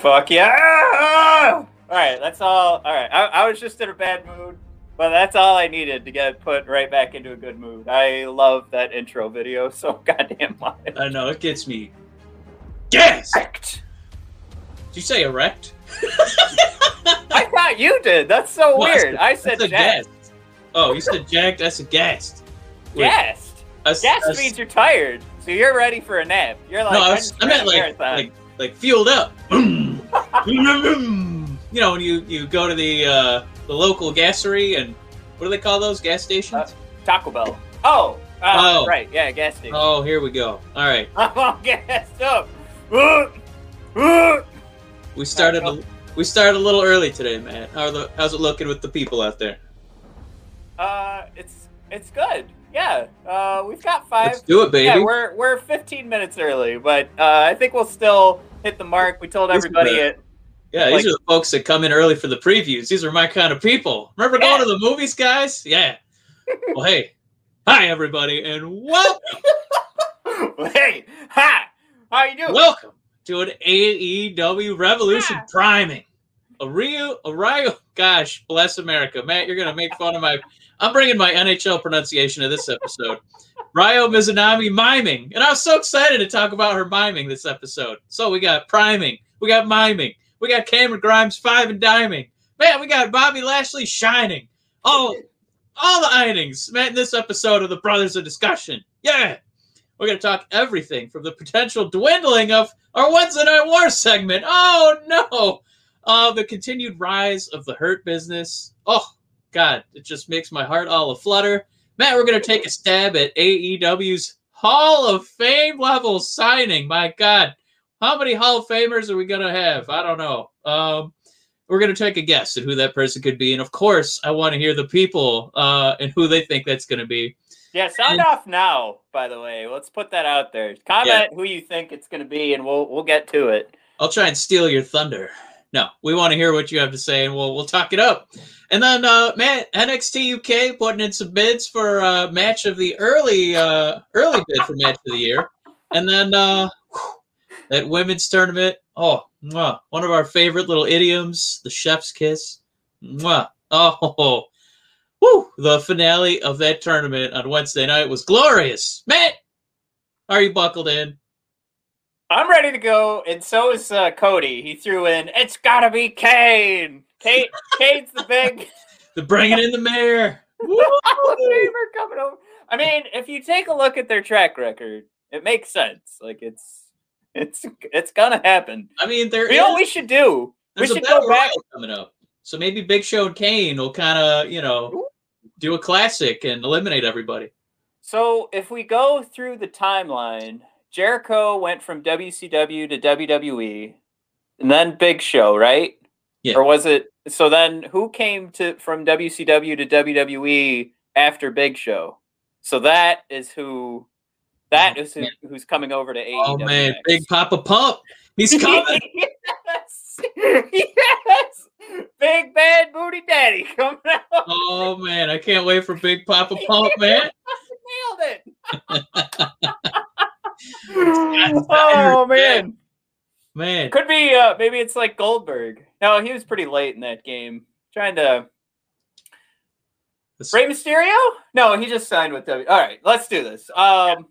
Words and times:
Fuck 0.00 0.30
yeah! 0.30 1.64
All 1.90 1.96
right, 1.96 2.18
that's 2.20 2.40
all. 2.40 2.80
All 2.84 2.92
right, 2.94 3.08
I, 3.12 3.24
I 3.26 3.48
was 3.48 3.58
just 3.58 3.80
in 3.80 3.88
a 3.88 3.94
bad 3.94 4.24
mood, 4.26 4.56
but 4.96 5.08
that's 5.10 5.34
all 5.34 5.56
I 5.56 5.66
needed 5.66 6.04
to 6.04 6.10
get 6.12 6.40
put 6.40 6.66
right 6.66 6.90
back 6.90 7.14
into 7.14 7.32
a 7.32 7.36
good 7.36 7.58
mood. 7.58 7.88
I 7.88 8.26
love 8.26 8.70
that 8.70 8.92
intro 8.92 9.28
video 9.28 9.70
so 9.70 10.00
goddamn 10.04 10.56
much. 10.60 10.76
I 10.96 11.08
know 11.08 11.28
it 11.28 11.40
gets 11.40 11.66
me. 11.66 11.90
Yes. 12.90 13.34
Erect. 13.34 13.82
Did 14.90 14.96
you 14.96 15.02
say 15.02 15.22
erect? 15.22 15.74
I 17.30 17.46
thought 17.50 17.78
you 17.78 18.00
did. 18.02 18.28
That's 18.28 18.50
so 18.52 18.76
No, 18.78 18.84
I 18.84 18.94
weird. 18.94 19.00
said- 19.00 19.16
I 19.16 19.34
said 19.34 19.58
jacked. 19.60 19.70
gassed. 19.70 20.08
Oh, 20.74 20.92
you 20.92 21.00
said 21.00 21.26
jacked. 21.28 21.58
That's 21.58 21.80
a 21.80 21.84
gassed. 21.84 22.44
Wait, 22.94 23.04
Gassed. 23.04 23.64
a 23.84 23.94
Gassed 24.00 24.26
a 24.28 24.34
means 24.40 24.56
you're 24.56 24.66
tired, 24.66 25.22
so 25.40 25.50
you're 25.50 25.76
ready 25.76 25.98
for 26.00 26.18
a 26.20 26.24
nap. 26.24 26.56
You're 26.70 26.84
like, 26.84 26.92
no, 26.92 27.02
I, 27.02 27.08
I, 27.08 27.14
was, 27.14 27.34
I 27.40 27.46
meant 27.46 27.66
like, 27.66 27.98
like 27.98 28.32
like 28.58 28.74
fueled 28.76 29.08
up. 29.08 29.32
you 30.46 31.80
know 31.80 31.92
when 31.92 32.00
you 32.00 32.20
you 32.28 32.46
go 32.46 32.68
to 32.68 32.74
the 32.74 33.04
uh, 33.06 33.44
the 33.66 33.72
local 33.74 34.12
gassery 34.12 34.78
and 34.80 34.94
what 35.38 35.46
do 35.46 35.50
they 35.50 35.58
call 35.58 35.78
those 35.80 36.00
gas 36.00 36.22
stations? 36.22 36.54
Uh, 36.54 36.70
Taco 37.04 37.30
Bell. 37.30 37.58
Oh, 37.84 38.18
uh, 38.42 38.80
Oh. 38.82 38.86
right. 38.86 39.08
Yeah, 39.12 39.30
gas 39.30 39.56
station. 39.56 39.74
oh, 39.76 40.02
here 40.02 40.20
we 40.20 40.30
go. 40.30 40.60
All 40.76 40.86
right, 40.86 41.08
I'm 41.16 41.36
all 41.36 41.58
gassed 41.62 42.20
up. 42.22 42.48
We 45.16 45.24
started 45.24 45.64
a, 45.64 45.82
we 46.14 46.22
started 46.22 46.54
a 46.56 46.60
little 46.60 46.82
early 46.82 47.10
today, 47.10 47.38
man. 47.38 47.68
How 47.74 47.86
are 47.86 47.90
the, 47.90 48.10
how's 48.16 48.34
it 48.34 48.40
looking 48.40 48.68
with 48.68 48.80
the 48.80 48.88
people 48.88 49.20
out 49.20 49.38
there? 49.40 49.58
Uh, 50.78 51.22
it's 51.34 51.68
it's 51.90 52.10
good. 52.10 52.46
Yeah. 52.72 53.06
Uh, 53.26 53.64
we've 53.66 53.82
got 53.82 54.08
5 54.08 54.26
Let's 54.26 54.42
do 54.42 54.62
it, 54.62 54.70
baby. 54.70 54.84
Yeah, 54.84 55.02
we're 55.02 55.34
we're 55.34 55.58
15 55.58 56.08
minutes 56.08 56.38
early, 56.38 56.78
but 56.78 57.08
uh, 57.18 57.40
I 57.50 57.54
think 57.56 57.72
we'll 57.74 57.84
still 57.84 58.40
hit 58.62 58.78
the 58.78 58.84
mark. 58.84 59.20
We 59.20 59.26
told 59.26 59.50
everybody 59.50 59.90
the- 59.96 60.16
Yeah, 60.72 60.86
Like- 60.90 60.96
these 61.02 61.06
are 61.06 61.16
the 61.16 61.24
folks 61.26 61.50
that 61.52 61.64
come 61.64 61.84
in 61.84 61.92
early 61.92 62.14
for 62.14 62.26
the 62.28 62.36
previews. 62.36 62.88
These 62.88 63.04
are 63.04 63.12
my 63.12 63.26
kind 63.26 63.52
of 63.52 63.62
people. 63.62 64.12
Remember 64.16 64.38
going 64.38 64.52
Yeah. 64.52 64.64
to 64.64 64.70
the 64.70 64.78
movies, 64.78 65.14
guys? 65.14 65.64
Yeah. 65.64 65.96
well, 66.74 66.84
hey, 66.86 67.12
hi 67.66 67.88
everybody, 67.88 68.42
and 68.42 68.82
welcome, 68.84 69.20
hey, 70.74 71.04
hi. 71.30 71.62
How 72.10 72.24
you 72.24 72.36
doing? 72.36 72.54
welcome 72.54 72.92
to 73.26 73.42
an 73.42 73.50
AEW 73.66 74.76
Revolution 74.78 75.36
Ah. 75.38 75.44
priming. 75.50 76.04
A 76.60 76.68
real, 76.68 77.18
a 77.24 77.34
real. 77.34 77.78
Gosh, 77.94 78.44
bless 78.48 78.78
America, 78.78 79.22
Matt. 79.22 79.46
You're 79.46 79.56
gonna 79.56 79.74
make 79.76 79.94
fun 79.96 80.16
of 80.16 80.22
my. 80.22 80.38
I'm 80.80 80.92
bringing 80.92 81.16
my 81.18 81.32
NHL 81.32 81.80
pronunciation 81.80 82.42
to 82.42 82.48
this 82.48 82.68
episode. 82.68 83.18
Ryo 83.74 84.08
Mizunami 84.08 84.70
miming, 84.70 85.30
and 85.34 85.44
I 85.44 85.50
was 85.50 85.60
so 85.62 85.76
excited 85.76 86.18
to 86.18 86.26
talk 86.26 86.52
about 86.52 86.74
her 86.74 86.84
miming 86.86 87.28
this 87.28 87.44
episode. 87.46 87.98
So 88.08 88.30
we 88.30 88.40
got 88.40 88.68
priming, 88.68 89.18
we 89.40 89.48
got 89.48 89.66
miming, 89.68 90.14
we 90.40 90.48
got 90.48 90.66
Cameron 90.66 91.00
Grimes 91.00 91.36
five 91.36 91.70
and 91.70 91.80
diming. 91.80 92.30
Man, 92.58 92.80
we 92.80 92.86
got 92.86 93.12
Bobby 93.12 93.42
Lashley 93.42 93.86
shining. 93.86 94.48
All, 94.84 95.14
all 95.76 96.00
the 96.00 96.28
innings, 96.28 96.70
man. 96.72 96.88
In 96.88 96.94
this 96.94 97.14
episode 97.14 97.62
of 97.62 97.70
the 97.70 97.76
Brothers 97.78 98.16
of 98.16 98.24
Discussion, 98.24 98.82
yeah, 99.02 99.38
we're 99.98 100.06
gonna 100.06 100.18
talk 100.18 100.46
everything 100.50 101.08
from 101.08 101.22
the 101.24 101.32
potential 101.32 101.88
dwindling 101.88 102.52
of 102.52 102.70
our 102.94 103.12
Wednesday 103.12 103.44
Night 103.44 103.66
War 103.66 103.90
segment. 103.90 104.44
Oh 104.46 104.96
no, 105.06 105.60
uh, 106.04 106.32
the 106.32 106.44
continued 106.44 106.98
rise 106.98 107.48
of 107.48 107.64
the 107.64 107.74
Hurt 107.74 108.04
Business. 108.04 108.74
Oh 108.86 109.06
God, 109.52 109.84
it 109.94 110.04
just 110.04 110.28
makes 110.28 110.52
my 110.52 110.64
heart 110.64 110.88
all 110.88 111.10
aflutter. 111.10 111.66
Matt, 111.96 112.14
we're 112.14 112.26
gonna 112.26 112.40
take 112.40 112.64
a 112.64 112.70
stab 112.70 113.16
at 113.16 113.34
AEW's 113.36 114.34
Hall 114.50 115.06
of 115.06 115.26
Fame 115.26 115.78
level 115.78 116.18
signing. 116.20 116.86
My 116.88 117.14
God, 117.16 117.54
how 118.00 118.18
many 118.18 118.34
Hall 118.34 118.58
of 118.58 118.66
Famers 118.66 119.10
are 119.10 119.16
we 119.16 119.24
gonna 119.24 119.52
have? 119.52 119.88
I 119.88 120.02
don't 120.02 120.18
know. 120.18 120.50
Um, 120.64 121.12
we're 121.68 121.80
gonna 121.80 121.94
take 121.94 122.16
a 122.16 122.22
guess 122.22 122.56
at 122.56 122.64
who 122.64 122.74
that 122.76 122.94
person 122.94 123.22
could 123.22 123.38
be, 123.38 123.52
and 123.52 123.62
of 123.62 123.70
course, 123.72 124.20
I 124.24 124.30
want 124.30 124.54
to 124.54 124.58
hear 124.58 124.74
the 124.74 124.86
people 124.86 125.50
uh, 125.54 125.96
and 126.00 126.12
who 126.14 126.28
they 126.28 126.42
think 126.42 126.66
that's 126.66 126.86
gonna 126.86 127.06
be. 127.06 127.36
Yeah, 127.72 127.88
sound 127.88 128.20
off 128.20 128.46
now. 128.46 129.00
By 129.12 129.28
the 129.28 129.40
way, 129.40 129.66
let's 129.66 129.90
put 129.90 130.10
that 130.10 130.26
out 130.26 130.52
there. 130.52 130.74
Comment 130.86 131.32
who 131.34 131.44
you 131.44 131.60
think 131.60 131.92
it's 131.92 132.08
going 132.08 132.22
to 132.22 132.28
be, 132.28 132.54
and 132.54 132.64
we'll 132.64 132.88
we'll 132.88 133.04
get 133.04 133.28
to 133.28 133.48
it. 133.48 133.76
I'll 134.00 134.08
try 134.08 134.26
and 134.28 134.36
steal 134.36 134.68
your 134.68 134.82
thunder. 134.82 135.30
No, 135.72 135.88
we 136.02 136.14
want 136.14 136.32
to 136.32 136.36
hear 136.36 136.52
what 136.52 136.72
you 136.72 136.78
have 136.80 136.92
to 136.92 136.98
say, 136.98 137.26
and 137.26 137.34
we'll 137.34 137.54
we'll 137.54 137.66
talk 137.66 137.92
it 137.92 138.00
up. 138.00 138.30
And 138.70 138.82
then 138.82 139.04
uh, 139.04 139.32
Matt, 139.36 139.72
NXT 139.74 140.38
UK 140.38 140.78
putting 140.78 141.00
in 141.00 141.12
some 141.12 141.30
bids 141.30 141.66
for 141.66 142.00
uh, 142.00 142.30
match 142.32 142.64
of 142.64 142.76
the 142.76 142.98
early 142.98 143.54
uh, 143.54 144.00
early 144.14 144.42
bid 144.48 144.62
for 144.62 144.74
match 144.76 144.96
of 144.96 145.12
the 145.12 145.18
year, 145.18 145.50
and 145.92 146.08
then 146.08 146.32
uh, 146.32 146.68
that 147.70 147.88
women's 147.88 148.28
tournament. 148.28 148.76
Oh, 148.96 149.24
mwah, 149.42 149.80
one 149.90 150.04
of 150.04 150.10
our 150.10 150.24
favorite 150.24 150.68
little 150.68 150.84
idioms, 150.84 151.60
the 151.64 151.70
chef's 151.70 152.12
kiss. 152.12 152.58
Mwah. 153.02 153.48
Oh, 153.70 154.44
woo, 155.20 155.50
the 155.58 155.80
finale 155.80 156.42
of 156.42 156.58
that 156.58 156.80
tournament 156.80 157.34
on 157.34 157.48
Wednesday 157.48 157.86
night 157.86 158.08
was 158.08 158.24
glorious. 158.24 159.02
Matt, 159.06 159.34
are 160.28 160.42
you 160.42 160.52
buckled 160.52 160.88
in? 160.88 161.18
I'm 162.30 162.50
ready 162.50 162.72
to 162.72 162.78
go, 162.78 163.22
and 163.26 163.42
so 163.42 163.72
is 163.72 163.90
uh, 163.90 164.10
Cody. 164.10 164.60
He 164.62 164.74
threw 164.74 165.06
in, 165.06 165.30
"It's 165.34 165.56
got 165.56 165.80
to 165.80 165.90
be 165.90 166.10
Kane." 166.10 167.04
Kane, 167.20 167.46
Kane's 167.78 168.10
the 168.12 168.24
big 168.28 168.68
The 169.16 169.22
bringing 169.22 169.58
in 169.58 169.72
the 169.72 169.80
mayor. 169.80 170.40
Woo! 170.62 170.76
Hall 170.78 171.32
of 171.32 171.38
Famer 171.38 171.96
coming 171.96 172.18
over. 172.18 172.36
I 172.68 172.76
mean, 172.76 173.04
if 173.12 173.28
you 173.28 173.42
take 173.42 173.68
a 173.68 173.74
look 173.74 173.96
at 173.96 174.08
their 174.08 174.22
track 174.22 174.58
record, 174.58 175.04
it 175.32 175.42
makes 175.42 175.70
sense. 175.70 176.18
Like 176.20 176.38
it's 176.42 176.77
it's 177.38 177.64
it's 177.92 178.12
gonna 178.12 178.40
happen. 178.44 178.88
I 178.98 179.06
mean, 179.06 179.30
there 179.30 179.50
You 179.50 179.58
know 179.58 179.70
what 179.70 179.76
we 179.76 179.86
should 179.86 180.06
do? 180.06 180.54
We 180.76 180.80
there's 180.80 180.90
a 180.90 180.94
should 180.94 181.04
go 181.04 181.28
back. 181.28 181.50
coming 181.72 181.90
up, 181.90 182.14
so 182.42 182.58
maybe 182.58 182.82
Big 182.82 183.04
Show 183.04 183.26
and 183.26 183.34
Kane 183.34 183.76
will 183.76 183.92
kind 183.92 184.18
of, 184.18 184.52
you 184.52 184.62
know, 184.62 185.08
do 185.58 185.74
a 185.74 185.78
classic 185.78 186.44
and 186.44 186.64
eliminate 186.64 187.04
everybody. 187.04 187.50
So 188.00 188.48
if 188.52 188.70
we 188.70 188.84
go 188.84 189.22
through 189.22 189.58
the 189.58 189.68
timeline, 189.68 190.60
Jericho 190.90 191.58
went 191.58 191.82
from 191.82 192.02
WCW 192.02 192.88
to 192.88 192.98
WWE, 192.98 193.94
and 194.58 194.70
then 194.70 194.96
Big 194.98 195.20
Show, 195.20 195.56
right? 195.56 195.94
Yeah. 196.42 196.54
Or 196.54 196.64
was 196.64 196.86
it? 196.86 197.12
So 197.26 197.48
then, 197.50 197.82
who 197.82 198.10
came 198.10 198.50
to 198.52 198.74
from 198.76 199.04
WCW 199.04 199.76
to 199.76 199.86
WWE 199.86 200.92
after 201.16 201.50
Big 201.50 201.76
Show? 201.76 202.18
So 202.62 202.78
that 202.80 203.20
is 203.28 203.50
who. 203.50 204.06
That 204.70 204.98
is 204.98 205.14
who, 205.14 205.24
who's 205.48 205.64
coming 205.64 205.92
over 205.92 206.12
to 206.12 206.20
AEW. 206.20 206.42
Oh 206.46 206.58
man, 206.58 206.90
next. 206.90 207.00
Big 207.06 207.26
Papa 207.28 207.58
Pump, 207.58 207.98
he's 208.36 208.50
coming. 208.62 209.00
yes, 209.14 210.20
yes, 210.36 211.68
Big 212.20 212.52
Bad 212.54 212.92
Booty 212.92 213.22
Daddy 213.26 213.66
coming 213.76 213.98
out. 214.06 214.20
oh 214.46 214.96
man, 214.98 215.30
I 215.30 215.38
can't 215.38 215.64
wait 215.64 215.84
for 215.84 215.94
Big 215.94 216.26
Papa 216.26 216.56
Pump, 216.66 216.92
man. 216.98 217.30
Nailed 217.88 218.20
it. 218.20 218.42
oh 221.70 222.26
man. 222.28 222.74
Man, 223.54 223.90
Could 223.90 224.06
be 224.06 224.34
uh 224.34 224.54
maybe 224.58 224.78
it's 224.78 224.94
like 224.94 225.16
Goldberg. 225.16 225.84
No, 226.00 226.22
he 226.22 226.32
was 226.32 226.44
pretty 226.44 226.66
late 226.66 226.94
in 226.94 227.00
that 227.00 227.24
game. 227.24 227.62
Trying 227.92 228.14
to 228.16 228.46
this- 230.38 230.52
Rey 230.54 230.66
Mysterio? 230.68 231.16
No, 231.54 231.76
he 231.76 231.86
just 231.86 232.08
signed 232.08 232.32
with 232.32 232.46
W. 232.46 232.66
All 232.68 232.78
right, 232.78 233.00
let's 233.02 233.26
do 233.26 233.42
this. 233.42 233.68
Um 233.74 234.26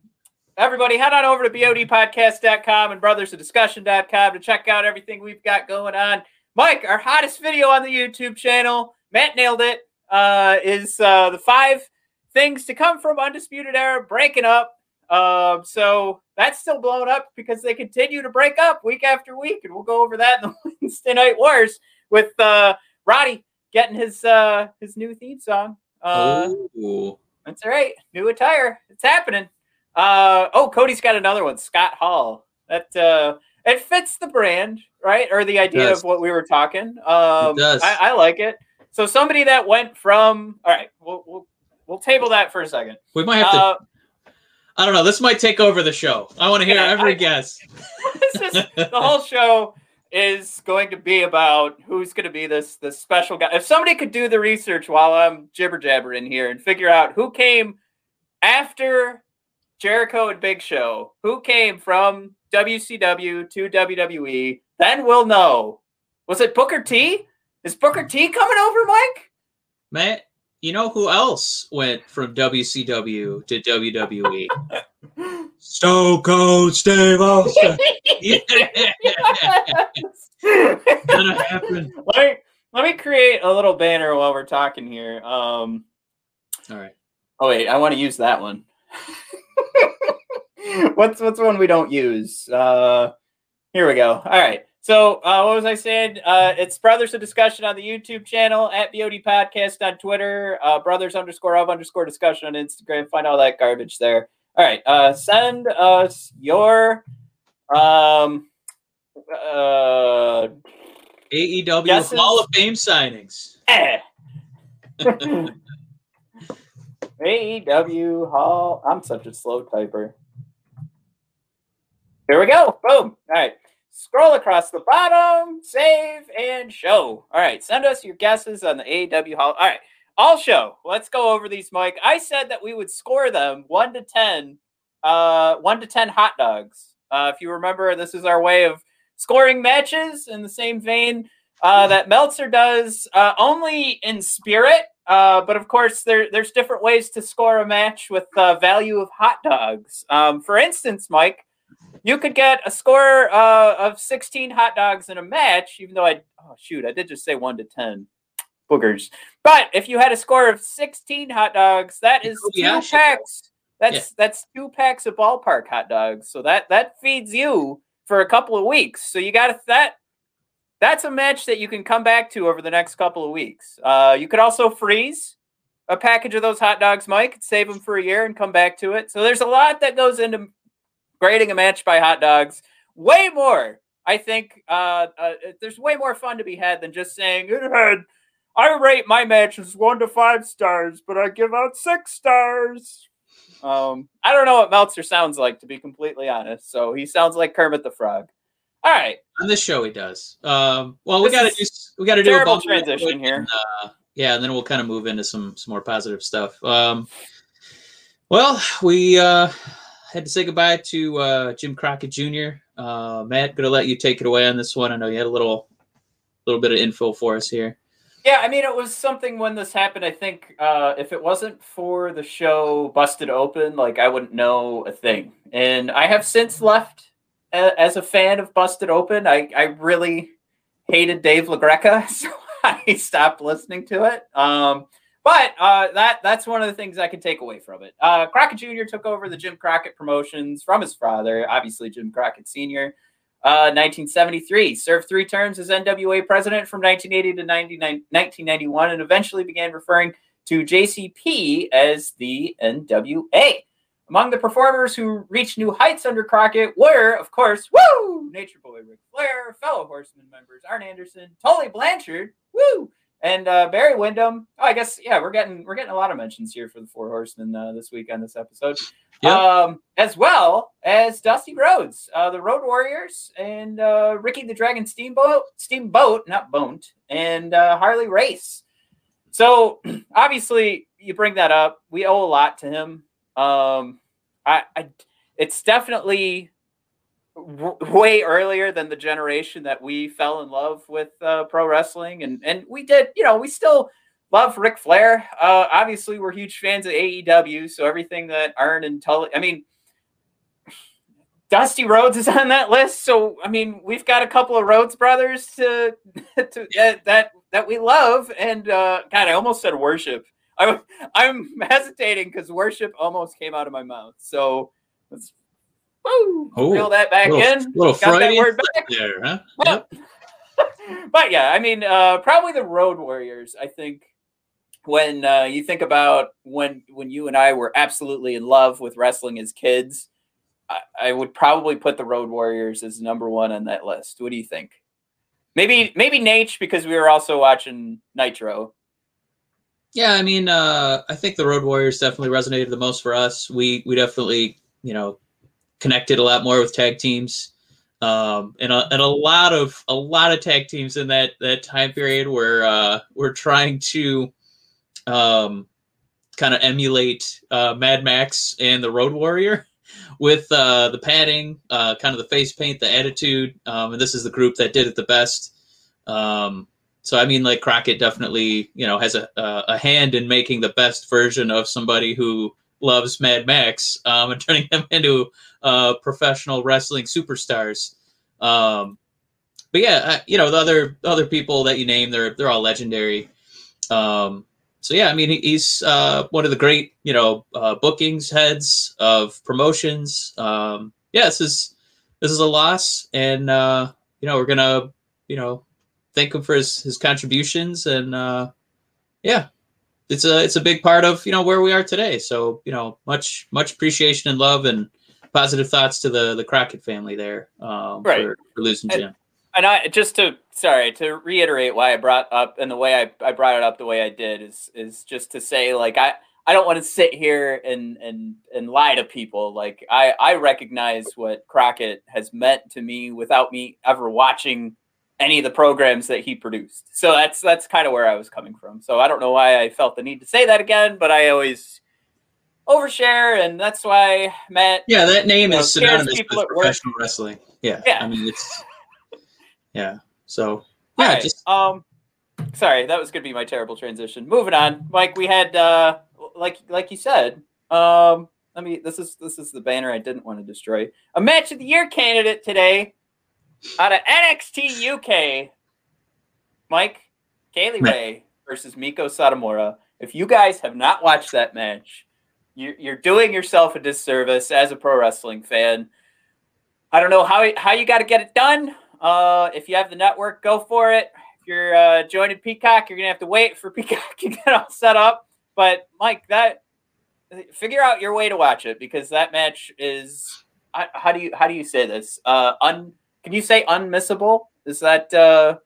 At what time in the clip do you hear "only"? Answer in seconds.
143.37-143.99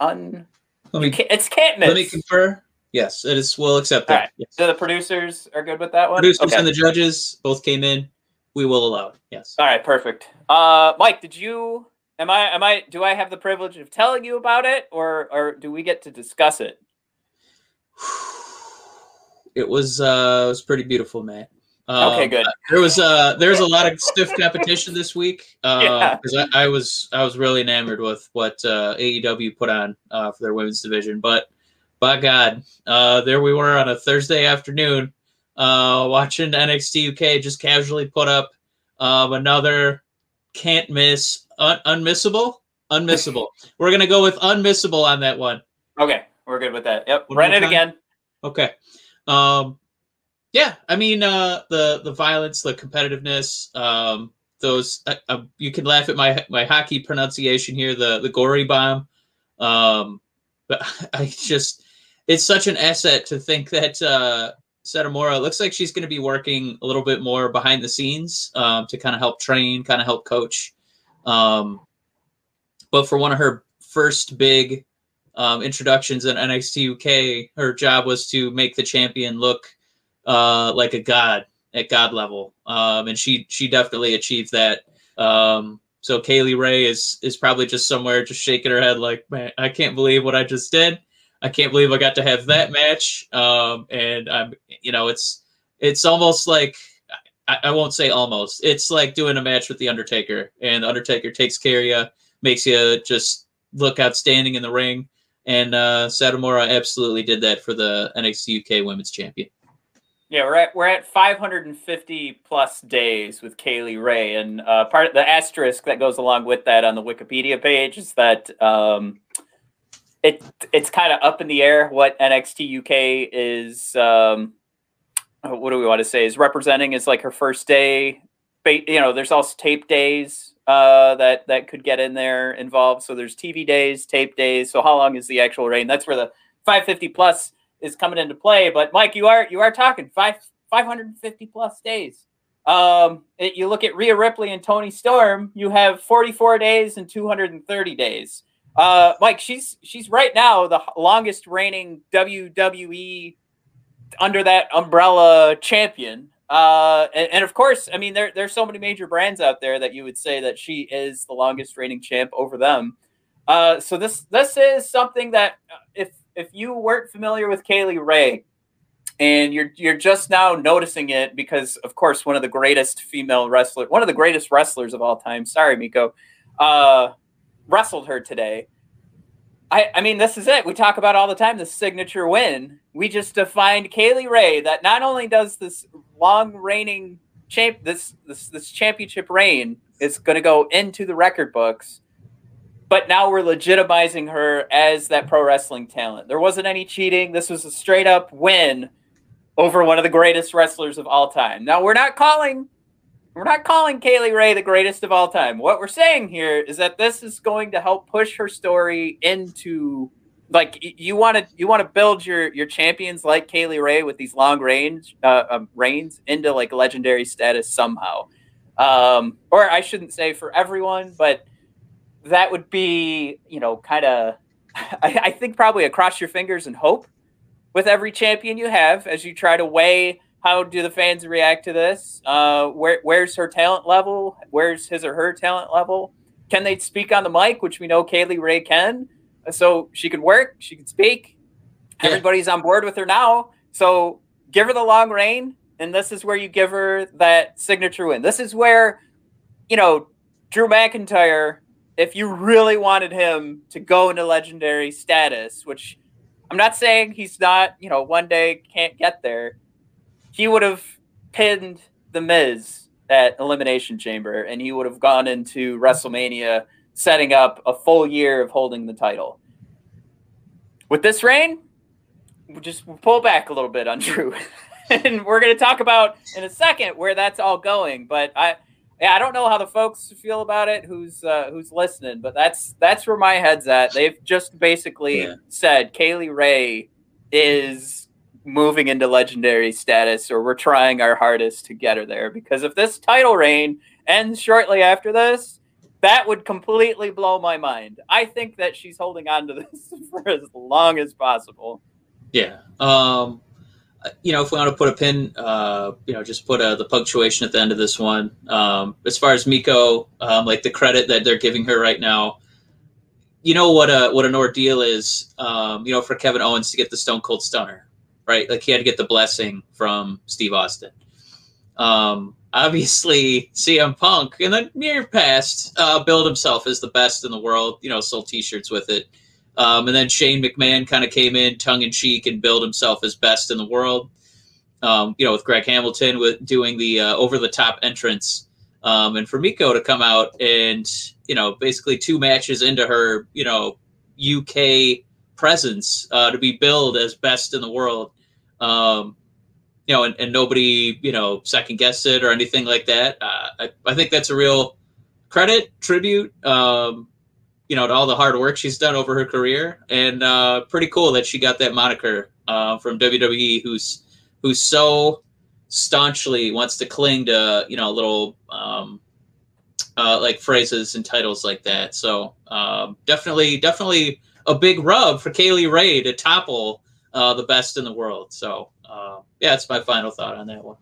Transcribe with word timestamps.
un? 0.00 0.46
let 0.92 1.02
me 1.02 1.08
can't, 1.08 1.32
it's 1.32 1.48
can't 1.48 1.78
miss. 1.78 1.88
let 1.88 1.94
me 1.94 2.04
confer. 2.04 2.62
Yes, 2.92 3.24
it 3.24 3.38
is. 3.38 3.56
We'll 3.56 3.78
accept 3.78 4.06
that. 4.08 4.20
right. 4.20 4.30
Yes. 4.36 4.48
So 4.50 4.66
the 4.66 4.74
producers 4.74 5.48
are 5.54 5.62
good 5.62 5.80
with 5.80 5.92
that 5.92 6.10
one. 6.10 6.18
Producers 6.18 6.42
Okay. 6.52 6.56
and 6.56 6.66
the 6.66 6.72
judges 6.72 7.38
both 7.42 7.62
came 7.62 7.84
in. 7.84 8.06
We 8.52 8.66
will 8.66 8.86
allow 8.86 9.08
it. 9.08 9.14
Yes. 9.30 9.54
All 9.58 9.64
right, 9.64 9.82
perfect. 9.82 10.28
Uh, 10.50 10.92
Mike, 10.98 11.22
did 11.22 11.34
you? 11.34 11.86
Am 12.18 12.28
I? 12.28 12.50
Am 12.54 12.62
I? 12.62 12.84
Do 12.90 13.02
I 13.02 13.14
have 13.14 13.30
the 13.30 13.38
privilege 13.38 13.78
of 13.78 13.90
telling 13.90 14.22
you 14.22 14.36
about 14.36 14.66
it, 14.66 14.86
or 14.92 15.30
or 15.32 15.52
do 15.54 15.72
we 15.72 15.82
get 15.82 16.02
to 16.02 16.10
discuss 16.10 16.60
it? 16.60 16.78
It 19.56 19.68
was 19.68 20.00
uh 20.00 20.46
it 20.46 20.48
was 20.48 20.62
pretty 20.62 20.82
beautiful, 20.82 21.22
man. 21.22 21.46
Um, 21.86 22.14
Okay, 22.14 22.28
good. 22.28 22.46
There 22.70 22.80
was 22.80 22.98
uh 22.98 23.36
there's 23.36 23.60
a 23.60 23.66
lot 23.66 23.90
of 23.90 24.00
stiff 24.00 24.32
competition 24.40 24.94
this 24.94 25.14
week. 25.14 25.56
Uh 25.64 25.80
Yeah. 25.82 26.46
I, 26.54 26.64
I 26.64 26.68
was 26.68 27.08
I 27.12 27.22
was 27.24 27.36
really 27.38 27.60
enamored 27.60 28.00
with 28.00 28.28
what 28.32 28.62
uh 28.64 28.94
AEW 28.96 29.56
put 29.56 29.68
on 29.68 29.96
uh 30.10 30.32
for 30.32 30.42
their 30.42 30.54
women's 30.54 30.80
division. 30.82 31.20
But 31.20 31.48
by 32.00 32.18
God, 32.18 32.62
uh 32.86 33.20
there 33.22 33.42
we 33.42 33.52
were 33.52 33.76
on 33.78 33.88
a 33.90 33.96
Thursday 33.96 34.46
afternoon, 34.46 35.12
uh 35.56 36.06
watching 36.08 36.52
NXT 36.52 37.12
UK 37.12 37.42
just 37.42 37.60
casually 37.60 38.06
put 38.06 38.28
up 38.28 38.50
um 38.98 39.32
another 39.34 40.02
can't 40.54 40.88
miss 40.88 41.46
un- 41.58 41.80
unmissable. 41.84 42.54
Unmissable. 42.90 43.48
We're 43.78 43.90
gonna 43.90 44.06
go 44.06 44.22
with 44.22 44.36
unmissable 44.36 45.04
on 45.04 45.20
that 45.20 45.38
one. 45.38 45.60
Okay, 46.00 46.24
we're 46.46 46.58
good 46.58 46.72
with 46.72 46.84
that. 46.84 47.04
Yep, 47.08 47.24
One 47.28 47.38
run 47.38 47.52
it 47.52 47.60
time? 47.60 47.68
again. 47.68 47.94
Okay. 48.42 48.70
Um 49.26 49.78
yeah, 50.54 50.76
I 50.88 50.96
mean 50.96 51.22
uh 51.22 51.62
the 51.68 52.00
the 52.02 52.12
violence, 52.12 52.62
the 52.62 52.74
competitiveness, 52.74 53.74
um 53.76 54.32
those 54.60 55.02
uh, 55.06 55.16
uh, 55.28 55.42
you 55.58 55.72
can 55.72 55.84
laugh 55.84 56.08
at 56.08 56.16
my 56.16 56.46
my 56.48 56.64
hockey 56.64 57.00
pronunciation 57.00 57.74
here, 57.74 57.94
the 57.94 58.20
the 58.20 58.30
gory 58.30 58.64
bomb. 58.64 59.08
Um 59.58 60.20
but 60.68 60.80
I 61.12 61.26
just 61.26 61.82
it's 62.28 62.44
such 62.44 62.68
an 62.68 62.76
asset 62.78 63.26
to 63.26 63.38
think 63.38 63.68
that 63.70 64.00
uh 64.00 64.52
Satomura 64.84 65.40
looks 65.40 65.60
like 65.60 65.72
she's 65.72 65.92
going 65.92 66.02
to 66.02 66.08
be 66.08 66.18
working 66.18 66.78
a 66.82 66.86
little 66.86 67.02
bit 67.02 67.22
more 67.22 67.48
behind 67.48 67.82
the 67.82 67.88
scenes 67.88 68.52
um, 68.54 68.86
to 68.88 68.98
kind 68.98 69.14
of 69.14 69.18
help 69.18 69.40
train, 69.40 69.82
kind 69.82 69.98
of 69.98 70.04
help 70.04 70.26
coach. 70.26 70.74
Um, 71.24 71.80
but 72.90 73.08
for 73.08 73.16
one 73.16 73.32
of 73.32 73.38
her 73.38 73.64
first 73.80 74.36
big 74.36 74.84
um, 75.36 75.62
introductions 75.62 76.26
in 76.26 76.36
NXT 76.36 76.92
UK, 76.96 77.50
her 77.56 77.72
job 77.72 78.04
was 78.04 78.28
to 78.28 78.50
make 78.50 78.76
the 78.76 78.82
champion 78.82 79.40
look 79.40 79.66
uh, 80.26 80.72
like 80.74 80.94
a 80.94 81.02
god 81.02 81.46
at 81.72 81.88
god 81.88 82.12
level, 82.12 82.54
um, 82.66 83.08
and 83.08 83.18
she 83.18 83.46
she 83.48 83.68
definitely 83.68 84.14
achieved 84.14 84.52
that. 84.52 84.82
Um, 85.16 85.80
so 86.00 86.20
Kay 86.20 86.42
Lee 86.42 86.54
Ray 86.54 86.84
is 86.84 87.18
is 87.22 87.36
probably 87.36 87.66
just 87.66 87.88
somewhere 87.88 88.24
just 88.24 88.40
shaking 88.40 88.72
her 88.72 88.80
head 88.80 88.98
like, 88.98 89.24
man, 89.30 89.52
I 89.58 89.68
can't 89.68 89.94
believe 89.94 90.24
what 90.24 90.34
I 90.34 90.44
just 90.44 90.70
did. 90.70 90.98
I 91.42 91.48
can't 91.48 91.72
believe 91.72 91.92
I 91.92 91.98
got 91.98 92.14
to 92.14 92.22
have 92.22 92.46
that 92.46 92.72
match. 92.72 93.26
Um, 93.32 93.86
and 93.90 94.30
I'm, 94.30 94.54
you 94.80 94.92
know, 94.92 95.08
it's 95.08 95.42
it's 95.78 96.04
almost 96.04 96.46
like 96.46 96.76
I, 97.46 97.58
I 97.64 97.70
won't 97.70 97.94
say 97.94 98.10
almost. 98.10 98.64
It's 98.64 98.90
like 98.90 99.14
doing 99.14 99.36
a 99.36 99.42
match 99.42 99.68
with 99.68 99.78
the 99.78 99.88
Undertaker, 99.88 100.52
and 100.60 100.84
the 100.84 100.88
Undertaker 100.88 101.30
takes 101.30 101.58
care 101.58 101.80
of 101.80 101.84
you, 101.84 102.04
makes 102.42 102.66
you 102.66 103.02
just 103.06 103.46
look 103.72 104.00
outstanding 104.00 104.54
in 104.54 104.62
the 104.62 104.70
ring. 104.70 105.08
And 105.46 105.74
uh, 105.74 106.08
Satomura 106.08 106.68
absolutely 106.68 107.22
did 107.22 107.42
that 107.42 107.62
for 107.62 107.74
the 107.74 108.10
NXT 108.16 108.60
UK 108.60 108.84
Women's 108.84 109.10
Champion. 109.10 109.50
Yeah, 110.34 110.46
we're 110.46 110.56
at 110.56 110.74
we're 110.74 110.88
at 110.88 111.06
550 111.06 112.40
plus 112.44 112.80
days 112.80 113.40
with 113.40 113.56
Kay 113.56 113.82
Lee 113.82 113.96
Ray, 113.98 114.34
and 114.34 114.60
uh, 114.62 114.86
part 114.86 115.06
of 115.06 115.14
the 115.14 115.20
asterisk 115.20 115.84
that 115.84 116.00
goes 116.00 116.18
along 116.18 116.44
with 116.44 116.64
that 116.64 116.82
on 116.82 116.96
the 116.96 117.02
Wikipedia 117.04 117.62
page 117.62 117.98
is 117.98 118.14
that 118.14 118.50
um, 118.60 119.20
it 120.24 120.42
it's 120.72 120.90
kind 120.90 121.12
of 121.12 121.20
up 121.22 121.40
in 121.40 121.46
the 121.46 121.62
air 121.62 121.88
what 121.88 122.18
NXT 122.18 122.80
UK 122.80 123.30
is. 123.32 123.94
Um, 123.94 124.54
what 125.44 125.70
do 125.70 125.78
we 125.78 125.86
want 125.86 126.00
to 126.00 126.04
say? 126.04 126.26
Is 126.26 126.36
representing 126.36 126.94
is 126.94 127.06
like 127.06 127.22
her 127.22 127.30
first 127.30 127.68
day. 127.68 128.20
You 128.66 128.98
know, 128.98 129.12
there's 129.12 129.30
also 129.30 129.54
tape 129.56 129.86
days 129.86 130.52
uh, 130.66 131.14
that 131.14 131.46
that 131.46 131.68
could 131.68 131.84
get 131.84 132.00
in 132.00 132.12
there 132.12 132.50
involved. 132.54 133.04
So 133.04 133.14
there's 133.14 133.36
TV 133.36 133.64
days, 133.64 134.04
tape 134.04 134.34
days. 134.34 134.72
So 134.72 134.82
how 134.82 134.96
long 134.96 135.14
is 135.14 135.28
the 135.28 135.38
actual 135.38 135.68
reign? 135.68 135.86
That's 135.86 136.08
where 136.08 136.16
the 136.16 136.32
550 136.64 137.06
plus 137.10 137.52
is 137.80 137.96
coming 137.96 138.18
into 138.18 138.34
play. 138.34 138.70
But 138.70 138.92
Mike, 138.92 139.14
you 139.14 139.26
are 139.26 139.46
you 139.50 139.60
are 139.60 139.70
talking 139.70 140.10
five 140.14 140.36
550 140.70 141.46
plus 141.46 141.80
days. 141.80 142.26
Um, 142.66 143.24
it, 143.38 143.56
you 143.56 143.68
look 143.68 143.84
at 143.84 143.94
Rhea 143.94 144.16
Ripley 144.16 144.52
and 144.52 144.62
Toni 144.62 144.90
Storm, 144.90 145.52
you 145.54 145.68
have 145.68 146.00
44 146.02 146.58
days 146.58 146.96
and 146.96 147.08
230 147.08 147.94
days. 147.94 148.42
Uh, 148.74 149.12
Mike, 149.20 149.38
she's 149.38 149.76
she's 149.82 150.08
right 150.08 150.34
now 150.34 150.66
the 150.66 150.80
longest 150.96 151.46
reigning 151.46 152.00
WWE 152.12 153.36
under 154.18 154.42
that 154.42 154.68
umbrella 154.74 155.56
champion. 155.56 156.30
Uh, 156.50 157.06
and, 157.14 157.28
and 157.32 157.44
of 157.44 157.54
course, 157.54 157.88
I 157.92 157.98
mean 157.98 158.14
there 158.14 158.32
there's 158.34 158.52
so 158.52 158.66
many 158.66 158.78
major 158.78 159.06
brands 159.06 159.40
out 159.40 159.60
there 159.60 159.78
that 159.78 159.94
you 159.94 160.02
would 160.04 160.18
say 160.18 160.40
that 160.40 160.58
she 160.58 160.82
is 160.82 161.24
the 161.26 161.34
longest 161.34 161.76
reigning 161.76 162.00
champ 162.00 162.30
over 162.32 162.56
them. 162.56 162.96
Uh, 163.46 163.78
so 163.78 163.96
this 163.96 164.22
this 164.30 164.56
is 164.56 164.90
something 164.90 165.30
that 165.32 165.58
uh, 165.70 165.76
if 165.94 166.10
if 166.36 166.48
you 166.52 166.74
weren't 166.74 167.10
familiar 167.10 167.48
with 167.48 167.64
Kay 167.64 167.84
Lee 167.84 167.98
Ray, 167.98 168.44
and 169.20 169.54
you're 169.54 169.70
you're 169.76 169.96
just 169.96 170.30
now 170.30 170.54
noticing 170.54 171.10
it 171.10 171.36
because, 171.36 171.76
of 171.78 171.94
course, 171.94 172.26
one 172.26 172.36
of 172.36 172.42
the 172.42 172.48
greatest 172.48 173.02
female 173.02 173.48
wrestler, 173.48 173.86
one 173.86 174.02
of 174.02 174.08
the 174.08 174.14
greatest 174.14 174.50
wrestlers 174.50 174.94
of 174.94 175.02
all 175.02 175.16
time. 175.16 175.46
Sorry, 175.46 175.76
Miko, 175.76 176.14
uh, 176.58 177.10
wrestled 177.68 178.08
her 178.08 178.20
today. 178.20 178.68
I, 179.70 179.90
I 179.94 180.00
mean, 180.00 180.18
this 180.18 180.36
is 180.36 180.46
it. 180.46 180.66
We 180.66 180.74
talk 180.74 180.98
about 180.98 181.16
all 181.16 181.28
the 181.28 181.34
time 181.34 181.58
the 181.58 181.66
signature 181.66 182.28
win. 182.28 182.80
We 182.92 183.08
just 183.08 183.34
defined 183.34 183.90
Kay 183.90 184.14
Lee 184.14 184.26
Ray 184.26 184.60
that 184.60 184.82
not 184.82 185.02
only 185.02 185.26
does 185.26 185.56
this 185.56 185.86
long 186.18 186.54
reigning 186.54 187.18
champ 187.48 187.78
this 187.82 188.14
this 188.26 188.48
this 188.48 188.70
championship 188.70 189.28
reign 189.30 189.76
is 190.00 190.18
going 190.18 190.34
to 190.34 190.40
go 190.40 190.66
into 190.70 191.06
the 191.06 191.14
record 191.14 191.52
books, 191.52 192.00
but 192.94 193.08
now 193.08 193.28
we're 193.28 193.42
legitimizing 193.42 194.30
her 194.30 194.68
as 194.70 195.08
that 195.08 195.26
pro 195.26 195.42
wrestling 195.42 195.88
talent. 195.88 196.28
There 196.28 196.38
wasn't 196.38 196.68
any 196.68 196.84
cheating. 196.84 197.32
This 197.32 197.50
was 197.50 197.64
a 197.64 197.70
straight 197.72 198.06
up 198.06 198.32
win 198.32 198.88
over 199.58 199.82
one 199.82 199.98
of 199.98 200.04
the 200.04 200.10
greatest 200.10 200.54
wrestlers 200.54 200.96
of 200.96 201.04
all 201.04 201.32
time. 201.32 201.64
Now 201.64 201.82
we're 201.82 201.94
not 201.94 202.14
calling 202.14 202.68
we're 203.34 203.42
not 203.42 203.64
calling 203.64 203.98
Kay 203.98 204.20
Lee 204.20 204.30
Ray 204.30 204.54
the 204.54 204.62
greatest 204.62 205.02
of 205.02 205.10
all 205.10 205.26
time. 205.26 205.58
What 205.58 205.80
we're 205.80 205.88
saying 205.88 206.28
here 206.28 206.60
is 206.60 206.76
that 206.76 206.96
this 206.96 207.24
is 207.24 207.40
going 207.40 207.72
to 207.72 207.80
help 207.80 208.08
push 208.08 208.36
her 208.36 208.46
story 208.46 209.18
into 209.22 210.12
like 210.50 210.78
you 210.80 211.16
want 211.16 211.36
to 211.36 211.48
you 211.56 211.66
want 211.66 211.82
to 211.82 211.88
build 211.88 212.24
your 212.24 212.54
your 212.54 212.66
champions 212.66 213.24
like 213.24 213.48
Kay 213.48 213.66
Lee 213.66 213.78
Ray 213.78 214.04
with 214.04 214.18
these 214.18 214.34
long 214.34 214.60
range 214.60 215.16
uh, 215.24 215.42
um, 215.50 215.68
reigns 215.74 216.20
into 216.28 216.52
like 216.52 216.72
legendary 216.72 217.24
status 217.24 217.68
somehow. 217.68 218.28
Um, 218.78 219.38
or 219.50 219.68
I 219.68 219.80
shouldn't 219.80 220.12
say 220.12 220.32
for 220.32 220.54
everyone, 220.54 221.12
but 221.18 221.44
that 222.24 222.50
would 222.50 222.70
be 222.70 223.38
you 223.48 223.60
know 223.60 223.76
kind 223.76 224.04
of 224.04 224.34
I, 224.74 225.20
I 225.24 225.30
think 225.30 225.56
probably 225.56 225.84
across 225.84 226.20
your 226.20 226.28
fingers 226.28 226.66
and 226.66 226.76
hope 226.76 227.06
with 227.74 227.86
every 227.86 228.12
champion 228.12 228.58
you 228.58 228.68
have 228.68 229.06
as 229.06 229.24
you 229.24 229.34
try 229.34 229.56
to 229.56 229.64
weigh 229.64 230.20
how 230.44 230.62
do 230.62 230.82
the 230.82 230.90
fans 230.90 231.26
react 231.26 231.64
to 231.64 231.72
this? 231.72 232.20
Uh, 232.26 232.68
where 232.68 233.00
where's 233.02 233.34
her 233.36 233.48
talent 233.48 233.86
level? 233.86 234.36
Where's 234.50 234.86
his 234.86 235.02
or 235.02 235.14
her 235.14 235.32
talent 235.32 235.72
level? 235.72 236.12
Can 236.50 236.64
they 236.64 236.78
speak 236.78 237.12
on 237.12 237.24
the 237.24 237.30
mic, 237.30 237.62
which 237.62 237.80
we 237.80 237.86
know 237.86 238.04
Kay 238.04 238.26
Lee 238.26 238.36
Ray 238.36 238.60
can? 238.60 239.08
So 239.50 239.88
she 239.92 240.10
can 240.10 240.20
work, 240.20 240.56
she 240.58 240.76
can 240.76 240.86
speak. 240.86 241.38
Yeah. 242.02 242.10
Everybody's 242.10 242.46
on 242.46 242.60
board 242.60 242.84
with 242.84 242.96
her 242.96 243.06
now. 243.06 243.50
So 243.72 244.20
give 244.50 244.66
her 244.66 244.74
the 244.74 244.84
long 244.84 245.08
reign, 245.08 245.56
and 245.78 245.94
this 245.94 246.12
is 246.12 246.24
where 246.24 246.36
you 246.36 246.48
give 246.48 246.70
her 246.70 247.06
that 247.14 247.58
signature 247.58 248.06
win. 248.06 248.20
This 248.20 248.38
is 248.38 248.54
where, 248.54 249.00
you 249.70 249.78
know, 249.78 250.08
Drew 250.50 250.68
McIntyre, 250.68 251.58
if 251.96 252.16
you 252.16 252.32
really 252.32 252.76
wanted 252.76 253.12
him 253.12 253.62
to 253.70 253.80
go 253.80 254.10
into 254.10 254.24
legendary 254.24 254.90
status, 254.90 255.64
which 255.64 255.98
I'm 256.50 256.56
not 256.56 256.76
saying 256.76 257.12
he's 257.12 257.38
not, 257.40 257.76
you 257.80 257.88
know, 257.88 258.02
one 258.02 258.28
day 258.28 258.62
can't 258.72 258.96
get 258.98 259.22
there 259.22 259.58
he 260.34 260.48
would 260.48 260.62
have 260.62 260.84
pinned 261.30 261.80
the 262.10 262.20
Miz 262.20 262.88
at 263.08 263.36
Elimination 263.38 263.98
Chamber, 263.98 264.42
and 264.42 264.60
he 264.60 264.72
would 264.72 264.84
have 264.84 264.98
gone 264.98 265.28
into 265.28 265.78
WrestleMania 265.78 266.66
setting 266.94 267.32
up 267.32 267.62
a 267.66 267.72
full 267.72 268.04
year 268.04 268.42
of 268.42 268.50
holding 268.50 268.84
the 268.84 268.94
title. 268.94 269.38
With 270.88 271.02
this 271.02 271.22
reign, 271.22 271.60
we 272.48 272.60
just 272.60 272.84
pull 273.00 273.20
back 273.20 273.48
a 273.48 273.52
little 273.52 273.70
bit 273.70 273.86
on 273.86 273.98
Drew, 274.00 274.34
and 274.90 275.24
we're 275.24 275.38
going 275.38 275.54
to 275.54 275.58
talk 275.58 275.78
about 275.78 276.16
in 276.36 276.42
a 276.42 276.50
second 276.50 276.96
where 276.96 277.14
that's 277.14 277.38
all 277.38 277.58
going. 277.58 278.06
But 278.06 278.32
I, 278.34 278.56
yeah, 279.00 279.12
I 279.12 279.18
don't 279.18 279.32
know 279.32 279.48
how 279.48 279.58
the 279.58 279.66
folks 279.66 280.12
feel 280.20 280.40
about 280.40 280.68
it. 280.68 280.84
Who's 280.84 281.24
uh, 281.24 281.50
who's 281.50 281.72
listening? 281.72 282.20
But 282.20 282.34
that's 282.34 282.74
that's 282.78 283.06
where 283.06 283.16
my 283.16 283.34
head's 283.34 283.66
at. 283.66 283.92
They've 283.92 284.22
just 284.24 284.58
basically 284.58 285.22
yeah. 285.22 285.34
said 285.48 285.92
Kay 285.92 286.16
Lee 286.16 286.28
Ray 286.28 286.90
is 287.32 288.04
moving 288.44 288.88
into 288.88 289.06
legendary 289.06 289.72
status 289.72 290.30
or 290.30 290.42
we're 290.42 290.54
trying 290.54 291.00
our 291.00 291.14
hardest 291.14 291.64
to 291.66 291.74
get 291.74 291.96
her 291.96 292.04
there 292.04 292.30
because 292.30 292.62
if 292.62 292.74
this 292.74 292.98
title 292.98 293.36
reign 293.36 293.80
ends 294.06 294.38
shortly 294.38 294.82
after 294.82 295.12
this 295.12 295.60
that 296.02 296.28
would 296.28 296.44
completely 296.44 297.10
blow 297.10 297.38
my 297.38 297.56
mind 297.56 298.00
i 298.10 298.22
think 298.24 298.56
that 298.56 298.76
she's 298.76 298.98
holding 298.98 299.28
on 299.28 299.48
to 299.48 299.54
this 299.54 299.92
for 300.10 300.28
as 300.28 300.42
long 300.52 300.98
as 300.98 301.14
possible 301.14 301.80
yeah 302.32 302.58
um 302.80 303.40
you 304.22 304.32
know 304.32 304.42
if 304.42 304.52
we 304.52 304.58
want 304.58 304.70
to 304.70 304.76
put 304.76 304.88
a 304.88 304.92
pin 304.92 305.32
uh 305.36 305.92
you 306.06 306.12
know 306.12 306.22
just 306.22 306.46
put 306.46 306.60
a, 306.60 306.68
uh, 306.68 306.74
the 306.74 306.84
punctuation 306.84 307.46
at 307.46 307.52
the 307.52 307.60
end 307.60 307.72
of 307.72 307.78
this 307.78 307.98
one 307.98 308.30
um 308.48 308.96
as 309.06 309.16
far 309.16 309.32
as 309.32 309.46
miko 309.46 310.08
um 310.20 310.44
like 310.44 310.62
the 310.62 310.70
credit 310.70 311.08
that 311.08 311.24
they're 311.24 311.38
giving 311.38 311.64
her 311.64 311.80
right 311.80 312.00
now 312.00 312.38
you 313.42 313.54
know 313.54 313.72
what 313.72 313.88
a 313.88 314.10
what 314.12 314.26
an 314.26 314.34
ordeal 314.34 314.82
is 314.82 315.34
um 315.38 315.86
you 315.86 315.92
know 315.92 316.02
for 316.02 316.14
kevin 316.14 316.42
owens 316.42 316.70
to 316.70 316.76
get 316.76 316.90
the 316.90 316.96
stone 316.96 317.20
cold 317.20 317.42
stunner 317.42 317.84
right? 318.26 318.48
Like 318.48 318.62
he 318.62 318.72
had 318.72 318.78
to 318.78 318.84
get 318.84 318.96
the 318.96 319.04
blessing 319.04 319.62
from 319.72 320.20
Steve 320.26 320.52
Austin. 320.52 320.90
Um, 321.76 322.36
obviously, 322.52 323.50
CM 323.54 323.96
Punk 323.96 324.36
in 324.40 324.50
the 324.52 324.70
near 324.74 325.06
past 325.06 325.74
uh, 325.78 326.02
billed 326.04 326.26
himself 326.26 326.66
as 326.66 326.80
the 326.80 326.88
best 326.88 327.24
in 327.24 327.30
the 327.30 327.38
world. 327.38 327.78
You 327.82 327.90
know, 327.90 328.00
sold 328.00 328.28
T-shirts 328.28 328.70
with 328.70 328.88
it. 328.88 329.08
Um, 329.56 329.86
and 329.86 329.94
then 329.94 330.08
Shane 330.08 330.42
McMahon 330.42 330.86
kind 330.86 331.04
of 331.04 331.10
came 331.10 331.36
in 331.36 331.58
tongue 331.58 331.82
in 331.82 331.92
cheek 331.92 332.26
and 332.26 332.42
billed 332.42 332.62
himself 332.62 333.04
as 333.04 333.14
best 333.14 333.50
in 333.50 333.58
the 333.58 333.64
world. 333.64 334.10
Um, 334.82 335.14
you 335.16 335.24
know, 335.24 335.32
with 335.32 335.44
Greg 335.44 335.64
Hamilton 335.64 336.18
with 336.18 336.44
doing 336.44 336.76
the 336.76 337.00
uh, 337.00 337.16
over 337.16 337.38
the 337.38 337.48
top 337.48 337.78
entrance, 337.82 338.48
um, 338.82 339.16
and 339.16 339.28
for 339.28 339.38
Miko 339.38 339.72
to 339.72 339.80
come 339.80 340.02
out 340.02 340.38
and 340.40 340.86
you 341.26 341.34
know 341.34 341.52
basically 341.52 341.96
two 341.96 342.18
matches 342.18 342.60
into 342.60 342.86
her 342.86 343.26
you 343.32 343.44
know 343.44 343.78
UK 344.20 345.04
presence 345.36 346.06
uh, 346.10 346.30
to 346.30 346.38
be 346.38 346.56
billed 346.58 346.96
as 346.96 347.14
best 347.14 347.54
in 347.54 347.60
the 347.60 347.70
world. 347.70 348.10
Um, 348.60 349.16
you 349.86 349.94
know, 349.94 350.04
and, 350.04 350.14
and 350.18 350.32
nobody, 350.32 350.98
you 351.02 351.12
know, 351.12 351.42
second 351.44 351.76
guessed 351.76 352.06
it 352.06 352.24
or 352.24 352.30
anything 352.30 352.64
like 352.64 352.86
that. 352.86 353.18
Uh, 353.20 353.48
I, 353.58 353.70
I 353.84 353.94
think 353.94 354.10
that's 354.10 354.30
a 354.30 354.36
real 354.36 354.76
credit, 355.28 355.72
tribute, 355.80 356.32
um, 356.44 357.08
you 357.74 357.80
know, 357.80 357.88
to 357.88 357.92
all 357.92 358.06
the 358.06 358.14
hard 358.14 358.38
work 358.38 358.56
she's 358.56 358.78
done 358.78 358.94
over 358.94 359.16
her 359.16 359.26
career, 359.26 359.80
and 359.88 360.22
uh, 360.22 360.60
pretty 360.66 360.86
cool 360.86 361.10
that 361.10 361.26
she 361.26 361.40
got 361.40 361.58
that 361.58 361.74
moniker 361.74 362.30
uh, 362.46 362.78
from 362.78 363.00
WWE, 363.00 363.64
who's 363.64 364.04
who's 364.42 364.62
so 364.62 365.24
staunchly 365.66 366.52
wants 366.52 366.76
to 366.76 366.86
cling 366.86 367.26
to 367.26 367.66
you 367.68 367.76
know 367.76 367.90
little 367.90 368.36
um, 368.48 369.00
uh, 369.96 370.20
like 370.20 370.38
phrases 370.38 370.94
and 370.94 371.04
titles 371.04 371.44
like 371.44 371.64
that. 371.64 371.96
So 371.96 372.36
um, 372.46 372.96
definitely, 373.06 373.56
definitely 373.56 374.20
a 374.46 374.54
big 374.54 374.78
rub 374.78 375.20
for 375.20 375.30
Kay 375.30 375.50
Lee 375.50 375.66
Ray 375.66 376.00
to 376.00 376.12
topple 376.12 376.80
uh, 377.12 377.34
the 377.34 377.42
best 377.42 377.76
in 377.76 377.82
the 377.82 377.92
world. 377.92 378.32
So 378.32 378.70
uh, 378.88 379.18
yeah, 379.40 379.50
that's 379.50 379.68
my 379.68 379.80
final 379.80 380.12
thought 380.12 380.36
on 380.36 380.46
that 380.46 380.62
one. 380.62 380.76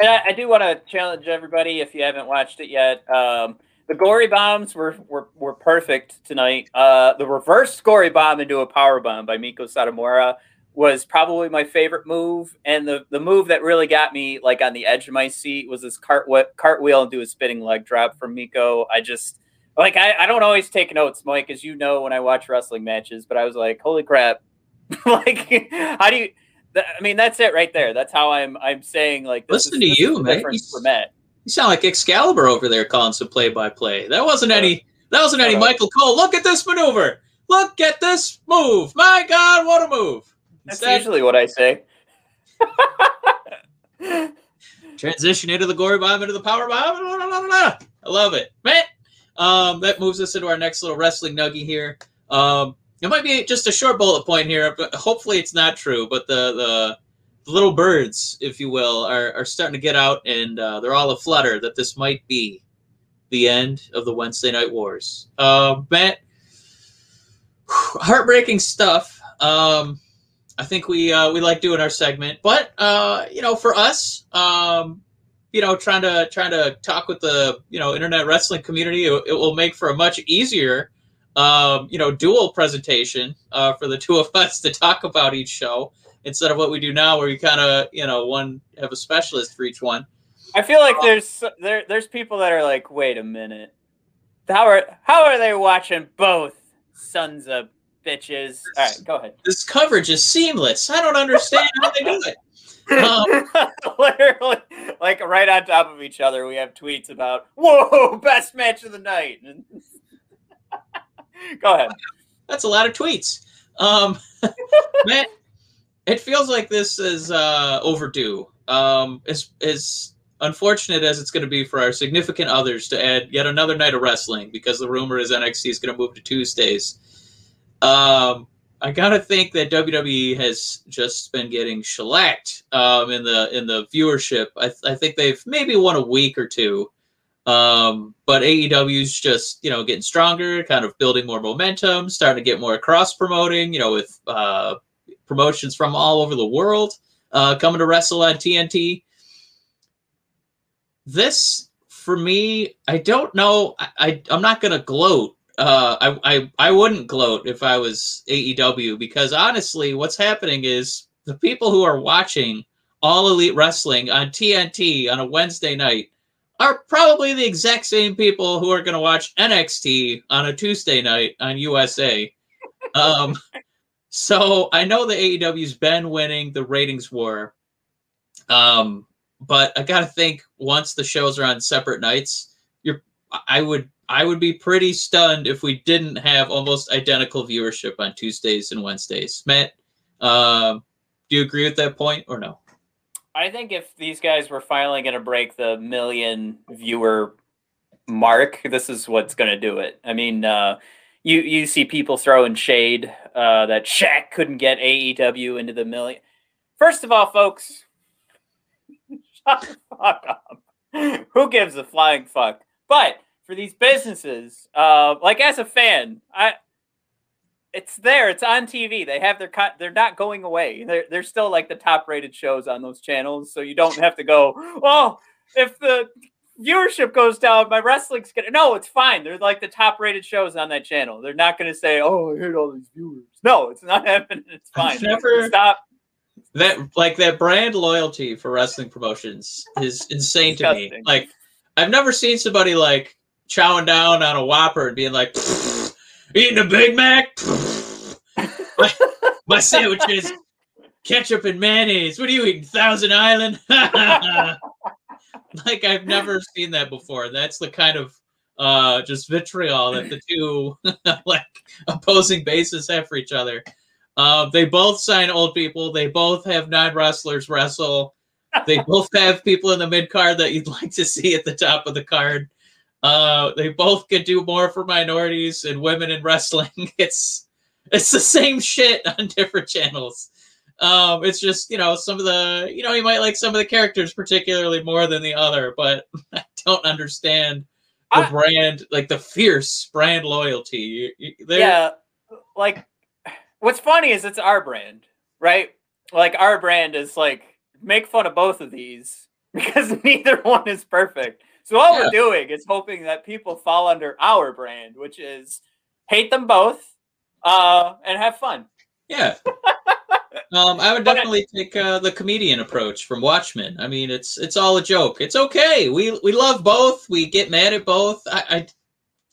And 0.00 0.08
I, 0.08 0.30
I 0.30 0.32
do 0.32 0.48
want 0.48 0.64
to 0.64 0.80
challenge 0.90 1.28
everybody 1.28 1.78
if 1.78 1.94
you 1.94 2.02
haven't 2.02 2.26
watched 2.26 2.58
it 2.58 2.68
yet. 2.68 3.08
Um, 3.08 3.60
the 3.88 3.94
gory 3.94 4.26
bombs 4.26 4.74
were 4.74 4.96
were, 5.08 5.28
were 5.34 5.54
perfect 5.54 6.24
tonight. 6.24 6.70
Uh, 6.74 7.14
the 7.14 7.26
reverse 7.26 7.80
gory 7.80 8.10
bomb 8.10 8.40
into 8.40 8.58
a 8.58 8.66
power 8.66 9.00
bomb 9.00 9.26
by 9.26 9.38
Miko 9.38 9.64
Satomura 9.64 10.36
was 10.74 11.04
probably 11.06 11.48
my 11.48 11.64
favorite 11.64 12.06
move, 12.06 12.56
and 12.64 12.86
the 12.86 13.06
the 13.10 13.20
move 13.20 13.48
that 13.48 13.62
really 13.62 13.86
got 13.86 14.12
me 14.12 14.38
like 14.42 14.60
on 14.60 14.72
the 14.72 14.86
edge 14.86 15.08
of 15.08 15.14
my 15.14 15.28
seat 15.28 15.68
was 15.68 15.82
this 15.82 15.96
cart 15.96 16.28
cartwheel 16.56 17.02
into 17.02 17.20
a 17.20 17.26
spinning 17.26 17.60
leg 17.60 17.84
drop 17.84 18.18
from 18.18 18.34
Miko. 18.34 18.86
I 18.92 19.00
just 19.00 19.38
like 19.76 19.96
I, 19.96 20.14
I 20.18 20.26
don't 20.26 20.42
always 20.42 20.68
take 20.68 20.92
notes, 20.94 21.22
Mike, 21.24 21.48
as 21.50 21.62
you 21.62 21.76
know 21.76 22.02
when 22.02 22.12
I 22.12 22.20
watch 22.20 22.48
wrestling 22.48 22.84
matches, 22.84 23.24
but 23.24 23.36
I 23.36 23.44
was 23.44 23.56
like, 23.56 23.80
holy 23.80 24.02
crap. 24.02 24.42
like 25.06 25.70
how 25.72 26.10
do 26.10 26.16
you 26.16 26.28
I 26.76 27.00
mean 27.00 27.16
that's 27.16 27.40
it 27.40 27.54
right 27.54 27.72
there. 27.72 27.94
That's 27.94 28.12
how 28.12 28.32
I'm 28.32 28.56
I'm 28.58 28.82
saying 28.82 29.24
like 29.24 29.50
listen 29.50 29.82
is, 29.82 29.96
to 29.96 30.02
you, 30.02 30.22
man. 30.22 30.42
You, 30.50 30.58
for 30.70 30.80
Matt. 30.80 31.12
You 31.46 31.52
sound 31.52 31.68
like 31.68 31.84
Excalibur 31.84 32.48
over 32.48 32.68
there 32.68 32.84
calling 32.84 33.12
some 33.12 33.28
play 33.28 33.50
by 33.50 33.70
play. 33.70 34.08
That 34.08 34.24
wasn't 34.24 34.50
any 34.50 34.84
that 35.10 35.22
wasn't 35.22 35.42
any 35.42 35.56
Michael 35.56 35.88
Cole. 35.88 36.16
Look 36.16 36.34
at 36.34 36.42
this 36.42 36.66
maneuver. 36.66 37.20
Look 37.48 37.80
at 37.80 38.00
this 38.00 38.40
move. 38.48 38.92
My 38.96 39.24
God, 39.28 39.64
what 39.64 39.86
a 39.86 39.88
move. 39.88 40.24
That's 40.64 40.80
Instead, 40.80 40.98
usually 40.98 41.22
what 41.22 41.36
I 41.36 41.46
say. 41.46 41.84
transition 44.96 45.50
into 45.50 45.66
the 45.66 45.74
gory 45.74 46.00
bomb 46.00 46.22
into 46.22 46.32
the 46.32 46.40
power 46.40 46.68
bomb. 46.68 46.96
I 46.98 47.78
love 48.04 48.34
it. 48.34 48.52
Man, 48.64 48.82
um, 49.36 49.78
that 49.80 50.00
moves 50.00 50.20
us 50.20 50.34
into 50.34 50.48
our 50.48 50.58
next 50.58 50.82
little 50.82 50.96
wrestling 50.96 51.36
nugget 51.36 51.64
here. 51.64 51.98
Um, 52.28 52.74
it 53.00 53.08
might 53.08 53.22
be 53.22 53.44
just 53.44 53.68
a 53.68 53.72
short 53.72 53.98
bullet 53.98 54.26
point 54.26 54.48
here, 54.48 54.74
but 54.76 54.92
hopefully 54.96 55.38
it's 55.38 55.54
not 55.54 55.76
true. 55.76 56.08
But 56.08 56.26
the 56.26 56.52
the, 56.54 56.98
the 57.46 57.52
little 57.52 57.72
birds, 57.72 58.36
if 58.40 58.58
you 58.58 58.68
will, 58.68 59.04
are, 59.04 59.32
are 59.32 59.44
starting 59.44 59.74
to 59.74 59.80
get 59.80 59.96
out, 59.96 60.20
and 60.26 60.58
uh, 60.58 60.80
they're 60.80 60.94
all 60.94 61.12
aflutter 61.12 61.60
that 61.60 61.76
this 61.76 61.96
might 61.96 62.26
be 62.26 62.62
the 63.30 63.48
end 63.48 63.88
of 63.94 64.04
the 64.04 64.12
Wednesday 64.12 64.50
Night 64.50 64.70
Wars. 64.70 65.28
Uh, 65.38 65.82
Matt, 65.90 66.18
heartbreaking 67.68 68.58
stuff. 68.58 69.20
Um, 69.40 70.00
I 70.58 70.64
think 70.64 70.88
we 70.88 71.12
uh, 71.12 71.32
we 71.32 71.40
like 71.40 71.60
doing 71.60 71.80
our 71.80 71.90
segment, 71.90 72.40
but 72.42 72.72
uh, 72.78 73.26
you 73.30 73.42
know, 73.42 73.54
for 73.54 73.74
us, 73.74 74.24
um, 74.32 75.02
you 75.52 75.60
know, 75.60 75.76
trying 75.76 76.02
to 76.02 76.28
trying 76.32 76.50
to 76.50 76.76
talk 76.82 77.06
with 77.06 77.20
the 77.20 77.58
you 77.70 77.78
know 77.78 77.94
internet 77.94 78.26
wrestling 78.26 78.62
community, 78.62 79.04
it, 79.04 79.22
it 79.26 79.32
will 79.34 79.54
make 79.54 79.74
for 79.74 79.90
a 79.90 79.94
much 79.94 80.18
easier, 80.26 80.90
um, 81.36 81.86
you 81.90 81.98
know, 81.98 82.10
dual 82.10 82.52
presentation 82.52 83.36
uh, 83.52 83.74
for 83.74 83.86
the 83.86 83.98
two 83.98 84.16
of 84.16 84.30
us 84.34 84.60
to 84.62 84.72
talk 84.72 85.04
about 85.04 85.32
each 85.34 85.50
show 85.50 85.92
instead 86.26 86.50
of 86.50 86.58
what 86.58 86.70
we 86.70 86.78
do 86.78 86.92
now, 86.92 87.16
where 87.16 87.28
we 87.28 87.38
kind 87.38 87.60
of 87.60 87.88
you 87.92 88.06
know 88.06 88.26
one 88.26 88.60
have 88.78 88.92
a 88.92 88.96
specialist 88.96 89.56
for 89.56 89.64
each 89.64 89.80
one. 89.80 90.06
I 90.54 90.62
feel 90.62 90.80
like 90.80 90.96
there's 91.00 91.42
there 91.60 91.84
there's 91.88 92.06
people 92.06 92.38
that 92.38 92.52
are 92.52 92.62
like, 92.62 92.90
wait 92.90 93.16
a 93.16 93.24
minute, 93.24 93.74
how 94.48 94.66
are 94.66 94.98
how 95.02 95.24
are 95.24 95.38
they 95.38 95.54
watching 95.54 96.06
both 96.16 96.54
sons 96.92 97.48
of 97.48 97.68
bitches? 98.04 98.60
All 98.76 98.84
right, 98.84 99.00
go 99.04 99.16
ahead. 99.16 99.34
This 99.44 99.64
coverage 99.64 100.10
is 100.10 100.22
seamless. 100.22 100.90
I 100.90 101.00
don't 101.00 101.16
understand 101.16 101.68
how 101.82 101.90
they 101.90 102.04
do 102.04 102.22
it. 102.26 102.36
Um, 102.88 103.26
Literally, 103.98 104.58
like 105.00 105.20
right 105.20 105.48
on 105.48 105.64
top 105.64 105.90
of 105.90 106.02
each 106.02 106.20
other, 106.20 106.46
we 106.46 106.56
have 106.56 106.74
tweets 106.74 107.08
about 107.10 107.46
"Whoa, 107.54 108.18
best 108.18 108.54
match 108.54 108.84
of 108.84 108.92
the 108.92 108.98
night." 108.98 109.40
Go 111.60 111.74
ahead. 111.74 111.90
That's 112.48 112.64
a 112.64 112.68
lot 112.68 112.86
of 112.86 112.92
tweets. 112.92 113.44
Um, 113.78 114.18
man, 115.04 115.26
it 116.06 116.20
feels 116.20 116.48
like 116.48 116.68
this 116.68 116.98
is 116.98 117.30
uh, 117.30 117.80
overdue. 117.82 118.48
Um, 118.68 119.22
as 119.26 119.50
as 119.60 120.14
unfortunate 120.40 121.02
as 121.02 121.20
it's 121.20 121.30
going 121.30 121.44
to 121.44 121.48
be 121.48 121.64
for 121.64 121.80
our 121.80 121.92
significant 121.92 122.50
others 122.50 122.88
to 122.88 123.04
add 123.04 123.28
yet 123.30 123.46
another 123.46 123.76
night 123.76 123.94
of 123.94 124.02
wrestling, 124.02 124.50
because 124.50 124.78
the 124.78 124.88
rumor 124.88 125.18
is 125.18 125.32
NXT 125.32 125.70
is 125.70 125.78
going 125.78 125.94
to 125.94 125.98
move 125.98 126.14
to 126.14 126.20
Tuesdays. 126.20 126.98
Um, 127.82 128.46
I 128.80 128.92
gotta 128.92 129.18
think 129.18 129.52
that 129.52 129.70
WWE 129.70 130.36
has 130.36 130.80
just 130.88 131.32
been 131.32 131.48
getting 131.48 131.82
shellacked 131.82 132.64
um, 132.72 133.10
in 133.10 133.24
the 133.24 133.56
in 133.56 133.66
the 133.66 133.86
viewership. 133.86 134.48
I, 134.56 134.68
th- 134.68 134.84
I 134.84 134.94
think 134.94 135.16
they've 135.16 135.42
maybe 135.46 135.76
won 135.76 135.96
a 135.96 136.06
week 136.06 136.36
or 136.36 136.46
two, 136.46 136.90
um, 137.46 138.14
but 138.26 138.42
AEW's 138.42 139.18
just 139.18 139.64
you 139.64 139.70
know 139.70 139.82
getting 139.82 140.02
stronger, 140.02 140.62
kind 140.62 140.84
of 140.84 140.96
building 140.98 141.26
more 141.26 141.40
momentum, 141.40 142.10
starting 142.10 142.44
to 142.44 142.50
get 142.50 142.60
more 142.60 142.76
cross 142.76 143.14
promoting. 143.14 143.72
You 143.72 143.78
know, 143.78 143.92
with 143.92 144.20
uh, 144.26 144.74
promotions 145.26 145.74
from 145.74 145.94
all 145.94 146.22
over 146.22 146.34
the 146.34 146.46
world 146.46 146.94
uh, 147.32 147.56
coming 147.56 147.78
to 147.78 147.86
wrestle 147.86 148.22
on 148.22 148.36
TNT. 148.36 149.02
This 151.04 151.70
for 151.88 152.16
me, 152.16 152.76
I 152.88 152.98
don't 152.98 153.34
know. 153.34 153.74
I, 153.78 153.88
I 153.98 154.22
I'm 154.30 154.42
not 154.42 154.60
gonna 154.60 154.80
gloat 154.80 155.36
uh, 155.58 155.96
I, 156.00 156.36
I 156.36 156.52
I 156.58 156.70
wouldn't 156.70 157.06
gloat 157.06 157.46
if 157.46 157.62
I 157.62 157.78
was 157.78 158.22
AEW 158.28 158.98
because 158.98 159.32
honestly, 159.32 159.94
what's 159.94 160.16
happening 160.16 160.64
is 160.64 161.06
the 161.24 161.34
people 161.34 161.70
who 161.70 161.82
are 161.82 162.00
watching 162.00 162.64
All 163.02 163.28
Elite 163.28 163.54
Wrestling 163.54 164.10
on 164.10 164.28
TNT 164.28 165.10
on 165.10 165.18
a 165.18 165.26
Wednesday 165.26 165.74
night 165.74 166.10
are 166.60 166.84
probably 166.88 167.32
the 167.32 167.44
exact 167.44 167.86
same 167.86 168.14
people 168.16 168.58
who 168.58 168.70
are 168.70 168.82
going 168.82 168.94
to 168.94 169.00
watch 169.00 169.34
NXT 169.36 170.22
on 170.30 170.46
a 170.46 170.54
Tuesday 170.54 171.02
night 171.02 171.36
on 171.40 171.58
USA. 171.58 172.32
Um, 172.94 173.36
so 174.16 174.70
I 174.72 174.86
know 174.86 175.04
the 175.04 175.14
AEW's 175.14 175.74
been 175.74 176.08
winning 176.08 176.50
the 176.50 176.64
ratings 176.64 177.12
war, 177.12 177.54
um, 178.48 179.06
but 179.42 179.78
I 179.78 179.82
got 179.82 180.00
to 180.00 180.06
think 180.06 180.42
once 180.56 180.94
the 180.94 181.04
shows 181.04 181.38
are 181.38 181.44
on 181.44 181.60
separate 181.60 182.00
nights, 182.00 182.56
you're 182.82 183.02
I 183.46 183.60
would 183.60 183.90
I 184.08 184.24
would 184.24 184.40
be 184.40 184.54
pretty 184.54 184.94
stunned 184.94 185.46
if 185.46 185.62
we 185.62 185.82
didn't 185.84 186.16
have 186.16 186.50
almost 186.50 186.90
identical 186.92 187.46
viewership 187.46 187.92
on 187.98 188.14
Tuesdays 188.14 188.72
and 188.72 188.82
Wednesdays. 188.82 189.42
Matt, 189.44 189.74
um, 190.22 190.82
do 191.28 191.36
you 191.36 191.42
agree 191.42 191.64
with 191.64 191.76
that 191.76 191.98
point 191.98 192.24
or 192.26 192.38
no? 192.38 192.60
I 193.34 193.50
think 193.50 193.70
if 193.70 193.94
these 193.96 194.18
guys 194.18 194.48
were 194.48 194.62
finally 194.62 195.02
going 195.02 195.12
to 195.12 195.20
break 195.20 195.56
the 195.56 195.76
million 195.76 196.60
viewer 196.70 197.36
mark, 198.08 198.62
this 198.64 198.88
is 198.88 199.06
what's 199.10 199.34
going 199.34 199.50
to 199.50 199.60
do 199.60 199.76
it. 199.76 200.00
I 200.02 200.14
mean, 200.14 200.42
uh, 200.42 200.78
you 201.26 201.40
you 201.40 201.66
see 201.66 201.84
people 201.84 202.16
throwing 202.16 202.54
shade 202.54 203.12
uh, 203.34 203.66
that 203.66 203.84
Shaq 203.84 204.30
couldn't 204.30 204.58
get 204.58 204.78
AEW 204.78 205.58
into 205.58 205.72
the 205.72 205.84
million. 205.84 206.20
First 206.78 207.02
of 207.02 207.10
all, 207.10 207.32
folks, 207.32 207.84
shut 209.10 209.62
the 209.62 209.96
fuck 209.96 210.24
up. 210.28 210.62
Who 211.34 211.50
gives 211.50 211.74
a 211.74 211.82
flying 211.82 212.26
fuck? 212.26 212.60
But 212.88 213.16
for 213.44 213.56
these 213.56 213.74
businesses, 213.74 214.68
uh, 214.72 215.16
like 215.20 215.40
as 215.40 215.58
a 215.58 215.64
fan, 215.64 216.20
I 216.32 216.54
it's 217.72 217.96
there. 217.96 218.30
It's 218.30 218.44
on 218.44 218.68
TV. 218.68 219.04
They 219.04 219.18
have 219.18 219.40
their 219.40 219.48
cut. 219.48 219.74
They're 219.80 219.90
not 219.90 220.16
going 220.16 220.44
away. 220.44 220.84
They're 220.84 221.06
they're 221.10 221.24
still 221.24 221.50
like 221.50 221.68
the 221.68 221.74
top 221.74 222.06
rated 222.06 222.36
shows 222.36 222.68
on 222.68 222.82
those 222.82 223.00
channels. 223.00 223.52
So 223.52 223.62
you 223.62 223.74
don't 223.74 223.98
have 223.98 224.14
to 224.16 224.24
go. 224.24 224.54
Oh, 224.56 225.18
if 225.56 225.76
the 225.80 226.08
viewership 226.60 227.12
goes 227.12 227.38
down, 227.38 227.68
my 227.68 227.80
wrestling's 227.80 228.32
gonna. 228.32 228.50
No, 228.50 228.74
it's 228.74 228.88
fine. 228.88 229.24
They're 229.24 229.38
like 229.38 229.60
the 229.60 229.68
top 229.68 230.00
rated 230.00 230.24
shows 230.24 230.56
on 230.56 230.68
that 230.70 230.84
channel. 230.84 231.20
They're 231.20 231.34
not 231.34 231.58
gonna 231.58 231.74
say, 231.74 232.00
"Oh, 232.00 232.34
I 232.34 232.38
hate 232.38 232.54
all 232.54 232.72
these 232.72 232.88
viewers." 232.94 233.24
No, 233.42 233.70
it's 233.70 233.82
not 233.82 234.06
happening. 234.08 234.44
It's 234.50 234.70
fine. 234.70 234.98
never 235.02 235.46
stop. 235.48 235.80
That 236.54 236.78
like 236.96 237.16
that 237.16 237.38
brand 237.38 237.74
loyalty 237.74 238.36
for 238.36 238.50
wrestling 238.50 238.90
promotions 238.90 239.64
is 239.80 240.06
insane 240.10 240.56
to 240.56 240.72
me. 240.72 241.02
Like 241.04 241.28
I've 241.76 241.90
never 241.90 242.12
seen 242.12 242.38
somebody 242.38 242.74
like 242.74 243.16
chowing 243.48 243.86
down 243.86 244.22
on 244.22 244.36
a 244.36 244.44
Whopper 244.44 244.88
and 244.88 244.96
being 244.96 245.12
like, 245.12 245.36
eating 246.34 246.58
a 246.58 246.64
Big 246.64 246.96
Mac. 246.96 247.28
my, 248.78 248.92
my 249.46 249.60
sandwich 249.60 250.02
is 250.08 250.32
ketchup 251.04 251.44
and 251.44 251.60
mayonnaise. 251.60 252.18
What 252.18 252.28
are 252.28 252.32
you 252.32 252.44
eating? 252.46 252.64
Thousand 252.64 253.12
Island? 253.12 253.60
like 255.66 255.84
I've 255.84 256.06
never 256.06 256.40
seen 256.54 256.70
that 256.72 256.90
before. 256.90 257.30
That's 257.30 257.58
the 257.58 257.68
kind 257.68 257.96
of 257.96 258.14
uh 258.58 259.02
just 259.02 259.28
vitriol 259.28 259.92
that 259.92 260.08
the 260.08 260.20
two 260.28 260.78
like 261.26 261.42
opposing 261.88 262.42
bases 262.42 262.88
have 262.88 263.06
for 263.08 263.16
each 263.16 263.32
other. 263.32 263.62
Uh, 264.16 264.48
they 264.48 264.64
both 264.64 264.98
sign 264.98 265.30
old 265.30 265.54
people. 265.54 265.92
They 265.92 266.06
both 266.06 266.44
have 266.46 266.70
nine 266.70 266.94
wrestlers 266.94 267.48
wrestle. 267.48 268.14
They 268.66 268.78
both 268.86 269.08
have 269.14 269.44
people 269.44 269.72
in 269.72 269.78
the 269.78 269.86
mid 269.86 270.08
card 270.08 270.38
that 270.38 270.54
you'd 270.54 270.66
like 270.66 270.90
to 270.92 271.04
see 271.04 271.34
at 271.34 271.44
the 271.44 271.54
top 271.54 271.86
of 271.86 271.94
the 271.94 272.04
card. 272.04 272.48
Uh, 273.02 273.52
they 273.56 273.68
both 273.68 274.08
could 274.08 274.24
do 274.24 274.42
more 274.44 274.70
for 274.70 274.84
minorities 274.84 275.64
and 275.64 275.80
women 275.80 276.10
in 276.10 276.22
wrestling. 276.22 276.70
It's 276.98 277.46
it's 277.92 278.10
the 278.10 278.18
same 278.18 278.58
shit 278.58 279.06
on 279.06 279.28
different 279.28 279.68
channels. 279.68 280.30
Um, 280.78 281.24
it's 281.24 281.40
just 281.40 281.70
you 281.70 281.78
know 281.78 281.96
some 281.96 282.18
of 282.18 282.24
the 282.24 282.70
you 282.72 282.82
know 282.82 282.92
you 282.92 283.02
might 283.02 283.20
like 283.20 283.36
some 283.36 283.48
of 283.48 283.54
the 283.54 283.64
characters 283.64 284.12
particularly 284.12 284.82
more 284.82 285.06
than 285.06 285.22
the 285.22 285.34
other, 285.34 285.72
but 285.76 286.06
I 286.34 286.44
don't 286.64 286.84
understand 286.84 287.64
the 288.12 288.18
I- 288.18 288.30
brand 288.30 288.86
like 288.90 289.08
the 289.08 289.18
fierce 289.18 289.88
brand 289.92 290.24
loyalty. 290.24 291.12
You- 291.18 291.32
you- 291.38 291.46
yeah 291.48 291.90
like 292.56 292.84
what's 293.60 293.80
funny 293.80 294.10
is 294.10 294.24
it's 294.24 294.38
our 294.38 294.62
brand 294.62 295.06
right 295.40 295.70
like 296.12 296.34
our 296.38 296.60
brand 296.60 296.94
is 296.94 297.16
like 297.16 297.42
make 297.82 298.06
fun 298.06 298.26
of 298.26 298.34
both 298.34 298.60
of 298.60 298.70
these 298.70 299.28
because 299.54 299.92
neither 300.04 300.36
one 300.42 300.66
is 300.68 300.84
perfect 300.84 301.42
so 301.64 301.78
all 301.78 301.98
Yeah. 301.98 302.04
we're 302.06 302.10
doing 302.10 302.50
is 302.50 302.64
hoping 302.66 303.04
that 303.04 303.24
people 303.24 303.56
fall 303.56 303.88
under 303.88 304.16
our 304.20 304.52
brand 304.52 304.94
which 304.96 305.18
is 305.18 305.60
hate 306.08 306.30
them 306.30 306.46
both 306.46 306.80
uh 307.44 307.94
and 308.04 308.18
have 308.18 308.38
fun 308.38 308.66
Yeah. 309.08 309.36
um, 310.52 310.80
I 310.80 310.92
would 310.92 311.04
definitely 311.04 311.46
take 311.54 311.74
uh, 311.76 311.98
the 311.98 312.12
comedian 312.12 312.60
approach 312.60 313.06
from 313.06 313.20
Watchmen. 313.20 313.76
I 313.78 313.88
mean, 313.88 314.10
it's 314.10 314.38
it's 314.38 314.56
all 314.56 314.76
a 314.76 314.82
joke. 314.82 315.20
It's 315.20 315.36
okay. 315.36 315.88
We 315.88 316.18
we 316.22 316.32
love 316.32 316.62
both. 316.62 317.08
We 317.08 317.26
get 317.26 317.50
mad 317.50 317.72
at 317.72 317.84
both. 317.84 318.22
I, 318.30 318.44
I 318.50 318.66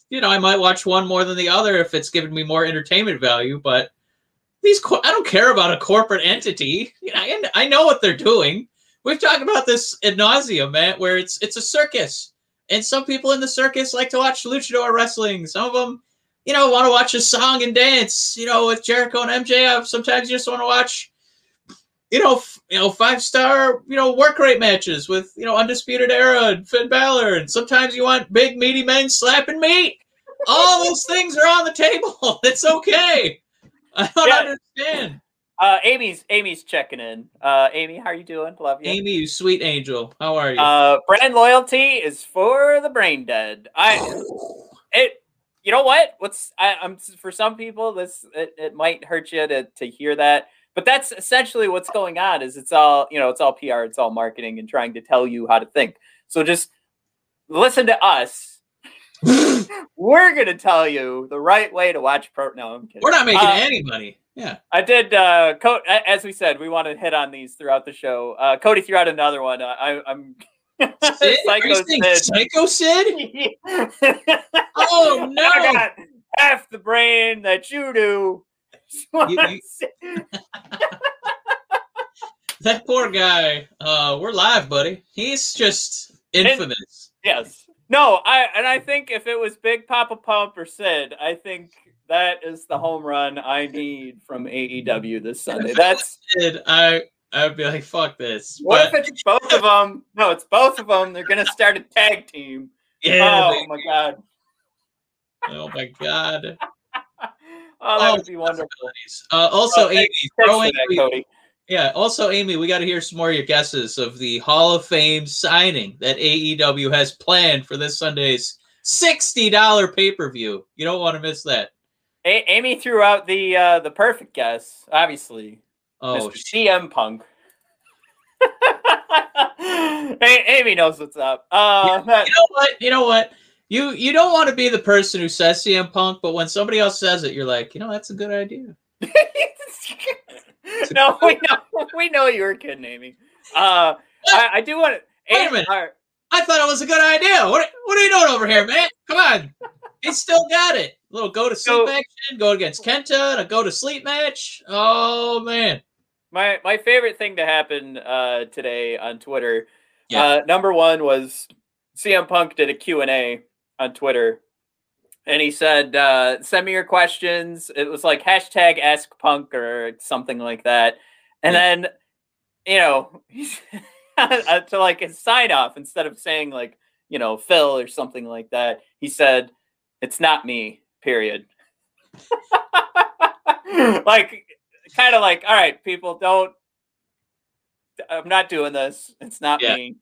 you 0.10 0.22
know, 0.22 0.30
I 0.30 0.38
might 0.38 0.60
watch 0.60 0.86
one 0.86 1.08
more 1.08 1.24
than 1.24 1.38
the 1.38 1.50
other 1.50 1.78
if 1.78 1.94
it's 1.94 2.10
giving 2.10 2.34
me 2.34 2.44
more 2.44 2.66
entertainment 2.66 3.20
value. 3.20 3.60
But 3.60 3.92
these, 4.62 4.80
co- 4.80 5.02
I 5.04 5.12
don't 5.12 5.28
care 5.28 5.52
about 5.52 5.74
a 5.74 5.78
corporate 5.78 6.22
entity. 6.24 6.94
You 7.02 7.14
know, 7.14 7.20
I, 7.20 7.44
I 7.56 7.68
know 7.68 7.86
what 7.86 8.02
they're 8.02 8.16
doing. 8.16 8.68
We've 9.04 9.20
talked 9.20 9.42
about 9.42 9.66
this 9.66 9.98
ad 10.04 10.18
nauseum, 10.18 10.72
man. 10.72 11.00
Where 11.00 11.18
it's 11.18 11.38
it's 11.42 11.58
a 11.58 11.62
circus, 11.62 12.34
and 12.70 12.84
some 12.84 13.06
people 13.06 13.32
in 13.32 13.42
the 13.42 13.48
circus 13.48 13.94
like 13.94 14.10
to 14.12 14.18
watch 14.18 14.44
luchador 14.44 14.94
wrestling. 14.94 15.48
Some 15.48 15.66
of 15.66 15.74
them 15.74 16.04
you 16.46 16.54
know, 16.54 16.70
want 16.70 16.86
to 16.86 16.90
watch 16.92 17.14
a 17.14 17.22
song 17.22 17.64
and 17.64 17.74
dance, 17.74 18.36
you 18.38 18.46
know, 18.46 18.68
with 18.68 18.84
Jericho 18.84 19.22
and 19.24 19.46
MJF. 19.46 19.86
Sometimes 19.86 20.30
you 20.30 20.36
just 20.36 20.48
want 20.48 20.62
to 20.62 20.66
watch, 20.66 21.12
you 22.12 22.20
know, 22.22 22.36
f- 22.36 22.60
you 22.70 22.78
know, 22.78 22.90
five 22.90 23.22
star, 23.24 23.82
you 23.88 23.96
know, 23.96 24.14
work 24.14 24.40
rate 24.40 24.60
matches 24.60 25.08
with, 25.08 25.32
you 25.38 25.46
know, 25.46 25.56
Undisputed 25.56 26.12
Era 26.12 26.48
and 26.50 26.68
Finn 26.68 26.90
Balor. 26.90 27.36
And 27.36 27.50
sometimes 27.50 27.96
you 27.96 28.04
want 28.04 28.32
big 28.34 28.58
meaty 28.58 28.84
men 28.84 29.10
slapping 29.10 29.60
meat. 29.60 29.98
All 30.48 30.84
those 30.84 31.06
things 31.06 31.38
are 31.38 31.48
on 31.48 31.66
the 31.66 31.72
table. 31.74 32.40
It's 32.44 32.66
okay. 32.66 33.42
I 33.96 34.10
don't 34.16 34.28
Yeah. 34.28 34.56
understand. 34.80 35.22
uh 35.60 35.78
amy's 35.84 36.26
amy's 36.32 36.64
checking 36.64 37.00
in 37.00 37.30
uh 37.40 37.70
amy 37.74 37.96
how 37.98 38.06
are 38.08 38.16
you 38.16 38.24
doing 38.24 38.56
love 38.60 38.82
you 38.82 38.90
Amy, 38.90 39.12
you 39.12 39.28
sweet 39.28 39.62
angel. 39.62 40.12
How 40.20 40.36
are 40.36 40.52
you? 40.52 40.60
uh 40.60 40.98
brand 41.08 41.36
loyalty 41.36 41.94
is 41.98 42.24
for 42.24 42.80
the 42.82 42.90
brain 42.90 43.24
dead 43.26 43.70
i 43.76 44.02
it 44.94 45.23
you 45.64 45.72
know 45.72 45.84
what 45.84 46.16
what's 46.20 46.52
I, 46.58 46.76
i'm 46.82 46.98
for 46.98 47.32
some 47.32 47.56
people 47.56 47.94
this 47.94 48.26
it, 48.36 48.54
it 48.58 48.74
might 48.74 49.06
hurt 49.06 49.32
you 49.32 49.48
to, 49.48 49.64
to 49.64 49.88
hear 49.88 50.16
that 50.16 50.50
but 50.76 50.86
that's 50.86 51.12
essentially 51.12 51.68
what's 51.68 51.90
going 51.90 52.18
on 52.18 52.42
is 52.42 52.58
it's 52.58 52.72
all 52.72 53.08
you 53.12 53.20
know 53.20 53.30
it's 53.30 53.42
all 53.42 53.54
pr 53.54 53.84
it's 53.84 53.98
all 53.98 54.12
marketing 54.12 54.60
and 54.60 54.68
trying 54.68 54.94
to 54.94 55.02
tell 55.02 55.26
you 55.26 55.48
how 55.48 55.60
to 55.60 55.66
think 55.66 55.96
so 56.28 56.44
just 56.44 56.70
listen 57.50 57.88
to 57.88 58.04
us 58.04 58.60
we're 59.96 60.36
gonna 60.36 60.58
tell 60.58 60.88
you 60.88 61.28
the 61.30 61.40
right 61.40 61.74
way 61.74 61.94
to 61.94 62.02
watch 62.02 62.34
pro 62.34 62.50
no 62.56 62.76
i'm 62.76 62.88
kidding 62.88 63.02
We're 63.02 63.12
not 63.12 63.26
making 63.26 63.48
uh, 63.48 63.54
any 63.56 63.84
money. 63.84 64.20
Yeah. 64.36 64.58
I 64.72 64.82
did. 64.82 65.14
Uh, 65.14 65.56
Co- 65.62 65.82
as 65.88 66.24
we 66.24 66.32
said, 66.32 66.60
we 66.60 66.68
want 66.68 66.88
to 66.88 66.98
hit 66.98 67.14
on 67.14 67.32
these 67.32 67.54
throughout 67.56 67.86
the 67.86 67.94
show. 67.94 68.34
Uh, 68.34 68.58
Cody 68.58 68.82
threw 68.82 68.98
out 68.98 69.08
another 69.08 69.42
one. 69.44 69.62
Uh, 69.62 69.76
I, 69.80 70.02
I'm 70.08 70.36
Sid? 70.82 70.94
You 71.22 71.38
Psycho 71.46 71.74
saying 71.74 72.04
Sid. 72.04 72.26
Psycho 72.26 72.66
Sid? 72.68 73.56
Oh 74.76 75.30
no! 75.32 75.44
I 75.54 75.74
got 75.74 75.92
half 76.38 76.70
the 76.70 76.78
brain 76.80 77.42
that 77.44 77.70
you 77.72 77.94
do. 77.94 78.46
You- 79.14 79.60
That 82.62 82.86
poor 82.88 83.12
guy. 83.12 83.68
Uh, 83.82 84.18
we're 84.22 84.32
live, 84.32 84.70
buddy. 84.70 85.04
He's 85.14 85.54
just 85.54 86.12
infamous. 86.32 87.12
yes. 87.24 87.66
No, 87.90 88.22
I 88.26 88.48
and 88.56 88.66
I 88.66 88.80
think 88.80 89.12
if 89.12 89.28
it 89.28 89.38
was 89.38 89.58
Big 89.58 89.86
Papa 89.86 90.16
Pump 90.16 90.58
or 90.58 90.66
Sid, 90.66 91.14
I 91.20 91.36
think 91.36 91.72
that 92.08 92.38
is 92.46 92.66
the 92.66 92.78
home 92.80 93.04
run 93.04 93.38
I 93.38 93.68
need 93.68 94.22
from 94.26 94.46
AEW 94.46 95.22
this 95.22 95.42
Sunday. 95.42 95.74
That's 95.74 96.20
Sid, 96.30 96.62
I 96.66 97.02
I'd 97.34 97.58
be 97.58 97.66
like, 97.66 97.84
fuck 97.84 98.18
this. 98.18 98.60
what 98.62 98.92
But 98.92 99.00
if 99.02 99.10
it's 99.10 99.24
both 99.24 99.52
of 99.54 99.62
them? 99.64 100.04
No, 100.16 100.30
it's 100.32 100.44
both 100.46 100.80
of 100.80 100.88
them. 100.88 101.14
They're 101.14 101.26
gonna 101.26 101.46
start 101.48 101.78
a 101.78 101.82
tag 101.82 102.28
team. 102.28 102.70
yeah, 103.04 103.52
oh 103.54 103.66
my 103.68 103.78
god. 103.88 104.24
oh 105.50 105.70
my 105.74 105.86
god. 106.00 106.58
Oh, 107.86 108.00
that 108.00 108.12
Oh, 108.12 108.16
would 108.16 108.26
be 108.26 108.38
wonderful. 108.38 108.70
Uh, 109.34 109.50
also, 109.52 109.88
Oh, 109.88 109.92
Amy, 109.92 110.08
thanks 110.38 110.72
in 110.90 110.98
Cody. 110.98 111.26
Yeah. 111.68 111.92
Also, 111.96 112.30
Amy, 112.30 112.56
we 112.56 112.66
got 112.66 112.78
to 112.80 112.86
hear 112.86 113.02
some 113.02 113.18
more 113.18 113.28
of 113.30 113.36
your 113.36 113.44
guesses 113.46 113.98
of 113.98 114.18
the 114.18 114.38
Hall 114.40 114.74
of 114.74 114.86
Fame 114.86 115.26
signing 115.28 115.98
that 116.00 116.16
AEW 116.18 116.94
has 116.94 117.12
planned 117.12 117.68
for 117.68 117.76
this 117.76 118.00
Sunday's 118.00 118.58
sixty 118.84 119.50
dollar 119.50 119.90
pay 119.90 120.12
per 120.12 120.32
view. 120.32 120.66
You 120.78 120.86
don't 120.86 121.02
want 121.02 121.16
to 121.16 121.22
miss 121.22 121.44
that. 121.44 121.72
A- 122.24 122.46
Amy 122.50 122.80
threw 122.80 123.02
out 123.02 123.28
the 123.28 123.58
uh, 123.58 123.80
the 123.80 123.92
perfect 123.92 124.34
guess, 124.34 124.86
obviously. 124.90 125.60
Oh, 126.04 126.30
Mr. 126.30 126.38
CM 126.54 126.92
Punk. 126.92 127.24
Amy 130.22 130.76
knows 130.76 131.00
what's 131.00 131.16
up. 131.16 131.48
Uh, 131.50 132.02
you 132.06 132.06
know 132.06 132.48
what? 132.50 132.82
You 132.82 132.90
know 132.90 133.06
what? 133.06 133.32
You 133.70 133.92
you 133.92 134.12
don't 134.12 134.34
want 134.34 134.50
to 134.50 134.56
be 134.56 134.68
the 134.68 134.80
person 134.80 135.22
who 135.22 135.30
says 135.30 135.64
CM 135.64 135.94
Punk, 135.94 136.20
but 136.22 136.34
when 136.34 136.50
somebody 136.50 136.78
else 136.78 137.00
says 137.00 137.24
it, 137.24 137.34
you're 137.34 137.46
like, 137.46 137.74
you 137.74 137.80
know, 137.80 137.90
that's 137.90 138.10
a 138.10 138.14
good 138.14 138.32
idea. 138.32 138.76
no, 140.92 141.18
we 141.22 141.40
know 141.50 141.58
we 141.98 142.10
know 142.10 142.28
you 142.28 142.44
were 142.44 142.56
kidding, 142.56 142.84
Amy. 142.84 143.16
Uh, 143.56 143.96
I, 144.28 144.50
I 144.56 144.62
do 144.62 144.78
want 144.78 144.96
to. 144.96 145.02
Wait 145.34 145.48
a 145.48 145.52
minute. 145.52 145.68
I 145.70 146.42
thought 146.42 146.60
it 146.60 146.70
was 146.70 146.82
a 146.82 146.86
good 146.86 147.02
idea. 147.02 147.50
What 147.50 147.70
what 147.86 147.98
are 147.98 148.02
you 148.02 148.10
doing 148.10 148.28
over 148.28 148.46
here, 148.46 148.68
man? 148.68 148.90
Come 149.08 149.18
on. 149.18 149.54
He 150.02 150.12
still 150.12 150.46
got 150.50 150.76
it. 150.76 150.98
A 151.12 151.16
little 151.16 151.30
go 151.30 151.48
to 151.48 151.56
sleep 151.56 151.88
So- 151.88 151.90
action, 151.90 152.38
go 152.38 152.52
against 152.52 152.84
Kenta, 152.84 153.34
and 153.34 153.42
a 153.42 153.46
go 153.46 153.64
to 153.64 153.72
sleep 153.72 154.04
match. 154.04 154.62
Oh 154.68 155.40
man. 155.40 155.82
My 156.34 156.60
my 156.64 156.78
favorite 156.78 157.20
thing 157.20 157.36
to 157.36 157.46
happen 157.46 157.98
uh, 157.98 158.46
today 158.46 158.98
on 158.98 159.20
Twitter. 159.20 159.68
Yeah. 160.10 160.24
Uh, 160.24 160.42
number 160.48 160.74
one 160.74 161.04
was 161.04 161.48
CM 161.96 162.28
Punk 162.28 162.56
did 162.56 162.72
a 162.72 162.74
Q 162.74 163.02
and 163.02 163.12
A 163.12 163.42
on 163.78 163.94
Twitter, 163.94 164.42
and 165.28 165.40
he 165.40 165.52
said, 165.52 165.96
uh, 165.96 166.42
"Send 166.42 166.66
me 166.66 166.72
your 166.72 166.86
questions." 166.86 167.70
It 167.76 167.84
was 167.86 168.04
like 168.04 168.24
hashtag 168.24 168.80
Ask 168.82 169.16
Punk 169.20 169.54
or 169.54 169.92
something 170.00 170.40
like 170.40 170.64
that, 170.64 170.96
and 171.44 171.54
then 171.54 171.88
you 172.66 172.80
know 172.80 173.22
to 174.18 174.80
like 174.80 175.02
his 175.02 175.20
sign 175.20 175.52
off 175.52 175.78
instead 175.78 176.08
of 176.08 176.18
saying 176.18 176.50
like 176.50 176.80
you 177.10 177.20
know 177.20 177.38
Phil 177.38 177.78
or 177.78 177.88
something 177.88 178.26
like 178.26 178.50
that, 178.50 178.82
he 179.00 179.08
said, 179.08 179.52
"It's 180.02 180.20
not 180.20 180.48
me." 180.48 180.82
Period. 181.04 181.46
like 184.06 184.46
kind 184.96 185.16
of 185.16 185.22
like, 185.22 185.44
all 185.48 185.56
right, 185.56 185.84
people, 185.84 186.18
don't. 186.18 186.54
I'm 188.10 188.28
not 188.28 188.50
doing 188.50 188.74
this. 188.74 189.14
It's 189.22 189.40
not 189.42 189.62
Yeah. 189.62 189.76
me. 189.76 189.96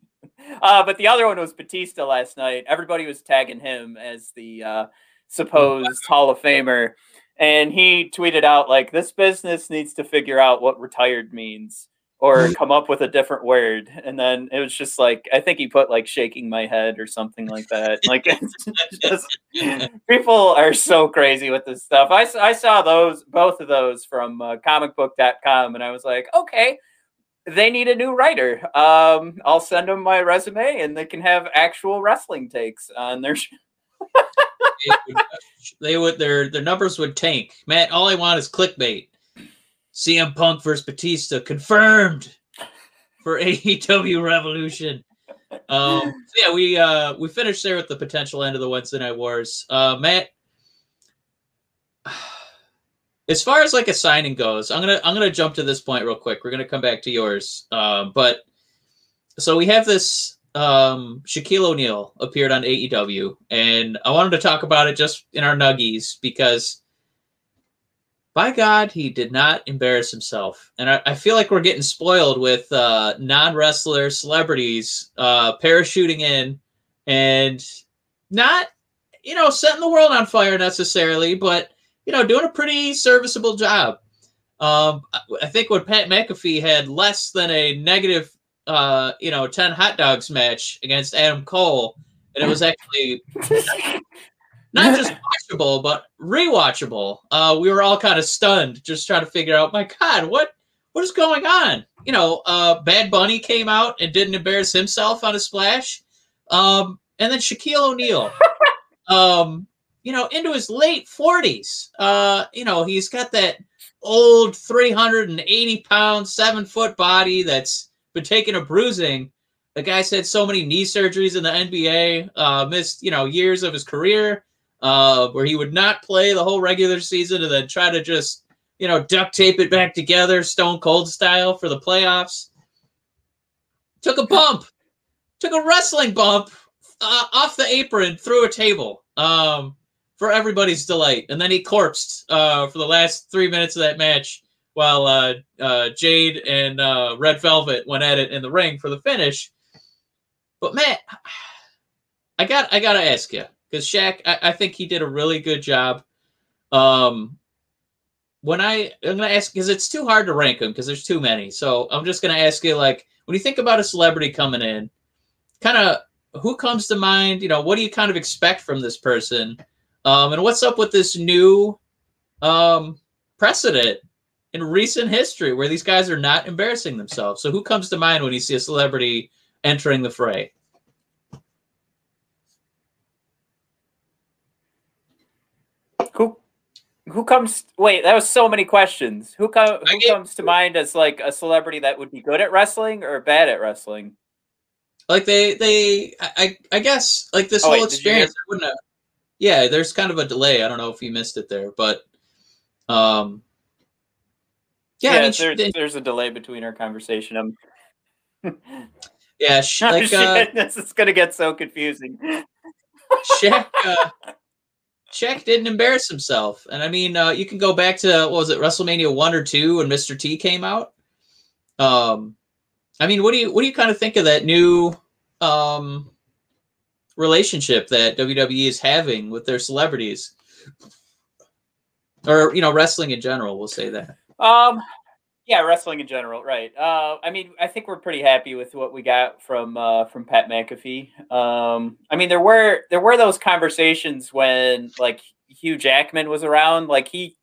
Uh, 0.62 0.84
but 0.84 0.97
the 0.97 1.08
other 1.08 1.25
one 1.25 1.39
was 1.39 1.54
Batista 1.54 2.06
last 2.06 2.38
night. 2.38 2.63
Everybody 2.67 3.06
was 3.06 3.21
tagging 3.21 3.60
him 3.60 3.97
as 3.97 4.32
the 4.36 4.63
uh, 4.63 4.86
supposed 5.27 6.06
Hall 6.08 6.30
of 6.30 6.39
Famer, 6.39 6.93
and 7.38 7.73
he 7.73 8.10
tweeted 8.10 8.43
out 8.43 8.69
like, 8.69 8.91
"This 8.91 9.12
business 9.12 9.69
needs 9.69 9.93
to 9.95 10.04
figure 10.04 10.39
out 10.39 10.62
what 10.62 10.80
retired 10.80 11.34
means." 11.34 11.88
Or 12.24 12.52
come 12.54 12.72
up 12.72 12.88
with 12.88 13.02
a 13.02 13.08
different 13.08 13.44
word, 13.44 13.90
and 14.04 14.18
then 14.20 14.48
it 14.52 14.60
was 14.60 14.76
just 14.76 15.00
like 15.00 15.28
I 15.34 15.40
think 15.40 15.58
he 15.58 15.68
put 15.68 15.90
like 15.90 16.06
shaking 16.06 16.50
my 16.50 16.68
head 16.68 17.00
or 17.00 17.08
something 17.08 17.48
like 17.48 17.68
that. 17.70 18.00
Like 18.08 18.28
just, 19.02 19.26
people 20.08 20.50
are 20.50 20.72
so 20.72 21.08
crazy 21.08 21.50
with 21.50 21.66
this 21.66 21.84
stuff. 21.84 22.10
I, 22.12 22.28
I 22.40 22.54
saw 22.54 22.84
those 22.84 23.24
both 23.24 23.60
of 23.60 23.68
those 23.68 24.06
from 24.06 24.40
uh, 24.40 24.58
comicbook.com 24.58 25.74
and 25.74 25.84
I 25.84 25.90
was 25.90 26.04
like, 26.04 26.28
okay, 26.36 26.78
they 27.48 27.72
need 27.72 27.88
a 27.88 27.96
new 27.96 28.12
writer. 28.14 28.62
Um, 28.78 29.40
I'll 29.44 29.60
send 29.60 29.88
them 29.90 30.04
my 30.04 30.22
resume 30.22 30.82
and 30.82 30.96
they 30.96 31.06
can 31.06 31.22
have 31.22 31.48
actual 31.56 32.04
wrestling 32.04 32.50
takes 32.50 32.92
on 32.96 33.22
their. 33.22 33.36
Sh- 33.36 33.50
It 34.86 35.00
would- 35.08 35.18
they 35.80 35.98
would 35.98 36.18
their 36.20 36.50
their 36.50 36.62
numbers 36.62 37.00
would 37.00 37.16
tank. 37.16 37.54
Matt, 37.68 37.92
all 37.92 38.08
I 38.08 38.16
want 38.16 38.38
is 38.40 38.50
clickbait. 38.50 39.08
CM 39.93 40.36
Punk 40.36 40.63
versus 40.63 40.86
Batista 40.86 41.39
confirmed 41.39 42.36
for 43.23 43.39
AEW 43.41 44.21
Revolution. 44.21 45.04
Um, 45.69 46.01
so 46.01 46.47
yeah, 46.47 46.54
we 46.54 46.77
uh 46.77 47.15
we 47.17 47.27
finished 47.27 47.63
there 47.63 47.75
with 47.75 47.88
the 47.88 47.95
potential 47.95 48.43
end 48.43 48.56
of 48.56 48.62
the 48.62 48.69
Wednesday 48.69 48.99
Night 48.99 49.17
Wars. 49.17 49.65
Uh, 49.69 49.97
Matt, 49.99 50.30
as 53.27 53.43
far 53.43 53.62
as 53.62 53.73
like 53.73 53.88
a 53.88 53.93
signing 53.93 54.36
goes, 54.36 54.71
I'm 54.71 54.82
gonna 54.82 55.01
I'm 55.04 55.13
gonna 55.13 55.30
jump 55.30 55.56
to 55.56 55.63
this 55.63 55.82
point 55.82 56.06
real 56.06 56.15
quick. 56.15 56.43
We're 56.43 56.51
gonna 56.51 56.65
come 56.67 56.82
back 56.82 57.01
to 57.04 57.12
yours, 57.12 57.67
um, 57.71 58.12
but 58.13 58.39
so 59.39 59.58
we 59.58 59.65
have 59.67 59.86
this 59.86 60.38
um 60.56 61.21
Shaquille 61.25 61.69
O'Neal 61.69 62.13
appeared 62.19 62.51
on 62.51 62.63
AEW, 62.63 63.36
and 63.49 63.97
I 64.06 64.12
wanted 64.12 64.32
to 64.32 64.39
talk 64.39 64.63
about 64.63 64.88
it 64.88 64.95
just 64.95 65.25
in 65.34 65.43
our 65.43 65.56
nuggies 65.56 66.15
because 66.21 66.81
by 68.34 68.52
God, 68.52 68.91
he 68.91 69.10
did 69.10 69.32
not 69.32 69.62
embarrass 69.67 70.12
himself. 70.12 70.72
And 70.78 70.89
I, 70.89 71.02
I 71.06 71.15
feel 71.15 71.36
like 71.36 71.52
we're 71.52 71.60
getting 71.62 71.82
spoiled 71.82 72.39
with 72.39 72.72
uh 72.72 73.15
non-wrestler 73.20 74.10
celebrities 74.10 75.12
uh 75.17 75.58
parachuting 75.58 76.20
in 76.20 76.60
and 77.08 77.63
not, 78.30 78.67
you 79.24 79.36
know, 79.36 79.50
setting 79.50 79.82
the 79.82 79.89
world 79.89 80.12
on 80.12 80.26
fire 80.26 80.58
necessarily, 80.58 81.36
but 81.36 81.70
you 82.06 82.13
know, 82.13 82.26
doing 82.26 82.46
a 82.46 82.50
pretty 82.50 82.94
serviceable 82.94 83.56
job. 83.56 84.00
Um, 84.60 85.02
I- 85.13 85.20
I 85.44 85.46
think 85.48 85.70
when 85.70 85.84
Pat 85.84 86.08
McAfee 86.08 86.62
had 86.62 86.88
less 86.88 87.32
than 87.32 87.50
a 87.52 87.78
negative 87.80 88.32
uh, 88.67 89.13
you 89.20 89.32
know, 89.32 89.48
10 89.48 89.72
hot 89.72 89.98
dogs 89.98 90.30
match 90.30 90.80
against 90.84 91.15
Adam 91.15 91.44
Cole, 91.44 91.96
and 92.36 92.46
it 92.46 92.48
was 92.48 92.62
actually 92.62 93.22
not 94.74 94.98
just 94.98 95.14
watchable, 95.14 95.84
but 95.84 96.06
rewatchable. 96.20 97.20
Uh, 97.30 97.58
we 97.60 97.72
were 97.72 97.82
all 97.82 97.98
kind 97.98 98.20
of 98.20 98.26
stunned, 98.26 98.84
just 98.84 99.08
trying 99.08 99.26
to 99.26 99.32
figure 99.32 99.56
out, 99.56 99.74
my 99.74 99.88
God, 100.00 100.26
what 100.26 100.52
what 100.94 101.04
is 101.04 101.12
going 101.12 101.46
on? 101.46 101.86
You 102.06 102.12
know, 102.12 102.42
uh, 102.46 102.82
Bad 102.82 103.10
Bunny 103.12 103.40
came 103.40 103.70
out 103.70 103.96
and 104.02 104.12
didn't 104.12 104.36
embarrass 104.36 104.74
himself 104.74 105.24
on 105.24 105.36
a 105.36 105.40
splash, 105.40 106.04
um, 106.50 107.00
and 107.20 107.32
then 107.32 107.40
Shaquille 107.40 107.92
O'Neal, 107.92 108.32
um, 109.08 109.68
you 110.04 110.12
know, 110.12 110.28
into 110.28 110.54
his 110.54 110.70
late 110.70 111.08
forties. 111.08 111.92
Uh, 111.98 112.46
you 112.54 112.66
know, 112.66 112.84
he's 112.84 113.10
got 113.10 113.32
that 113.32 113.58
old 114.02 114.56
three 114.56 114.92
hundred 114.92 115.30
and 115.30 115.40
eighty 115.42 115.86
pound, 115.90 116.28
seven 116.28 116.66
foot 116.66 116.98
body 116.98 117.44
that's 117.44 117.90
been 118.14 118.24
taking 118.24 118.56
a 118.56 118.62
bruising. 118.62 119.32
The 119.74 119.84
guy's 119.84 120.10
had 120.10 120.26
so 120.26 120.46
many 120.46 120.66
knee 120.66 120.84
surgeries 120.84 121.38
in 121.38 121.44
the 121.44 121.50
NBA, 121.50 122.32
uh, 122.36 122.66
missed 122.66 123.02
you 123.02 123.12
know 123.12 123.26
years 123.26 123.64
of 123.64 123.72
his 123.72 123.86
career 123.86 124.44
uh, 124.82 125.30
where 125.30 125.46
he 125.46 125.56
would 125.56 125.74
not 125.74 126.04
play 126.04 126.34
the 126.34 126.44
whole 126.44 126.62
regular 126.62 127.00
season 127.00 127.44
and 127.44 127.52
then 127.52 127.67
try 127.67 127.89
to 127.89 128.02
just, 128.02 128.46
you 128.80 128.88
know, 128.88 129.04
duct 129.04 129.34
tape 129.34 129.60
it 129.60 129.70
back 129.70 129.94
together, 129.94 130.44
Stone 130.44 130.80
Cold 130.80 131.10
style 131.10 131.58
for 131.58 131.70
the 131.70 131.80
playoffs. 131.80 132.50
Took 134.02 134.17
a 134.17 134.26
bump, 134.26 134.65
took 135.39 135.54
a 135.54 135.67
wrestling 135.67 136.13
bump 136.13 136.50
uh, 137.02 137.26
off 137.34 137.56
the 137.56 137.65
apron 137.65 138.17
through 138.17 138.46
a 138.46 138.52
table 138.52 139.04
um, 139.17 139.76
for 140.17 140.32
everybody's 140.32 140.86
delight. 140.86 141.26
And 141.30 141.39
then 141.39 141.52
he 141.52 141.63
corpsed 141.63 142.26
uh, 142.30 142.67
for 142.67 142.80
the 142.80 142.88
last 142.88 143.32
three 143.32 143.48
minutes 143.48 143.76
of 143.76 143.82
that 143.82 144.00
match 144.00 144.44
while 144.74 145.06
uh, 145.06 145.34
uh, 145.60 145.89
Jade 145.96 146.38
and 146.48 146.80
uh, 146.80 147.15
Red 147.20 147.41
Velvet 147.41 147.88
went 147.88 148.04
at 148.04 148.17
it 148.17 148.32
in 148.32 148.41
the 148.41 148.52
ring 148.52 148.80
for 148.80 148.89
the 148.89 149.02
finish. 149.02 149.52
But 150.60 150.76
Matt, 150.76 151.00
I 152.39 152.46
got 152.46 152.74
I 152.74 152.80
gotta 152.80 153.04
ask 153.04 153.32
you 153.34 153.46
because 153.72 153.88
Shaq, 153.88 154.22
I, 154.26 154.38
I 154.44 154.52
think 154.52 154.76
he 154.76 154.86
did 154.86 155.02
a 155.02 155.08
really 155.08 155.40
good 155.40 155.62
job. 155.62 156.04
Um, 156.72 157.40
when 158.42 158.60
I 158.60 158.92
I'm 159.04 159.18
gonna 159.18 159.28
ask 159.28 159.54
because 159.54 159.70
it's 159.70 159.88
too 159.88 160.06
hard 160.06 160.26
to 160.26 160.34
rank 160.34 160.60
them 160.60 160.72
because 160.72 160.88
there's 160.88 161.04
too 161.04 161.20
many. 161.20 161.50
So 161.50 161.88
I'm 161.92 162.06
just 162.06 162.22
gonna 162.22 162.38
ask 162.38 162.64
you 162.64 162.76
like 162.76 163.08
when 163.26 163.36
you 163.36 163.40
think 163.40 163.58
about 163.58 163.80
a 163.80 163.84
celebrity 163.84 164.32
coming 164.32 164.62
in, 164.62 164.90
kind 165.62 165.78
of 165.78 165.98
who 166.42 166.56
comes 166.56 166.88
to 166.88 166.96
mind? 166.96 167.42
You 167.42 167.50
know, 167.50 167.62
what 167.62 167.76
do 167.76 167.84
you 167.84 167.90
kind 167.90 168.10
of 168.10 168.18
expect 168.18 168.62
from 168.62 168.82
this 168.82 168.98
person? 168.98 169.58
Um, 170.06 170.34
and 170.34 170.42
what's 170.42 170.64
up 170.64 170.78
with 170.78 170.92
this 170.92 171.16
new 171.16 171.80
um 172.42 173.00
precedent 173.38 174.00
in 174.54 174.64
recent 174.64 175.10
history 175.10 175.54
where 175.54 175.68
these 175.68 175.84
guys 175.84 176.10
are 176.10 176.18
not 176.18 176.48
embarrassing 176.48 176.98
themselves. 176.98 177.42
So 177.42 177.52
who 177.52 177.64
comes 177.64 177.90
to 177.90 177.98
mind 177.98 178.24
when 178.24 178.34
you 178.34 178.40
see 178.40 178.56
a 178.56 178.60
celebrity 178.60 179.32
entering 179.64 180.02
the 180.02 180.10
fray? 180.10 180.52
Who 186.14 186.38
who 187.10 187.26
comes 187.26 187.66
wait, 187.78 188.04
that 188.04 188.14
was 188.16 188.30
so 188.30 188.48
many 188.48 188.66
questions. 188.66 189.34
Who, 189.34 189.48
co- 189.50 189.80
who 189.86 190.00
get- 190.00 190.10
comes 190.14 190.36
to 190.36 190.44
mind 190.44 190.76
as 190.78 190.94
like 190.96 191.20
a 191.20 191.32
celebrity 191.32 191.80
that 191.80 191.98
would 192.00 192.12
be 192.12 192.22
good 192.22 192.42
at 192.42 192.52
wrestling 192.52 193.04
or 193.04 193.20
bad 193.22 193.50
at 193.50 193.60
wrestling? 193.60 194.14
Like 195.10 195.26
they 195.26 195.56
they 195.56 196.16
I 196.22 196.30
I, 196.38 196.58
I 196.74 196.80
guess 196.80 197.28
like 197.34 197.50
this 197.50 197.64
Oh, 197.66 197.70
whole 197.72 197.82
wait, 197.82 197.90
did 197.90 198.00
hear- 198.00 198.12
experience. 198.14 198.32
I 198.32 198.44
wouldn't 198.48 198.66
have, 198.66 198.78
yeah, 199.40 199.68
there's 199.68 199.94
kind 199.94 200.12
of 200.12 200.20
a 200.20 200.26
delay. 200.26 200.64
I 200.64 200.68
don't 200.68 200.78
know 200.78 200.90
if 200.92 201.02
you 201.02 201.12
missed 201.12 201.38
it 201.38 201.50
there, 201.50 201.72
but 201.76 202.02
um, 202.88 203.42
yeah, 205.00 205.14
I 205.16 205.22
mean, 205.24 205.32
sh- 205.32 205.40
there's, 205.40 205.58
they- 205.58 205.72
there's 205.74 205.96
a 205.96 206.02
delay 206.02 206.30
between 206.30 206.64
our 206.64 206.74
conversation. 206.74 207.36
I'm 207.36 207.58
yeah, 209.40 209.62
sh- 209.62 209.82
like 209.82 210.14
uh, 210.14 210.36
shit, 210.36 210.54
this 210.54 210.78
is 210.78 210.94
gonna 210.94 211.14
get 211.14 211.34
so 211.34 211.54
confusing. 211.56 212.18
Shaq, 213.42 213.66
uh, 213.84 213.96
Shaq 215.12 215.43
didn't 215.43 215.67
embarrass 215.67 216.08
himself, 216.08 216.65
and 216.71 216.82
I 216.82 216.88
mean, 216.88 217.17
uh, 217.17 217.32
you 217.32 217.45
can 217.45 217.58
go 217.58 217.74
back 217.74 217.97
to 217.97 218.08
what 218.08 218.32
was 218.32 218.50
it 218.50 218.60
WrestleMania 218.60 219.13
one 219.13 219.34
or 219.34 219.43
two 219.43 219.78
when 219.78 219.88
Mr. 219.88 220.17
T 220.17 220.38
came 220.38 220.63
out. 220.63 220.93
Um, 221.80 222.36
I 223.00 223.08
mean, 223.08 223.24
what 223.24 223.32
do 223.32 223.38
you 223.38 223.52
what 223.52 223.62
do 223.62 223.67
you 223.67 223.74
kind 223.74 223.89
of 223.89 223.97
think 223.97 224.15
of 224.15 224.26
that 224.26 224.45
new 224.45 224.95
um 225.41 226.10
relationship 227.17 227.88
that 227.89 228.17
WWE 228.17 228.67
is 228.67 228.80
having 228.80 229.30
with 229.30 229.45
their 229.45 229.60
celebrities, 229.60 230.36
or 232.26 232.54
you 232.56 232.62
know, 232.62 232.71
wrestling 232.71 233.12
in 233.12 233.21
general? 233.21 233.58
We'll 233.58 233.67
say 233.67 233.89
that. 233.89 234.17
Um, 234.39 234.82
yeah, 235.52 235.60
wrestling 235.64 236.00
in 236.00 236.08
general, 236.08 236.42
right? 236.42 236.72
Uh, 236.78 237.18
I 237.22 237.30
mean, 237.30 237.52
I 237.60 237.68
think 237.68 237.86
we're 237.86 237.98
pretty 237.98 238.22
happy 238.22 238.56
with 238.56 238.74
what 238.74 238.94
we 238.94 239.02
got 239.02 239.42
from 239.42 239.76
uh, 239.76 240.06
from 240.06 240.24
Pat 240.24 240.48
McAfee. 240.50 241.10
Um, 241.30 241.98
I 242.10 242.16
mean, 242.16 242.30
there 242.30 242.40
were 242.40 242.84
there 242.90 243.02
were 243.02 243.18
those 243.18 243.38
conversations 243.38 244.32
when 244.32 244.92
like 244.98 245.20
Hugh 245.50 245.78
Jackman 245.78 246.30
was 246.30 246.46
around, 246.46 246.88
like 246.88 247.10
he 247.10 247.36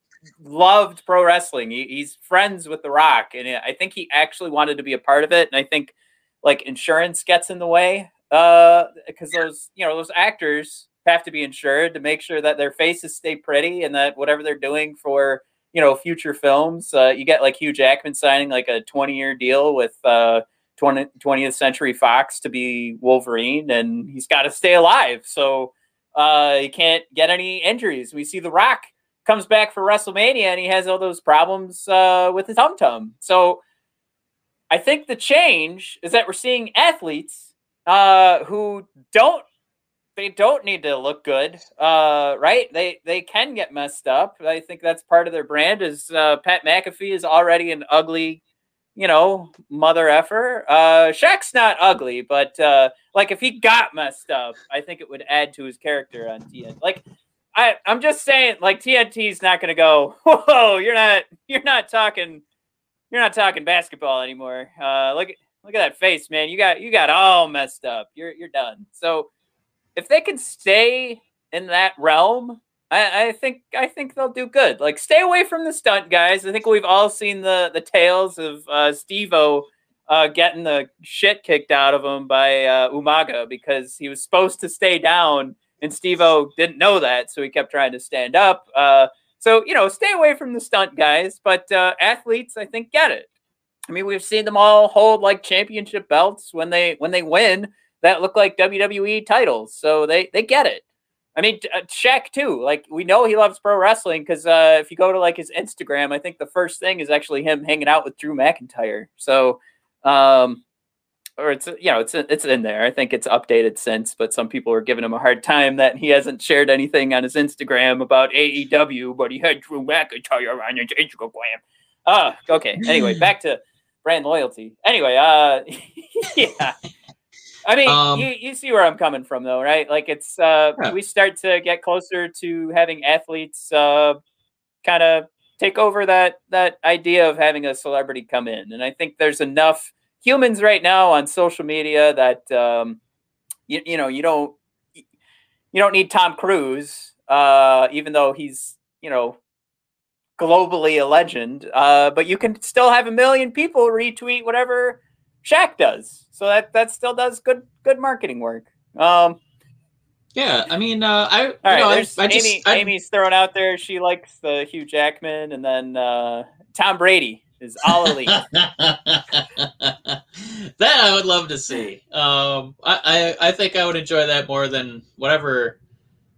loved 0.43 1.05
pro 1.05 1.23
wrestling. 1.23 1.71
He, 1.71 1.85
he's 1.87 2.17
friends 2.23 2.67
with 2.67 2.83
The 2.83 2.91
Rock, 2.91 3.33
and 3.35 3.47
I 3.47 3.75
think 3.79 3.93
he 3.93 4.09
actually 4.11 4.51
wanted 4.51 4.79
to 4.79 4.83
be 4.83 4.95
a 4.95 4.99
part 4.99 5.23
of 5.23 5.31
it. 5.31 5.51
And 5.53 5.59
I 5.59 5.69
think 5.69 5.95
like 6.43 6.63
insurance 6.63 7.23
gets 7.23 7.51
in 7.51 7.59
the 7.59 7.67
way 7.67 8.11
because 8.31 9.31
those 9.35 9.69
you 9.75 9.85
know 9.85 9.95
those 9.95 10.11
actors 10.15 10.89
have 11.07 11.25
to 11.25 11.31
be 11.31 11.45
insured 11.45 11.93
to 11.93 12.01
make 12.01 12.23
sure 12.23 12.41
that 12.41 12.57
their 12.57 12.73
faces 12.73 13.17
stay 13.17 13.37
pretty 13.37 13.83
and 13.83 13.95
that 13.95 14.17
whatever 14.17 14.43
they're 14.43 14.59
doing 14.59 14.97
for 14.97 15.43
you 15.73 15.81
know 15.81 15.95
future 15.95 16.35
films. 16.35 16.93
Uh, 16.95 17.09
you 17.09 17.25
get 17.25 17.43
like 17.43 17.57
hugh 17.57 17.73
jackman 17.73 18.15
signing 18.15 18.49
like 18.49 18.69
a 18.69 18.81
20 18.83 19.17
year 19.17 19.35
deal 19.35 19.75
with 19.75 19.97
uh 20.05 20.43
20, 20.77 21.07
20th 21.19 21.55
century 21.55 21.93
fox 21.93 22.39
to 22.41 22.49
be 22.49 22.97
wolverine 23.01 23.71
and 23.71 24.09
he's 24.09 24.29
got 24.29 24.43
to 24.43 24.51
stay 24.51 24.75
alive. 24.75 25.23
So 25.25 25.73
uh 26.15 26.57
he 26.57 26.69
can't 26.69 27.05
get 27.15 27.31
any 27.31 27.59
injuries. 27.63 28.15
We 28.15 28.25
see 28.25 28.41
the 28.41 28.51
rock 28.51 28.83
comes 29.29 29.45
back 29.45 29.75
for 29.75 29.83
wrestlemania 29.83 30.45
and 30.45 30.59
he 30.59 30.67
has 30.67 30.87
all 30.87 30.99
those 30.99 31.21
problems 31.21 31.87
uh 31.87 32.31
with 32.35 32.47
his 32.47 32.57
tum 32.57 32.79
tum 32.79 33.13
so 33.21 33.61
i 34.71 34.79
think 34.79 35.07
the 35.07 35.15
change 35.15 35.99
is 36.03 36.13
that 36.13 36.27
we're 36.27 36.33
seeing 36.33 36.75
athletes 36.75 37.53
uh 37.87 38.43
who 38.45 38.89
don't 39.13 39.45
they 40.19 40.29
don't 40.29 40.65
need 40.65 40.83
to 40.83 40.97
look 40.97 41.23
good, 41.23 41.61
uh, 41.79 42.35
right? 42.41 42.67
They 42.73 42.99
they 43.05 43.21
can 43.21 43.55
get 43.55 43.73
messed 43.73 44.09
up. 44.09 44.37
I 44.45 44.59
think 44.59 44.81
that's 44.81 45.05
part 45.05 45.29
of 45.29 45.33
their 45.33 45.45
brand. 45.45 45.81
Is 45.81 46.11
uh, 46.11 46.39
Pat 46.39 46.65
McAfee 46.65 47.15
is 47.15 47.25
already 47.25 47.71
an 47.71 47.85
ugly, 47.89 48.43
you 48.97 49.07
know, 49.07 49.53
mother 49.71 50.09
effer. 50.09 50.65
Uh, 50.69 51.13
Shaq's 51.13 51.55
not 51.55 51.77
ugly, 51.79 52.23
but 52.23 52.59
uh, 52.59 52.91
like 53.15 53.31
if 53.31 53.39
he 53.39 53.61
got 53.61 53.95
messed 53.95 54.33
up, 54.33 54.57
I 54.73 54.81
think 54.81 55.01
it 55.01 55.09
would 55.09 55.23
add 55.29 55.53
to 55.53 55.63
his 55.63 55.77
character 55.77 56.29
on 56.29 56.43
TNT. 56.43 56.83
Like 56.83 57.05
I 57.55 57.77
I'm 57.87 58.01
just 58.01 58.25
saying, 58.25 58.57
like 58.61 58.81
TNT's 58.81 59.41
not 59.41 59.61
to 59.61 59.73
go. 59.75 60.17
Whoa, 60.25 60.79
you're 60.79 60.95
not 60.95 61.27
you're 61.47 61.63
not 61.63 61.89
talking 61.89 62.43
you're 63.13 63.21
not 63.21 63.35
talking 63.35 63.65
basketball 63.65 64.23
anymore. 64.23 64.69
Uh, 64.83 65.15
look 65.15 65.31
at 65.31 65.37
look 65.63 65.77
at 65.77 65.79
that 65.79 65.97
face, 65.97 66.29
man. 66.29 66.49
You 66.49 66.59
got 66.59 66.81
you 66.81 66.91
got 66.91 67.09
all 67.09 67.47
messed 67.47 67.85
up. 67.85 68.11
You're 68.17 68.33
you're 68.33 68.49
done. 68.49 68.85
So 68.91 69.31
if 69.99 70.09
they 70.09 70.21
can 70.21 70.39
stay 70.39 71.21
in 71.53 71.67
that 71.67 71.93
realm, 71.99 72.61
I, 72.91 73.27
I, 73.27 73.33
think 73.33 73.63
I 73.77 73.89
think 73.89 74.15
they'll 74.15 74.33
do 74.33 74.47
good. 74.47 74.79
Like 74.79 74.97
stay 74.97 75.21
away 75.21 75.45
from 75.45 75.65
the 75.65 75.73
stunt 75.73 76.09
guys. 76.09 76.47
I 76.47 76.53
think 76.53 76.67
we've 76.67 76.85
all 76.85 77.11
seen 77.11 77.43
the 77.43 77.71
the 77.75 77.81
tales 77.81 78.39
of 78.39 78.63
uh, 78.69 78.93
Stevo 78.93 79.65
uh, 80.09 80.29
getting 80.29 80.63
the 80.63 80.89
shit 81.03 81.43
kicked 81.43 81.73
out 81.73 81.95
of 81.95 82.05
him 82.05 82.29
by 82.29 82.65
uh, 82.65 82.91
Umaga 82.91 83.49
because 83.49 83.97
he 83.97 84.09
was 84.09 84.23
supposed 84.23 84.61
to 84.61 84.69
stay 84.69 85.01
down, 85.01 85.57
and 85.83 85.93
Stevo 85.93 86.51
didn't 86.57 86.79
know 86.79 87.01
that, 87.01 87.31
so 87.31 87.43
he 87.43 87.49
kept 87.49 87.73
trying 87.73 87.93
to 87.93 88.01
stand 88.01 88.37
up. 88.37 88.69
Uh, 88.77 89.09
so 89.41 89.65
you 89.67 89.75
know, 89.75 89.89
stay 89.89 90.13
away 90.15 90.37
from 90.37 90.53
the 90.53 90.61
stunt 90.61 90.97
guys, 90.97 91.41
but 91.43 91.71
uh, 91.73 91.95
athletes, 92.01 92.57
I 92.57 92.67
think, 92.67 92.93
get 92.93 93.11
it. 93.11 93.27
I 93.89 93.93
mean, 93.93 94.07
we've 94.07 94.23
seen 94.23 94.45
them 94.45 94.57
all 94.57 94.87
hold 94.87 95.23
like 95.23 95.43
championship 95.43 96.09
belts 96.09 96.55
when 96.55 96.71
they 96.71 96.95
when 97.01 97.11
they 97.11 97.23
win 97.23 97.73
that 98.03 98.23
look 98.23 98.37
like 98.37 98.57
WWE 98.57 99.27
titles. 99.27 99.75
So 99.75 100.07
they 100.07 100.31
they 100.33 100.43
get 100.43 100.67
it. 100.67 100.83
I 101.37 101.41
mean, 101.41 101.61
uh, 101.73 101.83
Shaq 101.83 102.31
too. 102.33 102.61
Like 102.63 102.85
we 102.91 103.05
know 103.05 103.25
he 103.25 103.37
loves 103.37 103.61
pro 103.61 103.77
wrestling 103.77 104.23
because 104.23 104.45
uh, 104.45 104.79
if 104.81 104.91
you 104.91 104.97
go 104.97 105.13
to 105.13 105.21
like 105.21 105.37
his 105.37 105.53
Instagram, 105.57 106.13
I 106.13 106.19
think 106.19 106.39
the 106.39 106.47
first 106.47 106.81
thing 106.81 106.99
is 106.99 107.11
actually 107.11 107.45
him 107.45 107.63
hanging 107.63 107.87
out 107.87 108.05
with 108.05 108.19
Drew 108.19 108.35
McIntyre. 108.35 109.07
So, 109.17 109.61
um, 110.03 110.65
or 111.37 111.53
it's 111.53 111.69
you 111.69 111.93
know 111.93 112.01
it's 112.01 112.15
it's 112.15 112.45
in 112.45 112.63
there. 112.63 112.85
I 112.85 112.91
think 112.91 113.13
it's 113.13 113.29
updated 113.29 113.79
since, 113.79 114.17
but 114.17 114.35
some 114.35 114.49
people 114.49 114.73
are 114.73 114.81
giving 114.81 115.05
him 115.05 115.15
a 115.15 115.19
hard 115.19 115.45
time 115.45 115.77
that 115.77 115.97
he 115.97 116.09
hasn't 116.09 116.43
shared 116.43 116.71
anything 116.71 117.15
on 117.15 117.23
his 117.23 117.37
Instagram 117.37 118.03
about 118.03 118.33
AEW, 118.33 119.17
but 119.17 119.31
he 119.31 119.39
had 119.39 119.61
Drew 119.61 119.85
McIntyre 119.85 120.61
on 120.61 120.77
his 120.77 120.89
Instagram. 120.99 121.61
Ah, 122.05 122.37
okay. 122.51 122.81
Anyway, 122.89 123.17
back 123.17 123.39
to 123.43 123.61
brand 124.03 124.25
loyalty. 124.25 124.75
Anyway, 124.85 125.15
uh, 125.17 125.61
yeah. 126.37 126.73
I 127.67 127.77
mean, 127.77 127.89
Um, 127.89 128.19
you, 128.21 128.27
you 128.29 128.55
see 128.55 128.73
where 128.73 128.85
I'm 128.85 128.97
coming 128.97 129.25
from, 129.25 129.43
though, 129.45 129.61
right? 129.61 129.89
Like, 129.89 130.09
it's 130.09 130.39
uh, 130.39 130.73
Yeah. 130.81 130.93
we 130.93 131.03
start 131.03 131.37
to 131.39 131.61
get 131.61 131.83
closer 131.83 132.29
to 132.29 132.69
having 132.71 133.05
athletes 133.05 133.71
uh, 133.73 134.15
kind 134.85 135.03
of 135.03 135.25
take 135.59 135.77
over 135.77 136.07
that 136.07 136.41
that 136.51 136.79
idea 136.85 137.29
of 137.29 137.37
having 137.37 137.67
a 137.67 137.75
celebrity 137.75 138.23
come 138.23 138.49
in, 138.49 138.73
and 138.73 138.83
I 138.83 138.91
think 138.93 139.19
there's 139.19 139.41
enough 139.41 139.93
humans 140.23 140.63
right 140.63 140.83
now 140.83 141.11
on 141.13 141.27
social 141.27 141.65
media 141.65 142.15
that 142.15 142.51
um, 142.53 143.01
you, 143.67 143.83
you 143.85 143.97
know 143.97 144.09
you 144.09 144.23
don't 144.23 144.55
you 144.95 145.05
don't 145.83 145.93
need 145.93 146.11
Tom 146.11 146.35
Cruise, 146.35 147.13
uh, 147.29 147.89
even 147.93 148.13
though 148.13 148.33
he's 148.33 148.77
you 149.03 149.11
know 149.11 149.37
globally 150.41 151.01
a 151.03 151.05
legend, 151.05 151.69
uh, 151.75 152.11
but 152.11 152.27
you 152.27 152.39
can 152.39 152.61
still 152.63 152.91
have 152.91 153.07
a 153.07 153.11
million 153.11 153.51
people 153.51 153.83
retweet 153.89 154.45
whatever 154.45 155.03
Shaq 155.49 155.77
does. 155.77 156.27
So 156.31 156.47
that 156.47 156.73
that 156.73 156.91
still 156.91 157.15
does 157.15 157.41
good 157.41 157.63
good 157.83 157.99
marketing 157.99 158.41
work. 158.41 158.65
Um, 158.97 159.41
Yeah, 160.35 160.65
I 160.71 160.77
mean, 160.77 161.03
uh, 161.03 161.29
I 161.31 161.43
you 161.43 161.49
all 161.49 161.59
right, 161.65 161.81
know, 161.81 161.89
I, 161.89 161.95
there's 161.97 162.19
I 162.19 162.27
just 162.29 162.47
Amy. 162.47 162.63
I, 162.67 162.77
Amy's 162.77 163.09
thrown 163.09 163.33
out 163.33 163.55
there. 163.55 163.79
She 163.79 163.99
likes 163.99 164.39
the 164.39 164.67
Hugh 164.71 164.85
Jackman, 164.85 165.53
and 165.53 165.65
then 165.65 165.97
uh, 165.97 166.45
Tom 166.75 166.99
Brady 166.99 167.45
is 167.61 167.77
all 167.87 168.07
elite. 168.11 168.29
that 168.53 170.23
I 170.81 171.15
would 171.15 171.25
love 171.25 171.49
to 171.49 171.59
see. 171.59 172.03
Um, 172.13 172.75
I, 172.85 173.37
I 173.41 173.49
I 173.49 173.53
think 173.53 173.77
I 173.77 173.87
would 173.87 173.97
enjoy 173.97 174.27
that 174.27 174.49
more 174.49 174.69
than 174.69 175.03
whatever 175.17 175.81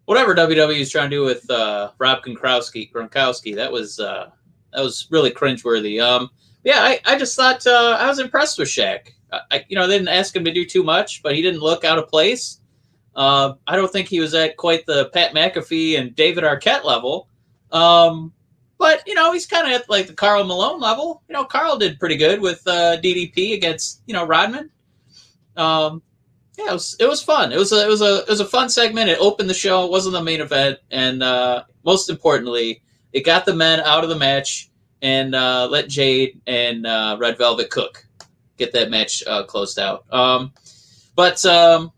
whatever 0.07 0.35
WWE 0.35 0.81
is 0.81 0.91
trying 0.91 1.11
to 1.11 1.17
do 1.17 1.25
with 1.25 1.49
uh, 1.51 1.91
Rob 1.99 2.25
Gronkowski. 2.25 2.91
Gronkowski 2.91 3.55
that 3.57 3.71
was 3.71 4.01
uh, 4.01 4.31
that 4.73 4.83
was 4.83 5.09
really 5.11 5.31
cringeworthy. 5.31 6.03
Um, 6.03 6.31
yeah, 6.65 6.81
I, 6.81 7.01
I 7.05 7.19
just 7.19 7.37
thought 7.37 7.67
uh, 7.67 7.97
I 7.99 8.07
was 8.07 8.19
impressed 8.19 8.59
with 8.59 8.69
Shaq. 8.69 9.13
I, 9.33 9.65
you 9.69 9.77
know 9.77 9.87
they 9.87 9.97
didn't 9.97 10.09
ask 10.09 10.35
him 10.35 10.45
to 10.45 10.53
do 10.53 10.67
too 10.67 10.83
much, 10.83 11.23
but 11.23 11.35
he 11.35 11.43
didn't 11.43 11.61
look 11.61 11.85
out 11.85 11.99
of 11.99 12.09
place. 12.09 12.61
Uh, 13.15 13.55
I 13.67 13.77
don't 13.77 13.91
think 13.91 14.09
he 14.09 14.21
was 14.21 14.35
at 14.35 14.57
quite 14.57 14.87
the 14.87 15.11
Pat 15.13 15.35
McAfee 15.35 15.99
and 15.99 16.15
David 16.15 16.45
Arquette 16.45 16.85
level. 16.85 17.29
Um, 17.73 18.33
but 18.79 19.07
you 19.07 19.15
know, 19.15 19.33
he's 19.33 19.47
kind 19.47 19.67
of 19.67 19.73
at 19.81 19.91
like 19.91 20.07
the 20.07 20.15
Karl 20.15 20.45
Malone 20.45 20.81
level. 20.81 21.23
You 21.29 21.35
know, 21.35 21.45
Carl 21.45 21.77
did 21.77 22.01
pretty 22.01 22.17
good 22.17 22.41
with 22.41 22.67
uh, 22.67 22.97
DDP 23.01 23.55
against 23.55 24.03
you 24.07 24.15
know 24.15 24.27
Rodman. 24.27 24.71
Um, 25.57 26.03
yeah, 26.59 26.71
it 26.71 26.73
was 26.73 26.97
it 26.99 27.07
was 27.07 27.23
fun. 27.23 27.53
It 27.53 27.59
was 27.59 27.73
a 27.73 27.85
it 27.85 27.89
was 27.89 28.01
a 28.01 28.21
it 28.21 28.29
was 28.29 28.41
a 28.41 28.47
fun 28.47 28.69
segment. 28.69 29.11
It 29.11 29.19
opened 29.21 29.51
the 29.51 29.55
show. 29.55 29.85
It 29.85 29.91
wasn't 29.91 30.15
the 30.15 30.23
main 30.23 30.41
event, 30.41 30.79
and 30.91 31.23
uh, 31.23 31.65
most 31.85 32.11
importantly, 32.11 32.83
it 33.13 33.25
got 33.25 33.45
the 33.45 33.55
men 33.55 33.81
out 33.81 34.03
of 34.03 34.11
the 34.11 34.17
match 34.17 34.70
and 35.03 35.35
uh, 35.35 35.69
let 35.71 35.89
Jade 35.89 36.41
and 36.47 36.87
uh, 36.87 37.17
Red 37.19 37.39
Velvet 37.39 37.71
cook 37.71 38.07
get 38.57 38.73
that 38.73 38.91
match 38.91 39.23
uh, 39.27 39.45
closed 39.45 39.79
out. 39.79 40.05
Um, 40.13 40.53
but 41.17 41.45
um, 41.47 41.93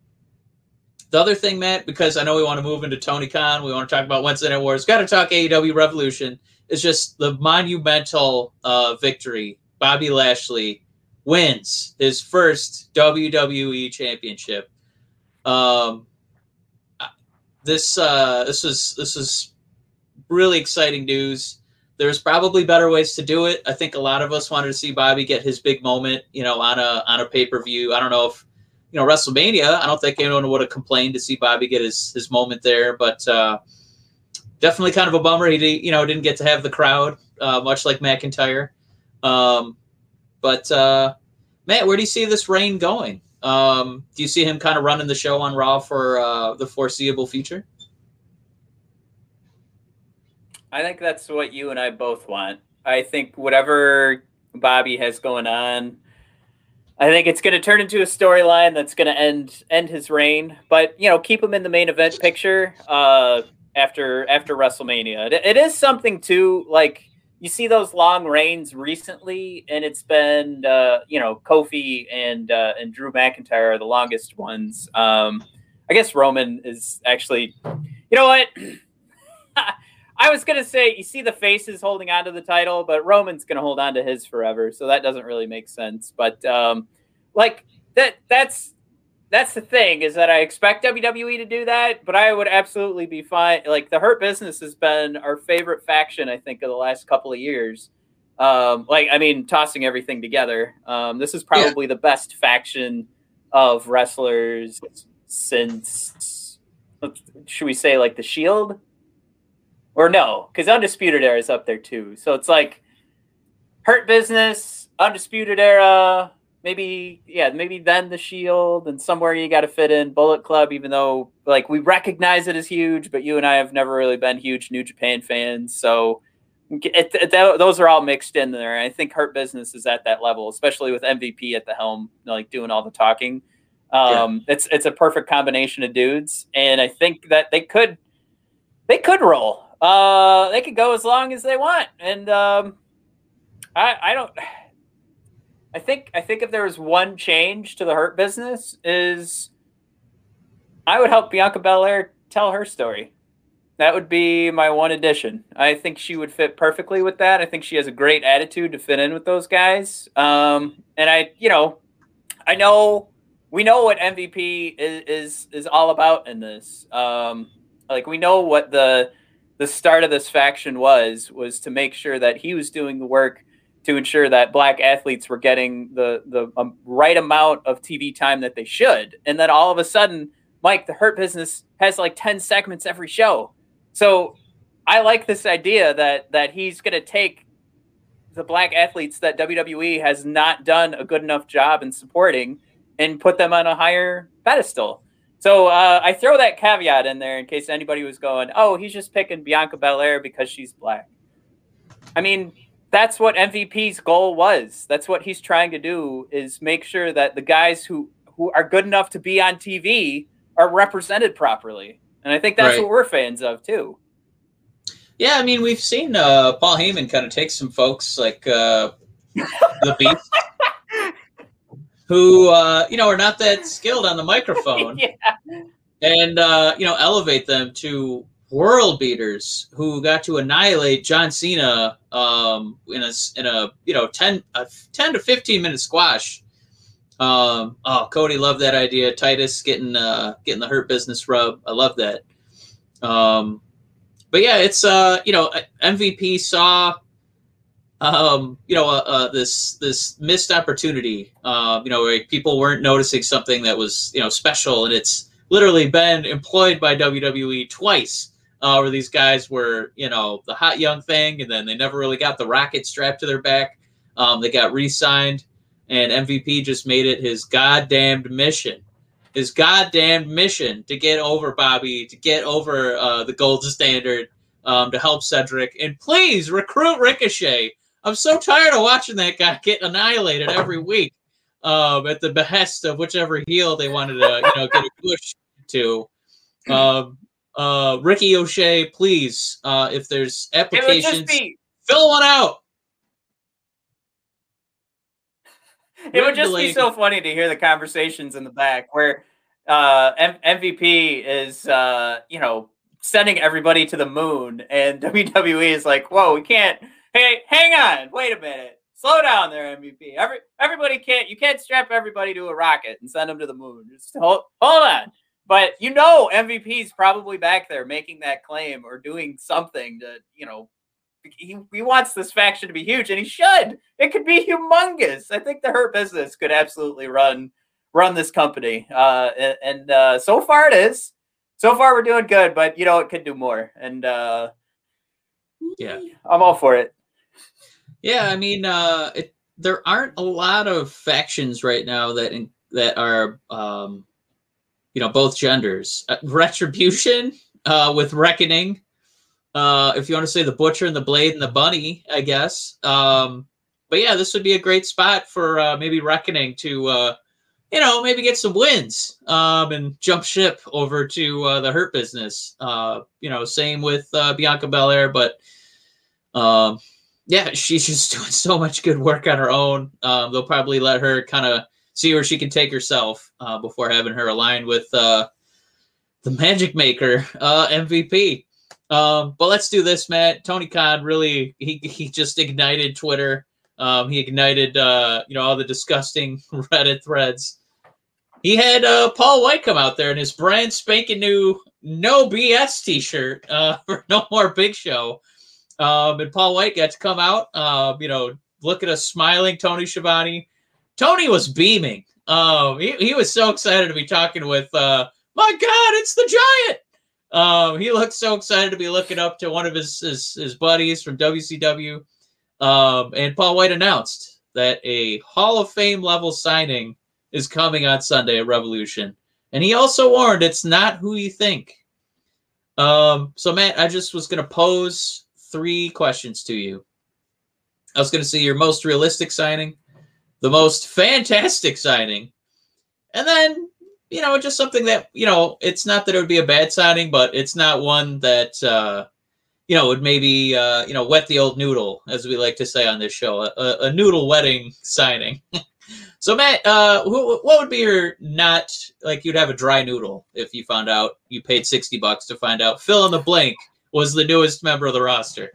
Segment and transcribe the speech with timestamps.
[1.10, 3.72] the other thing, Matt, because I know we want to move into Tony Khan, we
[3.72, 4.84] want to talk about Wednesday Night Wars.
[4.84, 6.38] Got to talk AEW Revolution.
[6.68, 9.58] It's just the monumental uh, victory.
[9.78, 10.82] Bobby Lashley
[11.24, 14.70] wins his first WWE Championship.
[15.44, 16.06] Um,
[17.64, 19.52] this uh, this was this was
[20.28, 21.58] really exciting news.
[21.98, 23.62] There's probably better ways to do it.
[23.66, 26.42] I think a lot of us wanted to see Bobby get his big moment, you
[26.42, 27.94] know, on a on a pay per view.
[27.94, 28.44] I don't know if
[28.90, 29.80] you know WrestleMania.
[29.80, 32.96] I don't think anyone would have complained to see Bobby get his his moment there,
[32.96, 33.58] but uh,
[34.60, 35.46] definitely kind of a bummer.
[35.46, 38.70] He you know didn't get to have the crowd, uh, much like McIntyre.
[39.22, 39.76] Um,
[40.40, 41.14] but uh,
[41.66, 43.20] Matt, where do you see this reign going?
[43.42, 46.66] Um, do you see him kind of running the show on Raw for uh, the
[46.66, 47.66] foreseeable future?
[50.72, 52.60] I think that's what you and I both want.
[52.84, 55.98] I think whatever Bobby has going on,
[56.98, 60.08] I think it's going to turn into a storyline that's going to end end his
[60.08, 60.58] reign.
[60.70, 63.42] But you know, keep him in the main event picture uh,
[63.76, 65.30] after after WrestleMania.
[65.30, 66.64] It, it is something too.
[66.70, 67.04] Like
[67.38, 72.72] you see those long reigns recently, and it's been uh, you know Kofi and uh,
[72.80, 74.88] and Drew McIntyre are the longest ones.
[74.94, 75.44] Um,
[75.90, 78.48] I guess Roman is actually, you know what.
[80.22, 83.44] I was gonna say you see the faces holding on to the title, but Roman's
[83.44, 86.12] gonna hold on to his forever, so that doesn't really make sense.
[86.16, 86.86] But um,
[87.34, 87.66] like
[87.96, 88.74] that that's
[89.30, 93.06] that's the thing is that I expect WWE to do that, but I would absolutely
[93.06, 93.62] be fine.
[93.66, 97.32] Like the Hurt Business has been our favorite faction, I think, of the last couple
[97.32, 97.90] of years.
[98.38, 100.76] Um, like I mean, tossing everything together.
[100.86, 101.94] Um, this is probably yeah.
[101.94, 103.08] the best faction
[103.50, 104.80] of wrestlers
[105.26, 106.58] since
[107.46, 108.78] should we say like the Shield?
[109.94, 112.16] Or no, because Undisputed Era is up there too.
[112.16, 112.82] So it's like
[113.82, 116.32] Hurt Business, Undisputed Era,
[116.64, 120.72] maybe yeah, maybe then the Shield, and somewhere you got to fit in Bullet Club.
[120.72, 124.16] Even though like we recognize it as huge, but you and I have never really
[124.16, 126.22] been huge New Japan fans, so
[126.70, 128.78] it, it, those are all mixed in there.
[128.78, 132.50] I think Hurt Business is at that level, especially with MVP at the helm, like
[132.50, 133.42] doing all the talking.
[133.92, 134.54] Um, yeah.
[134.54, 137.98] It's it's a perfect combination of dudes, and I think that they could
[138.88, 139.64] they could roll.
[139.82, 142.76] Uh, they could go as long as they want, and um,
[143.74, 144.30] I I don't.
[145.74, 149.50] I think I think if there was one change to the Hurt business is
[150.86, 153.12] I would help Bianca Belair tell her story.
[153.78, 155.42] That would be my one addition.
[155.56, 157.40] I think she would fit perfectly with that.
[157.40, 160.08] I think she has a great attitude to fit in with those guys.
[160.14, 161.78] Um, and I, you know,
[162.46, 163.08] I know
[163.50, 166.86] we know what MVP is is, is all about in this.
[166.92, 167.50] Um,
[167.88, 169.10] like we know what the
[169.62, 173.06] the start of this faction was was to make sure that he was doing the
[173.06, 173.44] work
[173.84, 178.40] to ensure that black athletes were getting the the um, right amount of TV time
[178.40, 179.18] that they should.
[179.24, 180.30] And then all of a sudden,
[180.64, 183.52] Mike, the Hurt Business has like ten segments every show.
[183.92, 184.34] So
[184.84, 187.46] I like this idea that that he's going to take
[188.34, 192.58] the black athletes that WWE has not done a good enough job in supporting
[192.98, 195.01] and put them on a higher pedestal.
[195.42, 198.92] So uh, I throw that caveat in there in case anybody was going, "Oh, he's
[198.92, 201.10] just picking Bianca Belair because she's black."
[202.14, 202.52] I mean,
[202.92, 204.86] that's what MVP's goal was.
[204.88, 208.62] That's what he's trying to do is make sure that the guys who who are
[208.62, 211.98] good enough to be on TV are represented properly.
[212.22, 212.82] And I think that's right.
[212.82, 213.98] what we're fans of too.
[215.18, 218.92] Yeah, I mean, we've seen uh, Paul Heyman kind of take some folks like uh,
[219.34, 220.30] the Beast
[222.06, 225.14] who uh, you know are not that skilled on the microphone, yeah.
[226.00, 231.98] and uh, you know elevate them to world beaters who got to annihilate John Cena
[232.12, 236.42] um, in a in a you know 10, a 10 to fifteen minute squash.
[237.18, 239.14] Um, oh, Cody loved that idea.
[239.14, 241.60] Titus getting uh, getting the hurt business rub.
[241.66, 242.22] I love that.
[243.00, 243.60] Um,
[244.30, 246.94] but yeah, it's uh, you know MVP saw
[248.02, 251.32] um, you know, uh, uh, this this missed opportunity.
[251.44, 255.88] Uh, you know, people weren't noticing something that was you know special, and it's literally
[255.88, 261.00] been employed by WWE twice, uh, where these guys were you know the hot young
[261.00, 263.78] thing, and then they never really got the rocket strapped to their back.
[264.16, 265.44] Um, they got re-signed,
[265.88, 268.82] and MVP just made it his goddamned mission.
[269.32, 274.28] His goddamn mission to get over Bobby, to get over uh, the gold standard,
[274.64, 277.74] um, to help Cedric, and please recruit Ricochet
[278.04, 281.14] I'm so tired of watching that guy get annihilated every week
[281.62, 285.34] um, at the behest of whichever heel they wanted to, you know, get a push
[285.68, 286.08] to.
[286.68, 287.18] Um,
[287.56, 292.58] uh, Ricky O'Shea, please, uh, if there's applications, be, fill one out.
[296.12, 299.24] It would just be so funny to hear the conversations in the back where
[299.68, 305.84] uh, M- MVP is uh, you know sending everybody to the moon, and WWE is
[305.84, 306.80] like, whoa, we can't.
[307.14, 310.14] Hey, hang on, wait a minute, slow down there, MVP.
[310.16, 313.52] Every everybody can't you can't strap everybody to a rocket and send them to the
[313.52, 313.84] moon.
[313.92, 315.12] Just hold hold on.
[315.46, 320.46] But you know, MVP's probably back there making that claim or doing something to you
[320.46, 320.70] know.
[321.24, 323.78] He, he wants this faction to be huge, and he should.
[323.96, 325.30] It could be humongous.
[325.30, 327.52] I think the Hurt Business could absolutely run
[327.92, 328.88] run this company.
[328.92, 331.12] Uh, and, and uh, so far it is.
[331.58, 333.70] So far we're doing good, but you know it could do more.
[333.76, 334.50] And uh,
[335.78, 336.92] yeah, I'm all for it.
[338.02, 342.50] Yeah, I mean, uh, it, there aren't a lot of factions right now that in,
[342.72, 344.04] that are, um,
[344.94, 346.04] you know, both genders.
[346.08, 347.32] Uh, Retribution
[347.64, 348.80] uh, with Reckoning.
[349.54, 352.22] Uh, if you want to say the Butcher and the Blade and the Bunny, I
[352.22, 352.78] guess.
[352.82, 353.46] Um,
[353.90, 357.14] but yeah, this would be a great spot for uh, maybe Reckoning to, uh,
[357.70, 361.92] you know, maybe get some wins um, and jump ship over to uh, the Hurt
[361.92, 362.56] Business.
[362.58, 365.38] Uh, you know, same with uh, Bianca Belair, but
[366.34, 366.78] um,
[367.26, 369.90] yeah, she's just doing so much good work on her own.
[370.02, 371.64] Um, they'll probably let her kind of
[371.94, 375.28] see where she can take herself uh, before having her aligned with uh,
[376.22, 378.46] the Magic Maker uh, MVP.
[378.90, 380.44] Um, but let's do this, Matt.
[380.44, 383.46] Tony Khan really he he just ignited Twitter.
[383.78, 387.58] Um, he ignited uh, you know all the disgusting Reddit threads.
[388.42, 392.84] He had uh, Paul White come out there in his brand spanking new no BS
[392.84, 395.22] T-shirt uh, for No More Big Show.
[395.78, 399.56] Um, and Paul White got to come out, uh, you know, look at us smiling,
[399.56, 400.48] Tony Schiavone.
[400.96, 402.04] Tony was beaming.
[402.26, 406.38] Um, he, he was so excited to be talking with, uh, my God, it's the
[406.68, 406.78] giant.
[407.32, 410.54] Um, he looked so excited to be looking up to one of his, his, his
[410.54, 412.04] buddies from WCW.
[412.60, 416.94] Um, and Paul White announced that a Hall of Fame level signing
[417.32, 419.16] is coming on Sunday at Revolution.
[419.52, 421.74] And he also warned it's not who you think.
[422.78, 425.21] Um, so Matt, I just was gonna pose
[425.52, 426.84] three questions to you.
[427.94, 429.76] I was going to see your most realistic signing,
[430.40, 432.32] the most fantastic signing,
[433.14, 433.68] and then,
[434.10, 436.72] you know, just something that, you know, it's not that it would be a bad
[436.72, 439.06] signing, but it's not one that, uh,
[439.68, 442.66] you know, would maybe, uh, you know, wet the old noodle, as we like to
[442.66, 445.40] say on this show, a, a noodle wetting signing.
[446.18, 448.72] so, Matt, uh, who, what would be your not
[449.02, 452.36] like you'd have a dry noodle if you found out you paid 60 bucks to
[452.36, 453.56] find out fill in the blank
[453.92, 455.52] was the newest member of the roster.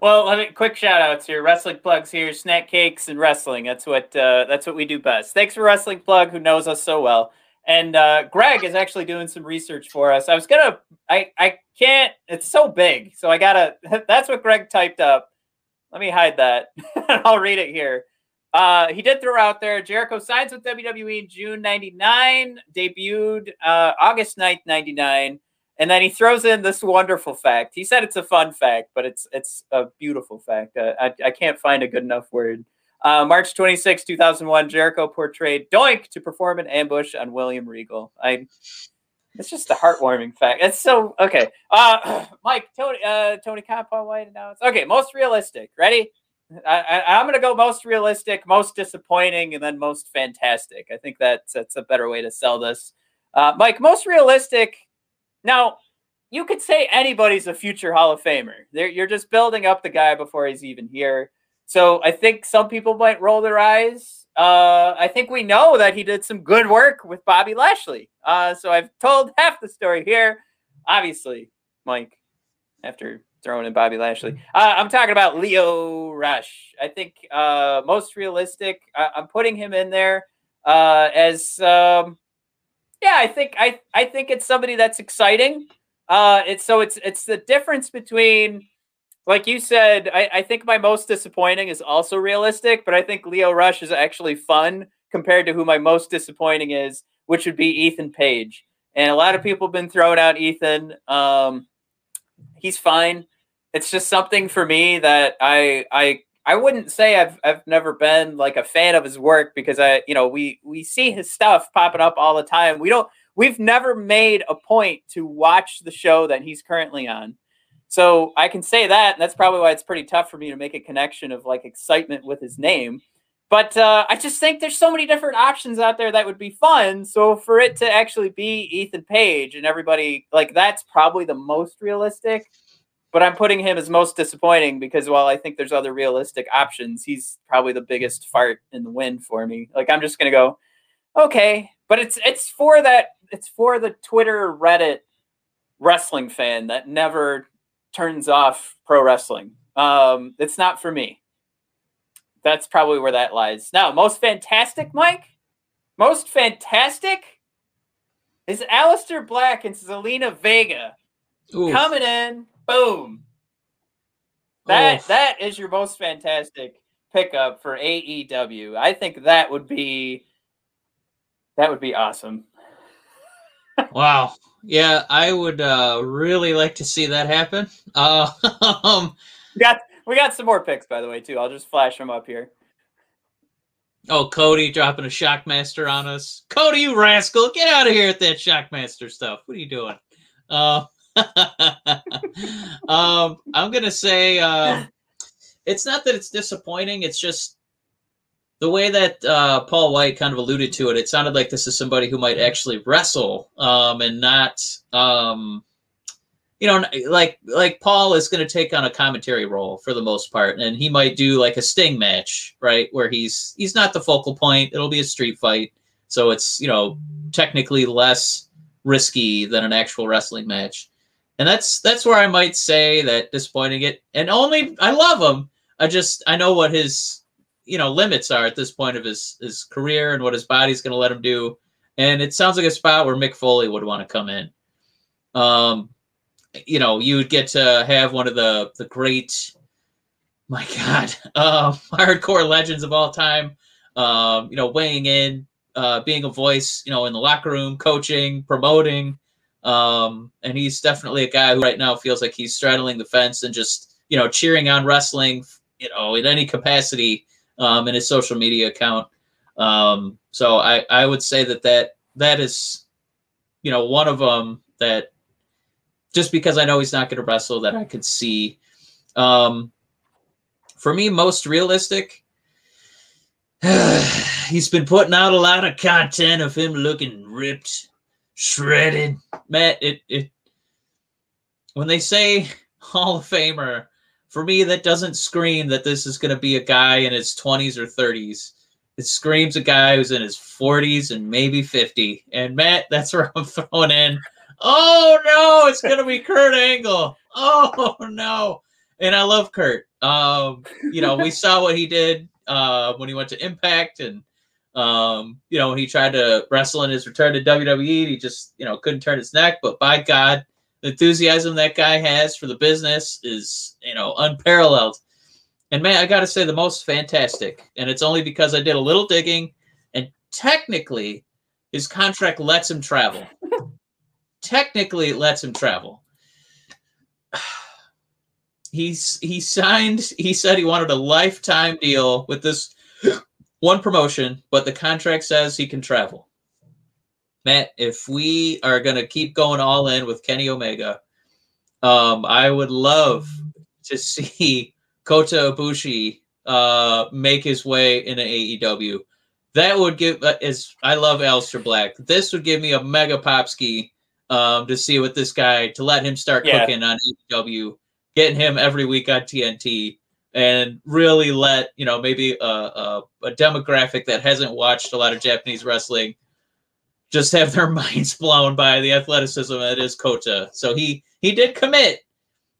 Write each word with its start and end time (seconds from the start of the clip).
Well, 0.00 0.44
quick 0.52 0.76
shout 0.76 1.00
outs 1.00 1.26
here. 1.26 1.42
Wrestling 1.42 1.78
plugs 1.82 2.10
here, 2.10 2.32
snack 2.34 2.68
cakes 2.68 3.08
and 3.08 3.18
wrestling. 3.18 3.64
That's 3.64 3.86
what 3.86 4.14
uh, 4.14 4.44
that's 4.46 4.66
what 4.66 4.76
we 4.76 4.84
do 4.84 4.98
best. 4.98 5.32
Thanks 5.32 5.54
for 5.54 5.62
Wrestling 5.62 6.00
Plug, 6.00 6.30
who 6.30 6.38
knows 6.38 6.68
us 6.68 6.82
so 6.82 7.00
well. 7.00 7.32
And 7.66 7.96
uh, 7.96 8.24
Greg 8.30 8.64
is 8.64 8.74
actually 8.74 9.06
doing 9.06 9.28
some 9.28 9.46
research 9.46 9.88
for 9.88 10.12
us. 10.12 10.28
I 10.28 10.34
was 10.34 10.46
gonna, 10.46 10.80
I 11.08 11.30
I 11.38 11.58
can't. 11.78 12.12
It's 12.28 12.46
so 12.46 12.68
big, 12.68 13.14
so 13.16 13.30
I 13.30 13.38
gotta. 13.38 13.76
That's 14.08 14.28
what 14.28 14.42
Greg 14.42 14.68
typed 14.68 15.00
up. 15.00 15.30
Let 15.90 16.00
me 16.00 16.10
hide 16.10 16.36
that. 16.36 16.66
I'll 17.24 17.38
read 17.38 17.58
it 17.58 17.70
here. 17.70 18.04
Uh, 18.52 18.92
he 18.92 19.00
did 19.00 19.20
throw 19.20 19.40
out 19.40 19.60
there 19.60 19.80
Jericho 19.80 20.18
signs 20.18 20.52
with 20.52 20.62
WWE 20.64 21.22
in 21.22 21.28
June 21.28 21.62
99, 21.62 22.60
debuted 22.76 23.48
uh, 23.64 23.92
August 23.98 24.36
9th, 24.36 24.60
99. 24.66 25.40
And 25.78 25.90
then 25.90 26.02
he 26.02 26.08
throws 26.08 26.44
in 26.44 26.62
this 26.62 26.82
wonderful 26.82 27.34
fact. 27.34 27.72
He 27.74 27.84
said 27.84 28.04
it's 28.04 28.16
a 28.16 28.22
fun 28.22 28.52
fact, 28.52 28.90
but 28.94 29.04
it's 29.04 29.26
it's 29.32 29.64
a 29.72 29.86
beautiful 29.98 30.38
fact. 30.38 30.76
Uh, 30.76 30.92
I, 31.00 31.12
I 31.24 31.30
can't 31.30 31.58
find 31.58 31.82
a 31.82 31.88
good 31.88 32.04
enough 32.04 32.32
word. 32.32 32.64
Uh, 33.04 33.24
March 33.24 33.54
26, 33.54 34.04
2001, 34.04 34.68
Jericho 34.70 35.06
portrayed 35.06 35.70
Doink 35.70 36.08
to 36.08 36.20
perform 36.20 36.58
an 36.58 36.66
ambush 36.68 37.14
on 37.14 37.32
William 37.32 37.68
Regal. 37.68 38.12
I 38.22 38.46
it's 39.36 39.50
just 39.50 39.70
a 39.70 39.74
heartwarming 39.74 40.36
fact. 40.36 40.62
It's 40.62 40.80
so 40.80 41.14
okay. 41.18 41.48
Uh, 41.70 42.24
Mike, 42.44 42.68
Tony, 42.78 42.98
uh, 43.04 43.36
Tony 43.38 43.62
Khan, 43.62 43.84
Paul 43.90 44.06
White 44.06 44.28
announced. 44.28 44.62
Okay, 44.62 44.84
most 44.84 45.12
realistic. 45.12 45.70
Ready? 45.76 46.10
I, 46.66 47.02
I, 47.06 47.20
am 47.20 47.32
to 47.32 47.40
go 47.40 47.54
most 47.54 47.84
realistic, 47.84 48.46
most 48.46 48.76
disappointing, 48.76 49.54
and 49.54 49.62
then 49.62 49.78
most 49.78 50.08
fantastic. 50.12 50.86
I 50.92 50.98
think 50.98 51.16
that's 51.18 51.54
that's 51.54 51.76
a 51.76 51.82
better 51.82 52.08
way 52.08 52.22
to 52.22 52.30
sell 52.30 52.58
this. 52.58 52.92
Uh, 53.32 53.54
Mike, 53.56 53.80
most 53.80 54.06
realistic. 54.06 54.76
Now, 55.44 55.78
you 56.30 56.44
could 56.44 56.60
say 56.60 56.88
anybody's 56.90 57.46
a 57.46 57.54
future 57.54 57.92
Hall 57.92 58.10
of 58.10 58.22
Famer. 58.22 58.64
They're, 58.72 58.88
you're 58.88 59.06
just 59.06 59.30
building 59.30 59.66
up 59.66 59.82
the 59.82 59.90
guy 59.90 60.14
before 60.14 60.46
he's 60.46 60.64
even 60.64 60.88
here. 60.88 61.30
So 61.66 62.02
I 62.02 62.10
think 62.10 62.44
some 62.44 62.68
people 62.68 62.94
might 62.94 63.20
roll 63.20 63.40
their 63.40 63.58
eyes. 63.58 64.26
Uh, 64.36 64.94
I 64.98 65.08
think 65.08 65.30
we 65.30 65.42
know 65.42 65.78
that 65.78 65.94
he 65.94 66.02
did 66.02 66.24
some 66.24 66.40
good 66.40 66.68
work 66.68 67.04
with 67.04 67.24
Bobby 67.24 67.54
Lashley. 67.54 68.10
Uh, 68.24 68.54
so 68.54 68.70
I've 68.70 68.90
told 69.00 69.30
half 69.38 69.60
the 69.60 69.68
story 69.68 70.04
here. 70.04 70.40
Obviously, 70.86 71.50
Mike, 71.84 72.18
after 72.82 73.22
throwing 73.42 73.66
in 73.66 73.72
Bobby 73.72 73.96
Lashley, 73.96 74.42
uh, 74.54 74.74
I'm 74.76 74.88
talking 74.88 75.12
about 75.12 75.38
Lio 75.38 76.12
Rush. 76.12 76.74
I 76.82 76.88
think 76.88 77.14
uh, 77.30 77.82
most 77.86 78.16
realistic. 78.16 78.80
I- 78.94 79.10
am 79.16 79.28
putting 79.28 79.56
him 79.56 79.72
in 79.72 79.88
there 79.90 80.26
uh, 80.66 81.10
as 81.14 81.60
um, 81.60 82.18
yeah, 83.04 83.16
I 83.16 83.26
think 83.26 83.54
I 83.58 83.80
I 83.92 84.06
think 84.06 84.30
it's 84.30 84.46
somebody 84.46 84.76
that's 84.76 84.98
exciting. 84.98 85.68
Uh, 86.08 86.40
it's 86.46 86.64
so 86.64 86.80
it's 86.80 86.98
it's 87.04 87.26
the 87.26 87.36
difference 87.36 87.90
between, 87.90 88.66
like 89.26 89.46
you 89.46 89.60
said, 89.60 90.08
I, 90.12 90.30
I 90.32 90.42
think 90.42 90.64
my 90.64 90.78
most 90.78 91.06
disappointing 91.06 91.68
is 91.68 91.82
also 91.82 92.16
realistic, 92.16 92.86
but 92.86 92.94
I 92.94 93.02
think 93.02 93.26
Lio 93.26 93.52
Rush 93.52 93.82
is 93.82 93.92
actually 93.92 94.36
fun 94.36 94.86
compared 95.12 95.44
to 95.46 95.52
who 95.52 95.66
my 95.66 95.76
most 95.76 96.10
disappointing 96.10 96.70
is, 96.70 97.02
which 97.26 97.44
would 97.44 97.56
be 97.56 97.68
Ethan 97.86 98.10
Page. 98.10 98.64
And 98.94 99.10
a 99.10 99.14
lot 99.14 99.34
of 99.34 99.42
people 99.42 99.66
have 99.66 99.72
been 99.72 99.90
throwing 99.90 100.18
out 100.18 100.38
Ethan. 100.38 100.94
Um, 101.06 101.66
he's 102.56 102.78
fine. 102.78 103.26
It's 103.74 103.90
just 103.90 104.08
something 104.08 104.48
for 104.48 104.64
me 104.64 104.98
that 105.00 105.36
I 105.42 105.84
I 105.92 106.20
I 106.46 106.56
wouldn't 106.56 106.92
say 106.92 107.20
I've 107.20 107.38
I've 107.42 107.66
never 107.66 107.94
been 107.94 108.36
like 108.36 108.56
a 108.56 108.64
fan 108.64 108.94
of 108.94 109.04
his 109.04 109.18
work 109.18 109.54
because 109.54 109.78
I 109.78 110.02
you 110.06 110.14
know 110.14 110.28
we 110.28 110.60
we 110.62 110.84
see 110.84 111.10
his 111.10 111.30
stuff 111.30 111.68
popping 111.72 112.00
up 112.00 112.14
all 112.16 112.36
the 112.36 112.42
time. 112.42 112.78
We 112.78 112.88
don't 112.88 113.08
we've 113.34 113.58
never 113.58 113.94
made 113.94 114.44
a 114.48 114.54
point 114.54 115.02
to 115.10 115.26
watch 115.26 115.80
the 115.80 115.90
show 115.90 116.26
that 116.26 116.42
he's 116.42 116.62
currently 116.62 117.08
on. 117.08 117.36
So 117.88 118.32
I 118.36 118.48
can 118.48 118.62
say 118.62 118.88
that, 118.88 119.14
and 119.14 119.22
that's 119.22 119.34
probably 119.34 119.60
why 119.60 119.70
it's 119.70 119.82
pretty 119.82 120.04
tough 120.04 120.30
for 120.30 120.36
me 120.36 120.50
to 120.50 120.56
make 120.56 120.74
a 120.74 120.80
connection 120.80 121.32
of 121.32 121.44
like 121.44 121.64
excitement 121.64 122.24
with 122.24 122.40
his 122.40 122.58
name. 122.58 123.00
But 123.50 123.76
uh, 123.76 124.04
I 124.08 124.16
just 124.16 124.40
think 124.40 124.60
there's 124.60 124.76
so 124.76 124.90
many 124.90 125.06
different 125.06 125.36
options 125.36 125.78
out 125.78 125.96
there 125.96 126.10
that 126.10 126.26
would 126.26 126.38
be 126.38 126.50
fun. 126.50 127.04
So 127.04 127.36
for 127.36 127.60
it 127.60 127.76
to 127.76 127.90
actually 127.90 128.30
be 128.30 128.62
Ethan 128.62 129.04
Page 129.04 129.54
and 129.54 129.64
everybody 129.64 130.26
like 130.32 130.54
that's 130.54 130.82
probably 130.90 131.24
the 131.24 131.34
most 131.34 131.80
realistic 131.80 132.50
but 133.14 133.22
I'm 133.22 133.36
putting 133.36 133.60
him 133.60 133.78
as 133.78 133.88
most 133.88 134.16
disappointing 134.16 134.80
because 134.80 135.08
while 135.08 135.28
I 135.28 135.36
think 135.36 135.56
there's 135.56 135.70
other 135.70 135.94
realistic 135.94 136.48
options, 136.52 137.04
he's 137.04 137.38
probably 137.48 137.72
the 137.72 137.80
biggest 137.80 138.26
fart 138.26 138.58
in 138.72 138.82
the 138.82 138.90
wind 138.90 139.24
for 139.24 139.46
me. 139.46 139.70
Like 139.72 139.88
I'm 139.88 140.00
just 140.00 140.18
gonna 140.18 140.32
go 140.32 140.58
okay, 141.16 141.70
but 141.88 142.00
it's 142.00 142.18
it's 142.26 142.50
for 142.50 142.82
that 142.82 143.10
it's 143.30 143.46
for 143.46 143.78
the 143.78 143.90
Twitter 144.02 144.52
Reddit 144.52 144.98
wrestling 145.78 146.28
fan 146.28 146.66
that 146.66 146.88
never 146.88 147.46
turns 147.94 148.28
off 148.28 148.76
pro 148.84 149.00
wrestling. 149.00 149.52
Um, 149.76 150.34
it's 150.40 150.58
not 150.58 150.82
for 150.82 150.90
me. 150.90 151.22
That's 152.42 152.66
probably 152.66 152.98
where 152.98 153.12
that 153.12 153.32
lies. 153.32 153.70
Now, 153.72 153.92
most 153.92 154.20
fantastic, 154.20 154.92
Mike. 154.92 155.26
Most 155.96 156.28
fantastic 156.28 157.22
is 158.48 158.60
Aleister 158.62 159.24
Black 159.24 159.64
and 159.64 159.76
Zelina 159.76 160.36
Vega 160.36 160.96
Oof. 161.54 161.72
coming 161.72 162.02
in. 162.02 162.46
Boom. 162.66 163.24
That 164.66 165.00
Oof. 165.00 165.06
that 165.08 165.40
is 165.40 165.58
your 165.58 165.68
most 165.68 165.98
fantastic 165.98 166.80
pickup 167.12 167.62
for 167.62 167.76
AEW. 167.76 168.76
I 168.76 168.92
think 168.92 169.24
that 169.24 169.50
would 169.50 169.66
be 169.66 170.24
that 171.56 171.70
would 171.70 171.80
be 171.80 171.94
awesome. 171.94 172.44
wow. 173.92 174.34
Yeah, 174.62 175.04
I 175.10 175.32
would 175.32 175.60
uh, 175.60 176.00
really 176.02 176.54
like 176.54 176.74
to 176.76 176.84
see 176.84 177.06
that 177.06 177.26
happen. 177.26 177.68
Uh, 177.94 178.30
um, 178.82 179.14
we 179.54 179.60
got 179.60 179.80
we 180.06 180.16
got 180.16 180.34
some 180.34 180.46
more 180.46 180.64
picks, 180.64 180.86
by 180.86 181.00
the 181.00 181.08
way, 181.08 181.20
too. 181.20 181.38
I'll 181.38 181.50
just 181.50 181.70
flash 181.70 181.98
them 181.98 182.10
up 182.10 182.26
here. 182.26 182.50
Oh, 184.08 184.28
Cody 184.28 184.70
dropping 184.70 185.06
a 185.06 185.08
Shockmaster 185.08 185.90
on 185.90 186.06
us. 186.06 186.42
Cody, 186.50 186.80
you 186.80 186.98
rascal, 186.98 187.50
get 187.54 187.68
out 187.68 187.86
of 187.86 187.94
here 187.94 188.08
with 188.08 188.18
that 188.18 188.36
Shockmaster 188.36 189.10
stuff. 189.10 189.40
What 189.46 189.56
are 189.56 189.60
you 189.60 189.68
doing? 189.68 189.98
Uh, 190.50 190.84
um, 192.88 193.36
I'm 193.54 193.70
gonna 193.70 193.90
say 193.90 194.38
uh, 194.40 194.84
it's 195.66 195.86
not 195.86 196.04
that 196.04 196.14
it's 196.14 196.30
disappointing. 196.30 197.02
It's 197.02 197.18
just 197.18 197.56
the 198.60 198.70
way 198.70 198.90
that 198.90 199.24
uh, 199.24 199.60
Paul 199.64 199.92
White 199.92 200.18
kind 200.18 200.32
of 200.32 200.38
alluded 200.38 200.72
to 200.74 200.90
it. 200.90 200.96
It 200.96 201.08
sounded 201.08 201.34
like 201.34 201.50
this 201.50 201.66
is 201.66 201.76
somebody 201.76 202.08
who 202.08 202.18
might 202.18 202.38
actually 202.38 202.82
wrestle 202.86 203.50
um, 203.58 204.00
and 204.00 204.20
not, 204.20 204.60
um, 204.92 205.64
you 206.60 206.66
know, 206.66 206.84
like 207.08 207.38
like 207.44 207.80
Paul 207.80 208.14
is 208.14 208.28
going 208.28 208.46
to 208.46 208.52
take 208.52 208.72
on 208.72 208.84
a 208.84 208.90
commentary 208.90 209.44
role 209.44 209.78
for 209.78 209.92
the 209.92 210.02
most 210.02 210.32
part, 210.32 210.58
and 210.60 210.76
he 210.76 210.88
might 210.88 211.16
do 211.16 211.38
like 211.38 211.56
a 211.56 211.62
Sting 211.62 211.98
match, 211.98 212.56
right, 212.60 212.88
where 212.92 213.10
he's 213.10 213.54
he's 213.56 213.74
not 213.74 213.92
the 213.92 214.00
focal 214.00 214.34
point. 214.34 214.72
It'll 214.72 214.88
be 214.88 215.00
a 215.00 215.04
street 215.04 215.38
fight, 215.38 215.72
so 216.08 216.30
it's 216.30 216.60
you 216.60 216.68
know 216.68 216.98
technically 217.32 217.86
less 217.86 218.48
risky 218.84 219.46
than 219.46 219.64
an 219.64 219.72
actual 219.72 220.06
wrestling 220.06 220.46
match 220.46 220.90
and 221.38 221.48
that's 221.48 221.80
that's 221.80 222.06
where 222.06 222.18
I 222.18 222.26
might 222.26 222.56
say 222.56 223.02
that 223.02 223.32
disappointing 223.32 223.82
it. 223.82 224.02
And 224.14 224.30
only 224.30 224.76
I 224.80 224.92
love 224.92 225.20
him. 225.20 225.50
I 225.78 225.88
just 225.88 226.22
I 226.26 226.36
know 226.36 226.54
what 226.54 226.72
his 226.72 227.22
you 227.64 227.78
know 227.78 227.92
limits 227.92 228.30
are 228.30 228.46
at 228.46 228.56
this 228.56 228.70
point 228.70 228.96
of 228.96 229.04
his 229.04 229.36
his 229.40 229.64
career 229.64 230.14
and 230.14 230.22
what 230.22 230.34
his 230.34 230.44
body's 230.44 230.82
going 230.82 230.92
to 230.92 230.96
let 230.96 231.12
him 231.12 231.22
do. 231.22 231.58
And 231.98 232.22
it 232.22 232.34
sounds 232.34 232.56
like 232.56 232.66
a 232.66 232.70
spot 232.70 233.06
where 233.06 233.16
Mick 233.16 233.34
Foley 233.34 233.68
would 233.68 233.84
want 233.84 234.06
to 234.06 234.12
come 234.12 234.28
in. 234.28 234.50
Um, 235.34 235.90
you 236.66 236.78
know, 236.78 236.98
you 236.98 237.16
would 237.16 237.30
get 237.30 237.48
to 237.48 237.84
have 237.86 238.12
one 238.12 238.28
of 238.28 238.36
the 238.36 238.70
the 238.78 238.86
great, 238.86 239.52
my 240.48 240.64
God, 240.76 241.14
uh, 241.34 241.72
hardcore 241.92 242.48
legends 242.48 242.84
of 242.84 242.92
all 242.92 243.10
time. 243.10 243.56
Um, 243.96 244.50
you 244.50 244.56
know, 244.56 244.68
weighing 244.68 245.06
in, 245.06 245.46
uh, 245.76 246.00
being 246.00 246.24
a 246.24 246.28
voice, 246.28 246.82
you 246.84 246.90
know, 246.90 247.06
in 247.06 247.12
the 247.12 247.18
locker 247.20 247.50
room, 247.50 247.76
coaching, 247.76 248.42
promoting. 248.42 249.18
Um, 249.64 250.30
and 250.42 250.56
he's 250.56 250.80
definitely 250.80 251.24
a 251.24 251.30
guy 251.30 251.54
who 251.54 251.62
right 251.62 251.78
now 251.78 251.96
feels 251.96 252.20
like 252.20 252.34
he's 252.34 252.54
straddling 252.54 252.98
the 252.98 253.04
fence 253.04 253.42
and 253.42 253.54
just, 253.54 253.96
you 254.08 254.18
know, 254.18 254.28
cheering 254.28 254.68
on 254.68 254.84
wrestling, 254.84 255.44
you 255.78 255.88
know, 255.88 256.14
in 256.14 256.26
any 256.26 256.44
capacity 256.44 257.26
um, 257.58 257.88
in 257.88 257.94
his 257.94 258.06
social 258.06 258.36
media 258.36 258.68
account. 258.68 259.08
Um, 259.56 260.18
so 260.32 260.58
I, 260.58 260.84
I 260.90 261.06
would 261.06 261.22
say 261.22 261.44
that, 261.44 261.62
that 261.62 261.96
that 262.16 262.40
is, 262.40 262.84
you 263.62 263.70
know, 263.70 263.86
one 263.86 264.06
of 264.06 264.18
them 264.18 264.62
that 264.80 265.12
just 266.12 266.30
because 266.30 266.58
I 266.58 266.64
know 266.64 266.78
he's 266.78 266.92
not 266.92 267.08
going 267.08 267.16
to 267.16 267.24
wrestle 267.24 267.60
that 267.60 267.74
I 267.74 267.84
could 267.84 268.04
see. 268.04 268.58
Um, 269.16 269.72
for 270.76 270.92
me, 270.92 271.08
most 271.08 271.46
realistic, 271.46 272.22
he's 274.48 274.68
been 274.68 274.84
putting 274.84 275.14
out 275.14 275.32
a 275.32 275.38
lot 275.38 275.64
of 275.64 275.78
content 275.78 276.42
of 276.42 276.54
him 276.54 276.72
looking 276.74 277.24
ripped 277.24 277.88
shredded. 278.34 279.16
Matt, 279.48 279.82
it 279.82 280.00
it 280.08 280.30
when 281.74 281.88
they 281.88 281.98
say 281.98 282.48
Hall 282.78 283.18
of 283.18 283.24
Famer, 283.24 283.86
for 284.28 284.44
me 284.44 284.64
that 284.64 284.82
doesn't 284.82 285.14
scream 285.14 285.68
that 285.68 285.84
this 285.84 286.06
is 286.06 286.18
going 286.18 286.34
to 286.34 286.40
be 286.40 286.56
a 286.56 286.64
guy 286.64 286.96
in 286.98 287.12
his 287.12 287.34
20s 287.34 287.78
or 287.78 287.86
30s. 287.86 288.52
It 288.96 289.06
screams 289.06 289.56
a 289.56 289.60
guy 289.60 289.96
who's 289.96 290.12
in 290.12 290.22
his 290.22 290.36
40s 290.36 291.14
and 291.14 291.28
maybe 291.28 291.62
50. 291.62 292.24
And 292.32 292.54
Matt, 292.54 292.86
that's 292.90 293.12
where 293.12 293.32
I'm 293.36 293.44
throwing 293.44 293.90
in. 293.90 294.20
Oh 294.60 295.18
no, 295.24 295.68
it's 295.68 295.82
going 295.82 295.98
to 295.98 296.04
be 296.04 296.20
Kurt 296.20 296.54
Angle. 296.54 297.16
Oh 297.34 297.96
no. 298.00 298.62
And 299.00 299.14
I 299.14 299.22
love 299.22 299.50
Kurt. 299.50 299.86
Um, 300.02 300.64
you 300.92 301.00
know, 301.00 301.16
we 301.16 301.30
saw 301.30 301.60
what 301.60 301.76
he 301.76 301.86
did 301.86 302.28
uh, 302.46 302.94
when 302.94 303.08
he 303.08 303.14
went 303.14 303.28
to 303.30 303.44
Impact 303.44 304.00
and 304.00 304.22
um, 304.74 305.40
you 305.50 305.58
know, 305.58 305.68
when 305.68 305.78
he 305.78 305.86
tried 305.86 306.12
to 306.14 306.46
wrestle 306.50 306.82
in 306.82 306.90
his 306.90 307.06
return 307.06 307.32
to 307.34 307.44
WWE, 307.44 308.08
he 308.08 308.16
just, 308.16 308.54
you 308.58 308.64
know, 308.64 308.76
couldn't 308.76 309.00
turn 309.00 309.18
his 309.18 309.32
neck. 309.32 309.58
But 309.62 309.78
by 309.78 310.02
God, 310.02 310.44
the 310.82 310.90
enthusiasm 310.90 311.54
that 311.54 311.76
guy 311.76 311.98
has 311.98 312.36
for 312.36 312.46
the 312.46 312.56
business 312.56 313.20
is, 313.22 313.76
you 313.82 313.94
know, 313.94 314.14
unparalleled. 314.18 314.96
And 315.70 315.82
man, 315.82 315.96
I 315.96 316.06
got 316.06 316.20
to 316.20 316.26
say, 316.26 316.44
the 316.44 316.52
most 316.52 316.84
fantastic. 316.84 317.70
And 317.76 317.88
it's 317.88 318.02
only 318.02 318.22
because 318.22 318.54
I 318.54 318.62
did 318.62 318.76
a 318.76 318.80
little 318.80 319.06
digging, 319.06 319.52
and 319.94 320.08
technically, 320.30 321.24
his 321.72 321.88
contract 321.88 322.38
lets 322.38 322.70
him 322.70 322.80
travel. 322.80 323.26
technically, 324.42 325.10
it 325.10 325.16
lets 325.16 325.42
him 325.42 325.52
travel. 325.52 326.02
He's 328.72 329.20
he 329.20 329.40
signed. 329.40 330.12
He 330.18 330.34
said 330.34 330.58
he 330.58 330.64
wanted 330.64 330.90
a 330.90 330.96
lifetime 330.96 331.78
deal 331.80 332.26
with 332.28 332.42
this 332.42 332.74
one 333.64 333.80
promotion, 333.80 334.42
but 334.50 334.66
the 334.66 334.72
contract 334.72 335.24
says 335.24 335.56
he 335.56 335.66
can 335.66 335.80
travel. 335.80 336.28
Matt, 337.46 337.70
if 337.78 338.06
we 338.06 338.60
are 338.62 338.78
going 338.78 338.96
to 338.96 339.06
keep 339.06 339.34
going 339.34 339.58
all 339.58 339.88
in 339.88 340.04
with 340.04 340.22
Kenny 340.22 340.50
Omega, 340.50 341.00
um, 341.82 342.26
I 342.26 342.50
would 342.50 342.70
love 342.70 343.26
to 343.84 343.96
see 344.12 344.74
Kota 345.04 345.54
Ibushi 345.56 346.20
uh, 346.44 347.06
make 347.10 347.42
his 347.42 347.64
way 347.64 348.06
into 348.06 348.22
AEW. 348.22 349.00
That 349.54 349.78
would 349.78 349.96
give 349.96 350.22
uh, 350.22 350.34
is 350.42 350.74
I 350.82 350.96
love 350.96 351.20
Aleister 351.20 351.62
Black. 351.62 351.94
This 351.98 352.34
would 352.34 352.44
give 352.44 352.60
me 352.60 352.72
a 352.72 352.84
mega 352.84 353.16
popski 353.16 353.92
um, 354.28 354.66
to 354.66 354.76
see 354.76 354.98
what 354.98 355.14
this 355.14 355.32
guy 355.32 355.68
to 355.68 355.84
let 355.84 356.04
him 356.04 356.16
start 356.16 356.44
yeah. 356.44 356.60
cooking 356.60 356.82
on 356.82 356.98
AEW, 357.32 357.78
getting 358.14 358.38
him 358.38 358.58
every 358.58 358.84
week 358.84 359.08
on 359.08 359.22
TNT 359.22 360.00
and 360.34 360.80
really 360.84 361.30
let 361.30 361.70
you 361.76 361.84
know 361.84 362.00
maybe 362.00 362.36
a, 362.40 362.44
a, 362.44 363.02
a, 363.22 363.30
demographic 363.32 364.04
that 364.04 364.20
hasn't 364.20 364.52
watched 364.52 364.92
a 364.92 364.96
lot 364.96 365.12
of 365.12 365.20
Japanese 365.20 365.64
wrestling 365.64 366.14
just 367.10 367.32
have 367.32 367.52
their 367.52 367.70
minds 367.82 368.14
blown 368.14 368.56
by 368.56 368.80
the 368.80 368.92
athleticism 368.92 369.54
that 369.54 369.78
is 369.78 369.94
Kota. 369.94 370.50
So 370.52 370.74
he 370.74 371.04
he 371.22 371.32
did 371.32 371.54
commit 371.54 372.00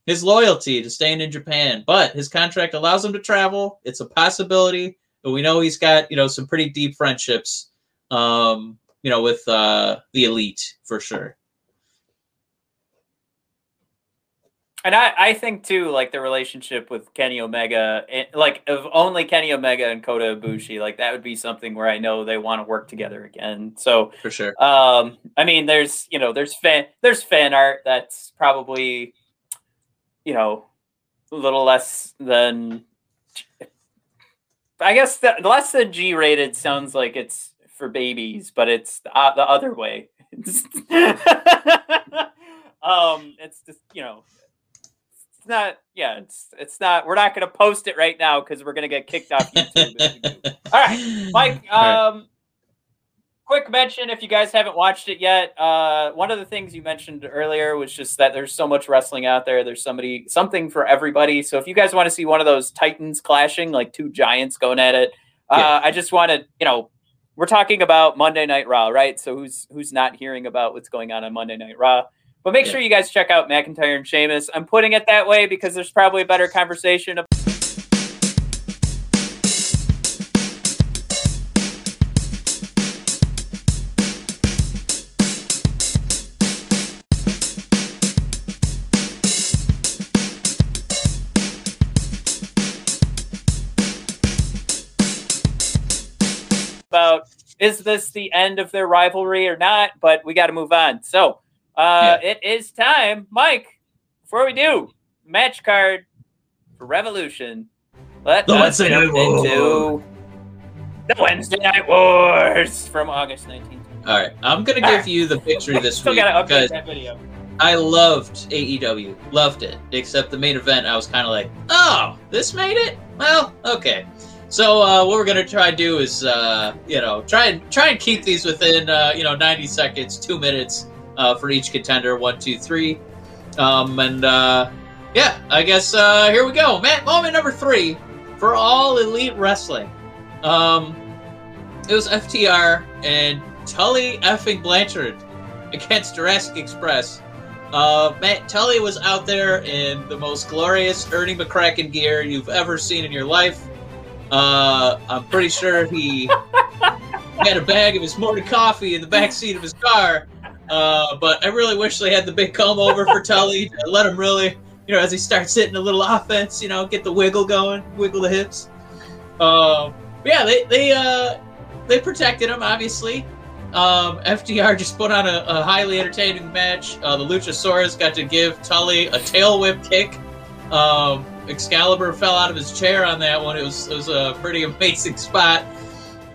his 0.07 0.23
loyalty 0.23 0.83
to 0.83 0.91
staying 0.91 1.21
in 1.21 1.31
Japan, 1.31 1.83
but 1.87 2.13
his 2.13 2.29
contract 2.29 2.75
allows 2.75 3.05
him 3.05 3.13
to 3.13 3.19
travel. 3.19 3.81
It's 3.85 4.01
a 4.01 4.07
possibility, 4.07 4.97
but 5.23 5.33
we 5.33 5.43
know 5.43 5.61
he's 5.61 5.79
got 5.79 6.11
you 6.11 6.17
know 6.17 6.29
some 6.29 6.47
pretty 6.47 6.71
deep 6.71 6.95
friendships, 6.95 7.71
um, 8.11 8.79
you 9.03 9.11
know, 9.11 9.23
with 9.23 9.47
uh, 9.49 9.99
the 10.13 10.25
elite 10.25 10.75
for 10.85 11.01
sure. 11.01 11.37
And 14.85 14.95
I, 14.95 15.15
I 15.17 15.33
think 15.33 15.65
too, 15.65 15.91
like 15.91 16.13
the 16.13 16.21
relationship 16.21 16.91
with 16.91 17.15
Kenny 17.15 17.41
Omega, 17.41 18.05
like 18.35 18.63
of 18.67 18.87
only 18.93 19.25
Kenny 19.25 19.51
Omega 19.51 19.89
and 19.89 20.03
Kota 20.03 20.37
Ibushi, 20.37 20.79
like 20.79 20.99
that 20.99 21.13
would 21.13 21.23
be 21.23 21.37
something 21.37 21.75
where 21.75 21.89
I 21.89 21.97
know 21.97 22.27
they 22.27 22.37
want 22.37 22.59
to 22.61 22.65
work 22.65 22.87
together 22.89 23.25
again. 23.25 23.77
So 23.79 24.13
for 24.21 24.31
sure. 24.31 24.63
Um, 24.63 25.17
I 25.39 25.45
mean, 25.45 25.65
there's 25.65 26.07
you 26.11 26.19
know, 26.19 26.35
there's 26.35 26.55
fan, 26.55 26.85
there's 27.01 27.23
fan 27.23 27.55
art 27.55 27.81
that's 27.87 28.35
probably, 28.37 29.15
you 30.23 30.35
know, 30.35 30.67
a 31.33 31.37
little 31.37 31.65
less 31.65 32.13
than. 32.21 32.85
I 34.81 34.93
guess 34.93 35.17
the 35.17 35.37
less 35.43 35.73
than 35.73 35.93
G 35.93 36.13
rated 36.13 36.57
sounds 36.57 36.95
like 36.95 37.17
it's 37.17 37.53
for 37.69 37.89
babies, 37.89 38.53
but 38.55 38.69
it's 38.69 38.99
the, 38.99 39.17
uh, 39.17 39.35
the 39.35 39.49
other 39.49 39.73
way. 39.73 40.11
um, 42.83 43.35
it's 43.39 43.63
just 43.65 43.81
you 43.95 44.03
know 44.03 44.25
it's 45.45 45.51
not 45.51 45.77
yeah 45.95 46.19
it's 46.19 46.49
it's 46.59 46.81
not 46.81 47.07
we're 47.07 47.15
not 47.15 47.35
going 47.35 47.47
to 47.47 47.53
post 47.53 47.87
it 47.87 47.99
right 47.99 48.19
now 48.19 48.41
because 48.41 48.65
we're 48.65 48.73
going 48.73 48.83
to 48.83 48.89
get 48.89 49.07
kicked 49.07 49.31
off 49.31 49.53
youtube 49.53 50.57
all 50.73 50.87
right 50.87 51.29
mike 51.33 51.71
um 51.73 52.27
quick 53.45 53.71
mention 53.71 54.09
if 54.09 54.23
you 54.23 54.29
guys 54.29 54.53
haven't 54.53 54.75
watched 54.75 55.07
it 55.11 55.21
yet 55.21 55.53
uh 55.59 56.13
one 56.13 56.31
of 56.31 56.39
the 56.39 56.47
things 56.47 56.75
you 56.75 56.81
mentioned 56.81 57.29
earlier 57.31 57.77
was 57.77 57.93
just 57.93 58.17
that 58.17 58.33
there's 58.33 58.55
so 58.55 58.67
much 58.67 58.89
wrestling 58.89 59.27
out 59.27 59.45
there 59.45 59.63
there's 59.63 59.83
somebody 59.83 60.25
something 60.29 60.71
for 60.71 60.87
everybody 60.87 61.43
so 61.43 61.59
if 61.59 61.67
you 61.67 61.75
guys 61.75 61.93
want 61.93 62.07
to 62.07 62.11
see 62.11 62.25
one 62.25 62.41
of 62.41 62.47
those 62.47 62.71
titans 62.71 63.21
clashing 63.21 63.71
like 63.71 63.93
two 63.93 64.09
giants 64.09 64.57
going 64.57 64.79
at 64.79 64.95
it 64.95 65.11
uh, 65.51 65.57
yeah. 65.59 65.81
i 65.85 65.91
just 65.91 66.11
want 66.11 66.31
to 66.31 66.43
you 66.59 66.65
know 66.65 66.91
we're 67.37 67.47
talking 67.47 67.83
about 67.83 68.17
Monday 68.17 68.47
Night 68.47 68.69
Raw, 68.69 68.91
right? 68.91 69.19
So 69.19 69.37
who's 69.37 69.67
who's 69.69 69.93
not 69.93 70.15
hearing 70.15 70.47
about 70.47 70.73
what's 70.73 70.89
going 70.89 71.11
on 71.11 71.25
on 71.25 71.33
Monday 71.33 71.57
Night 71.57 71.77
Raw? 71.77 72.05
But 72.45 72.53
make 72.53 72.67
Yeah. 72.67 72.73
sure 72.73 72.81
you 72.83 72.91
guys 72.91 73.11
check 73.11 73.31
out 73.31 73.49
McIntyre 73.49 73.97
and 73.97 74.07
Sheamus. 74.07 74.51
I'm 74.55 74.67
putting 74.67 74.93
it 74.93 75.07
that 75.07 75.27
way 75.27 75.47
because 75.47 75.75
there's 75.75 75.91
probably 75.91 76.21
a 76.21 76.27
better 76.27 76.47
conversation. 76.47 77.19
Of- 77.19 77.25
about 96.91 97.29
is 97.59 97.81
this 97.81 98.11
the 98.11 98.33
end 98.33 98.59
of 98.59 98.71
their 98.71 98.87
rivalry 98.87 99.49
or 99.49 99.57
not? 99.57 99.93
But 100.01 100.25
we 100.25 100.35
got 100.35 100.49
to 100.49 100.53
move 100.53 100.73
on. 100.73 101.03
So 101.03 101.41
uh, 101.77 102.19
it 102.23 102.41
is 102.43 102.71
time, 102.71 103.27
Mike. 103.31 103.81
Before 104.23 104.47
we 104.47 104.53
do 104.53 104.91
match 105.27 105.63
card 105.63 106.07
for 106.79 106.87
Revolution, 106.87 107.69
let 108.25 108.47
The 108.47 108.55
us 108.55 108.79
jump 108.79 109.15
into 109.15 110.03
the 111.09 111.15
Wednesday 111.19 111.59
Night 111.59 111.87
Wars 111.87 112.89
from 112.89 113.11
August 113.11 113.47
19th. 113.49 113.81
All 114.07 114.19
right, 114.19 114.33
I'm 114.43 114.65
gonna 114.65 114.81
give 114.81 115.09
you 115.09 115.27
the 115.27 115.39
victory 115.39 115.79
this 115.79 115.99
Still 115.99 116.13
week 116.13 116.23
got 116.23 116.47
to 116.47 116.55
update 116.55 116.69
that 116.69 116.87
video. 116.87 117.19
I 117.61 117.75
loved 117.77 118.51
AEW, 118.51 119.17
loved 119.33 119.63
it. 119.63 119.79
Except 119.93 120.31
the 120.31 120.39
main 120.39 120.57
event, 120.57 120.87
I 120.87 120.97
was 120.97 121.07
kind 121.07 121.27
of 121.27 121.31
like, 121.31 121.51
oh, 121.71 122.19
this 122.31 122.53
made 122.53 122.77
it. 122.77 122.99
Well, 123.17 123.55
okay. 123.65 124.07
So 124.49 124.83
uh, 124.83 125.05
what 125.05 125.17
we're 125.17 125.25
gonna 125.25 125.47
try 125.47 125.71
to 125.71 125.77
do 125.77 125.99
is, 125.99 126.25
uh, 126.25 126.75
you 126.87 127.01
know, 127.01 127.23
try 127.23 127.47
and 127.47 127.71
try 127.73 127.89
and 127.89 127.99
keep 127.99 128.23
these 128.23 128.45
within, 128.45 128.89
uh, 128.89 129.13
you 129.15 129.25
know, 129.25 129.35
90 129.35 129.67
seconds, 129.67 130.19
two 130.19 130.39
minutes 130.39 130.87
uh, 131.17 131.35
for 131.37 131.51
each 131.51 131.73
contender. 131.73 132.17
One, 132.17 132.39
two, 132.39 132.59
three, 132.59 132.99
um, 133.59 133.99
and 133.99 134.25
uh, 134.25 134.71
yeah, 135.15 135.41
I 135.51 135.63
guess 135.63 135.95
uh, 135.95 136.31
here 136.31 136.45
we 136.45 136.53
go. 136.53 136.81
Matt, 136.81 137.05
moment 137.05 137.35
number 137.35 137.53
three 137.53 137.97
for 138.39 138.55
all 138.55 138.99
elite 138.99 139.35
wrestling. 139.37 139.91
Um, 140.43 140.95
it 141.89 141.95
was 141.95 142.09
FTR 142.09 142.85
and 143.05 143.43
Tully 143.67 144.19
effing 144.19 144.63
Blanchard 144.63 145.17
against 145.73 146.15
Jurassic 146.15 146.57
Express. 146.57 147.23
Uh, 147.73 148.15
Matt 148.21 148.49
Tully 148.49 148.81
was 148.81 148.99
out 148.99 149.27
there 149.27 149.63
in 149.63 150.07
the 150.09 150.17
most 150.17 150.49
glorious 150.49 151.11
Ernie 151.13 151.35
McCracken 151.35 151.91
gear 151.91 152.23
you've 152.23 152.49
ever 152.49 152.79
seen 152.79 153.05
in 153.05 153.11
your 153.11 153.25
life. 153.25 153.67
Uh, 154.31 154.99
I'm 155.09 155.25
pretty 155.25 155.49
sure 155.49 155.85
he 155.85 156.27
had 157.39 157.57
a 157.57 157.63
bag 157.63 157.97
of 157.97 158.03
his 158.03 158.17
morning 158.17 158.45
coffee 158.45 158.95
in 158.95 159.01
the 159.01 159.07
back 159.07 159.33
seat 159.33 159.57
of 159.57 159.63
his 159.63 159.73
car. 159.73 160.27
Uh, 160.69 161.17
but 161.17 161.45
I 161.45 161.49
really 161.49 161.77
wish 161.77 161.99
they 161.99 162.13
had 162.13 162.27
the 162.27 162.33
big 162.33 162.55
comb 162.55 162.79
over 162.79 163.05
for 163.07 163.21
Tully 163.21 163.71
let 163.87 164.07
him 164.07 164.17
really, 164.17 164.57
you 164.87 164.95
know, 164.95 165.01
as 165.01 165.13
he 165.13 165.19
starts 165.19 165.55
hitting 165.55 165.77
a 165.77 165.81
little 165.81 166.03
offense, 166.03 166.63
you 166.63 166.69
know, 166.69 166.87
get 166.87 167.05
the 167.05 167.13
wiggle 167.13 167.45
going, 167.45 167.83
wiggle 167.97 168.23
the 168.23 168.29
hips. 168.29 168.71
Um, 169.41 169.95
yeah, 170.25 170.45
they 170.45 170.65
they 170.65 170.93
uh, 170.93 171.39
they 171.87 172.01
protected 172.01 172.51
him 172.51 172.63
obviously. 172.63 173.27
Um, 173.75 174.21
FTR 174.21 174.79
just 174.79 174.97
put 174.97 175.11
on 175.11 175.27
a, 175.27 175.45
a 175.49 175.63
highly 175.63 175.99
entertaining 175.99 176.53
match. 176.53 176.97
Uh, 177.03 177.17
the 177.17 177.25
Luchasaurus 177.25 177.99
got 177.99 178.15
to 178.15 178.23
give 178.23 178.63
Tully 178.63 179.09
a 179.09 179.19
tail 179.19 179.59
whip 179.59 179.83
kick. 179.83 180.17
Um, 180.71 181.27
Excalibur 181.49 182.13
fell 182.13 182.37
out 182.37 182.51
of 182.51 182.57
his 182.57 182.79
chair 182.79 183.05
on 183.05 183.19
that 183.19 183.43
one. 183.43 183.57
It 183.57 183.65
was 183.65 183.89
it 183.89 183.95
was 183.95 184.09
a 184.09 184.39
pretty 184.41 184.63
amazing 184.65 185.17
spot. 185.17 185.65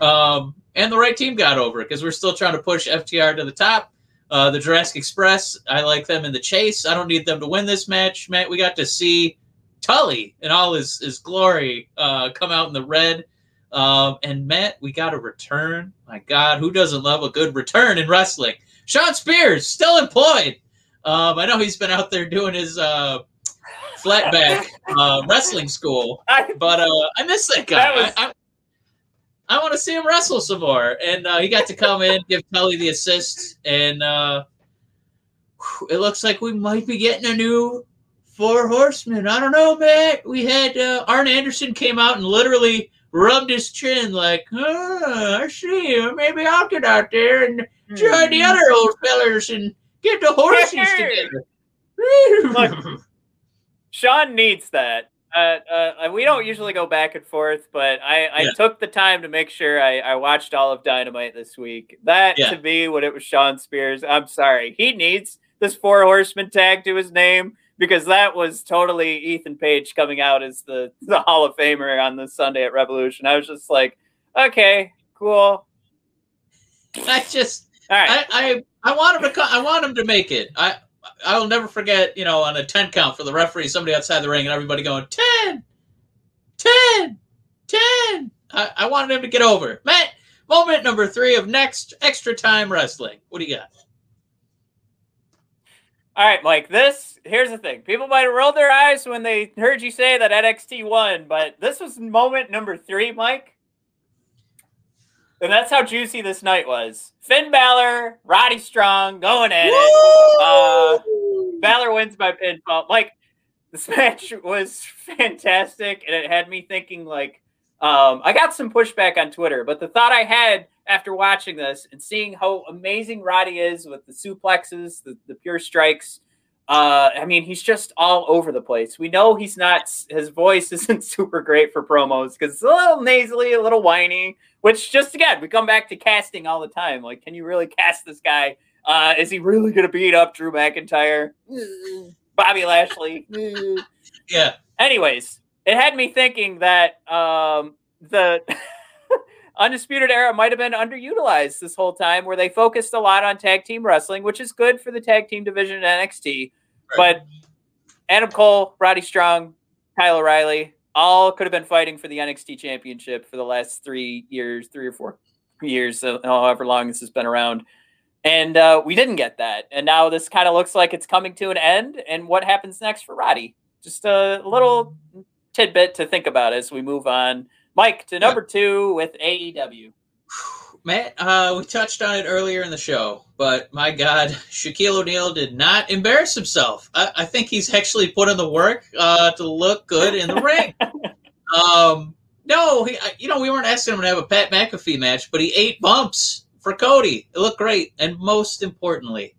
Um, 0.01 0.53
and 0.75 0.91
the 0.91 0.97
right 0.97 1.15
team 1.15 1.35
got 1.35 1.57
over 1.57 1.81
it 1.81 1.89
because 1.89 2.03
we're 2.03 2.11
still 2.11 2.33
trying 2.33 2.53
to 2.53 2.59
push 2.59 2.87
FTR 2.87 3.35
to 3.37 3.43
the 3.43 3.51
top. 3.51 3.91
Uh, 4.31 4.51
the 4.51 4.59
Jurassic 4.59 4.95
Express, 4.97 5.57
I 5.67 5.81
like 5.81 6.05
them 6.05 6.23
in 6.25 6.31
the 6.31 6.39
chase. 6.39 6.85
I 6.85 6.93
don't 6.93 7.07
need 7.07 7.25
them 7.25 7.39
to 7.39 7.47
win 7.47 7.65
this 7.65 7.87
match, 7.87 8.29
Matt. 8.29 8.49
We 8.49 8.57
got 8.57 8.75
to 8.75 8.85
see 8.85 9.37
Tully 9.81 10.35
in 10.41 10.51
all 10.51 10.73
his, 10.73 10.99
his 10.99 11.17
glory 11.19 11.89
uh, 11.97 12.29
come 12.31 12.51
out 12.51 12.67
in 12.67 12.73
the 12.73 12.83
red. 12.85 13.25
Um, 13.71 14.17
and 14.23 14.47
Matt, 14.47 14.77
we 14.81 14.91
got 14.91 15.13
a 15.13 15.17
return. 15.17 15.93
My 16.07 16.19
God, 16.19 16.59
who 16.59 16.69
doesn't 16.71 17.03
love 17.03 17.23
a 17.23 17.29
good 17.29 17.55
return 17.55 17.97
in 17.97 18.07
wrestling? 18.07 18.55
Shawn 18.85 19.13
Spears 19.15 19.67
still 19.67 19.97
employed. 19.97 20.57
Um, 21.05 21.39
I 21.39 21.45
know 21.45 21.57
he's 21.57 21.77
been 21.77 21.91
out 21.91 22.11
there 22.11 22.27
doing 22.29 22.53
his 22.53 22.77
uh, 22.77 23.19
flatback 24.03 24.65
uh, 24.97 25.21
wrestling 25.27 25.67
school, 25.69 26.23
but 26.57 26.79
uh, 26.79 27.09
I 27.17 27.23
miss 27.25 27.47
that 27.55 27.67
guy. 27.67 27.77
That 27.77 27.95
was- 27.95 28.13
I, 28.17 28.31
I, 29.49 29.57
want 29.57 29.73
to 29.73 29.77
see 29.77 29.95
him 29.95 30.05
wrestle 30.05 30.41
some 30.41 30.61
more. 30.61 30.97
And 31.05 31.27
uh, 31.27 31.39
he 31.39 31.49
got 31.49 31.67
to 31.67 31.75
come 31.75 32.01
in, 32.01 32.21
give 32.29 32.43
Tully 32.53 32.77
the 32.77 32.89
assist, 32.89 33.57
and 33.65 34.01
uh, 34.01 34.45
it 35.89 35.97
looks 35.97 36.23
like 36.23 36.41
we 36.41 36.53
might 36.53 36.87
be 36.87 36.97
getting 36.97 37.29
a 37.31 37.35
new 37.35 37.85
Four 38.25 38.69
Horsemen. 38.69 39.27
I 39.27 39.39
don't 39.39 39.51
know, 39.51 39.77
Matt. 39.77 40.25
We 40.25 40.45
had 40.45 40.77
uh, 40.77 41.03
Arn 41.09 41.27
Anderson 41.27 41.73
came 41.73 41.99
out 41.99 42.15
and 42.15 42.25
literally 42.25 42.89
rubbed 43.11 43.49
his 43.49 43.71
chin 43.71 44.13
like, 44.13 44.45
oh, 44.53 45.41
I 45.43 45.47
see. 45.47 45.89
you. 45.89 46.15
Maybe 46.15 46.45
I'll 46.45 46.69
get 46.69 46.85
out 46.85 47.11
there 47.11 47.43
and 47.43 47.67
join 47.95 48.29
the 48.29 48.41
other 48.41 48.61
old 48.73 48.95
fellers 49.03 49.49
and 49.49 49.75
get 50.01 50.21
the 50.21 50.31
horses 50.31 50.71
together. 50.97 51.43
Look, 52.53 53.01
Shawn 53.91 54.35
needs 54.35 54.69
that. 54.69 55.08
Uh, 55.35 55.59
uh, 55.71 56.11
we 56.11 56.23
don't 56.23 56.45
usually 56.45 56.73
go 56.73 56.87
back 56.87 57.13
and 57.15 57.25
forth, 57.25 57.67
but 57.71 57.99
I, 58.01 58.25
I 58.27 58.41
Yeah. 58.41 58.51
took 58.55 58.79
the 58.79 58.87
time 58.87 59.21
to 59.21 59.27
make 59.27 59.49
sure 59.49 59.81
I, 59.81 59.99
I 59.99 60.15
watched 60.15 60.53
all 60.53 60.71
of 60.71 60.83
Dynamite 60.83 61.35
this 61.35 61.57
week. 61.57 61.97
That 62.03 62.37
Yeah. 62.37 62.49
to 62.49 62.61
me, 62.61 62.87
when 62.87 63.03
it 63.03 63.13
was 63.13 63.23
Shawn 63.23 63.59
Spears, 63.59 64.03
I'm 64.03 64.27
sorry, 64.27 64.73
he 64.77 64.91
needs 64.93 65.37
this 65.59 65.75
four 65.75 66.03
horseman 66.03 66.49
tag 66.49 66.83
to 66.85 66.95
his 66.95 67.11
name 67.11 67.57
because 67.77 68.05
that 68.05 68.35
was 68.35 68.63
totally 68.63 69.17
Ethan 69.19 69.57
Page 69.57 69.93
coming 69.95 70.19
out 70.19 70.41
as 70.41 70.63
the 70.63 70.91
the 71.03 71.19
Hall 71.19 71.45
of 71.45 71.55
Famer 71.55 72.03
on 72.03 72.15
this 72.15 72.33
Sunday 72.33 72.63
at 72.63 72.73
Revolution. 72.73 73.27
I 73.27 73.35
was 73.35 73.47
just 73.47 73.69
like, 73.69 73.97
okay, 74.35 74.91
cool, 75.13 75.67
I 77.07 77.23
just 77.29 77.67
all 77.89 77.97
right. 77.97 78.25
I, 78.31 78.63
I 78.83 78.91
I 78.91 78.95
want 78.95 79.23
him 79.23 79.31
to 79.31 79.43
I 79.43 79.61
want 79.61 79.85
him 79.85 79.93
to 79.95 80.05
make 80.05 80.31
it. 80.31 80.49
I 80.55 80.77
I'll 81.25 81.47
never 81.47 81.67
forget, 81.67 82.17
you 82.17 82.25
know, 82.25 82.41
on 82.41 82.57
a 82.57 82.65
10 82.65 82.91
count 82.91 83.17
for 83.17 83.23
the 83.23 83.33
referee, 83.33 83.67
somebody 83.67 83.95
outside 83.95 84.21
the 84.21 84.29
ring 84.29 84.45
and 84.45 84.53
everybody 84.53 84.83
going 84.83 85.05
10, 85.09 85.63
10, 86.57 87.19
10. 87.67 88.31
I, 88.51 88.71
I 88.77 88.87
wanted 88.87 89.15
him 89.15 89.21
to 89.21 89.27
get 89.27 89.41
over. 89.41 89.81
Matt, 89.83 90.13
moment 90.47 90.83
number 90.83 91.07
three 91.07 91.35
of 91.35 91.47
next 91.47 91.93
extra 92.01 92.33
time 92.33 92.71
wrestling. 92.71 93.19
What 93.29 93.39
do 93.39 93.45
you 93.45 93.57
got? 93.57 93.69
All 96.15 96.25
right, 96.25 96.43
Mike. 96.43 96.67
This 96.67 97.17
here's 97.23 97.49
the 97.49 97.57
thing. 97.57 97.81
People 97.81 98.07
might 98.07 98.21
have 98.21 98.33
rolled 98.33 98.55
their 98.55 98.71
eyes 98.71 99.05
when 99.05 99.23
they 99.23 99.53
heard 99.55 99.81
you 99.81 99.89
say 99.91 100.17
that 100.17 100.31
NXT 100.31 100.83
won, 100.83 101.25
but 101.29 101.55
this 101.61 101.79
was 101.79 101.97
moment 101.97 102.51
number 102.51 102.75
three, 102.75 103.13
Mike. 103.13 103.55
And 105.41 105.51
that's 105.51 105.71
how 105.71 105.83
juicy 105.83 106.21
this 106.21 106.43
night 106.43 106.67
was. 106.67 107.13
Finn 107.21 107.49
Balor, 107.49 108.19
Roddy 108.25 108.59
Strong 108.59 109.21
going 109.21 109.51
at 109.53 109.67
it. 109.67 110.41
Uh, 110.41 110.99
Balor 111.61 111.93
wins 111.93 112.15
by 112.15 112.33
pinfall. 112.33 112.89
Like 112.89 113.13
this 113.71 113.87
match 113.97 114.33
was 114.43 114.83
fantastic, 114.83 116.03
and 116.05 116.15
it 116.15 116.29
had 116.29 116.49
me 116.49 116.61
thinking 116.61 117.05
like 117.05 117.41
um, 117.81 118.21
I 118.25 118.33
got 118.33 118.53
some 118.53 118.71
pushback 118.71 119.17
on 119.17 119.31
Twitter, 119.31 119.63
but 119.63 119.79
the 119.79 119.87
thought 119.87 120.11
I 120.11 120.23
had 120.23 120.67
after 120.85 121.15
watching 121.15 121.55
this 121.55 121.87
and 121.91 122.01
seeing 122.01 122.33
how 122.33 122.63
amazing 122.67 123.21
Roddy 123.21 123.59
is 123.59 123.85
with 123.85 124.05
the 124.05 124.11
suplexes, 124.11 125.01
the, 125.03 125.15
the 125.27 125.35
pure 125.35 125.59
strikes. 125.59 126.19
Uh, 126.67 127.09
I 127.15 127.25
mean, 127.25 127.43
he's 127.43 127.63
just 127.63 127.93
all 127.95 128.25
over 128.27 128.51
the 128.51 128.61
place. 128.61 128.99
We 128.99 129.07
know 129.07 129.35
he's 129.35 129.55
not. 129.55 129.83
His 130.09 130.29
voice 130.29 130.71
isn't 130.73 131.05
super 131.05 131.41
great 131.41 131.71
for 131.71 131.81
promos 131.81 132.37
because 132.37 132.55
it's 132.55 132.63
a 132.63 132.67
little 132.67 133.01
nasally, 133.01 133.53
a 133.53 133.61
little 133.61 133.81
whiny. 133.81 134.37
Which, 134.61 134.91
just 134.91 135.15
again, 135.15 135.39
we 135.41 135.47
come 135.47 135.65
back 135.65 135.87
to 135.89 135.95
casting 135.95 136.45
all 136.45 136.59
the 136.59 136.67
time. 136.67 137.01
Like, 137.01 137.23
can 137.23 137.33
you 137.33 137.45
really 137.45 137.67
cast 137.67 138.05
this 138.05 138.19
guy? 138.19 138.57
Uh, 138.85 139.13
is 139.17 139.29
he 139.29 139.39
really 139.39 139.71
going 139.71 139.85
to 139.85 139.91
beat 139.91 140.13
up 140.13 140.33
Drew 140.33 140.51
McIntyre, 140.51 141.31
Bobby 142.35 142.65
Lashley? 142.65 143.27
Yeah. 144.27 144.55
Anyways, 144.77 145.39
it 145.65 145.75
had 145.75 145.95
me 145.95 146.11
thinking 146.11 146.59
that 146.59 147.01
um, 147.11 147.75
the 148.01 148.41
Undisputed 149.57 150.11
Era 150.11 150.33
might 150.33 150.51
have 150.51 150.59
been 150.59 150.73
underutilized 150.73 151.59
this 151.59 151.75
whole 151.75 151.93
time, 151.93 152.25
where 152.25 152.37
they 152.37 152.49
focused 152.49 152.93
a 152.93 152.99
lot 152.99 153.23
on 153.23 153.37
tag 153.37 153.65
team 153.65 153.83
wrestling, 153.83 154.23
which 154.23 154.39
is 154.39 154.51
good 154.51 154.79
for 154.79 154.91
the 154.91 155.01
tag 155.01 155.27
team 155.27 155.43
division 155.43 155.77
in 155.77 155.83
NXT. 155.83 156.51
But 156.95 157.25
Adam 158.07 158.31
Cole, 158.31 158.75
Roddy 158.79 159.01
Strong, 159.01 159.53
Kyle 159.97 160.17
O'Reilly, 160.17 160.73
all 160.95 161.31
could 161.31 161.45
have 161.45 161.51
been 161.51 161.63
fighting 161.63 161.97
for 161.97 162.07
the 162.07 162.17
NXT 162.17 162.59
championship 162.59 163.29
for 163.29 163.37
the 163.37 163.43
last 163.43 163.83
three 163.83 164.25
years, 164.29 164.67
three 164.67 164.87
or 164.87 164.91
four 164.91 165.17
years, 165.61 166.01
however 166.01 166.65
long 166.65 166.87
this 166.87 166.99
has 166.99 167.09
been 167.09 167.25
around. 167.25 167.63
And 168.23 168.57
uh, 168.57 168.81
we 168.85 168.95
didn't 168.95 169.15
get 169.15 169.37
that. 169.37 169.65
And 169.71 169.85
now 169.85 170.09
this 170.09 170.27
kind 170.27 170.47
of 170.47 170.53
looks 170.53 170.75
like 170.75 170.93
it's 170.93 171.05
coming 171.05 171.33
to 171.35 171.51
an 171.51 171.57
end. 171.57 172.01
And 172.07 172.27
what 172.27 172.43
happens 172.43 172.81
next 172.81 173.03
for 173.03 173.15
Roddy? 173.15 173.55
Just 173.81 174.03
a 174.03 174.41
little 174.45 174.97
tidbit 175.53 175.95
to 175.95 176.05
think 176.05 176.27
about 176.27 176.53
as 176.53 176.71
we 176.71 176.81
move 176.81 177.07
on. 177.07 177.47
Mike 177.75 178.05
to 178.07 178.19
number 178.19 178.41
two 178.41 178.93
with 178.93 179.15
AEW. 179.23 179.93
Matt, 180.83 181.13
uh, 181.17 181.55
we 181.57 181.65
touched 181.65 182.01
on 182.01 182.15
it 182.15 182.25
earlier 182.25 182.61
in 182.61 182.71
the 182.71 182.77
show, 182.77 183.25
but 183.37 183.73
my 183.73 183.91
God, 183.91 184.29
Shaquille 184.49 185.01
O'Neal 185.01 185.33
did 185.33 185.55
not 185.55 185.89
embarrass 185.89 186.33
himself. 186.33 186.89
I, 186.93 187.11
I 187.17 187.25
think 187.25 187.47
he's 187.47 187.73
actually 187.73 188.09
put 188.11 188.29
in 188.29 188.37
the 188.37 188.49
work 188.49 188.85
uh, 188.97 189.31
to 189.31 189.47
look 189.47 189.87
good 189.87 190.15
in 190.15 190.27
the 190.27 190.41
ring. 190.41 190.73
Um, 191.53 192.15
no, 192.45 192.83
he, 192.83 192.97
you 193.19 193.27
know, 193.27 193.39
we 193.39 193.49
weren't 193.49 193.67
asking 193.67 193.95
him 193.95 194.01
to 194.01 194.07
have 194.07 194.17
a 194.17 194.23
Pat 194.23 194.51
McAfee 194.51 194.99
match, 194.99 195.31
but 195.31 195.41
he 195.41 195.53
ate 195.53 195.79
bumps 195.81 196.45
for 196.59 196.73
Cody. 196.73 197.27
It 197.33 197.39
looked 197.39 197.57
great, 197.57 197.93
and 197.99 198.17
most 198.17 198.63
importantly, 198.63 199.35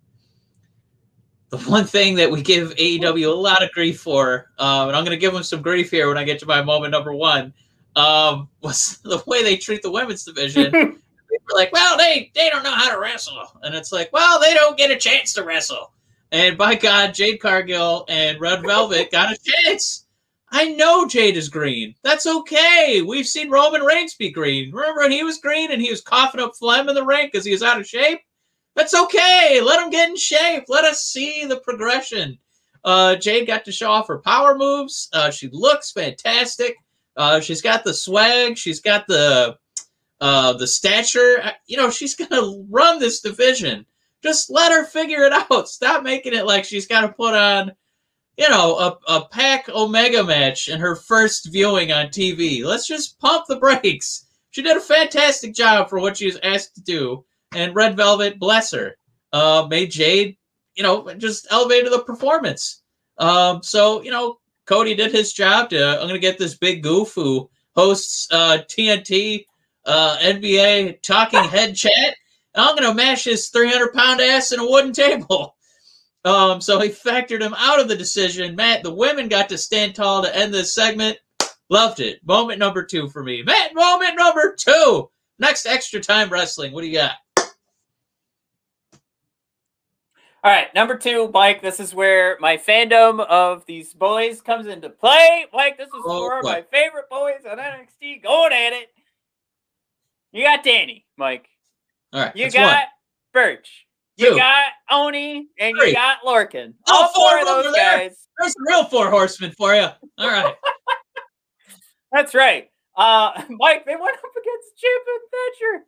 the 1.51 1.59
one 1.59 1.85
thing 1.85 2.15
that 2.17 2.31
we 2.31 2.43
give 2.43 2.75
AEW 2.77 3.27
a 3.27 3.35
lot 3.35 3.63
of 3.63 3.73
grief 3.73 4.01
for, 4.01 4.51
um, 4.59 4.89
and 4.89 4.97
I'm 4.97 5.05
going 5.05 5.17
to 5.17 5.21
give 5.21 5.33
them 5.33 5.43
some 5.43 5.63
grief 5.63 5.91
here 5.91 6.09
when 6.09 6.17
I 6.17 6.25
get 6.25 6.39
to 6.41 6.47
my 6.47 6.63
moment 6.63 6.93
number 6.93 7.13
one, 7.13 7.53
um, 7.97 8.49
was 8.63 8.99
the 9.03 9.23
way 9.27 9.43
they 9.43 9.57
treat 9.57 9.83
the 9.83 9.91
women's 9.91 10.25
division. 10.25 11.01
People 11.31 11.55
are 11.55 11.59
like, 11.59 11.73
well, 11.73 11.97
they 11.97 12.31
they 12.35 12.51
don't 12.51 12.65
know 12.65 12.75
how 12.75 12.93
to 12.93 13.01
wrestle, 13.01 13.43
and 13.63 13.75
it's 13.75 13.93
like, 13.93 14.13
well, 14.13 14.41
they 14.41 14.55
don't 14.55 14.77
get 14.77 14.91
a 14.91 14.97
chance 14.97 15.33
to 15.35 15.45
wrestle. 15.45 15.93
And 16.33 16.57
by 16.57 16.75
God, 16.77 17.15
Jade 17.15 17.41
Cargill 17.41 18.05
and 18.09 18.41
Red 18.41 18.63
Velvet 18.63 19.11
got 19.11 19.33
a 19.33 19.39
chance. 19.39 20.07
I 20.53 20.73
know 20.73 21.07
Jade 21.07 21.37
is 21.37 21.49
green. 21.49 21.95
That's 22.03 22.27
okay. 22.27 23.03
We've 23.07 23.27
seen 23.27 23.51
Roman 23.51 23.83
Reigns 23.83 24.15
be 24.15 24.31
green. 24.31 24.73
Remember 24.73 25.03
when 25.03 25.13
he 25.13 25.23
was 25.23 25.39
green 25.39 25.71
and 25.71 25.81
he 25.81 25.91
was 25.91 26.01
coughing 26.01 26.41
up 26.41 26.57
phlegm 26.57 26.89
in 26.89 26.95
the 26.95 27.05
ring 27.05 27.29
because 27.31 27.45
he 27.45 27.53
was 27.53 27.63
out 27.63 27.79
of 27.81 27.87
shape? 27.87 28.21
That's 28.75 28.95
okay. 28.95 29.61
Let 29.61 29.81
him 29.81 29.91
get 29.91 30.09
in 30.09 30.17
shape. 30.17 30.65
Let 30.69 30.85
us 30.85 31.05
see 31.05 31.45
the 31.45 31.61
progression. 31.61 32.39
Uh, 32.85 33.17
Jade 33.17 33.47
got 33.47 33.65
to 33.65 33.73
show 33.73 33.91
off 33.91 34.09
her 34.09 34.19
power 34.19 34.57
moves. 34.57 35.09
Uh, 35.13 35.31
she 35.31 35.49
looks 35.53 35.93
fantastic. 35.93 36.77
Uh, 37.17 37.41
she's 37.41 37.63
got 37.63 37.85
the 37.85 37.95
swag. 37.95 38.57
She's 38.57 38.81
got 38.81 39.07
the 39.07 39.57
uh, 40.21 40.53
the 40.55 40.67
stature. 40.67 41.43
You 41.67 41.77
know, 41.77 41.91
she's 41.91 42.15
gonna 42.15 42.65
run 42.69 42.99
this 42.99 43.21
division. 43.21 43.87
Just 44.23 44.51
let 44.51 44.73
her 44.73 44.85
figure 44.85 45.23
it 45.23 45.33
out. 45.33 45.69
Stop 45.69 46.03
making 46.03 46.35
it 46.35 46.47
like 46.47 46.65
she's 46.65 46.87
got 46.87 47.03
to 47.03 47.09
put 47.09 47.35
on, 47.35 47.73
you 48.37 48.49
know, 48.51 48.77
a, 48.77 49.15
a 49.15 49.29
Pac 49.29 49.69
Omega 49.71 50.23
match 50.23 50.69
in 50.69 50.79
her 50.79 50.95
first 50.95 51.51
viewing 51.51 51.91
on 51.93 52.07
TV. 52.07 52.65
Let's 52.65 52.87
just 52.87 53.19
pump 53.19 53.47
the 53.49 53.57
brakes. 53.57 54.27
She 54.51 54.63
did 54.63 54.77
a 54.77 54.81
fantastic 54.81 55.55
job 55.55 55.89
for 55.89 56.01
what 56.01 56.17
she 56.17 56.27
was 56.27 56.39
asked 56.43 56.75
to 56.75 56.83
do. 56.83 57.25
And 57.55 57.75
Red 57.75 57.97
Velvet, 57.97 58.39
bless 58.39 58.73
her, 58.73 58.97
uh, 59.33 59.67
made 59.69 59.91
Jade, 59.91 60.37
you 60.75 60.83
know, 60.83 61.13
just 61.15 61.47
elevated 61.51 61.93
the 61.93 62.01
performance. 62.01 62.83
Um, 63.19 63.63
so, 63.63 64.03
you 64.03 64.11
know, 64.11 64.39
Cody 64.67 64.95
did 64.95 65.13
his 65.13 65.33
job. 65.33 65.71
To, 65.71 66.01
I'm 66.01 66.09
going 66.09 66.15
to 66.15 66.19
get 66.19 66.39
this 66.39 66.57
big 66.57 66.83
goof 66.83 67.13
who 67.15 67.51
hosts 67.75 68.29
uh, 68.31 68.59
TNT 68.69 69.47
uh, 69.85 70.19
NBA 70.19 71.03
talking 71.03 71.43
head 71.45 71.75
chat. 71.75 72.15
I'm 72.55 72.77
going 72.77 72.89
to 72.89 72.95
mash 72.95 73.25
his 73.25 73.49
300 73.49 73.93
pound 73.93 74.21
ass 74.21 74.53
in 74.53 74.61
a 74.61 74.69
wooden 74.69 74.93
table. 74.93 75.57
Um, 76.23 76.61
so 76.61 76.79
he 76.79 76.91
factored 76.91 77.41
him 77.41 77.55
out 77.57 77.81
of 77.81 77.89
the 77.89 77.97
decision. 77.97 78.55
Matt, 78.55 78.83
the 78.83 78.93
women 78.93 79.27
got 79.27 79.49
to 79.49 79.57
stand 79.57 79.95
tall 79.95 80.23
to 80.23 80.37
end 80.37 80.53
this 80.53 80.75
segment. 80.75 81.17
Loved 81.71 82.01
it. 82.01 82.21
Moment 82.27 82.59
number 82.59 82.85
two 82.85 83.09
for 83.09 83.23
me. 83.23 83.43
Matt, 83.43 83.75
moment 83.75 84.17
number 84.17 84.55
two. 84.55 85.09
Next 85.39 85.65
extra 85.65 85.99
time 85.99 86.29
wrestling. 86.29 86.73
What 86.73 86.83
do 86.83 86.89
you 86.89 86.99
got? 86.99 87.15
All 90.43 90.51
right, 90.51 90.75
number 90.75 90.97
two, 90.97 91.31
Mike. 91.35 91.61
This 91.61 91.81
is 91.81 91.95
where 91.95 92.39
my 92.41 92.57
fandom 92.57 93.21
of 93.21 93.65
these 93.67 93.93
boys 93.93 94.41
comes 94.41 94.67
into 94.67 94.89
play. 94.89 95.47
Mike, 95.53 95.77
this 95.77 95.89
is 95.89 96.03
Oh, 96.03 96.39
of 96.39 96.45
my 96.45 96.63
favorite 96.71 97.11
boys 97.11 97.45
on 97.51 97.59
NXT 97.59 98.23
going 98.23 98.53
at 98.53 98.73
it. 98.73 98.91
You 100.33 100.45
got 100.45 100.63
Danny, 100.65 101.07
Mike. 101.17 101.49
All 102.13 102.23
right. 102.23 102.37
You 102.37 102.51
got 102.51 102.75
one. 102.75 102.83
Burch. 103.33 103.87
You 104.17 104.31
Two. 104.31 104.37
got 104.37 104.67
Oney, 104.91 105.49
and 105.59 105.75
Three. 105.79 105.89
you 105.89 105.95
got 105.95 106.19
Lorcan. 106.27 106.75
Oh, 106.89 107.03
All 107.05 107.13
four 107.15 107.31
four 107.31 107.41
of 107.59 107.65
those 107.65 107.75
there. 107.75 107.99
guys. 107.99 108.27
There's 108.39 108.53
the 108.55 108.67
real 108.69 108.85
four 108.85 109.11
horsemen 109.11 109.53
for 109.53 109.75
you. 109.75 109.89
All 110.19 110.29
right. 110.29 110.55
That's 112.13 112.35
right. 112.35 112.69
Uh, 112.97 113.31
Mike, 113.51 113.87
they 113.87 113.97
went 113.97 114.17
up 114.17 114.31
against 114.41 114.77
Chip 114.77 115.03
and 115.07 115.31
Thatcher. 115.33 115.85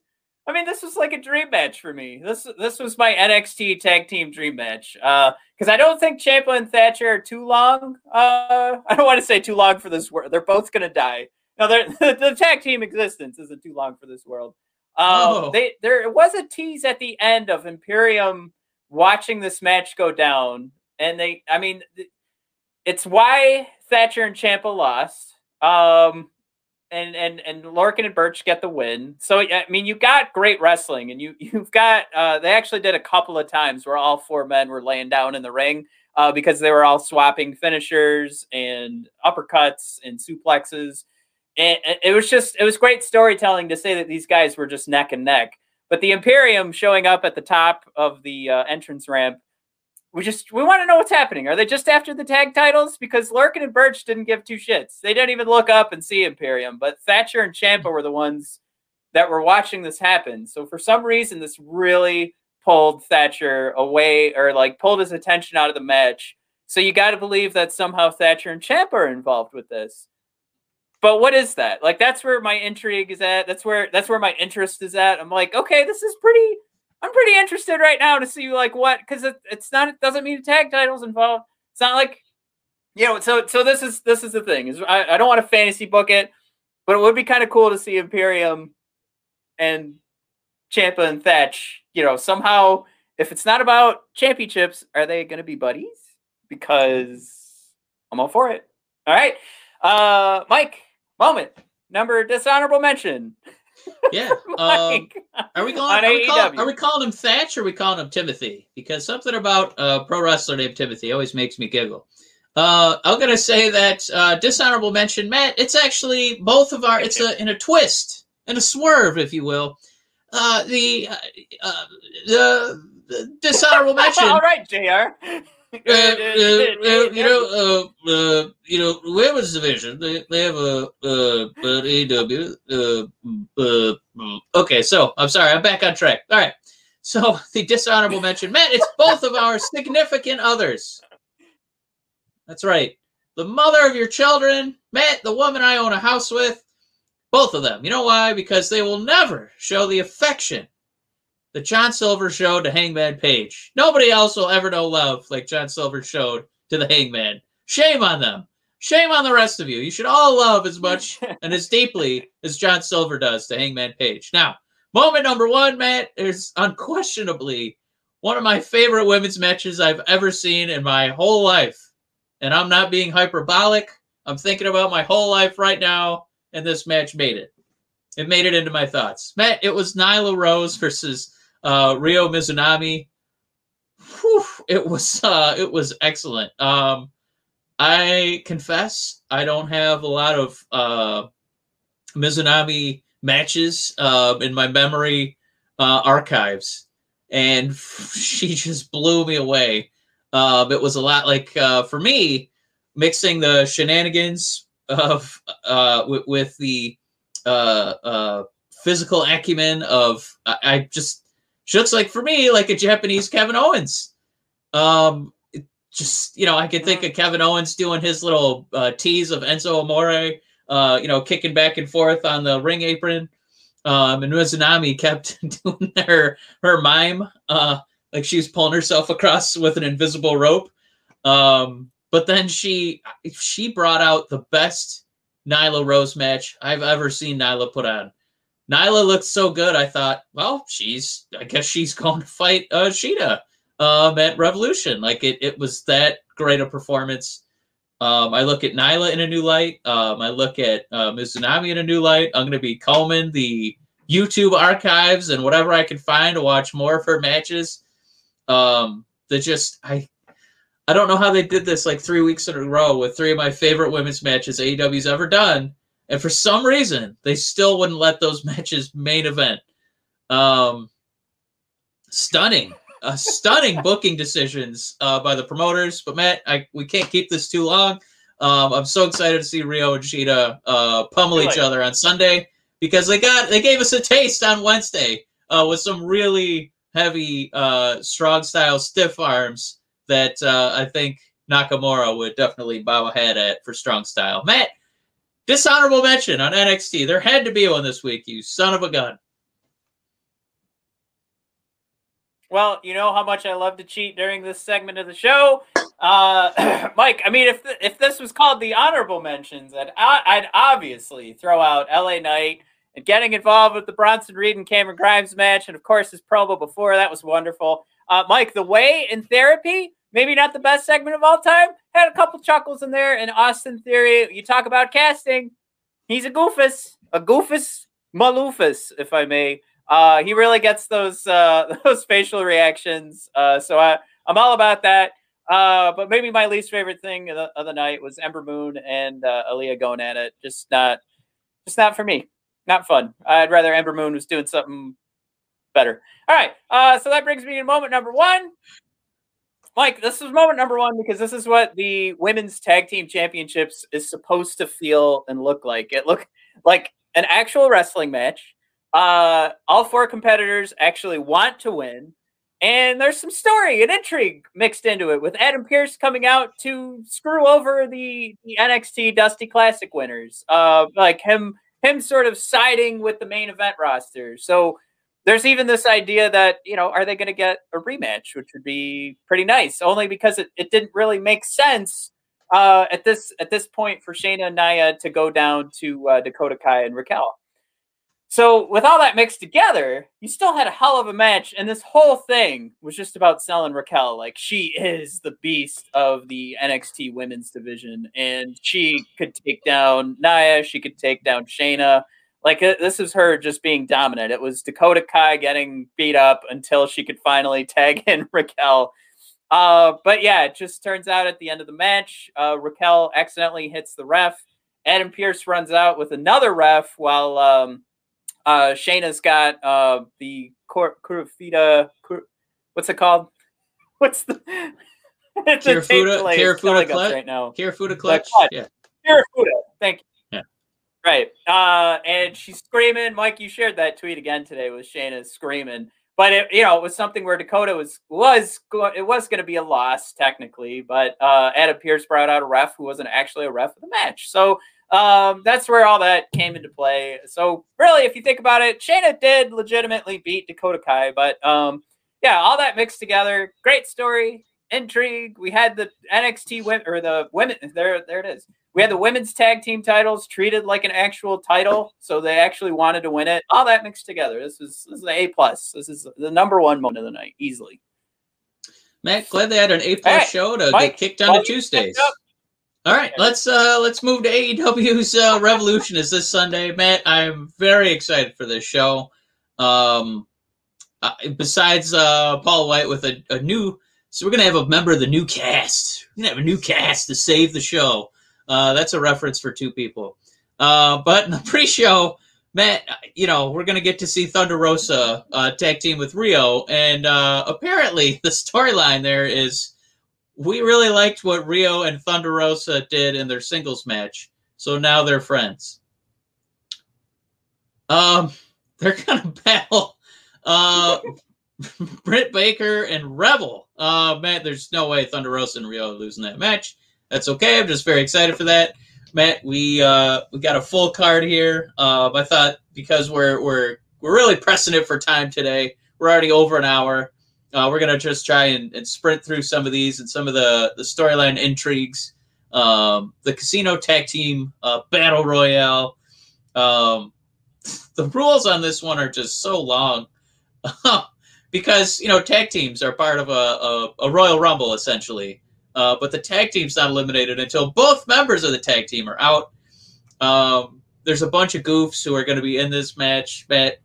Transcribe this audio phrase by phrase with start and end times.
[0.46, 2.20] I mean, this was like a dream match for me.
[2.24, 4.96] This this was my NXT tag team dream match.
[5.02, 7.96] Uh, because I don't think Ciampa and Thatcher are too long.
[8.12, 10.32] Uh, I don't want to say too long for this world.
[10.32, 11.28] They're both gonna die.
[11.68, 14.54] No, the tag team existence isn't too long for this world.
[14.96, 15.50] Uh, Oh.
[15.52, 18.52] they there was a tease at the end of Imperium
[18.90, 21.82] watching this match go down, and they, I mean,
[22.84, 25.34] it's why Thatcher and Ciampa lost.
[25.62, 26.28] Um,
[26.90, 29.14] and and and Lorcan and Burch get the win.
[29.18, 32.04] So I mean, you got great wrestling, and you you've got.
[32.14, 35.34] Uh, they actually did a couple of times where all four men were laying down
[35.34, 35.86] in the ring
[36.16, 41.04] uh, because they were all swapping finishers and uppercuts and suplexes.
[41.56, 45.12] It was just it was great storytelling to say that these guys were just neck
[45.12, 45.58] and neck.
[45.90, 49.38] But the Imperium showing up at the top of the uh, entrance ramp
[50.12, 51.48] we just we want to know what's happening.
[51.48, 52.98] Are they just after the tag titles?
[52.98, 55.00] Because Lorcan and Burch didn't give two shits.
[55.00, 56.78] They didn't even look up and see Imperium.
[56.78, 58.60] But Thatcher and Ciampa were the ones
[59.14, 60.46] that were watching this happen.
[60.46, 62.34] So for some reason, this really
[62.64, 66.36] pulled Thatcher away or like pulled his attention out of the match.
[66.66, 70.08] So you got to believe that somehow Thatcher and Ciampa are involved with this.
[71.02, 71.82] But what is that?
[71.82, 73.48] Like that's where my intrigue is at.
[73.48, 75.20] That's where that's where my interest is at.
[75.20, 76.56] I'm like, okay, this is pretty
[77.02, 80.22] I'm pretty interested right now to see like what because it, it's not it doesn't
[80.22, 81.44] mean tag titles involved.
[81.72, 82.22] It's not like
[82.94, 83.18] you know.
[83.18, 85.86] So so this is this is the thing is I, I don't want to fantasy
[85.86, 86.30] book it,
[86.86, 88.72] but it would be kind of cool to see Imperium
[89.58, 89.96] and
[90.72, 91.82] Ciampa and Thatch.
[91.94, 92.84] You know somehow
[93.18, 95.98] if it's not about championships, are they going to be buddies?
[96.48, 97.32] Because
[98.12, 98.68] I'm all for it.
[99.04, 99.34] All right,
[99.82, 100.76] uh, Mike.
[101.22, 101.52] Moment
[101.88, 103.36] number dishonorable mention.
[104.10, 104.30] Yeah.
[104.58, 105.08] Um,
[105.56, 106.04] are we calling?
[106.04, 108.68] Are we, call, are we calling him Thatch or are we calling him Timothy?
[108.74, 112.06] Because something about a pro wrestler named Timothy always makes me giggle.
[112.54, 115.58] Uh, I'm gonna say that uh, dishonorable mention, Matt.
[115.58, 117.00] It's actually both of our.
[117.00, 119.78] It's a in a twist and a swerve, if you will.
[120.32, 121.16] Uh, the uh,
[121.62, 121.84] uh,
[122.26, 124.24] the, the dishonorable mention.
[124.24, 125.42] All right, Jr.
[125.72, 127.90] you know,
[128.64, 129.98] you know, women's division.
[129.98, 131.86] They, they have a uh, an
[134.54, 136.20] okay, so I'm sorry, I'm back on track.
[136.30, 136.52] All right,
[137.00, 138.72] so the dishonorable mention, Matt.
[138.72, 141.00] It's both of our significant others.
[142.46, 142.98] That's right,
[143.36, 146.62] the mother of your children, Matt, the woman I own a house with.
[147.30, 147.82] Both of them.
[147.82, 148.34] You know why?
[148.34, 150.68] Because they will never show the affection
[151.54, 153.72] that John Silver show to Hangman Page.
[153.76, 157.40] Nobody else will ever know love like John Silver showed to the Hangman.
[157.66, 158.46] Shame on them.
[158.78, 159.78] Shame on the rest of you.
[159.78, 163.94] You should all love as much and as deeply as John Silver does to Hangman
[163.98, 164.30] Page.
[164.32, 164.56] Now,
[164.94, 167.78] Moment number one, Matt, is unquestionably
[168.20, 171.92] one of my favorite women's matches I've ever seen in my whole life.
[172.42, 173.90] And I'm not being hyperbolic.
[174.26, 177.54] I'm thinking about my whole life right now, and this match made it.
[178.18, 179.32] It made it into my thoughts.
[179.36, 183.08] Matt, it was Nyla Rose versus uh, Ryo Mizunami.
[184.20, 186.52] Whew, it was uh, it was excellent.
[186.58, 187.10] Um,
[187.78, 191.26] I confess I don't have a lot of uh,
[192.14, 195.36] Mizunami matches uh, in my memory
[195.78, 196.88] uh, archives,
[197.30, 199.90] and she just blew me away.
[200.32, 202.50] Um, it was a lot like uh, for me
[202.94, 206.96] mixing the shenanigans of uh, with, with the
[207.46, 208.44] uh, uh,
[208.84, 211.21] physical acumen of I, I just
[211.72, 214.12] she looks like for me like a Japanese Kevin Owens.
[214.74, 215.32] Um,
[215.90, 219.42] just you know, I could think of Kevin Owens doing his little uh, tease of
[219.42, 220.32] Enzo Amore,
[220.68, 223.26] uh, you know, kicking back and forth on the ring apron.
[223.86, 227.78] Um, and Mizunami kept doing her her mime, uh,
[228.12, 230.70] like she was pulling herself across with an invisible rope.
[231.24, 233.00] Um, but then she
[233.32, 235.06] she brought out the best
[235.48, 238.12] Nyla Rose match I've ever seen Nyla put on.
[238.72, 239.76] Nyla looked so good.
[239.76, 243.40] I thought, well, she's I guess she's going to fight uh, Shida
[243.78, 245.00] um, at Revolution.
[245.00, 247.44] Like it, it was that great a performance.
[248.00, 249.80] Um, I look at Nyla in a new light.
[249.84, 252.30] Um, I look at uh, Mizunami in a new light.
[252.34, 253.76] I'm going to be combing the
[254.10, 257.84] YouTube archives and whatever I can find to watch more of her matches.
[258.48, 260.08] Um, that just I
[260.88, 263.30] I don't know how they did this like three weeks in a row with three
[263.30, 265.74] of my favorite women's matches AEW's ever done,
[266.12, 269.60] and for some reason they still wouldn't let those matches main event.
[270.30, 270.88] Um,
[272.10, 276.02] stunning uh, stunning booking decisions uh, by the promoters.
[276.02, 278.00] But Matt, I, we can't keep this too long.
[278.40, 282.48] Um, I'm so excited to see Rio and Shida uh, pummel each other on Sunday
[282.80, 287.50] because they got they gave us a taste on Wednesday uh, with some really heavy
[287.52, 291.18] uh, strong style stiff arms that uh, I think
[291.50, 294.42] Nakamura would definitely bow ahead at for strong style.
[294.44, 294.70] Matt,
[295.46, 297.06] dishonorable mention on NXT.
[297.06, 298.24] There had to be one this week.
[298.26, 299.18] You son of a gun.
[302.50, 305.64] Well, you know how much I love to cheat during this segment of the show.
[305.98, 311.32] Uh, Mike, I mean, if if this was called the honorable mentions, I'd, I'd obviously
[311.32, 312.60] throw out LA Knight
[312.94, 316.20] and getting involved with the Bronson Reed and Cameron Grimes match, and of course his
[316.20, 317.86] promo before that was wonderful.
[318.06, 322.08] Uh, Mike, the way in therapy, maybe not the best segment of all time, had
[322.08, 323.16] a couple chuckles in there.
[323.16, 325.52] And Austin Theory, you talk about casting,
[326.08, 329.60] he's a goofus, a goofus maloofus, if I may.
[329.88, 333.28] Uh, he really gets those uh, those facial reactions.
[333.34, 335.12] Uh, so I I'm all about that.
[335.48, 338.76] Uh, but maybe my least favorite thing of the, of the night was Ember Moon
[338.76, 340.34] and uh, Aliyah going at it.
[340.42, 341.00] Just not,
[341.66, 342.28] just not for me.
[342.66, 343.12] Not fun.
[343.26, 344.94] I'd rather Ember Moon was doing something
[345.74, 346.00] better.
[346.28, 346.52] All right.
[346.70, 348.50] Uh, so that brings me to moment number one.
[349.76, 353.86] Mike, this is moment number one because this is what the women's tag team championships
[353.92, 355.92] is supposed to feel and look like.
[355.92, 356.26] It look
[356.64, 358.54] like an actual wrestling match
[358.92, 362.12] uh, all four competitors actually want to win,
[362.60, 367.02] and there's some story and intrigue mixed into it with Adam Pearce coming out to
[367.06, 370.44] screw over the, the NXT Dusty Classic winners.
[370.48, 374.36] Uh, like him him sort of siding with the main event roster.
[374.36, 374.78] So
[375.24, 378.50] there's even this idea that you know are they going to get a rematch, which
[378.54, 382.10] would be pretty nice, only because it, it didn't really make sense.
[382.52, 386.20] Uh, at this at this point for Shayna and Nia to go down to uh,
[386.20, 387.38] Dakota Kai and Raquel.
[388.28, 391.68] So with all that mixed together, you still had a hell of a match, and
[391.68, 394.16] this whole thing was just about selling Raquel.
[394.16, 400.16] Like she is the beast of the NXT Women's Division, and she could take down
[400.18, 402.04] Nia, she could take down Shayna.
[402.44, 404.32] Like this is her just being dominant.
[404.32, 408.92] It was Dakota Kai getting beat up until she could finally tag in Raquel.
[409.50, 413.12] Uh, but yeah, it just turns out at the end of the match, uh, Raquel
[413.14, 414.42] accidentally hits the ref.
[414.86, 417.82] Adam Pearce runs out with another ref while um,
[418.46, 421.90] uh, Shayna's got uh, the Kurafita.
[422.02, 422.22] Kur,
[422.74, 423.28] what's it called?
[423.98, 424.40] What's the?
[425.46, 427.52] it's Kirifuda, Kirifuda clutch right now.
[427.56, 428.28] Kirifuda clutch.
[428.34, 428.48] clutch.
[428.50, 428.66] Yeah.
[429.06, 429.50] Kirifuda.
[429.80, 430.11] Thank you.
[431.04, 431.28] Right.
[431.46, 433.14] Uh, and she's screaming.
[433.14, 435.90] Mike, you shared that tweet again today with Shayna screaming.
[436.16, 438.60] But it, you know, it was something where Dakota was was
[438.94, 442.46] it was going to be a loss technically, but uh, Adam Pearce brought out a
[442.46, 444.30] ref who wasn't actually a ref of the match.
[444.30, 447.18] So um, that's where all that came into play.
[447.24, 451.82] So really, if you think about it, Shayna did legitimately beat Dakota Kai, but um,
[452.22, 454.44] yeah, all that mixed together, great story.
[454.72, 455.38] Intrigue.
[455.38, 457.56] We had the NXT women or the women.
[457.74, 458.46] There, there it is.
[458.74, 462.72] We had the women's tag team titles treated like an actual title, so they actually
[462.72, 463.44] wanted to win it.
[463.50, 464.40] All that mixed together.
[464.40, 465.72] This is this is an A plus.
[465.74, 467.80] This is the number one moment of the night, easily.
[469.04, 471.42] Matt, glad they had an A plus Hey, show to Mike, get kicked on to
[471.42, 471.98] Tuesdays.
[472.84, 476.74] All right, let's uh let's move to AEW's uh, Revolution is this Sunday.
[476.74, 479.10] Matt, I'm very excited for this show.
[479.58, 480.26] Um,
[481.02, 483.78] uh, besides uh Paul White with a, a new,
[484.12, 486.06] so we're gonna have a member of the new cast.
[486.14, 488.10] We're gonna have a new cast to save the show.
[488.46, 490.18] Uh, that's a reference for two people.
[490.60, 492.18] Uh, but in the pre-show,
[492.52, 492.82] Matt,
[493.14, 497.06] you know, we're gonna get to see Thunder Rosa uh, tag team with Rio, and
[497.06, 499.70] uh, apparently the storyline there is
[500.36, 505.02] we really liked what Rio and Thunder Rosa did in their singles match, so now
[505.02, 505.80] they're friends.
[507.88, 508.30] Um,
[508.78, 509.96] they're gonna battle
[510.44, 510.98] uh
[512.04, 513.68] Britt Baker and Rebel.
[513.76, 516.76] Uh Matt, there's no way Thunder Rosa and Rio are losing that match.
[517.10, 517.60] That's okay.
[517.60, 518.74] I'm just very excited for that.
[519.14, 521.72] Matt, we uh we got a full card here.
[521.78, 525.76] Um, I thought because we're we're we're really pressing it for time today.
[525.98, 527.12] We're already over an hour.
[527.52, 530.34] Uh, we're gonna just try and, and sprint through some of these and some of
[530.34, 532.14] the the storyline intrigues.
[532.52, 535.96] Um, the casino tag team uh, battle royale.
[536.54, 537.12] Um,
[537.96, 540.06] the rules on this one are just so long
[541.52, 545.40] because you know tag teams are part of a, a, a royal rumble essentially.
[545.74, 549.18] Uh, but the tag team's not eliminated until both members of the tag team are
[549.18, 549.52] out.
[550.20, 553.78] Um, there's a bunch of goofs who are going to be in this match, but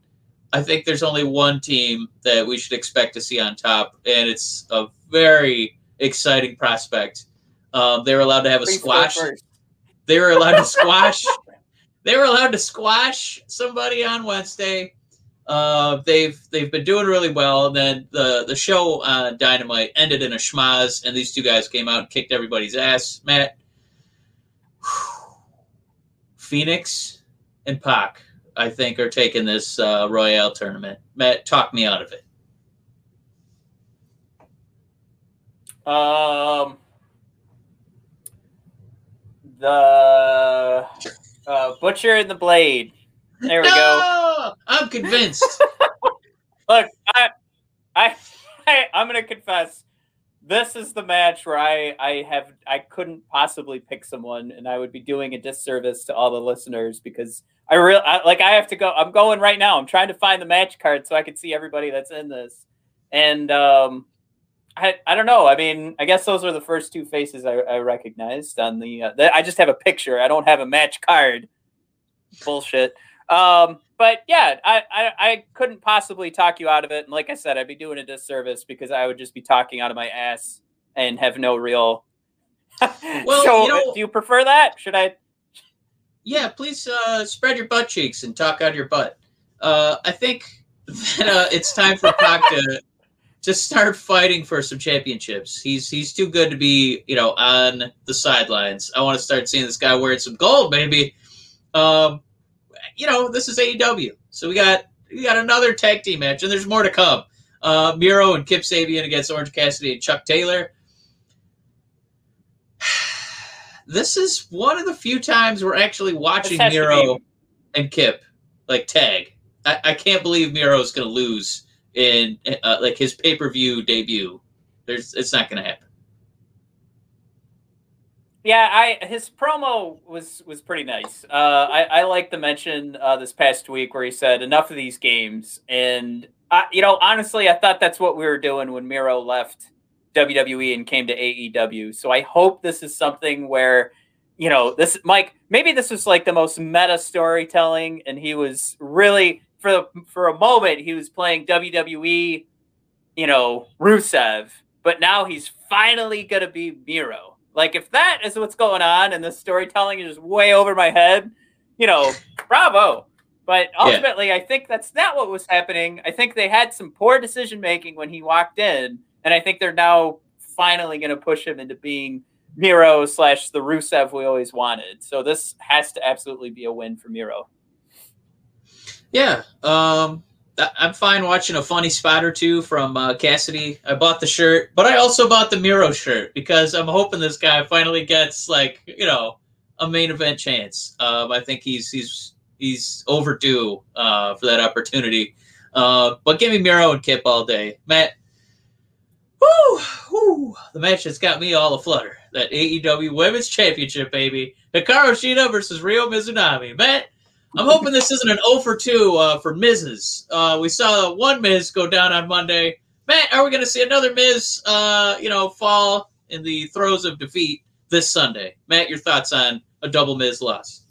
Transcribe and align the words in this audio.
I 0.52 0.62
think 0.64 0.86
there's 0.86 1.04
only 1.04 1.24
one 1.24 1.62
team 1.62 2.08
that 2.24 2.46
we 2.46 2.58
should 2.58 2.74
expect 2.74 3.14
to 3.14 3.22
see 3.22 3.40
on 3.40 3.56
top, 3.56 3.96
and 4.06 4.28
it's 4.28 4.66
a 4.70 4.88
very 5.10 5.80
exciting 6.00 6.56
prospect. 6.58 7.26
Um, 7.74 8.04
they 8.04 8.16
were 8.16 8.22
allowed 8.22 8.42
to 8.42 8.50
have 8.50 8.62
a 8.62 8.66
Please 8.66 8.80
squash. 8.80 9.18
They 10.06 10.20
were 10.20 10.32
allowed 10.32 10.58
to 10.58 10.66
squash. 10.66 11.24
they 12.04 12.18
were 12.18 12.26
allowed 12.26 12.52
to 12.52 12.58
squash 12.58 13.42
somebody 13.48 14.04
on 14.04 14.24
Wednesday. 14.24 14.94
Uh, 15.48 16.02
they've 16.06 16.40
they've 16.52 16.72
been 16.72 16.84
doing 16.84 17.06
really 17.06 17.32
well. 17.32 17.68
And 17.68 17.76
then 17.76 18.08
the 18.12 18.44
the 18.46 18.56
show 18.56 19.02
on 19.04 19.38
Dynamite 19.38 19.92
ended 19.96 20.22
in 20.22 20.34
a 20.34 20.38
schmaz, 20.38 21.06
and 21.06 21.16
these 21.16 21.34
two 21.34 21.42
guys 21.42 21.68
came 21.68 21.88
out 21.88 22.00
and 22.00 22.10
kicked 22.10 22.32
everybody's 22.32 22.76
ass. 22.76 23.22
Matt, 23.24 23.58
Fenix 26.36 27.24
and 27.66 27.82
Pac, 27.82 28.22
I 28.56 28.70
think, 28.70 29.00
are 29.00 29.10
taking 29.10 29.46
this 29.46 29.80
uh, 29.80 30.08
Royale 30.10 30.52
tournament. 30.52 31.00
Matt, 31.16 31.46
talk 31.46 31.74
me 31.74 31.86
out 31.86 32.02
of 32.02 32.12
it. 32.12 32.24
Um, 35.88 36.78
the 39.60 40.86
uh, 41.48 41.76
butcher 41.80 42.16
and 42.16 42.30
the 42.30 42.36
blade. 42.36 42.92
There 43.42 43.62
we 43.62 43.70
go. 43.70 44.54
I'm 44.68 44.90
convinced. 44.90 45.62
Look, 46.70 46.88
I, 47.14 47.30
I, 47.96 48.16
I, 48.68 48.86
I'm 48.94 49.08
gonna 49.08 49.24
confess. 49.24 49.84
This 50.42 50.76
is 50.76 50.94
the 50.94 51.04
match 51.04 51.46
where 51.46 51.58
I, 51.58 51.96
I 52.00 52.26
have, 52.30 52.54
I 52.66 52.80
couldn't 52.80 53.28
possibly 53.28 53.80
pick 53.80 54.06
someone, 54.06 54.52
and 54.52 54.68
I 54.68 54.78
would 54.78 54.94
be 54.94 55.02
doing 55.02 55.34
a 55.34 55.38
disservice 55.38 56.06
to 56.06 56.16
all 56.16 56.32
the 56.32 56.40
listeners 56.40 57.02
because 57.02 57.44
I 57.70 57.76
real, 57.76 58.02
I, 58.06 58.22
like, 58.24 58.40
I 58.40 58.52
have 58.52 58.68
to 58.68 58.78
go. 58.78 58.92
I'm 58.92 59.12
going 59.12 59.42
right 59.42 59.60
now. 59.60 59.78
I'm 59.78 59.86
trying 59.86 60.08
to 60.08 60.14
find 60.14 60.42
the 60.42 60.46
match 60.46 60.80
card 60.80 61.06
so 61.06 61.16
I 61.16 61.24
can 61.24 61.36
see 61.36 61.54
everybody 61.54 61.92
that's 61.92 62.12
in 62.12 62.30
this, 62.30 62.66
and 63.12 63.52
um, 63.52 64.06
I, 64.78 64.96
I 65.06 65.16
don't 65.16 65.26
know. 65.26 65.48
I 65.48 65.58
mean, 65.58 65.96
I 66.00 66.06
guess 66.06 66.24
those 66.24 66.46
are 66.46 66.54
the 66.54 66.62
first 66.62 66.94
two 66.94 67.04
faces 67.04 67.46
I, 67.46 67.56
I 67.56 67.78
recognized 67.80 68.58
on 68.58 68.80
the, 68.80 69.04
uh, 69.04 69.12
the. 69.18 69.36
I 69.36 69.42
just 69.42 69.58
have 69.58 69.70
a 69.70 69.74
picture. 69.74 70.20
I 70.20 70.30
don't 70.30 70.48
have 70.48 70.62
a 70.62 70.66
match 70.66 71.02
card. 71.02 71.50
Bullshit. 72.46 72.94
Um, 73.30 73.80
but 73.98 74.20
yeah, 74.28 74.60
I, 74.64 74.84
I 74.92 75.12
I 75.20 75.46
couldn't 75.54 75.82
possibly 75.82 76.32
talk 76.32 76.60
you 76.60 76.70
out 76.70 76.86
of 76.86 76.92
it. 76.92 77.06
And 77.06 77.12
like 77.12 77.30
I 77.30 77.34
said, 77.34 77.58
I'd 77.58 77.68
be 77.68 77.76
doing 77.76 77.98
a 77.98 78.06
disservice 78.06 78.64
because 78.64 78.92
I 78.92 79.08
would 79.08 79.18
just 79.18 79.34
be 79.34 79.42
talking 79.42 79.82
out 79.82 79.92
of 79.92 79.96
my 79.96 80.08
ass 80.08 80.62
and 80.96 81.20
have 81.20 81.38
no 81.38 81.56
real. 81.56 82.04
Well, 83.26 83.44
so 83.44 83.64
you 83.64 83.68
know- 83.70 83.92
do 83.94 84.00
you 84.00 84.08
prefer 84.08 84.44
that? 84.44 84.76
Should 84.78 84.96
I? 84.96 85.16
yeah, 86.24 86.50
please 86.50 86.88
uh, 86.88 87.24
spread 87.24 87.56
your 87.58 87.68
butt 87.68 87.88
cheeks 87.88 88.24
and 88.24 88.36
talk 88.36 88.62
out 88.62 88.76
your 88.76 88.90
butt. 88.90 89.18
Uh, 89.62 89.96
I 90.04 90.12
think 90.12 90.44
that 90.86 91.28
uh, 91.28 91.46
it's 91.52 91.74
time 91.74 91.98
for 91.98 92.12
Pac 92.14 92.42
to 92.50 92.82
to 93.44 93.54
start 93.54 93.96
fighting 93.96 94.44
for 94.44 94.62
some 94.62 94.78
championships. 94.78 95.62
He's 95.62 95.90
he's 95.90 96.14
too 96.14 96.28
good 96.30 96.52
to 96.52 96.58
be 96.58 97.04
you 97.08 97.16
know 97.16 97.32
on 97.38 97.92
the 98.06 98.14
sidelines. 98.14 98.92
I 98.96 99.02
want 99.02 99.18
to 99.18 99.24
start 99.24 99.48
seeing 99.50 99.66
this 99.66 99.78
guy 99.78 99.96
wearing 99.96 100.20
some 100.20 100.36
gold, 100.36 100.72
maybe. 100.72 101.16
Um, 101.74 102.22
you 102.98 103.06
know, 103.08 103.30
this 103.30 103.48
is 103.48 103.58
AEW, 103.58 104.12
so 104.32 104.50
we 104.50 104.56
got 104.56 104.86
we 105.10 105.24
got 105.24 105.38
another 105.38 105.74
tag 105.74 106.04
team 106.04 106.20
match, 106.20 106.44
and 106.44 106.52
there's 106.52 106.66
more 106.66 106.84
to 106.84 106.90
come. 106.90 107.24
Uh, 107.62 107.96
Miro 107.98 108.34
and 108.34 108.46
Kip 108.46 108.62
Sabian 108.62 109.06
against 109.06 109.32
Orange 109.32 109.54
Cassidy 109.54 109.94
and 109.94 110.02
Chuck 110.02 110.26
Taylor. 110.26 110.72
This 113.90 114.18
is 114.18 114.48
one 114.50 114.78
of 114.78 114.86
the 114.86 114.94
few 114.94 115.18
times 115.18 115.64
we're 115.64 115.78
actually 115.78 116.12
watching 116.12 116.58
This 116.58 116.60
has 116.60 116.74
to 116.74 116.80
Miro 116.82 117.20
and 117.74 117.90
Kip 117.90 118.22
like 118.68 118.86
tag. 118.86 119.34
I, 119.66 119.80
I 119.82 119.94
can't 119.94 120.22
believe 120.22 120.52
Miro's 120.52 120.92
going 120.92 121.08
to 121.08 121.14
lose 121.14 121.66
in 121.94 122.38
uh, 122.64 122.80
like 122.82 122.98
his 122.98 123.14
pay 123.14 123.38
per 123.38 123.50
view 123.50 123.82
debut. 123.82 124.42
There's, 124.86 125.14
it's 125.14 125.32
not 125.32 125.50
going 125.50 125.64
to 125.64 125.70
happen. 125.70 125.87
Yeah, 128.48 128.70
I 128.72 129.06
his 129.06 129.30
promo 129.30 129.98
was 130.08 130.42
was 130.46 130.62
pretty 130.62 130.86
nice. 130.86 131.26
Uh, 131.30 131.68
I 131.70 131.84
I 131.92 132.04
like 132.04 132.32
the 132.32 132.38
mention 132.38 132.96
uh, 132.96 133.18
this 133.18 133.34
past 133.34 133.68
week 133.68 133.94
where 133.94 134.06
he 134.06 134.12
said 134.12 134.42
enough 134.42 134.70
of 134.70 134.78
these 134.78 134.98
games, 134.98 135.60
and 135.68 136.26
I, 136.50 136.64
you 136.72 136.82
know 136.82 136.98
honestly, 137.02 137.50
I 137.50 137.56
thought 137.56 137.82
that's 137.82 138.00
what 138.00 138.16
we 138.16 138.26
were 138.26 138.38
doing 138.38 138.72
when 138.72 138.88
Miro 138.88 139.20
left 139.20 139.72
WWE 140.16 140.74
and 140.74 140.88
came 140.88 141.08
to 141.08 141.14
AEW. 141.14 141.94
So 141.94 142.10
I 142.10 142.22
hope 142.22 142.62
this 142.62 142.84
is 142.84 142.96
something 142.96 143.50
where 143.50 143.92
you 144.38 144.48
know 144.48 144.74
this 144.74 144.98
Mike 145.04 145.36
maybe 145.50 145.74
this 145.74 145.92
was 145.92 146.08
like 146.08 146.24
the 146.24 146.32
most 146.32 146.58
meta 146.58 146.98
storytelling, 146.98 148.04
and 148.06 148.18
he 148.18 148.34
was 148.34 148.78
really 148.80 149.42
for 149.60 149.88
for 150.06 150.30
a 150.30 150.38
moment 150.38 150.80
he 150.80 150.94
was 150.94 151.10
playing 151.10 151.48
WWE, 151.48 152.46
you 153.18 153.28
know 153.28 153.68
Rusev, 153.78 154.52
but 154.84 155.02
now 155.02 155.26
he's 155.26 155.52
finally 155.70 156.24
gonna 156.24 156.50
be 156.50 156.78
Miro. 156.88 157.37
Like 157.58 157.74
if 157.74 157.90
that 157.90 158.22
is 158.24 158.38
what's 158.38 158.56
going 158.56 158.84
on 158.84 159.14
and 159.14 159.24
the 159.24 159.32
storytelling 159.32 160.00
is 160.00 160.10
just 160.16 160.22
way 160.22 160.54
over 160.54 160.76
my 160.76 160.92
head, 160.92 161.32
you 161.78 161.88
know, 161.88 162.14
bravo. 162.48 163.08
But 163.48 163.72
ultimately, 163.80 164.32
I 164.32 164.40
think 164.40 164.68
that's 164.68 164.94
not 164.94 165.16
what 165.16 165.32
was 165.32 165.48
happening. 165.48 166.00
I 166.06 166.12
think 166.12 166.36
they 166.36 166.50
had 166.50 166.74
some 166.74 166.92
poor 166.92 167.20
decision 167.20 167.60
making 167.60 167.96
when 167.96 168.10
he 168.10 168.22
walked 168.22 168.60
in, 168.60 169.00
and 169.24 169.34
I 169.34 169.40
think 169.40 169.60
they're 169.60 169.74
now 169.74 170.20
finally 170.38 171.00
going 171.00 171.10
to 171.10 171.18
push 171.18 171.48
him 171.48 171.60
into 171.60 171.74
being 171.74 172.24
Miro 172.56 173.06
slash 173.06 173.50
the 173.50 173.60
Rusev 173.60 174.12
we 174.12 174.26
always 174.26 174.54
wanted. 174.54 175.02
So 175.02 175.24
this 175.24 175.56
has 175.60 175.92
to 175.94 176.06
absolutely 176.06 176.52
be 176.52 176.66
a 176.66 176.72
win 176.72 176.96
for 176.98 177.10
Miro. 177.10 177.48
Yeah, 179.12 179.44
um, 179.64 180.24
I'm 180.58 180.94
fine 180.94 181.24
watching 181.24 181.56
a 181.56 181.62
funny 181.62 181.90
spot 181.90 182.24
or 182.24 182.32
two 182.32 182.62
from 182.62 182.98
uh, 182.98 183.14
Cassidy. 183.16 183.80
I 183.86 183.96
bought 183.96 184.20
the 184.20 184.28
shirt, 184.28 184.72
but 184.76 184.86
I 184.86 184.98
also 184.98 185.30
bought 185.30 185.52
the 185.52 185.58
Miro 185.58 185.92
shirt 185.92 186.34
because 186.34 186.74
I'm 186.74 186.88
hoping 186.88 187.20
this 187.20 187.38
guy 187.38 187.64
finally 187.66 188.06
gets 188.06 188.50
like 188.50 188.82
you 188.86 189.06
know 189.06 189.38
a 189.80 189.88
main 189.88 190.10
event 190.10 190.40
chance. 190.40 190.96
Um, 191.00 191.32
I 191.32 191.40
think 191.42 191.62
he's 191.62 191.92
he's 191.92 192.34
he's 192.58 193.04
overdue 193.08 193.84
uh, 193.96 194.36
for 194.36 194.48
that 194.48 194.60
opportunity. 194.60 195.36
Uh, 195.74 196.16
but 196.24 196.40
give 196.40 196.52
me 196.52 196.58
Miro 196.58 196.92
and 196.92 197.04
Kip 197.04 197.22
all 197.26 197.46
day, 197.46 197.78
Matt. 197.86 198.14
Woo, 199.40 199.80
woo. 200.12 200.56
The 200.74 200.80
match 200.80 201.04
that's 201.04 201.20
got 201.20 201.40
me 201.40 201.54
all 201.54 201.76
aflutter. 201.76 202.18
That 202.34 202.52
AEW 202.52 203.14
Women's 203.14 203.48
Championship, 203.48 204.12
baby. 204.12 204.56
Hikaru 204.74 205.12
Shida 205.12 205.52
versus 205.52 205.82
Rio 205.82 206.10
Mizunami. 206.10 206.76
Matt, 206.76 207.08
I'm 207.56 207.66
hoping 207.66 207.94
this 207.94 208.12
isn't 208.12 208.30
an 208.30 208.40
0 208.48 208.62
for 208.62 208.76
2 208.76 209.16
uh, 209.16 209.40
for 209.40 209.56
Miz's. 209.56 210.28
Uh, 210.30 210.58
we 210.62 210.70
saw 210.70 211.14
one 211.14 211.42
Miz 211.42 211.72
go 211.72 211.88
down 211.88 212.12
on 212.12 212.28
Monday. 212.28 212.80
Matt, 213.08 213.34
are 213.34 213.44
we 213.44 213.50
going 213.50 213.64
to 213.64 213.70
see 213.70 213.84
another 213.84 214.14
Miz, 214.14 214.62
uh, 214.66 215.18
you 215.20 215.30
know, 215.30 215.50
fall 215.50 216.12
in 216.30 216.44
the 216.44 216.68
throes 216.68 217.06
of 217.06 217.18
defeat 217.20 217.64
this 217.90 218.10
Sunday? 218.10 218.56
Matt, 218.68 218.90
your 218.90 219.00
thoughts 219.00 219.32
on 219.32 219.62
a 219.82 219.88
double 219.88 220.16
Miz 220.16 220.42
loss? 220.42 220.84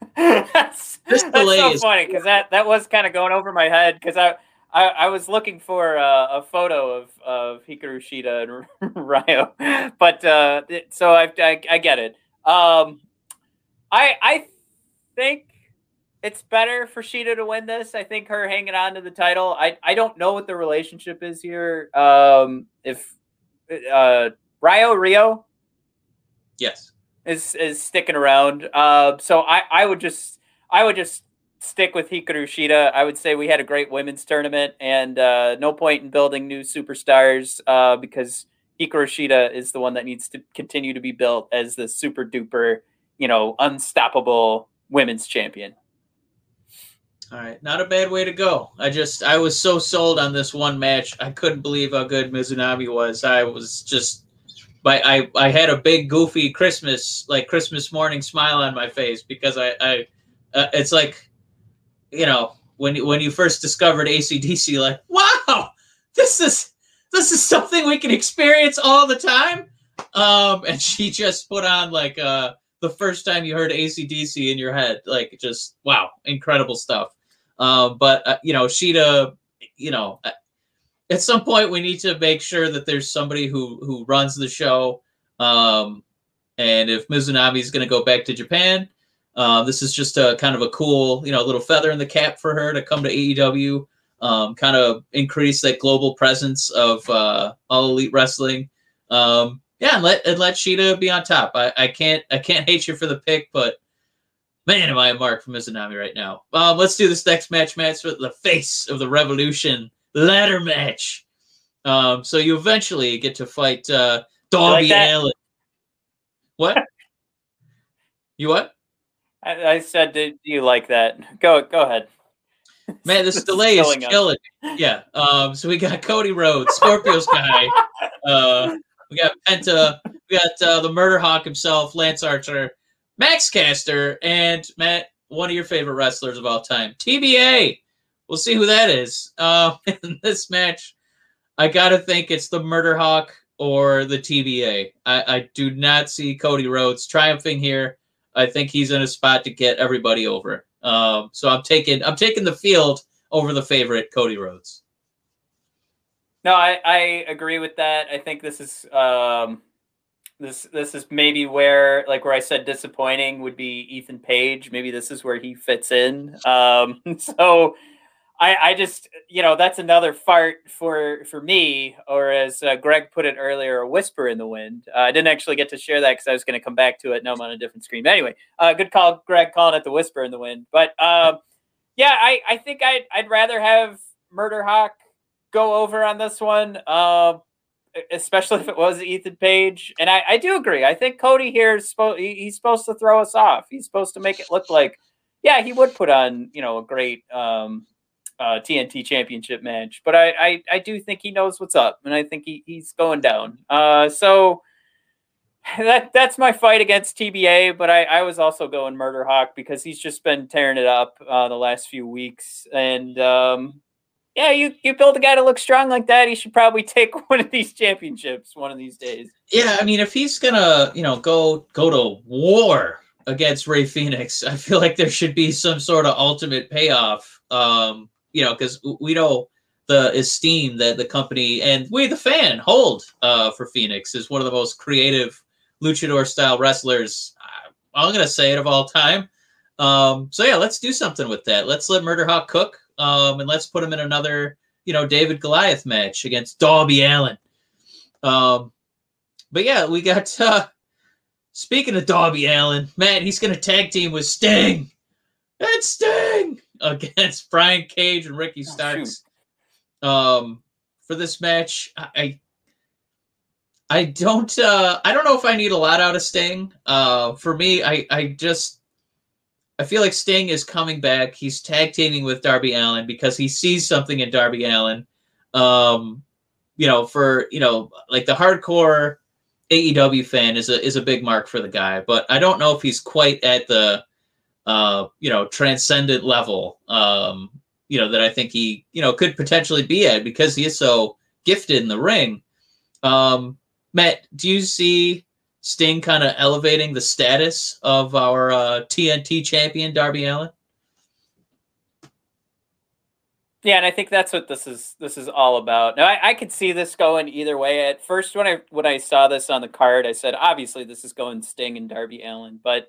that's, 0.16 0.98
that's 1.08 1.22
so 1.22 1.72
is- 1.72 1.82
funny 1.82 2.06
because 2.06 2.24
that, 2.24 2.50
that 2.50 2.66
was 2.66 2.86
kind 2.86 3.06
of 3.06 3.12
going 3.12 3.32
over 3.32 3.52
my 3.52 3.68
head 3.68 3.94
because 3.94 4.16
I, 4.16 4.36
I, 4.72 4.88
I 4.88 5.06
was 5.08 5.28
looking 5.28 5.60
for 5.60 5.96
uh, 5.98 6.38
a 6.38 6.42
photo 6.42 7.02
of, 7.02 7.10
of 7.24 7.66
Hikaru 7.66 7.98
Shida 7.98 8.66
and 8.80 8.94
Ryo, 8.96 9.52
but 9.98 10.24
uh, 10.24 10.62
so 10.90 11.12
I, 11.12 11.32
I, 11.38 11.60
I 11.70 11.78
get 11.78 11.98
it. 11.98 12.16
Um, 12.44 13.00
I 13.90 14.16
I 14.22 14.46
think 15.14 15.46
it's 16.22 16.42
better 16.42 16.86
for 16.86 17.02
Shida 17.02 17.36
to 17.36 17.46
win 17.46 17.66
this. 17.66 17.94
I 17.94 18.04
think 18.04 18.28
her 18.28 18.48
hanging 18.48 18.74
on 18.74 18.94
to 18.94 19.00
the 19.00 19.10
title. 19.10 19.54
I 19.58 19.78
I 19.82 19.94
don't 19.94 20.18
know 20.18 20.32
what 20.32 20.46
the 20.46 20.56
relationship 20.56 21.22
is 21.22 21.40
here. 21.40 21.90
Um, 21.94 22.66
if 22.84 23.14
uh, 23.92 24.30
Rio 24.60 24.92
Rio, 24.94 25.46
yes, 26.58 26.92
is 27.24 27.54
is 27.54 27.80
sticking 27.80 28.16
around. 28.16 28.68
Uh, 28.72 29.18
so 29.18 29.42
I 29.42 29.62
I 29.70 29.86
would 29.86 30.00
just 30.00 30.40
I 30.70 30.84
would 30.84 30.96
just 30.96 31.24
stick 31.60 31.94
with 31.94 32.10
Hikaru 32.10 32.44
Shida. 32.44 32.92
I 32.92 33.04
would 33.04 33.18
say 33.18 33.34
we 33.34 33.48
had 33.48 33.60
a 33.60 33.64
great 33.64 33.90
women's 33.90 34.24
tournament, 34.24 34.74
and 34.80 35.18
uh, 35.18 35.56
no 35.56 35.72
point 35.72 36.02
in 36.02 36.10
building 36.10 36.48
new 36.48 36.60
superstars 36.60 37.60
uh, 37.66 37.96
because 37.96 38.46
Hikaru 38.80 39.06
Shida 39.06 39.52
is 39.52 39.72
the 39.72 39.80
one 39.80 39.94
that 39.94 40.04
needs 40.04 40.28
to 40.28 40.42
continue 40.54 40.94
to 40.94 41.00
be 41.00 41.12
built 41.12 41.48
as 41.52 41.74
the 41.74 41.88
super 41.88 42.24
duper, 42.24 42.80
you 43.18 43.28
know, 43.28 43.56
unstoppable 43.58 44.68
women's 44.88 45.26
champion. 45.26 45.74
All 47.30 47.38
right, 47.38 47.62
not 47.62 47.80
a 47.80 47.84
bad 47.84 48.10
way 48.10 48.24
to 48.24 48.32
go. 48.32 48.70
I 48.78 48.88
just 48.88 49.22
I 49.22 49.36
was 49.36 49.58
so 49.58 49.78
sold 49.78 50.18
on 50.18 50.32
this 50.32 50.54
one 50.54 50.78
match. 50.78 51.14
I 51.20 51.30
couldn't 51.30 51.60
believe 51.60 51.92
how 51.92 52.04
good 52.04 52.32
Mizunami 52.32 52.92
was. 52.92 53.22
I 53.22 53.42
was 53.42 53.82
just 53.82 54.24
I, 54.86 55.28
I 55.34 55.46
I 55.46 55.50
had 55.50 55.68
a 55.68 55.76
big 55.76 56.08
goofy 56.08 56.50
Christmas 56.50 57.26
like 57.28 57.46
Christmas 57.46 57.92
morning 57.92 58.22
smile 58.22 58.62
on 58.62 58.74
my 58.74 58.88
face 58.88 59.22
because 59.22 59.58
I 59.58 59.74
I 59.80 60.06
uh, 60.54 60.68
it's 60.72 60.92
like 60.92 61.28
you 62.10 62.24
know 62.24 62.54
when 62.78 63.04
when 63.06 63.20
you 63.20 63.30
first 63.30 63.60
discovered 63.60 64.08
ACDC 64.08 64.80
like 64.80 65.02
wow 65.08 65.70
this 66.14 66.40
is 66.40 66.70
this 67.12 67.32
is 67.32 67.42
something 67.42 67.86
we 67.86 67.98
can 67.98 68.10
experience 68.10 68.78
all 68.78 69.06
the 69.06 69.16
time. 69.16 69.66
Um 70.14 70.64
and 70.66 70.80
she 70.80 71.10
just 71.10 71.48
put 71.48 71.64
on 71.64 71.90
like 71.90 72.18
uh 72.18 72.54
the 72.80 72.90
first 72.90 73.24
time 73.24 73.44
you 73.44 73.56
heard 73.56 73.72
ACDC 73.72 74.52
in 74.52 74.58
your 74.58 74.72
head 74.72 75.00
like 75.06 75.36
just 75.40 75.76
wow 75.84 76.10
incredible 76.24 76.76
stuff. 76.76 77.14
Um 77.58 77.98
but 77.98 78.26
uh, 78.26 78.38
you 78.42 78.52
know 78.52 78.66
Shida 78.66 79.36
you 79.76 79.90
know 79.90 80.20
at 81.10 81.22
some 81.22 81.44
point 81.44 81.70
we 81.70 81.80
need 81.80 81.98
to 82.00 82.18
make 82.18 82.40
sure 82.40 82.70
that 82.70 82.86
there's 82.86 83.10
somebody 83.10 83.46
who 83.46 83.78
who 83.84 84.04
runs 84.06 84.36
the 84.36 84.48
show. 84.48 85.02
Um, 85.38 86.02
and 86.58 86.90
if 86.90 87.06
Mizunami 87.08 87.60
is 87.60 87.70
going 87.70 87.86
to 87.86 87.88
go 87.88 88.04
back 88.04 88.24
to 88.24 88.34
Japan, 88.34 88.88
uh, 89.36 89.62
this 89.62 89.82
is 89.82 89.94
just 89.94 90.16
a 90.16 90.36
kind 90.38 90.56
of 90.56 90.62
a 90.62 90.70
cool, 90.70 91.24
you 91.24 91.32
know, 91.32 91.42
little 91.42 91.60
feather 91.60 91.90
in 91.90 91.98
the 91.98 92.06
cap 92.06 92.40
for 92.40 92.54
her 92.54 92.72
to 92.72 92.82
come 92.82 93.02
to 93.04 93.08
AEW, 93.08 93.86
um, 94.20 94.54
kind 94.54 94.76
of 94.76 95.04
increase 95.12 95.60
that 95.62 95.78
global 95.78 96.14
presence 96.14 96.70
of 96.70 97.08
uh, 97.08 97.54
all 97.70 97.90
elite 97.90 98.12
wrestling. 98.12 98.68
Um, 99.10 99.62
yeah, 99.78 99.94
and 99.94 100.02
let 100.02 100.26
and 100.26 100.38
let 100.38 100.54
Shida 100.54 100.98
be 100.98 101.10
on 101.10 101.22
top. 101.22 101.52
I, 101.54 101.72
I 101.76 101.88
can't 101.88 102.22
I 102.30 102.38
can't 102.38 102.68
hate 102.68 102.88
you 102.88 102.96
for 102.96 103.06
the 103.06 103.20
pick, 103.20 103.48
but 103.52 103.76
man, 104.66 104.90
am 104.90 104.98
I 104.98 105.08
a 105.08 105.14
mark 105.14 105.42
for 105.42 105.50
Mizunami 105.50 105.98
right 105.98 106.14
now. 106.14 106.42
Um, 106.52 106.76
let's 106.76 106.96
do 106.96 107.08
this 107.08 107.24
next 107.24 107.50
match, 107.50 107.76
match 107.76 108.04
with 108.04 108.20
the 108.20 108.30
face 108.30 108.88
of 108.88 108.98
the 108.98 109.08
revolution 109.08 109.90
ladder 110.14 110.60
match. 110.60 111.26
Um, 111.84 112.22
so 112.22 112.36
you 112.36 112.56
eventually 112.56 113.16
get 113.18 113.34
to 113.36 113.46
fight 113.46 113.88
uh, 113.88 114.24
Darby 114.50 114.88
like 114.90 115.10
Allin. 115.10 115.32
What? 116.56 116.84
you 118.36 118.48
what? 118.48 118.74
I, 119.42 119.66
I, 119.66 119.78
said, 119.78 120.12
"Do 120.12 120.34
you 120.42 120.62
like 120.62 120.88
that?" 120.88 121.40
Go, 121.40 121.62
go 121.62 121.82
ahead. 121.82 122.08
Man, 123.04 123.24
this 123.24 123.42
delay 123.44 123.78
is 123.78 123.96
killing. 123.96 124.36
Yeah. 124.76 125.02
Um. 125.14 125.54
So 125.54 125.68
we 125.68 125.78
got 125.78 126.02
Cody 126.02 126.32
Rhodes, 126.32 126.74
Scorpio 126.74 127.20
Sky. 127.20 127.68
uh, 128.26 128.76
we 129.10 129.16
got 129.16 129.32
Penta. 129.46 129.98
We 130.30 130.38
got 130.38 130.68
uh, 130.68 130.80
the 130.80 130.92
Murder 130.92 131.18
Hawk 131.18 131.44
himself, 131.44 131.94
Lance 131.94 132.22
Archer, 132.22 132.70
Max 133.16 133.50
Caster, 133.50 134.18
and 134.22 134.66
Matt, 134.76 135.06
one 135.28 135.50
of 135.50 135.54
your 135.54 135.64
favorite 135.64 135.94
wrestlers 135.94 136.38
of 136.38 136.46
all 136.46 136.60
time, 136.60 136.94
TBA. 136.98 137.78
We'll 138.28 138.38
see 138.38 138.54
who 138.54 138.66
that 138.66 138.90
is. 138.90 139.32
Uh, 139.38 139.76
in 140.02 140.20
this 140.22 140.50
match, 140.50 140.96
I 141.56 141.68
gotta 141.68 141.98
think 141.98 142.30
it's 142.30 142.48
the 142.48 142.62
Murder 142.62 142.96
Hawk 142.96 143.34
or 143.58 144.04
the 144.04 144.18
TBA. 144.18 144.92
I, 145.04 145.24
I 145.36 145.50
do 145.54 145.70
not 145.70 146.10
see 146.10 146.36
Cody 146.36 146.66
Rhodes 146.66 147.06
triumphing 147.06 147.58
here. 147.58 147.98
I 148.34 148.46
think 148.46 148.70
he's 148.70 148.90
in 148.92 149.02
a 149.02 149.06
spot 149.06 149.44
to 149.44 149.50
get 149.50 149.78
everybody 149.78 150.26
over. 150.26 150.64
Um, 150.82 151.30
so 151.32 151.48
I'm 151.48 151.62
taking 151.62 152.04
I'm 152.04 152.16
taking 152.16 152.44
the 152.44 152.54
field 152.54 153.00
over 153.30 153.52
the 153.52 153.62
favorite 153.62 154.08
Cody 154.14 154.36
Rhodes. 154.36 154.82
No, 156.44 156.54
I, 156.54 156.80
I 156.84 156.96
agree 157.28 157.58
with 157.58 157.76
that. 157.76 158.06
I 158.10 158.18
think 158.18 158.42
this 158.42 158.60
is 158.60 158.86
um, 158.92 159.62
this 160.40 160.68
this 160.72 160.94
is 160.94 161.06
maybe 161.10 161.46
where 161.46 162.04
like 162.06 162.24
where 162.24 162.34
I 162.34 162.40
said 162.40 162.64
disappointing 162.64 163.40
would 163.40 163.56
be 163.56 163.80
Ethan 163.90 164.20
Page. 164.20 164.70
Maybe 164.70 164.90
this 164.90 165.10
is 165.10 165.24
where 165.24 165.38
he 165.38 165.54
fits 165.54 165.90
in. 165.90 166.36
Um, 166.46 167.02
so 167.18 167.76
I, 168.40 168.56
I 168.56 168.74
just 168.74 169.08
you 169.28 169.42
know 169.42 169.56
that's 169.56 169.78
another 169.78 170.12
fart 170.12 170.56
for 170.68 171.24
for 171.24 171.40
me 171.40 171.96
or 172.06 172.30
as 172.30 172.62
uh, 172.62 172.76
greg 172.76 173.10
put 173.10 173.24
it 173.24 173.36
earlier 173.38 173.78
a 173.80 173.88
whisper 173.88 174.28
in 174.28 174.38
the 174.38 174.46
wind. 174.46 174.86
Uh, 174.94 175.00
i 175.00 175.12
didn't 175.12 175.28
actually 175.28 175.56
get 175.56 175.68
to 175.70 175.76
share 175.78 176.00
that 176.00 176.12
because 176.12 176.26
i 176.28 176.32
was 176.32 176.44
going 176.44 176.58
to 176.58 176.64
come 176.64 176.74
back 176.74 176.98
to 177.00 177.12
it 177.12 177.24
no 177.24 177.32
i'm 177.32 177.40
on 177.40 177.50
a 177.50 177.58
different 177.58 177.84
screen. 177.84 178.04
But 178.04 178.12
anyway 178.12 178.34
uh, 178.58 178.72
good 178.74 178.90
call 178.90 179.22
greg 179.26 179.48
calling 179.54 179.74
it 179.74 179.84
the 179.84 179.90
whisper 179.90 180.22
in 180.22 180.30
the 180.30 180.38
wind. 180.38 180.66
But 180.72 180.90
um, 181.02 181.38
yeah 181.96 182.14
i 182.20 182.40
i 182.48 182.56
think 182.56 182.82
i'd, 182.82 183.04
I'd 183.12 183.30
rather 183.30 183.60
have 183.60 183.98
murder 184.30 184.62
hawk 184.62 184.92
go 185.52 185.74
over 185.82 186.04
on 186.04 186.18
this 186.18 186.40
one 186.40 186.78
um, 186.86 187.42
especially 188.12 188.60
if 188.60 188.68
it 188.68 188.76
was 188.76 189.02
ethan 189.02 189.36
page. 189.36 189.92
And 189.98 190.08
i 190.08 190.22
i 190.28 190.36
do 190.36 190.56
agree. 190.56 190.84
I 190.84 190.94
think 190.94 191.18
cody 191.18 191.50
here 191.50 191.76
is 191.76 191.88
supposed 191.88 192.20
he's 192.20 192.56
supposed 192.56 192.84
to 192.86 192.94
throw 192.94 193.20
us 193.20 193.34
off. 193.34 193.66
He's 193.70 193.84
supposed 193.84 194.14
to 194.14 194.20
make 194.20 194.40
it 194.40 194.46
look 194.50 194.70
like 194.70 194.98
yeah 195.42 195.62
he 195.62 195.72
would 195.72 195.94
put 195.94 196.08
on 196.08 196.50
you 196.52 196.62
know 196.62 196.78
a 196.78 196.84
great 196.84 197.24
um 197.32 197.86
uh, 198.38 198.60
TNT 198.60 199.04
Championship 199.04 199.62
match. 199.62 200.02
But 200.04 200.14
I, 200.14 200.30
I, 200.30 200.62
I 200.72 200.78
do 200.78 201.00
think 201.00 201.20
he 201.22 201.30
knows 201.30 201.60
what's 201.60 201.74
up, 201.74 202.00
and 202.04 202.14
I 202.14 202.22
think 202.22 202.44
he, 202.44 202.62
he's 202.66 202.92
going 202.92 203.20
down. 203.20 203.58
Uh, 203.68 204.08
so 204.08 204.62
that 205.78 206.12
that's 206.12 206.38
my 206.38 206.52
fight 206.52 206.80
against 206.80 207.18
TBA. 207.18 207.76
But 207.76 207.90
I, 207.90 208.04
I 208.04 208.22
was 208.22 208.38
also 208.38 208.68
going 208.68 208.96
Murder 208.96 209.24
Hawk 209.24 209.54
because 209.54 209.82
he's 209.82 209.98
just 209.98 210.24
been 210.24 210.48
tearing 210.48 210.78
it 210.78 210.86
up 210.86 211.18
uh, 211.28 211.48
the 211.48 211.56
last 211.56 211.88
few 211.88 212.06
weeks, 212.06 212.66
and 212.72 213.18
um, 213.18 213.80
yeah, 214.34 214.52
you 214.52 214.74
you 214.82 214.94
build 214.94 215.16
a 215.16 215.20
guy 215.20 215.34
to 215.34 215.42
look 215.42 215.58
strong 215.58 215.88
like 215.88 216.06
that, 216.06 216.28
he 216.28 216.34
should 216.34 216.52
probably 216.52 216.82
take 216.84 217.28
one 217.28 217.40
of 217.40 217.50
these 217.50 217.72
championships 217.72 218.54
one 218.54 218.70
of 218.70 218.78
these 218.78 218.96
days. 218.96 219.30
Yeah, 219.52 219.76
I 219.80 219.84
mean, 219.84 220.00
if 220.00 220.12
he's 220.12 220.38
gonna 220.38 220.92
you 220.94 221.02
know 221.02 221.18
go 221.18 221.66
go 221.72 221.90
to 221.90 222.22
war 222.24 223.00
against 223.26 223.66
Rey 223.66 223.84
Fenix, 223.84 224.42
I 224.42 224.56
feel 224.56 224.80
like 224.80 224.96
there 224.96 225.10
should 225.10 225.34
be 225.34 225.52
some 225.52 225.80
sort 225.80 226.06
of 226.06 226.16
ultimate 226.16 226.70
payoff. 226.70 227.40
Um, 227.50 228.08
you 228.38 228.44
know, 228.44 228.54
because 228.54 228.80
we 229.00 229.14
know 229.14 229.48
the 229.88 230.16
esteem 230.16 230.76
that 230.76 230.96
the 230.96 231.04
company 231.04 231.60
and 231.60 231.88
we, 231.90 232.06
the 232.06 232.16
fan, 232.16 232.58
hold 232.58 233.02
uh, 233.20 233.50
for 233.50 233.66
Fenix 233.66 234.14
is 234.14 234.30
one 234.30 234.40
of 234.40 234.44
the 234.44 234.52
most 234.52 234.78
creative 234.78 235.42
luchador 235.82 236.24
style 236.24 236.56
wrestlers. 236.56 237.34
Uh, 237.42 237.72
I'm 237.94 238.12
gonna 238.12 238.28
say 238.28 238.52
it 238.52 238.58
of 238.58 238.68
all 238.68 238.84
time. 238.84 239.28
Um, 239.80 240.28
so 240.30 240.44
yeah, 240.44 240.54
let's 240.54 240.78
do 240.78 240.92
something 240.92 241.28
with 241.28 241.42
that. 241.44 241.66
Let's 241.66 241.90
let 241.90 242.04
Murder 242.04 242.26
Hawk 242.26 242.46
cook, 242.46 242.78
um, 242.98 243.40
and 243.40 243.48
let's 243.48 243.66
put 243.66 243.82
him 243.82 243.92
in 243.92 243.98
another, 243.98 244.56
you 244.84 244.92
know, 244.92 245.04
David 245.04 245.40
Goliath 245.40 245.84
match 245.84 246.24
against 246.24 246.60
Darby 246.60 247.02
Allin. 247.02 247.38
Um, 248.22 248.70
but 249.50 249.64
yeah, 249.64 249.86
we 249.86 250.00
got. 250.00 250.38
Uh, 250.40 250.66
speaking 251.52 251.96
of 251.96 252.06
Darby 252.06 252.46
Allin, 252.46 252.86
man, 252.96 253.22
he's 253.22 253.40
gonna 253.40 253.56
tag 253.56 253.90
team 253.90 254.12
with 254.12 254.26
Sting. 254.26 254.88
It's 255.58 255.88
Sting 255.88 256.27
against 256.80 257.50
Brian 257.50 257.84
Cage 257.88 258.26
and 258.26 258.36
Ricky 258.36 258.64
oh, 258.66 258.70
Starks. 258.70 259.24
Oh, 260.02 260.38
um, 260.38 260.62
for 261.02 261.14
this 261.14 261.40
match, 261.40 261.92
I 261.96 262.38
I 263.90 264.04
don't 264.04 264.58
uh 264.58 265.00
I 265.04 265.12
don't 265.12 265.24
know 265.24 265.38
if 265.38 265.44
I 265.44 265.56
need 265.56 265.72
a 265.72 265.76
lot 265.76 266.00
out 266.00 266.16
of 266.16 266.22
Sting. 266.22 266.72
Uh 266.84 267.34
for 267.34 267.56
me, 267.56 267.82
I 267.82 268.06
I 268.10 268.28
just 268.28 268.78
I 269.78 269.84
feel 269.84 270.02
like 270.02 270.12
Sting 270.12 270.48
is 270.48 270.64
coming 270.64 271.00
back. 271.00 271.34
He's 271.34 271.62
tag 271.62 271.92
teaming 271.92 272.24
with 272.24 272.42
Darby 272.42 272.74
Allin 272.74 273.06
because 273.06 273.36
he 273.36 273.48
sees 273.48 273.86
something 273.86 274.20
in 274.20 274.30
Darby 274.30 274.64
Allin. 274.64 275.06
Um, 275.54 276.24
you 276.76 276.86
know, 276.86 277.06
for 277.06 277.46
you 277.50 277.60
know, 277.60 277.90
like 278.10 278.26
the 278.26 278.34
hardcore 278.34 279.16
AEW 279.70 280.26
fan 280.26 280.56
is 280.56 280.68
a 280.68 280.84
is 280.84 280.96
a 280.96 281.02
big 281.02 281.22
mark 281.22 281.46
for 281.46 281.60
the 281.60 281.68
guy, 281.68 282.00
but 282.00 282.26
I 282.28 282.38
don't 282.38 282.58
know 282.58 282.74
if 282.74 282.82
he's 282.82 283.00
quite 283.00 283.42
at 283.44 283.68
the 283.68 284.04
uh, 284.68 285.08
you 285.18 285.30
know, 285.30 285.46
transcendent 285.46 286.22
level. 286.22 286.78
Um, 286.88 287.50
you 287.88 287.98
know, 287.98 288.10
that 288.10 288.20
I 288.20 288.28
think 288.28 288.52
he, 288.52 288.84
you 288.92 289.00
know, 289.00 289.14
could 289.14 289.34
potentially 289.34 289.82
be 289.82 290.06
at 290.06 290.22
because 290.22 290.54
he 290.54 290.66
is 290.66 290.78
so 290.78 291.16
gifted 291.46 291.80
in 291.82 291.88
the 291.88 291.98
ring. 291.98 292.42
Um, 293.02 293.56
Matt, 293.94 294.26
do 294.36 294.46
you 294.46 294.60
see 294.60 295.24
Sting 295.62 296.02
kind 296.02 296.22
of 296.22 296.34
elevating 296.36 296.92
the 296.92 297.00
status 297.00 297.78
of 297.82 298.14
our 298.14 298.52
uh, 298.52 298.80
TNT 298.90 299.42
champion 299.42 299.94
Darby 299.94 300.26
Allin? 300.26 300.50
Yeah, 303.64 303.78
and 303.78 303.86
I 303.86 303.90
think 303.90 304.10
that's 304.10 304.34
what 304.34 304.48
this 304.48 304.66
is. 304.66 304.96
This 305.00 305.16
is 305.16 305.28
all 305.28 305.56
about. 305.56 305.96
Now, 305.96 306.06
I, 306.06 306.28
I 306.28 306.34
could 306.34 306.52
see 306.52 306.72
this 306.72 306.94
going 306.94 307.28
either 307.28 307.56
way. 307.56 307.88
At 307.88 308.04
first, 308.04 308.36
when 308.36 308.46
I 308.46 308.60
when 308.68 308.86
I 308.86 308.98
saw 308.98 309.28
this 309.28 309.48
on 309.48 309.62
the 309.62 309.68
card, 309.68 310.06
I 310.06 310.12
said, 310.12 310.34
obviously, 310.34 310.84
this 310.84 311.04
is 311.04 311.14
going 311.14 311.40
Sting 311.40 311.78
and 311.78 311.88
Darby 311.88 312.22
Allin. 312.22 312.60
But 312.62 312.88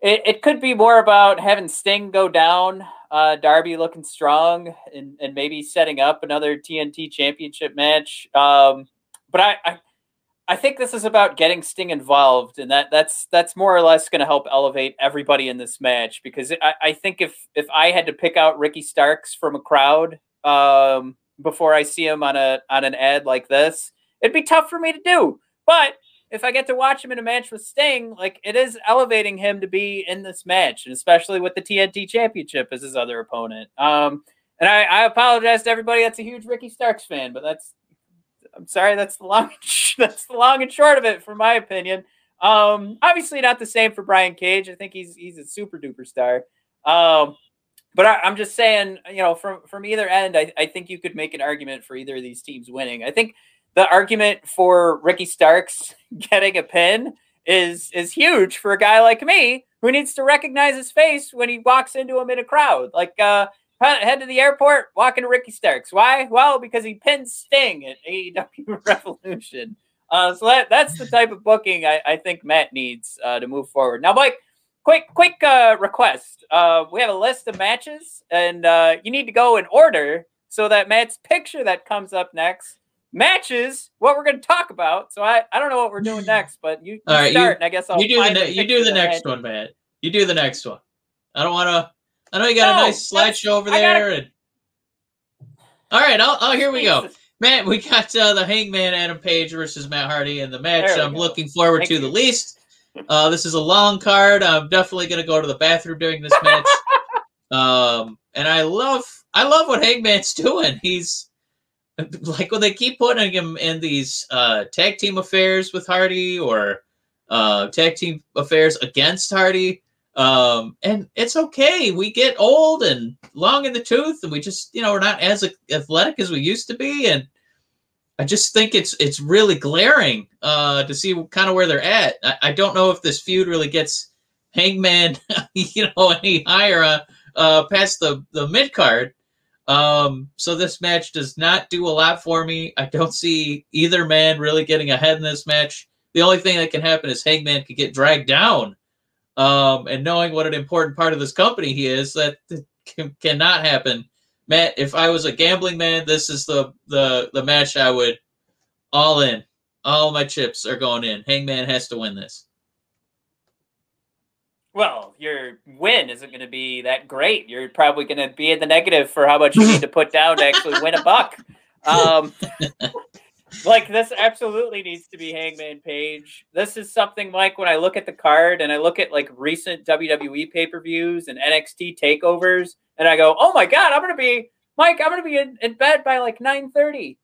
it, 0.00 0.22
it 0.26 0.42
could 0.42 0.60
be 0.60 0.74
more 0.74 0.98
about 0.98 1.40
having 1.40 1.68
Sting 1.68 2.10
go 2.10 2.28
down, 2.28 2.84
uh, 3.10 3.36
Darby 3.36 3.76
looking 3.76 4.04
strong, 4.04 4.74
and, 4.94 5.16
and 5.20 5.34
maybe 5.34 5.62
setting 5.62 6.00
up 6.00 6.22
another 6.22 6.56
TNT 6.56 7.10
Championship 7.10 7.74
match. 7.74 8.28
Um, 8.34 8.88
but 9.30 9.40
I, 9.40 9.56
I 9.64 9.78
I 10.48 10.54
think 10.54 10.78
this 10.78 10.94
is 10.94 11.04
about 11.04 11.36
getting 11.36 11.62
Sting 11.62 11.90
involved, 11.90 12.58
and 12.58 12.70
that 12.70 12.88
that's 12.90 13.26
that's 13.32 13.56
more 13.56 13.74
or 13.74 13.82
less 13.82 14.08
going 14.08 14.20
to 14.20 14.26
help 14.26 14.46
elevate 14.50 14.94
everybody 15.00 15.48
in 15.48 15.56
this 15.56 15.80
match. 15.80 16.22
Because 16.22 16.52
I, 16.62 16.74
I 16.80 16.92
think 16.92 17.20
if 17.20 17.36
if 17.54 17.66
I 17.74 17.90
had 17.90 18.06
to 18.06 18.12
pick 18.12 18.36
out 18.36 18.58
Ricky 18.58 18.82
Starks 18.82 19.34
from 19.34 19.56
a 19.56 19.60
crowd 19.60 20.20
um, 20.44 21.16
before 21.42 21.74
I 21.74 21.82
see 21.82 22.06
him 22.06 22.22
on 22.22 22.36
a 22.36 22.60
on 22.70 22.84
an 22.84 22.94
ad 22.94 23.26
like 23.26 23.48
this, 23.48 23.92
it'd 24.22 24.34
be 24.34 24.42
tough 24.42 24.70
for 24.70 24.78
me 24.78 24.92
to 24.92 25.00
do. 25.04 25.40
But 25.66 25.94
if 26.30 26.44
I 26.44 26.50
get 26.50 26.66
to 26.66 26.74
watch 26.74 27.04
him 27.04 27.12
in 27.12 27.18
a 27.18 27.22
match 27.22 27.50
with 27.50 27.64
Sting, 27.64 28.14
like 28.16 28.40
it 28.44 28.56
is 28.56 28.78
elevating 28.86 29.38
him 29.38 29.60
to 29.60 29.66
be 29.66 30.04
in 30.06 30.22
this 30.22 30.44
match, 30.44 30.86
and 30.86 30.92
especially 30.92 31.40
with 31.40 31.54
the 31.54 31.62
TNT 31.62 32.08
Championship 32.08 32.68
as 32.72 32.82
his 32.82 32.96
other 32.96 33.20
opponent. 33.20 33.70
Um, 33.78 34.24
and 34.58 34.68
I, 34.68 34.82
I 34.82 35.04
apologize 35.04 35.62
to 35.64 35.70
everybody 35.70 36.02
that's 36.02 36.18
a 36.18 36.24
huge 36.24 36.46
Ricky 36.46 36.68
Starks 36.68 37.04
fan, 37.04 37.32
but 37.32 37.42
that's 37.42 37.74
I'm 38.56 38.66
sorry, 38.66 38.96
that's 38.96 39.16
the 39.16 39.26
long 39.26 39.50
that's 39.98 40.26
the 40.26 40.36
long 40.36 40.62
and 40.62 40.72
short 40.72 40.98
of 40.98 41.04
it, 41.04 41.22
for 41.22 41.34
my 41.34 41.54
opinion. 41.54 42.04
Um, 42.40 42.98
obviously 43.00 43.40
not 43.40 43.58
the 43.58 43.66
same 43.66 43.92
for 43.92 44.02
Brian 44.02 44.34
Cage. 44.34 44.68
I 44.68 44.74
think 44.74 44.92
he's 44.92 45.14
he's 45.14 45.38
a 45.38 45.44
super 45.44 45.78
duper 45.78 46.06
star. 46.06 46.44
Um, 46.84 47.36
but 47.94 48.04
I, 48.04 48.20
am 48.24 48.36
just 48.36 48.54
saying, 48.54 48.98
you 49.10 49.22
know, 49.22 49.34
from 49.34 49.60
from 49.66 49.84
either 49.86 50.08
end, 50.08 50.36
I, 50.36 50.52
I 50.58 50.66
think 50.66 50.90
you 50.90 50.98
could 50.98 51.16
make 51.16 51.34
an 51.34 51.40
argument 51.40 51.84
for 51.84 51.96
either 51.96 52.16
of 52.16 52.22
these 52.22 52.42
teams 52.42 52.70
winning. 52.70 53.04
I 53.04 53.10
think 53.10 53.34
the 53.76 53.88
argument 53.88 54.40
for 54.48 54.98
Ricky 55.02 55.26
Starks 55.26 55.94
getting 56.18 56.56
a 56.56 56.64
pin 56.64 57.14
is 57.46 57.90
is 57.94 58.12
huge 58.12 58.58
for 58.58 58.72
a 58.72 58.78
guy 58.78 59.00
like 59.00 59.22
me 59.22 59.66
who 59.80 59.92
needs 59.92 60.14
to 60.14 60.24
recognize 60.24 60.74
his 60.74 60.90
face 60.90 61.32
when 61.32 61.48
he 61.48 61.60
walks 61.60 61.94
into 61.94 62.18
him 62.18 62.28
in 62.30 62.40
a 62.40 62.44
crowd. 62.44 62.90
Like 62.92 63.12
uh, 63.20 63.46
head 63.80 64.16
to 64.16 64.26
the 64.26 64.40
airport, 64.40 64.86
walking 64.96 65.22
to 65.22 65.28
Ricky 65.28 65.52
Starks. 65.52 65.92
Why? 65.92 66.26
Well, 66.28 66.58
because 66.58 66.82
he 66.82 66.94
pinned 66.94 67.28
Sting 67.28 67.86
at 67.86 67.98
AEW 68.10 68.84
Revolution. 68.86 69.76
Uh, 70.10 70.34
so 70.34 70.46
that, 70.46 70.70
that's 70.70 70.98
the 70.98 71.06
type 71.06 71.30
of 71.30 71.44
booking 71.44 71.84
I, 71.84 72.00
I 72.06 72.16
think 72.16 72.44
Matt 72.44 72.72
needs 72.72 73.18
uh, 73.24 73.40
to 73.40 73.46
move 73.46 73.68
forward. 73.70 74.02
Now, 74.02 74.12
Mike, 74.12 74.38
quick 74.82 75.04
quick 75.14 75.42
uh, 75.42 75.76
request. 75.78 76.44
Uh, 76.50 76.84
we 76.90 77.00
have 77.00 77.10
a 77.10 77.18
list 77.18 77.46
of 77.46 77.58
matches, 77.58 78.22
and 78.30 78.64
uh, 78.64 78.96
you 79.04 79.10
need 79.10 79.26
to 79.26 79.32
go 79.32 79.56
in 79.56 79.66
order 79.70 80.26
so 80.48 80.68
that 80.68 80.88
Matt's 80.88 81.18
picture 81.22 81.62
that 81.62 81.84
comes 81.84 82.12
up 82.12 82.32
next 82.32 82.78
matches 83.16 83.90
what 83.98 84.16
we're 84.16 84.24
going 84.24 84.40
to 84.40 84.46
talk 84.46 84.68
about. 84.70 85.12
So 85.12 85.22
I, 85.22 85.42
I 85.50 85.58
don't 85.58 85.70
know 85.70 85.78
what 85.78 85.90
we're 85.90 86.02
doing 86.02 86.26
next, 86.26 86.58
but 86.60 86.84
you, 86.84 86.94
you 86.94 87.00
All 87.06 87.14
right, 87.14 87.32
start, 87.32 87.48
you, 87.48 87.54
and 87.54 87.64
I 87.64 87.68
guess 87.70 87.88
I'll 87.88 88.00
you 88.00 88.08
do 88.08 88.22
the, 88.22 88.30
ne- 88.30 88.50
you 88.50 88.66
do 88.66 88.84
the 88.84 88.92
next 88.92 89.24
one, 89.24 89.40
Matt. 89.42 89.70
You 90.02 90.10
do 90.10 90.26
the 90.26 90.34
next 90.34 90.64
one. 90.66 90.78
I 91.34 91.42
don't 91.42 91.54
want 91.54 91.68
to. 91.68 91.90
I 92.32 92.38
know 92.38 92.46
you 92.46 92.54
got 92.54 92.76
no, 92.76 92.82
a 92.82 92.86
nice 92.86 93.10
slideshow 93.10 93.52
over 93.52 93.70
there. 93.70 94.10
Gotta... 94.10 94.16
And... 94.16 94.30
All 95.90 96.00
right, 96.00 96.20
I'll, 96.20 96.36
I'll, 96.40 96.56
here 96.56 96.70
we 96.70 96.82
go. 96.82 97.08
Matt, 97.40 97.64
we 97.64 97.78
got 97.78 98.14
uh, 98.14 98.34
the 98.34 98.44
Hangman 98.44 98.94
Adam 98.94 99.18
Page 99.18 99.52
versus 99.52 99.88
Matt 99.88 100.10
Hardy 100.10 100.40
in 100.40 100.50
the 100.50 100.60
match. 100.60 100.98
I'm 100.98 101.14
go. 101.14 101.18
looking 101.18 101.48
forward 101.48 101.80
Thank 101.80 101.88
to 101.88 101.94
you. 101.94 102.00
the 102.00 102.08
least. 102.08 102.54
Uh, 103.10 103.28
this 103.28 103.44
is 103.44 103.52
a 103.52 103.60
long 103.60 103.98
card. 103.98 104.42
I'm 104.42 104.70
definitely 104.70 105.06
going 105.06 105.20
to 105.20 105.26
go 105.26 105.38
to 105.38 105.46
the 105.46 105.58
bathroom 105.58 105.98
during 105.98 106.22
this 106.22 106.32
match. 106.42 106.64
um, 107.50 108.16
and 108.32 108.48
I 108.48 108.62
love, 108.62 109.04
I 109.34 109.46
love 109.46 109.68
what 109.68 109.84
Hangman's 109.84 110.32
doing. 110.34 110.80
He's 110.80 111.25
like 112.22 112.52
when 112.52 112.60
they 112.60 112.72
keep 112.72 112.98
putting 112.98 113.32
him 113.32 113.56
in 113.56 113.80
these 113.80 114.26
uh, 114.30 114.64
tag 114.72 114.98
team 114.98 115.18
affairs 115.18 115.72
with 115.72 115.86
Hardy 115.86 116.38
or 116.38 116.82
uh, 117.28 117.68
tag 117.68 117.96
team 117.96 118.22
affairs 118.34 118.76
against 118.76 119.30
Hardy. 119.30 119.82
Um, 120.14 120.76
and 120.82 121.08
it's 121.14 121.36
okay. 121.36 121.90
We 121.90 122.10
get 122.10 122.40
old 122.40 122.82
and 122.82 123.16
long 123.34 123.66
in 123.66 123.74
the 123.74 123.82
tooth, 123.82 124.20
and 124.22 124.32
we 124.32 124.40
just, 124.40 124.74
you 124.74 124.80
know, 124.80 124.92
we're 124.92 124.98
not 124.98 125.20
as 125.20 125.44
athletic 125.70 126.18
as 126.18 126.30
we 126.30 126.40
used 126.40 126.68
to 126.68 126.74
be. 126.74 127.06
And 127.08 127.28
I 128.18 128.24
just 128.24 128.54
think 128.54 128.74
it's 128.74 128.96
it's 128.98 129.20
really 129.20 129.56
glaring 129.56 130.26
uh, 130.40 130.84
to 130.84 130.94
see 130.94 131.14
kind 131.30 131.48
of 131.48 131.54
where 131.54 131.66
they're 131.66 131.82
at. 131.82 132.14
I, 132.22 132.36
I, 132.42 132.52
don't 132.52 132.74
know 132.74 132.90
if 132.90 133.02
this 133.02 133.20
feud 133.20 133.46
really 133.46 133.68
gets 133.68 134.10
Hangman, 134.54 135.18
you 135.54 135.88
know, 135.96 136.10
any 136.10 136.42
higher 136.44 136.82
uh, 136.82 137.00
uh, 137.34 137.66
past 137.66 138.00
the 138.00 138.24
the 138.32 138.48
mid 138.48 138.72
card. 138.72 139.12
Um, 139.68 140.30
so 140.36 140.54
this 140.54 140.80
match 140.80 141.12
does 141.12 141.36
not 141.36 141.70
do 141.70 141.86
a 141.86 141.90
lot 141.90 142.22
for 142.22 142.44
me. 142.44 142.72
I 142.76 142.86
don't 142.86 143.12
see 143.12 143.66
either 143.72 144.06
man 144.06 144.38
really 144.38 144.64
getting 144.64 144.90
ahead 144.90 145.16
in 145.16 145.22
this 145.22 145.46
match. 145.46 145.88
The 146.14 146.22
only 146.22 146.38
thing 146.38 146.56
that 146.58 146.70
can 146.70 146.82
happen 146.82 147.10
is 147.10 147.24
Hangman 147.24 147.64
could 147.64 147.76
get 147.76 147.92
dragged 147.92 148.28
down 148.28 148.76
um, 149.36 149.86
and 149.86 150.02
knowing 150.02 150.32
what 150.32 150.46
an 150.46 150.54
important 150.54 150.96
part 150.96 151.12
of 151.12 151.20
this 151.20 151.32
company 151.32 151.72
he 151.72 151.86
is, 151.86 152.14
that 152.14 152.38
can, 152.86 153.14
cannot 153.20 153.64
happen. 153.64 154.08
Matt, 154.48 154.74
if 154.78 154.94
I 154.94 155.10
was 155.10 155.24
a 155.24 155.32
gambling 155.32 155.76
man, 155.76 156.06
this 156.06 156.30
is 156.30 156.46
the 156.46 156.72
the 156.86 157.30
the 157.32 157.42
match 157.42 157.76
I 157.76 157.90
would 157.90 158.18
all 158.92 159.20
in. 159.20 159.44
All 159.84 160.12
my 160.12 160.24
chips 160.24 160.64
are 160.66 160.76
going 160.76 161.04
in. 161.04 161.24
Hangman 161.26 161.66
has 161.66 161.88
to 161.88 161.98
win 161.98 162.14
this. 162.14 162.45
Well, 164.76 165.14
your 165.16 165.60
win 165.64 166.10
isn't 166.10 166.28
going 166.28 166.42
to 166.42 166.46
be 166.46 166.82
that 166.82 167.08
great. 167.08 167.48
You're 167.48 167.70
probably 167.70 168.04
going 168.04 168.28
to 168.28 168.36
be 168.36 168.50
in 168.50 168.60
the 168.60 168.66
negative 168.66 169.08
for 169.08 169.26
how 169.26 169.38
much 169.38 169.56
you 169.56 169.66
need 169.66 169.80
to 169.80 169.88
put 169.88 170.12
down 170.12 170.36
to 170.36 170.44
actually 170.44 170.78
win 170.82 170.94
a 170.94 171.02
buck. 171.02 171.36
Um, 171.86 172.32
like 173.64 173.86
this 173.86 174.12
absolutely 174.18 174.82
needs 174.82 175.06
to 175.06 175.16
be 175.16 175.32
Hangman 175.32 175.78
Page. 175.78 176.44
This 176.52 176.76
is 176.76 176.92
something, 176.92 177.30
Mike. 177.30 177.58
When 177.58 177.68
I 177.68 177.76
look 177.76 177.96
at 177.96 178.06
the 178.06 178.12
card 178.12 178.60
and 178.60 178.72
I 178.72 178.78
look 178.78 178.98
at 178.98 179.12
like 179.12 179.30
recent 179.36 179.86
WWE 179.86 180.50
pay 180.50 180.66
per 180.66 180.80
views 180.80 181.28
and 181.28 181.38
NXT 181.38 181.96
takeovers, 181.96 182.70
and 182.98 183.06
I 183.06 183.16
go, 183.16 183.36
"Oh 183.38 183.52
my 183.52 183.66
god, 183.66 183.92
I'm 183.92 184.00
gonna 184.00 184.16
be 184.16 184.50
Mike. 184.76 185.00
I'm 185.00 185.10
gonna 185.10 185.22
be 185.22 185.38
in, 185.38 185.56
in 185.62 185.74
bed 185.74 186.02
by 186.02 186.18
like 186.18 186.40
9:30." 186.40 187.18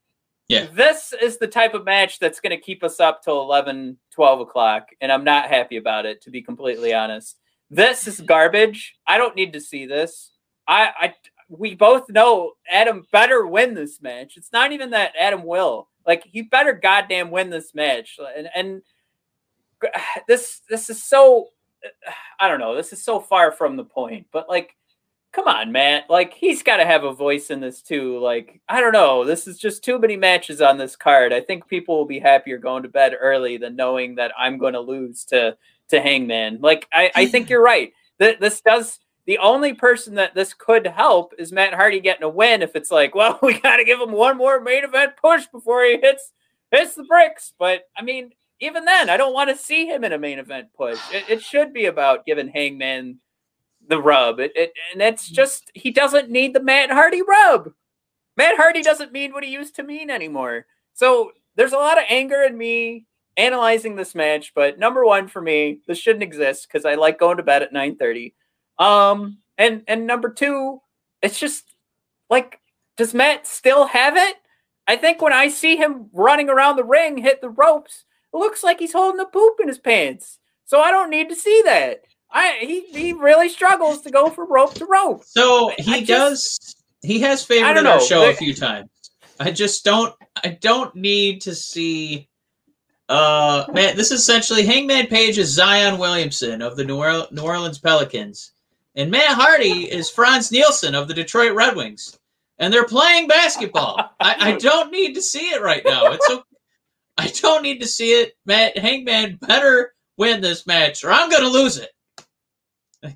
Yeah. 0.46 0.66
This 0.72 1.12
is 1.20 1.38
the 1.38 1.48
type 1.48 1.74
of 1.74 1.84
match 1.84 2.20
that's 2.20 2.38
going 2.38 2.56
to 2.56 2.62
keep 2.62 2.84
us 2.84 3.00
up 3.00 3.22
till 3.22 3.40
11, 3.40 3.96
12 4.12 4.40
o'clock. 4.40 4.88
And 5.00 5.10
I'm 5.10 5.24
not 5.24 5.48
happy 5.48 5.76
about 5.76 6.04
it, 6.04 6.22
to 6.22 6.30
be 6.30 6.42
completely 6.42 6.92
honest. 6.92 7.38
This 7.72 8.06
is 8.06 8.20
garbage. 8.20 8.96
I 9.06 9.16
don't 9.16 9.34
need 9.34 9.54
to 9.54 9.60
see 9.60 9.86
this. 9.86 10.32
I, 10.68 10.90
I 11.00 11.14
we 11.48 11.74
both 11.74 12.10
know 12.10 12.52
Adam 12.70 13.06
better 13.12 13.46
win 13.46 13.72
this 13.72 14.02
match. 14.02 14.34
It's 14.36 14.52
not 14.52 14.72
even 14.72 14.90
that 14.90 15.14
Adam 15.18 15.42
will. 15.42 15.88
Like 16.06 16.22
he 16.22 16.42
better 16.42 16.74
goddamn 16.74 17.30
win 17.30 17.48
this 17.48 17.74
match. 17.74 18.18
And 18.36 18.50
and 18.54 18.82
this 20.28 20.60
this 20.68 20.90
is 20.90 21.02
so 21.02 21.48
I 22.38 22.46
don't 22.46 22.60
know. 22.60 22.76
This 22.76 22.92
is 22.92 23.02
so 23.02 23.20
far 23.20 23.50
from 23.52 23.76
the 23.76 23.84
point. 23.84 24.26
But 24.30 24.50
like 24.50 24.76
come 25.32 25.48
on, 25.48 25.72
Matt. 25.72 26.10
Like 26.10 26.34
he's 26.34 26.62
got 26.62 26.76
to 26.76 26.84
have 26.84 27.04
a 27.04 27.14
voice 27.14 27.48
in 27.48 27.60
this 27.60 27.80
too. 27.80 28.18
Like 28.18 28.60
I 28.68 28.82
don't 28.82 28.92
know. 28.92 29.24
This 29.24 29.46
is 29.46 29.58
just 29.58 29.82
too 29.82 29.98
many 29.98 30.16
matches 30.16 30.60
on 30.60 30.76
this 30.76 30.94
card. 30.94 31.32
I 31.32 31.40
think 31.40 31.66
people 31.68 31.96
will 31.96 32.04
be 32.04 32.20
happier 32.20 32.58
going 32.58 32.82
to 32.82 32.90
bed 32.90 33.16
early 33.18 33.56
than 33.56 33.76
knowing 33.76 34.16
that 34.16 34.32
I'm 34.38 34.58
going 34.58 34.74
to 34.74 34.80
lose 34.80 35.24
to 35.26 35.56
to 35.92 36.00
Hangman. 36.00 36.58
Like 36.60 36.88
I 36.92 37.10
I 37.14 37.26
think 37.26 37.48
you're 37.48 37.62
right. 37.62 37.92
That 38.18 38.40
this 38.40 38.60
does 38.60 38.98
the 39.26 39.38
only 39.38 39.72
person 39.72 40.16
that 40.16 40.34
this 40.34 40.52
could 40.52 40.86
help 40.86 41.32
is 41.38 41.52
Matt 41.52 41.74
Hardy 41.74 42.00
getting 42.00 42.24
a 42.24 42.28
win. 42.28 42.62
If 42.62 42.74
it's 42.74 42.90
like, 42.90 43.14
well, 43.14 43.38
we 43.42 43.60
got 43.60 43.76
to 43.76 43.84
give 43.84 44.00
him 44.00 44.12
one 44.12 44.36
more 44.36 44.60
main 44.60 44.84
event 44.84 45.12
push 45.20 45.46
before 45.46 45.84
he 45.84 45.98
hits 46.00 46.32
hits 46.70 46.94
the 46.94 47.04
bricks. 47.04 47.52
But 47.58 47.82
I 47.96 48.02
mean, 48.02 48.32
even 48.60 48.84
then, 48.84 49.10
I 49.10 49.16
don't 49.16 49.34
want 49.34 49.50
to 49.50 49.56
see 49.56 49.86
him 49.86 50.04
in 50.04 50.12
a 50.12 50.18
main 50.18 50.38
event 50.38 50.68
push. 50.76 50.98
It, 51.12 51.24
it 51.28 51.42
should 51.42 51.72
be 51.72 51.86
about 51.86 52.26
giving 52.26 52.48
Hangman 52.48 53.18
the 53.88 54.00
rub. 54.00 54.40
It, 54.40 54.52
it, 54.54 54.72
and 54.92 55.02
it's 55.02 55.28
just 55.28 55.70
he 55.74 55.90
doesn't 55.90 56.30
need 56.30 56.54
the 56.54 56.62
Matt 56.62 56.90
Hardy 56.90 57.22
rub. 57.22 57.72
Matt 58.36 58.56
Hardy 58.56 58.82
doesn't 58.82 59.12
mean 59.12 59.32
what 59.32 59.44
he 59.44 59.50
used 59.50 59.76
to 59.76 59.82
mean 59.82 60.10
anymore. 60.10 60.66
So 60.94 61.32
there's 61.54 61.72
a 61.72 61.76
lot 61.76 61.98
of 61.98 62.04
anger 62.08 62.42
in 62.42 62.56
me 62.56 63.06
analyzing 63.36 63.96
this 63.96 64.14
match. 64.14 64.52
But 64.54 64.78
number 64.78 65.04
one 65.04 65.28
for 65.28 65.40
me, 65.40 65.80
this 65.86 65.98
shouldn't 65.98 66.22
exist 66.22 66.66
because 66.68 66.84
I 66.84 66.94
like 66.94 67.18
going 67.18 67.36
to 67.38 67.42
bed 67.42 67.62
at 67.62 67.72
9:30. 67.72 68.34
Um, 68.78 69.38
and 69.58 69.82
and 69.86 70.06
number 70.06 70.30
two, 70.30 70.80
it's 71.22 71.38
just 71.38 71.64
like, 72.30 72.60
does 72.96 73.14
Matt 73.14 73.46
still 73.46 73.86
have 73.86 74.16
it? 74.16 74.36
I 74.86 74.96
think 74.96 75.22
when 75.22 75.32
I 75.32 75.48
see 75.48 75.76
him 75.76 76.08
running 76.12 76.48
around 76.48 76.76
the 76.76 76.84
ring, 76.84 77.16
hit 77.16 77.40
the 77.40 77.50
ropes, 77.50 78.04
it 78.32 78.36
looks 78.36 78.62
like 78.64 78.78
he's 78.80 78.92
holding 78.92 79.20
a 79.20 79.26
poop 79.26 79.60
in 79.60 79.68
his 79.68 79.78
pants. 79.78 80.38
So 80.64 80.80
I 80.80 80.90
don't 80.90 81.10
need 81.10 81.28
to 81.28 81.36
see 81.36 81.62
that. 81.64 82.02
I 82.30 82.58
he 82.60 82.80
he 82.86 83.12
really 83.12 83.48
struggles 83.48 84.00
to 84.02 84.10
go 84.10 84.30
from 84.30 84.50
rope 84.50 84.74
to 84.74 84.86
rope. 84.86 85.22
So 85.24 85.70
he 85.78 86.02
just- 86.04 86.08
does. 86.08 86.76
He 87.04 87.20
has 87.20 87.44
favored 87.44 87.66
our 87.86 88.00
show 88.00 88.30
a 88.30 88.34
few 88.34 88.54
times. 88.54 88.88
I 89.40 89.50
just 89.50 89.84
don't. 89.84 90.14
I 90.44 90.50
don't 90.60 90.94
need 90.94 91.42
to 91.42 91.54
see. 91.54 92.28
Uh, 93.08 93.64
man, 93.72 93.96
this 93.96 94.10
is 94.10 94.20
essentially 94.20 94.64
Hangman 94.64 95.06
Page 95.06 95.38
is 95.38 95.52
Zion 95.52 95.98
Williamson 95.98 96.62
of 96.62 96.76
the 96.76 96.84
New, 96.84 97.02
Orleans 97.02 97.78
Pelicans, 97.78 98.52
and 98.94 99.10
Matt 99.10 99.34
Hardy 99.36 99.90
is 99.90 100.10
Frans 100.10 100.50
Nielsen 100.52 100.94
of 100.94 101.08
the 101.08 101.14
Detroit 101.14 101.54
Red 101.54 101.76
Wings, 101.76 102.18
and 102.58 102.72
they're 102.72 102.86
playing 102.86 103.28
basketball. 103.28 103.98
I, 104.20 104.36
I 104.38 104.56
don't 104.56 104.90
need 104.90 105.14
to 105.14 105.22
see 105.22 105.50
it 105.50 105.62
right 105.62 105.82
now. 105.84 106.12
It's 106.12 106.30
okay. 106.30 106.42
I 107.18 107.28
don't 107.28 107.62
need 107.62 107.80
to 107.80 107.86
see 107.86 108.12
it. 108.12 108.36
Matt 108.46 108.78
Hangman 108.78 109.36
better 109.36 109.92
win 110.16 110.40
this 110.40 110.66
match, 110.66 111.04
or 111.04 111.10
I'm 111.12 111.30
gonna 111.30 111.48
lose 111.48 111.78
it. 111.78 111.90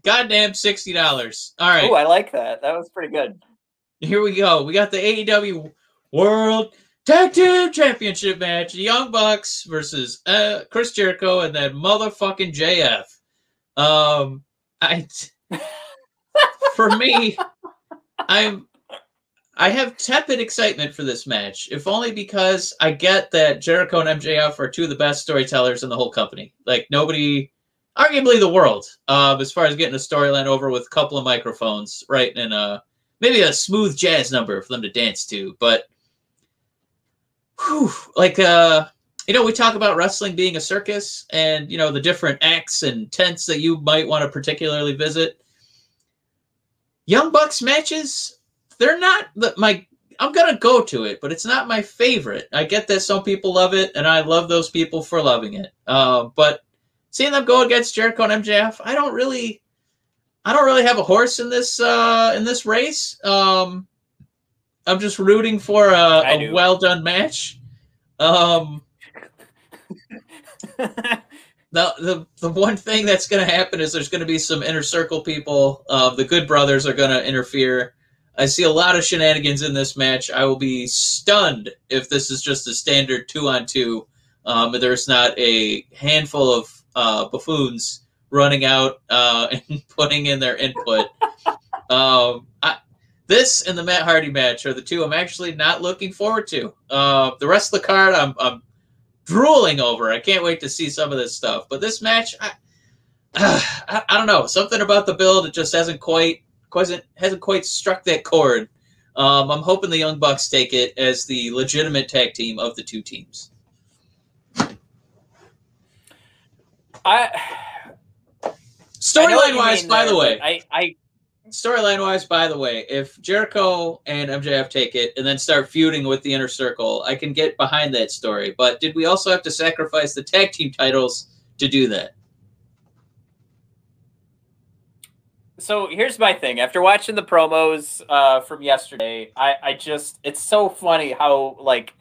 Goddamn 0.05 0.55
sixty 0.55 0.93
dollars. 0.93 1.55
All 1.59 1.69
right. 1.69 1.89
Oh, 1.89 1.95
I 1.95 2.05
like 2.05 2.33
that. 2.33 2.63
That 2.63 2.77
was 2.77 2.91
pretty 2.91 3.13
good. 3.13 3.41
Here 4.01 4.21
we 4.21 4.35
go. 4.35 4.65
We 4.65 4.73
got 4.73 4.91
the 4.91 4.99
AEW 4.99 5.73
World 6.13 6.75
Tag 7.07 7.33
Team 7.33 7.73
Championship 7.73 8.41
match: 8.41 8.75
Young 8.75 9.13
Bucks 9.13 9.63
versus 9.63 10.23
uh, 10.27 10.63
Chris 10.71 10.91
Jericho 10.91 11.41
and 11.41 11.55
that 11.55 11.73
motherfucking 11.73 12.53
JF. 12.53 13.05
Um, 13.81 14.43
I 14.81 15.07
for 16.75 16.97
me, 16.97 17.39
I'm 18.19 18.67
I 19.57 19.71
have 19.71 19.97
tepid 19.97 20.41
excitement 20.41 20.95
for 20.95 21.05
this 21.05 21.29
match, 21.29 21.69
if 21.71 21.87
only 21.87 22.11
because 22.11 22.75
I 22.81 22.91
get 22.91 23.31
that 23.31 23.63
Jericho 23.63 24.01
and 24.01 24.21
MJF 24.21 24.59
are 24.59 24.69
two 24.69 24.85
of 24.85 24.91
the 24.91 24.97
best 24.97 25.23
storytellers 25.23 25.85
in 25.85 25.89
the 25.89 25.97
whole 25.97 26.11
company. 26.11 26.55
Like 26.67 26.89
nobody, 26.91 27.53
arguably 27.97 28.41
the 28.41 28.53
world, 28.53 28.85
um, 29.07 29.41
as 29.41 29.53
far 29.53 29.65
as 29.65 29.77
getting 29.77 29.95
a 29.95 29.99
storyline 29.99 30.47
over 30.47 30.71
with 30.71 30.83
a 30.83 30.95
couple 30.95 31.17
of 31.17 31.25
microphones, 31.25 32.03
right, 32.09 32.37
and 32.37 32.53
uh, 32.53 32.81
maybe 33.21 33.43
a 33.43 33.53
smooth 33.53 33.97
jazz 33.97 34.33
number 34.33 34.61
for 34.61 34.73
them 34.73 34.83
to 34.83 34.91
dance 34.91 35.25
to. 35.27 35.57
But, 35.61 35.85
whew, 37.61 37.91
like, 38.17 38.39
uh, 38.39 38.87
you 39.27 39.35
know, 39.35 39.45
we 39.45 39.53
talk 39.53 39.75
about 39.75 39.97
wrestling 39.97 40.37
being 40.37 40.57
a 40.57 40.61
circus, 40.61 41.27
and 41.31 41.71
you 41.71 41.79
know 41.79 41.91
the 41.91 42.01
different 42.01 42.39
acts 42.43 42.83
and 42.83 43.11
tents 43.11 43.47
that 43.47 43.61
you 43.61 43.79
might 43.79 44.07
want 44.07 44.23
to 44.23 44.29
particularly 44.29 44.95
visit. 44.95 45.41
Young 47.07 47.31
Bucks 47.31 47.63
matches 47.63 48.37
they're 48.79 48.99
not 48.99 49.27
the, 49.37 49.55
my 49.57 49.87
I'm 50.19 50.33
gonna 50.33 50.59
go 50.59 50.83
to 50.83 51.05
it, 51.05 51.21
but 51.21 51.31
it's 51.31 51.45
not 51.45 51.69
my 51.69 51.83
favorite. 51.83 52.49
I 52.53 52.65
get 52.65 52.89
that 52.89 53.01
some 53.01 53.23
people 53.23 53.53
love 53.53 53.75
it, 53.75 53.93
and 53.95 54.07
I 54.07 54.21
love 54.21 54.49
those 54.49 54.71
people 54.71 55.03
for 55.03 55.23
loving 55.23 55.55
it. 55.55 55.73
Uh, 55.87 56.25
but 56.35 56.61
seeing 57.11 57.33
them 57.33 57.45
go 57.45 57.63
against 57.65 57.95
Jericho 57.95 58.25
and 58.25 58.45
MJF, 58.45 58.81
I 58.83 58.95
don't 58.95 59.13
really, 59.13 59.61
I 60.45 60.55
don't 60.55 60.65
really 60.65 60.85
have 60.85 60.99
a 60.99 61.03
horse 61.03 61.39
in 61.39 61.51
this 61.51 61.81
uh, 61.81 62.33
in 62.37 62.45
this 62.45 62.65
race. 62.65 63.23
Um, 63.25 63.87
I'm 64.87 65.01
just 65.01 65.19
rooting 65.19 65.59
for 65.59 65.91
a, 65.91 66.39
do. 66.39 66.53
well 66.53 66.77
done 66.79 67.03
match. 67.03 67.61
Um, 68.19 68.83
the, 70.79 71.23
the 71.73 72.27
the 72.41 72.49
one 72.49 72.77
thing 72.77 73.05
that's 73.05 73.27
going 73.27 73.45
to 73.47 73.53
happen 73.53 73.81
is 73.81 73.93
there's 73.93 74.09
going 74.09 74.21
to 74.21 74.27
be 74.27 74.39
some 74.39 74.63
inner 74.63 74.83
circle 74.83 75.23
people. 75.23 75.85
Uh, 75.89 76.15
the 76.15 76.25
Good 76.25 76.47
Brothers 76.47 76.87
are 76.87 76.93
going 76.93 77.11
to 77.11 77.27
interfere. 77.27 77.95
I 78.39 78.47
see 78.47 78.65
a 78.65 78.71
lot 78.71 78.97
of 78.97 79.05
shenanigans 79.05 79.63
in 79.63 79.75
this 79.75 79.97
match. 79.97 80.31
I 80.31 80.45
will 80.45 80.57
be 80.57 80.87
stunned 80.87 81.71
if 81.89 82.09
this 82.09 82.31
is 82.31 82.43
just 82.43 82.69
a 82.69 82.75
standard 82.75 83.29
two 83.29 83.49
on 83.49 83.67
two. 83.67 84.07
Um, 84.45 84.73
there's 84.73 85.09
not 85.09 85.37
a 85.39 85.87
handful 85.95 86.53
of 86.53 86.83
uh, 86.95 87.29
buffoons 87.29 88.03
running 88.31 88.65
out 88.65 89.01
uh, 89.09 89.49
and 89.69 89.83
putting 89.89 90.27
in 90.27 90.41
their 90.41 90.57
input. 90.57 91.07
um, 91.91 92.47
I, 92.63 92.79
this 93.27 93.63
and 93.63 93.77
the 93.77 93.83
Matt 93.83 94.03
Hardy 94.03 94.31
match 94.31 94.67
are 94.67 94.75
the 94.75 94.83
two 94.83 95.03
I'm 95.05 95.13
actually 95.13 95.55
not 95.55 95.83
looking 95.83 96.13
forward 96.13 96.47
to. 96.49 96.73
Uh, 96.91 97.33
the 97.41 97.47
rest 97.47 97.75
of 97.75 97.81
the 97.81 97.87
card, 97.87 98.15
I'm, 98.15 98.35
I'm 98.39 98.63
drooling 99.25 99.81
over. 99.81 100.11
I 100.11 100.21
can't 100.21 100.45
wait 100.45 100.61
to 100.61 100.69
see 100.69 100.89
some 100.89 101.13
of 101.13 101.19
this 101.19 101.37
stuff. 101.37 101.69
But 101.69 101.81
this 101.81 102.01
match, 102.01 102.35
I, 102.41 102.53
I, 103.35 104.03
I 104.09 104.17
don't 104.17 104.27
know. 104.27 104.47
Something 104.47 104.81
about 104.81 105.07
the 105.07 105.15
build 105.15 105.47
it 105.47 105.53
just 105.53 105.75
hasn't 105.75 106.01
quite 106.01 106.43
hasn't 106.75 107.05
hasn't 107.15 107.41
quite 107.41 107.65
struck 107.65 108.05
that 108.05 108.25
chord. 108.25 108.69
Um, 109.17 109.51
I'm 109.51 109.63
hoping 109.63 109.91
the 109.91 109.97
Young 109.97 110.19
Bucks 110.19 110.49
take 110.49 110.75
it 110.75 110.97
as 110.99 111.25
the 111.25 111.51
legitimate 111.53 112.09
tag 112.09 112.35
team 112.35 112.59
of 112.59 112.77
the 112.77 112.83
two 112.83 113.01
teams. 113.01 113.51
I 114.59 114.69
I 117.05 117.31
know 118.43 119.37
what 119.37 119.51
Storyline 119.53 119.57
wise, 119.57 119.85
by 119.85 120.05
the 120.05 120.17
way, 120.17 120.39
I 120.43 120.63
I 120.71 120.97
storyline 121.51 122.01
wise, 122.01 122.25
by 122.25 122.49
the 122.49 122.59
way, 122.59 122.87
if 122.89 123.21
Jericho 123.21 124.01
and 124.07 124.31
MJF 124.31 124.71
take 124.71 124.95
it 124.95 125.13
and 125.17 125.27
then 125.27 125.39
start 125.39 125.69
feuding 125.69 126.07
with 126.07 126.23
the 126.23 126.33
inner 126.33 126.49
circle, 126.49 127.03
I 127.07 127.15
can 127.15 127.33
get 127.33 127.57
behind 127.57 127.95
that 127.95 128.11
story. 128.11 128.55
But 128.57 128.81
did 128.81 128.95
we 128.95 129.07
also 129.07 129.31
have 129.31 129.43
to 129.43 129.51
sacrifice 129.51 130.15
the 130.15 130.23
tag 130.23 130.53
team 130.53 130.73
titles 130.73 131.29
to 131.59 131.69
do 131.69 131.89
that? 131.89 132.17
so 135.59 135.89
here's 135.89 136.19
my 136.19 136.33
thing. 136.33 136.61
After 136.61 136.83
watching 136.83 137.15
the 137.15 137.23
promos 137.23 138.03
uh, 138.09 138.41
from 138.41 138.63
yesterday, 138.63 139.33
I, 139.37 139.55
I 139.63 139.73
just 139.73 140.19
it's 140.23 140.41
so 140.41 140.69
funny 140.69 141.13
how 141.13 141.57
like 141.61 141.95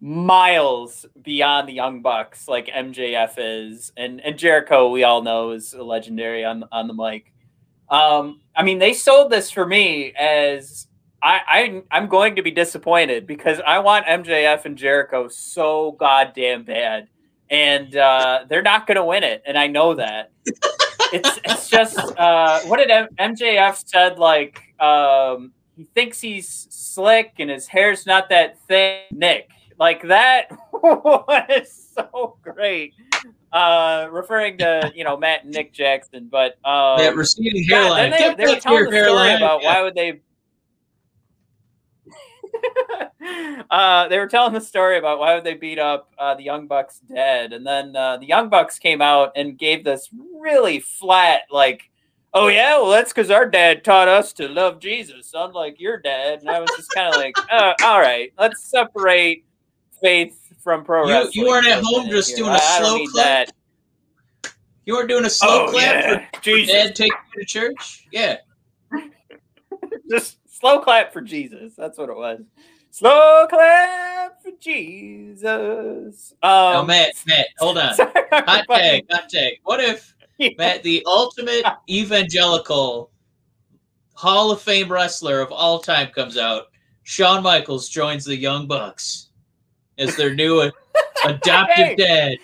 miles 0.00 1.04
beyond 1.20 1.68
the 1.68 1.72
Young 1.72 2.02
Bucks 2.02 2.48
like 2.48 2.68
MJF 2.68 3.34
is, 3.38 3.92
and 3.96 4.20
and 4.20 4.38
Jericho 4.38 4.90
we 4.90 5.04
all 5.04 5.22
know 5.22 5.50
is 5.50 5.74
legendary 5.74 6.44
on 6.44 6.64
on 6.70 6.86
the 6.86 6.94
mic. 6.94 7.32
Um, 7.88 8.40
I 8.54 8.62
mean, 8.62 8.78
they 8.78 8.92
sold 8.92 9.30
this 9.30 9.50
for 9.50 9.66
me 9.66 10.12
as 10.14 10.86
I, 11.22 11.40
I 11.48 11.82
I'm 11.90 12.08
going 12.08 12.36
to 12.36 12.42
be 12.42 12.50
disappointed 12.50 13.26
because 13.26 13.60
I 13.66 13.78
want 13.78 14.06
MJF 14.06 14.64
and 14.64 14.76
Jericho 14.76 15.28
so 15.28 15.92
goddamn 15.92 16.64
bad, 16.64 17.08
and 17.50 17.96
uh, 17.96 18.44
they're 18.48 18.62
not 18.62 18.86
going 18.86 18.96
to 18.96 19.04
win 19.04 19.24
it, 19.24 19.42
and 19.46 19.56
I 19.56 19.66
know 19.66 19.94
that. 19.94 20.30
it's 21.12 21.38
it's 21.44 21.68
just 21.68 21.98
uh, 22.18 22.60
what 22.62 22.78
did 22.78 22.90
M- 22.90 23.08
MJF 23.18 23.82
said 23.86 24.18
like 24.18 24.60
um, 24.80 25.52
he 25.76 25.84
thinks 25.84 26.20
he's 26.20 26.66
slick 26.70 27.34
and 27.38 27.50
his 27.50 27.66
hair's 27.66 28.06
not 28.06 28.28
that 28.30 28.58
thick. 28.68 29.04
Nick 29.12 29.50
like 29.78 30.02
that 30.02 30.46
was 30.72 31.90
so 31.94 32.36
great. 32.42 32.94
Uh, 33.56 34.08
referring 34.12 34.58
to 34.58 34.92
you 34.94 35.02
know 35.02 35.16
Matt 35.16 35.44
and 35.44 35.54
Nick 35.54 35.72
Jackson, 35.72 36.28
but 36.30 36.58
um, 36.62 36.98
that 36.98 37.16
receding 37.16 37.64
hairline. 37.66 38.10
then 38.10 38.36
they, 38.36 38.44
they 38.44 38.54
were 38.54 38.60
telling 38.60 38.84
the 38.84 38.90
story 38.90 38.96
hairline. 38.98 39.36
about 39.38 39.62
Yeah. 39.62 39.74
why 39.74 39.82
would 39.82 39.94
they. 39.94 40.20
uh, 43.70 44.08
they 44.08 44.18
were 44.18 44.26
telling 44.26 44.52
the 44.52 44.60
story 44.60 44.98
about 44.98 45.18
why 45.18 45.34
would 45.34 45.44
they 45.44 45.54
beat 45.54 45.78
up 45.78 46.12
uh, 46.18 46.34
the 46.34 46.42
Young 46.42 46.66
Bucks 46.66 46.98
dead, 46.98 47.54
and 47.54 47.66
then 47.66 47.96
uh, 47.96 48.18
the 48.18 48.26
Young 48.26 48.50
Bucks 48.50 48.78
came 48.78 49.00
out 49.00 49.32
and 49.36 49.56
gave 49.56 49.84
this 49.84 50.10
really 50.38 50.78
flat, 50.78 51.44
like, 51.50 51.88
"Oh 52.34 52.48
yeah, 52.48 52.74
well 52.78 52.90
that's 52.90 53.14
because 53.14 53.30
our 53.30 53.48
dad 53.48 53.84
taught 53.84 54.06
us 54.06 54.34
to 54.34 54.48
love 54.48 54.80
Jesus, 54.80 55.30
unlike 55.32 55.80
your 55.80 55.96
dad." 55.96 56.40
And 56.40 56.50
I 56.50 56.60
was 56.60 56.68
just 56.76 56.90
kind 56.90 57.08
of 57.08 57.18
like, 57.18 57.34
uh, 57.50 57.72
"All 57.82 58.00
right, 58.00 58.34
let's 58.38 58.62
separate 58.70 59.46
faith 60.02 60.45
from 60.66 60.84
pro 60.84 61.06
You- 61.06 61.12
wrestling." 61.12 61.32
you 61.34 61.46
weren't 61.46 61.66
at 61.68 61.80
home 61.84 62.10
just 62.10 62.30
here. 62.30 62.38
doing 62.38 62.50
a 62.50 62.54
I- 62.54 62.56
I 62.56 62.78
slow 62.80 62.96
need 62.96 63.06
clap? 63.10 63.46
that. 63.46 64.52
You 64.84 64.94
weren't 64.94 65.08
doing 65.08 65.24
a 65.24 65.30
slow 65.30 65.66
Oh 65.66 65.70
clap 65.70 66.04
yeah, 66.04 66.26
for 66.34 66.40
Jesus. 66.42 66.72
dad 66.74 66.96
taking 66.96 67.16
you 67.36 67.40
to 67.42 67.46
church? 67.46 68.06
Yeah. 68.10 68.38
just 70.10 70.38
slow 70.48 70.80
clap 70.80 71.12
for 71.12 71.20
Jesus. 71.20 71.74
That's 71.76 71.96
what 71.98 72.08
it 72.08 72.16
was. 72.16 72.40
Slow 72.90 73.46
clap 73.48 74.42
for 74.42 74.50
Jesus. 74.60 76.32
Um, 76.42 76.50
Now, 76.50 76.82
Matt, 76.84 77.12
Matt, 77.28 77.46
hold 77.58 77.78
on. 77.78 77.94
sorry, 77.96 78.10
Hot 78.32 78.64
tag, 78.68 79.04
hot 79.10 79.28
tag. 79.28 79.52
What 79.62 79.80
if 79.80 80.14
Matt, 80.58 80.82
the 80.82 81.02
ultimate 81.06 81.64
evangelical 81.90 83.10
Hall 84.14 84.50
of 84.50 84.60
Fame 84.62 84.90
wrestler 84.90 85.40
of 85.40 85.52
all 85.52 85.78
time, 85.78 86.08
comes 86.08 86.36
out? 86.36 86.64
Shawn 87.04 87.42
Michaels 87.42 87.88
joins 87.88 88.24
the 88.24 88.36
Young 88.36 88.66
Bucks 88.66 89.25
as 89.98 90.16
their 90.16 90.34
new 90.34 90.70
adoptive 91.24 91.74
Hey. 91.76 91.94
dad. 91.96 92.38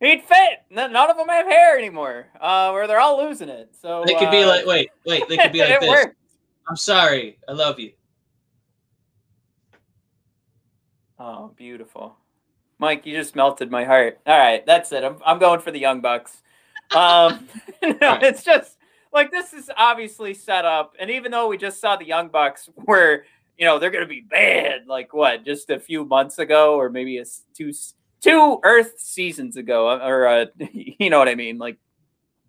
He'd 0.00 0.22
fit. 0.22 0.60
None 0.70 0.96
of 0.96 1.16
them 1.16 1.28
have 1.28 1.46
hair 1.46 1.76
anymore, 1.78 2.26
uh, 2.40 2.70
where 2.70 2.86
they're 2.86 3.00
all 3.00 3.22
losing 3.22 3.50
it. 3.50 3.74
So 3.82 4.02
They 4.06 4.14
could 4.14 4.30
be 4.30 4.42
uh, 4.42 4.48
like, 4.48 4.64
wait, 4.64 4.90
wait, 5.04 5.28
they 5.28 5.36
could 5.36 5.52
be 5.52 5.60
like 5.60 5.78
this. 5.80 5.88
worked. 5.90 6.16
I'm 6.68 6.76
sorry, 6.76 7.38
I 7.48 7.52
love 7.52 7.78
you. 7.78 7.92
Oh, 11.18 11.52
beautiful, 11.56 12.16
Mike. 12.78 13.04
You 13.04 13.14
just 13.14 13.36
melted 13.36 13.70
my 13.70 13.84
heart. 13.84 14.20
All 14.26 14.38
right, 14.38 14.64
that's 14.64 14.90
it. 14.92 15.04
I'm 15.04 15.18
I'm 15.26 15.38
going 15.38 15.60
for 15.60 15.70
the 15.70 15.78
Young 15.78 16.00
Bucks. 16.00 16.40
Um, 16.92 17.46
no, 17.82 17.94
right. 18.00 18.22
it's 18.22 18.42
just 18.42 18.78
like 19.12 19.30
this 19.30 19.52
is 19.52 19.70
obviously 19.76 20.32
set 20.32 20.64
up, 20.64 20.94
and 20.98 21.10
even 21.10 21.30
though 21.30 21.48
we 21.48 21.58
just 21.58 21.78
saw 21.78 21.96
the 21.96 22.06
Young 22.06 22.28
Bucks 22.28 22.70
where 22.86 23.24
you 23.60 23.66
know 23.66 23.78
they're 23.78 23.90
going 23.90 24.02
to 24.02 24.08
be 24.08 24.22
bad, 24.22 24.86
like 24.88 25.12
what 25.12 25.44
just 25.44 25.68
a 25.68 25.78
few 25.78 26.06
months 26.06 26.38
ago, 26.38 26.76
or 26.76 26.88
maybe 26.88 27.18
a 27.18 27.24
two 27.54 27.72
two 28.22 28.58
Earth 28.64 28.94
seasons 28.96 29.56
ago, 29.56 29.88
uh, 29.90 29.98
or 29.98 30.26
uh, 30.26 30.46
you 30.72 31.10
know 31.10 31.18
what 31.18 31.28
I 31.28 31.34
mean, 31.34 31.58
like 31.58 31.76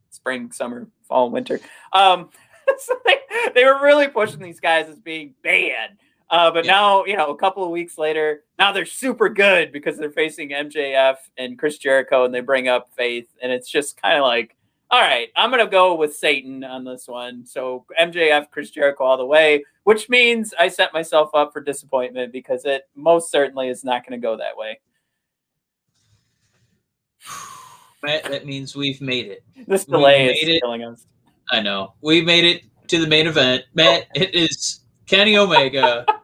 spring, 0.10 0.54
summer, 0.54 0.88
fall, 1.08 1.30
winter. 1.30 1.60
Um, 1.92 2.30
so 2.80 2.96
they, 3.06 3.18
they 3.54 3.66
were 3.66 3.82
really 3.82 4.08
pushing 4.08 4.40
these 4.40 4.62
guys 4.62 4.88
as 4.88 5.00
being 5.00 5.36
bad. 5.44 5.98
Uh, 6.30 6.50
but 6.50 6.64
yeah. 6.64 6.72
now, 6.72 7.04
you 7.04 7.18
know, 7.18 7.28
a 7.28 7.36
couple 7.36 7.62
of 7.62 7.72
weeks 7.72 7.98
later, 7.98 8.46
now 8.58 8.72
they're 8.72 8.86
super 8.86 9.28
good 9.28 9.74
because 9.74 9.98
they're 9.98 10.12
facing 10.12 10.52
MJF 10.52 11.18
and 11.38 11.60
Chris 11.60 11.78
Jericho, 11.78 12.24
and 12.24 12.34
they 12.34 12.40
bring 12.40 12.70
up 12.70 12.90
Faith, 12.96 13.28
and 13.44 13.52
it's 13.52 13.70
just 13.70 14.02
kind 14.02 14.18
of 14.18 14.24
like, 14.24 14.56
all 14.92 15.02
right, 15.02 15.30
I'm 15.36 15.50
gonna 15.50 15.68
go 15.68 15.96
with 15.96 16.16
Satan 16.16 16.64
on 16.64 16.84
this 16.84 17.08
one. 17.08 17.46
So 17.46 17.86
MJF, 18.00 18.52
Chris 18.52 18.70
Jericho 18.70 19.04
all 19.04 19.18
the 19.18 19.26
way, 19.26 19.64
which 19.84 20.10
means 20.10 20.54
I 20.60 20.68
set 20.68 20.94
myself 20.94 21.30
up 21.34 21.54
for 21.54 21.62
disappointment 21.62 22.32
because 22.32 22.66
it 22.66 22.90
most 22.96 23.32
certainly 23.32 23.70
is 23.70 23.84
not 23.84 24.06
going 24.06 24.20
to 24.20 24.26
go 24.26 24.38
that 24.38 24.56
way. 24.56 24.80
Matt, 28.04 28.26
that 28.26 28.46
means 28.46 28.76
we've 28.76 29.02
made 29.02 29.28
it. 29.28 29.44
This 29.68 29.86
delay 29.86 30.34
is 30.34 30.48
it. 30.48 30.62
killing 30.62 30.84
us. 30.84 31.06
I 31.50 31.62
know. 31.62 31.94
We 32.02 32.22
made 32.22 32.44
it 32.46 32.66
to 32.88 33.00
the 33.00 33.08
main 33.08 33.28
event. 33.28 33.64
Matt, 33.74 34.08
it 34.16 34.36
is 34.36 34.82
Kenny 35.08 35.38
Omega 35.38 36.06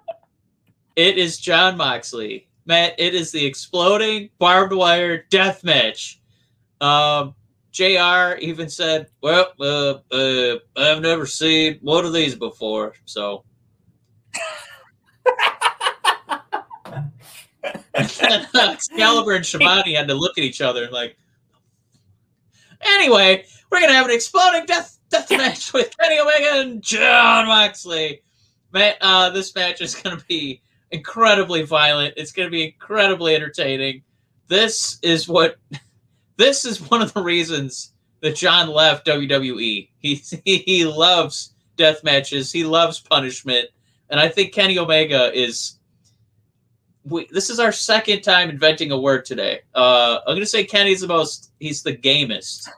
it 0.97 1.17
is 1.17 1.39
Jon 1.39 1.77
Moxley. 1.77 2.49
Matt, 2.65 2.95
it 2.97 3.15
is 3.15 3.31
the 3.31 3.45
exploding 3.45 4.29
barbed 4.39 4.73
wire 4.73 5.23
death 5.29 5.63
match. 5.63 6.19
Um, 6.81 7.33
JR 7.77 8.37
even 8.39 8.69
said, 8.69 9.07
Well, 9.21 9.53
uh, 9.61 9.99
uh, 10.11 10.55
I've 10.75 11.01
never 11.01 11.27
seen 11.27 11.77
one 11.81 12.05
of 12.05 12.13
these 12.13 12.33
before. 12.33 12.95
So. 13.05 13.43
Excalibur 17.93 19.33
and 19.33 19.45
Schiavone 19.45 19.93
had 19.93 20.07
to 20.07 20.15
look 20.15 20.39
at 20.39 20.43
each 20.43 20.61
other 20.61 20.89
like. 20.89 21.17
Anyway, 22.81 23.45
we're 23.71 23.79
gonna 23.79 23.93
have 23.93 24.07
an 24.07 24.15
exploding 24.15 24.65
death 24.65 24.97
death 25.11 25.29
match 25.29 25.71
with 25.73 25.95
Kenny 25.99 26.19
Omega 26.19 26.61
and 26.61 26.81
Jon 26.81 27.45
Moxley. 27.45 28.23
Uh, 28.73 29.29
this 29.29 29.53
match 29.53 29.81
is 29.81 29.93
gonna 29.93 30.23
be 30.27 30.63
incredibly 30.89 31.61
violent. 31.61 32.15
It's 32.17 32.31
going 32.31 32.47
to 32.47 32.51
be 32.51 32.63
incredibly 32.63 33.35
entertaining. 33.35 34.01
This 34.47 34.97
is 35.01 35.27
what 35.27 35.57
this 36.37 36.65
is 36.65 36.79
one 36.89 37.01
of 37.01 37.13
the 37.13 37.21
reasons 37.21 37.93
that 38.21 38.35
Jon 38.35 38.69
left 38.69 39.05
WWE. 39.05 39.89
He 39.99 40.15
he 40.45 40.85
loves 40.85 41.53
death 41.75 42.03
matches. 42.03 42.51
He 42.51 42.63
loves 42.63 42.99
punishment, 42.99 43.67
and 44.09 44.19
I 44.19 44.29
think 44.29 44.53
Kenny 44.53 44.77
Omega 44.79 45.31
is. 45.37 45.73
We, 47.03 47.25
this 47.31 47.49
is 47.49 47.61
our 47.61 47.71
second 47.71 48.21
time 48.21 48.49
inventing 48.49 48.91
a 48.91 48.99
word 48.99 49.23
today. 49.23 49.61
Uh, 49.73 50.19
I'm 50.27 50.33
going 50.33 50.41
to 50.41 50.45
say 50.45 50.65
Kenny's 50.65 51.01
the 51.01 51.07
most. 51.07 51.51
He's 51.59 51.81
the 51.81 51.93
gamest. 51.93 52.69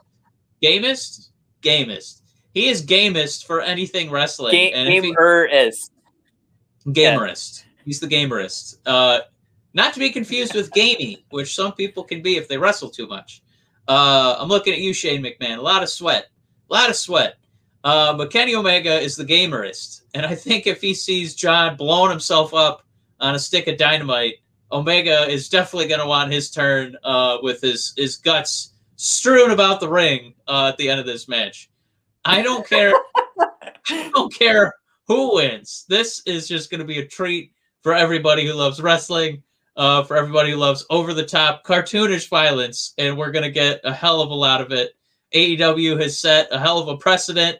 Gamest, 0.62 1.30
gamest. 1.62 2.22
He 2.54 2.68
is 2.68 2.82
gamest 2.82 3.46
for 3.46 3.60
anything 3.60 4.08
wrestling. 4.08 4.52
Ga- 4.52 4.72
and 4.72 4.88
gamer 4.88 5.46
is 5.46 5.90
gamerist. 6.86 7.64
Yeah. 7.64 7.82
He's 7.84 7.98
the 7.98 8.06
gamerist. 8.06 8.78
Uh, 8.86 9.20
not 9.74 9.94
to 9.94 10.00
be 10.00 10.10
confused 10.10 10.54
with 10.54 10.72
gamey, 10.72 11.24
which 11.30 11.54
some 11.54 11.72
people 11.72 12.04
can 12.04 12.22
be 12.22 12.36
if 12.36 12.46
they 12.46 12.58
wrestle 12.58 12.90
too 12.90 13.06
much. 13.08 13.42
Uh, 13.88 14.36
I'm 14.38 14.48
looking 14.48 14.72
at 14.72 14.80
you, 14.80 14.92
Shane 14.92 15.22
McMahon. 15.22 15.58
A 15.58 15.62
lot 15.62 15.82
of 15.82 15.88
sweat. 15.88 16.26
A 16.70 16.72
lot 16.72 16.90
of 16.90 16.96
sweat. 16.96 17.36
Uh, 17.82 18.16
but 18.16 18.30
Kenny 18.30 18.54
Omega 18.54 19.00
is 19.00 19.16
the 19.16 19.24
gamerist. 19.24 20.02
And 20.14 20.26
I 20.26 20.34
think 20.34 20.66
if 20.66 20.80
he 20.80 20.94
sees 20.94 21.34
Jon 21.34 21.76
blowing 21.76 22.10
himself 22.10 22.52
up 22.54 22.84
on 23.20 23.34
a 23.34 23.38
stick 23.38 23.66
of 23.68 23.78
dynamite, 23.78 24.36
Omega 24.72 25.28
is 25.28 25.48
definitely 25.48 25.88
going 25.88 26.00
to 26.00 26.06
want 26.06 26.32
his 26.32 26.50
turn 26.50 26.96
uh, 27.02 27.38
with 27.42 27.60
his, 27.60 27.92
his 27.96 28.16
guts 28.16 28.74
strewn 28.96 29.50
about 29.50 29.80
the 29.80 29.88
ring 29.88 30.34
uh, 30.46 30.68
at 30.68 30.76
the 30.76 30.88
end 30.88 31.00
of 31.00 31.06
this 31.06 31.28
match. 31.28 31.70
I 32.24 32.42
don't 32.42 32.66
care. 32.68 32.92
I 33.88 34.10
don't 34.14 34.32
care 34.32 34.74
who 35.08 35.34
wins. 35.34 35.86
This 35.88 36.22
is 36.26 36.46
just 36.46 36.70
going 36.70 36.80
to 36.80 36.86
be 36.86 36.98
a 36.98 37.06
treat 37.06 37.52
for 37.82 37.94
everybody 37.94 38.46
who 38.46 38.52
loves 38.52 38.80
wrestling, 38.80 39.42
uh, 39.76 40.02
for 40.04 40.16
everybody 40.16 40.50
who 40.50 40.56
loves 40.56 40.84
over 40.90 41.14
the 41.14 41.24
top 41.24 41.64
cartoonish 41.64 42.28
violence, 42.28 42.94
and 42.98 43.16
we're 43.16 43.30
gonna 43.30 43.50
get 43.50 43.80
a 43.84 43.92
hell 43.92 44.20
of 44.20 44.30
a 44.30 44.34
lot 44.34 44.60
of 44.60 44.72
it. 44.72 44.92
AEW 45.34 46.00
has 46.00 46.18
set 46.18 46.48
a 46.50 46.58
hell 46.58 46.78
of 46.78 46.88
a 46.88 46.96
precedent 46.96 47.58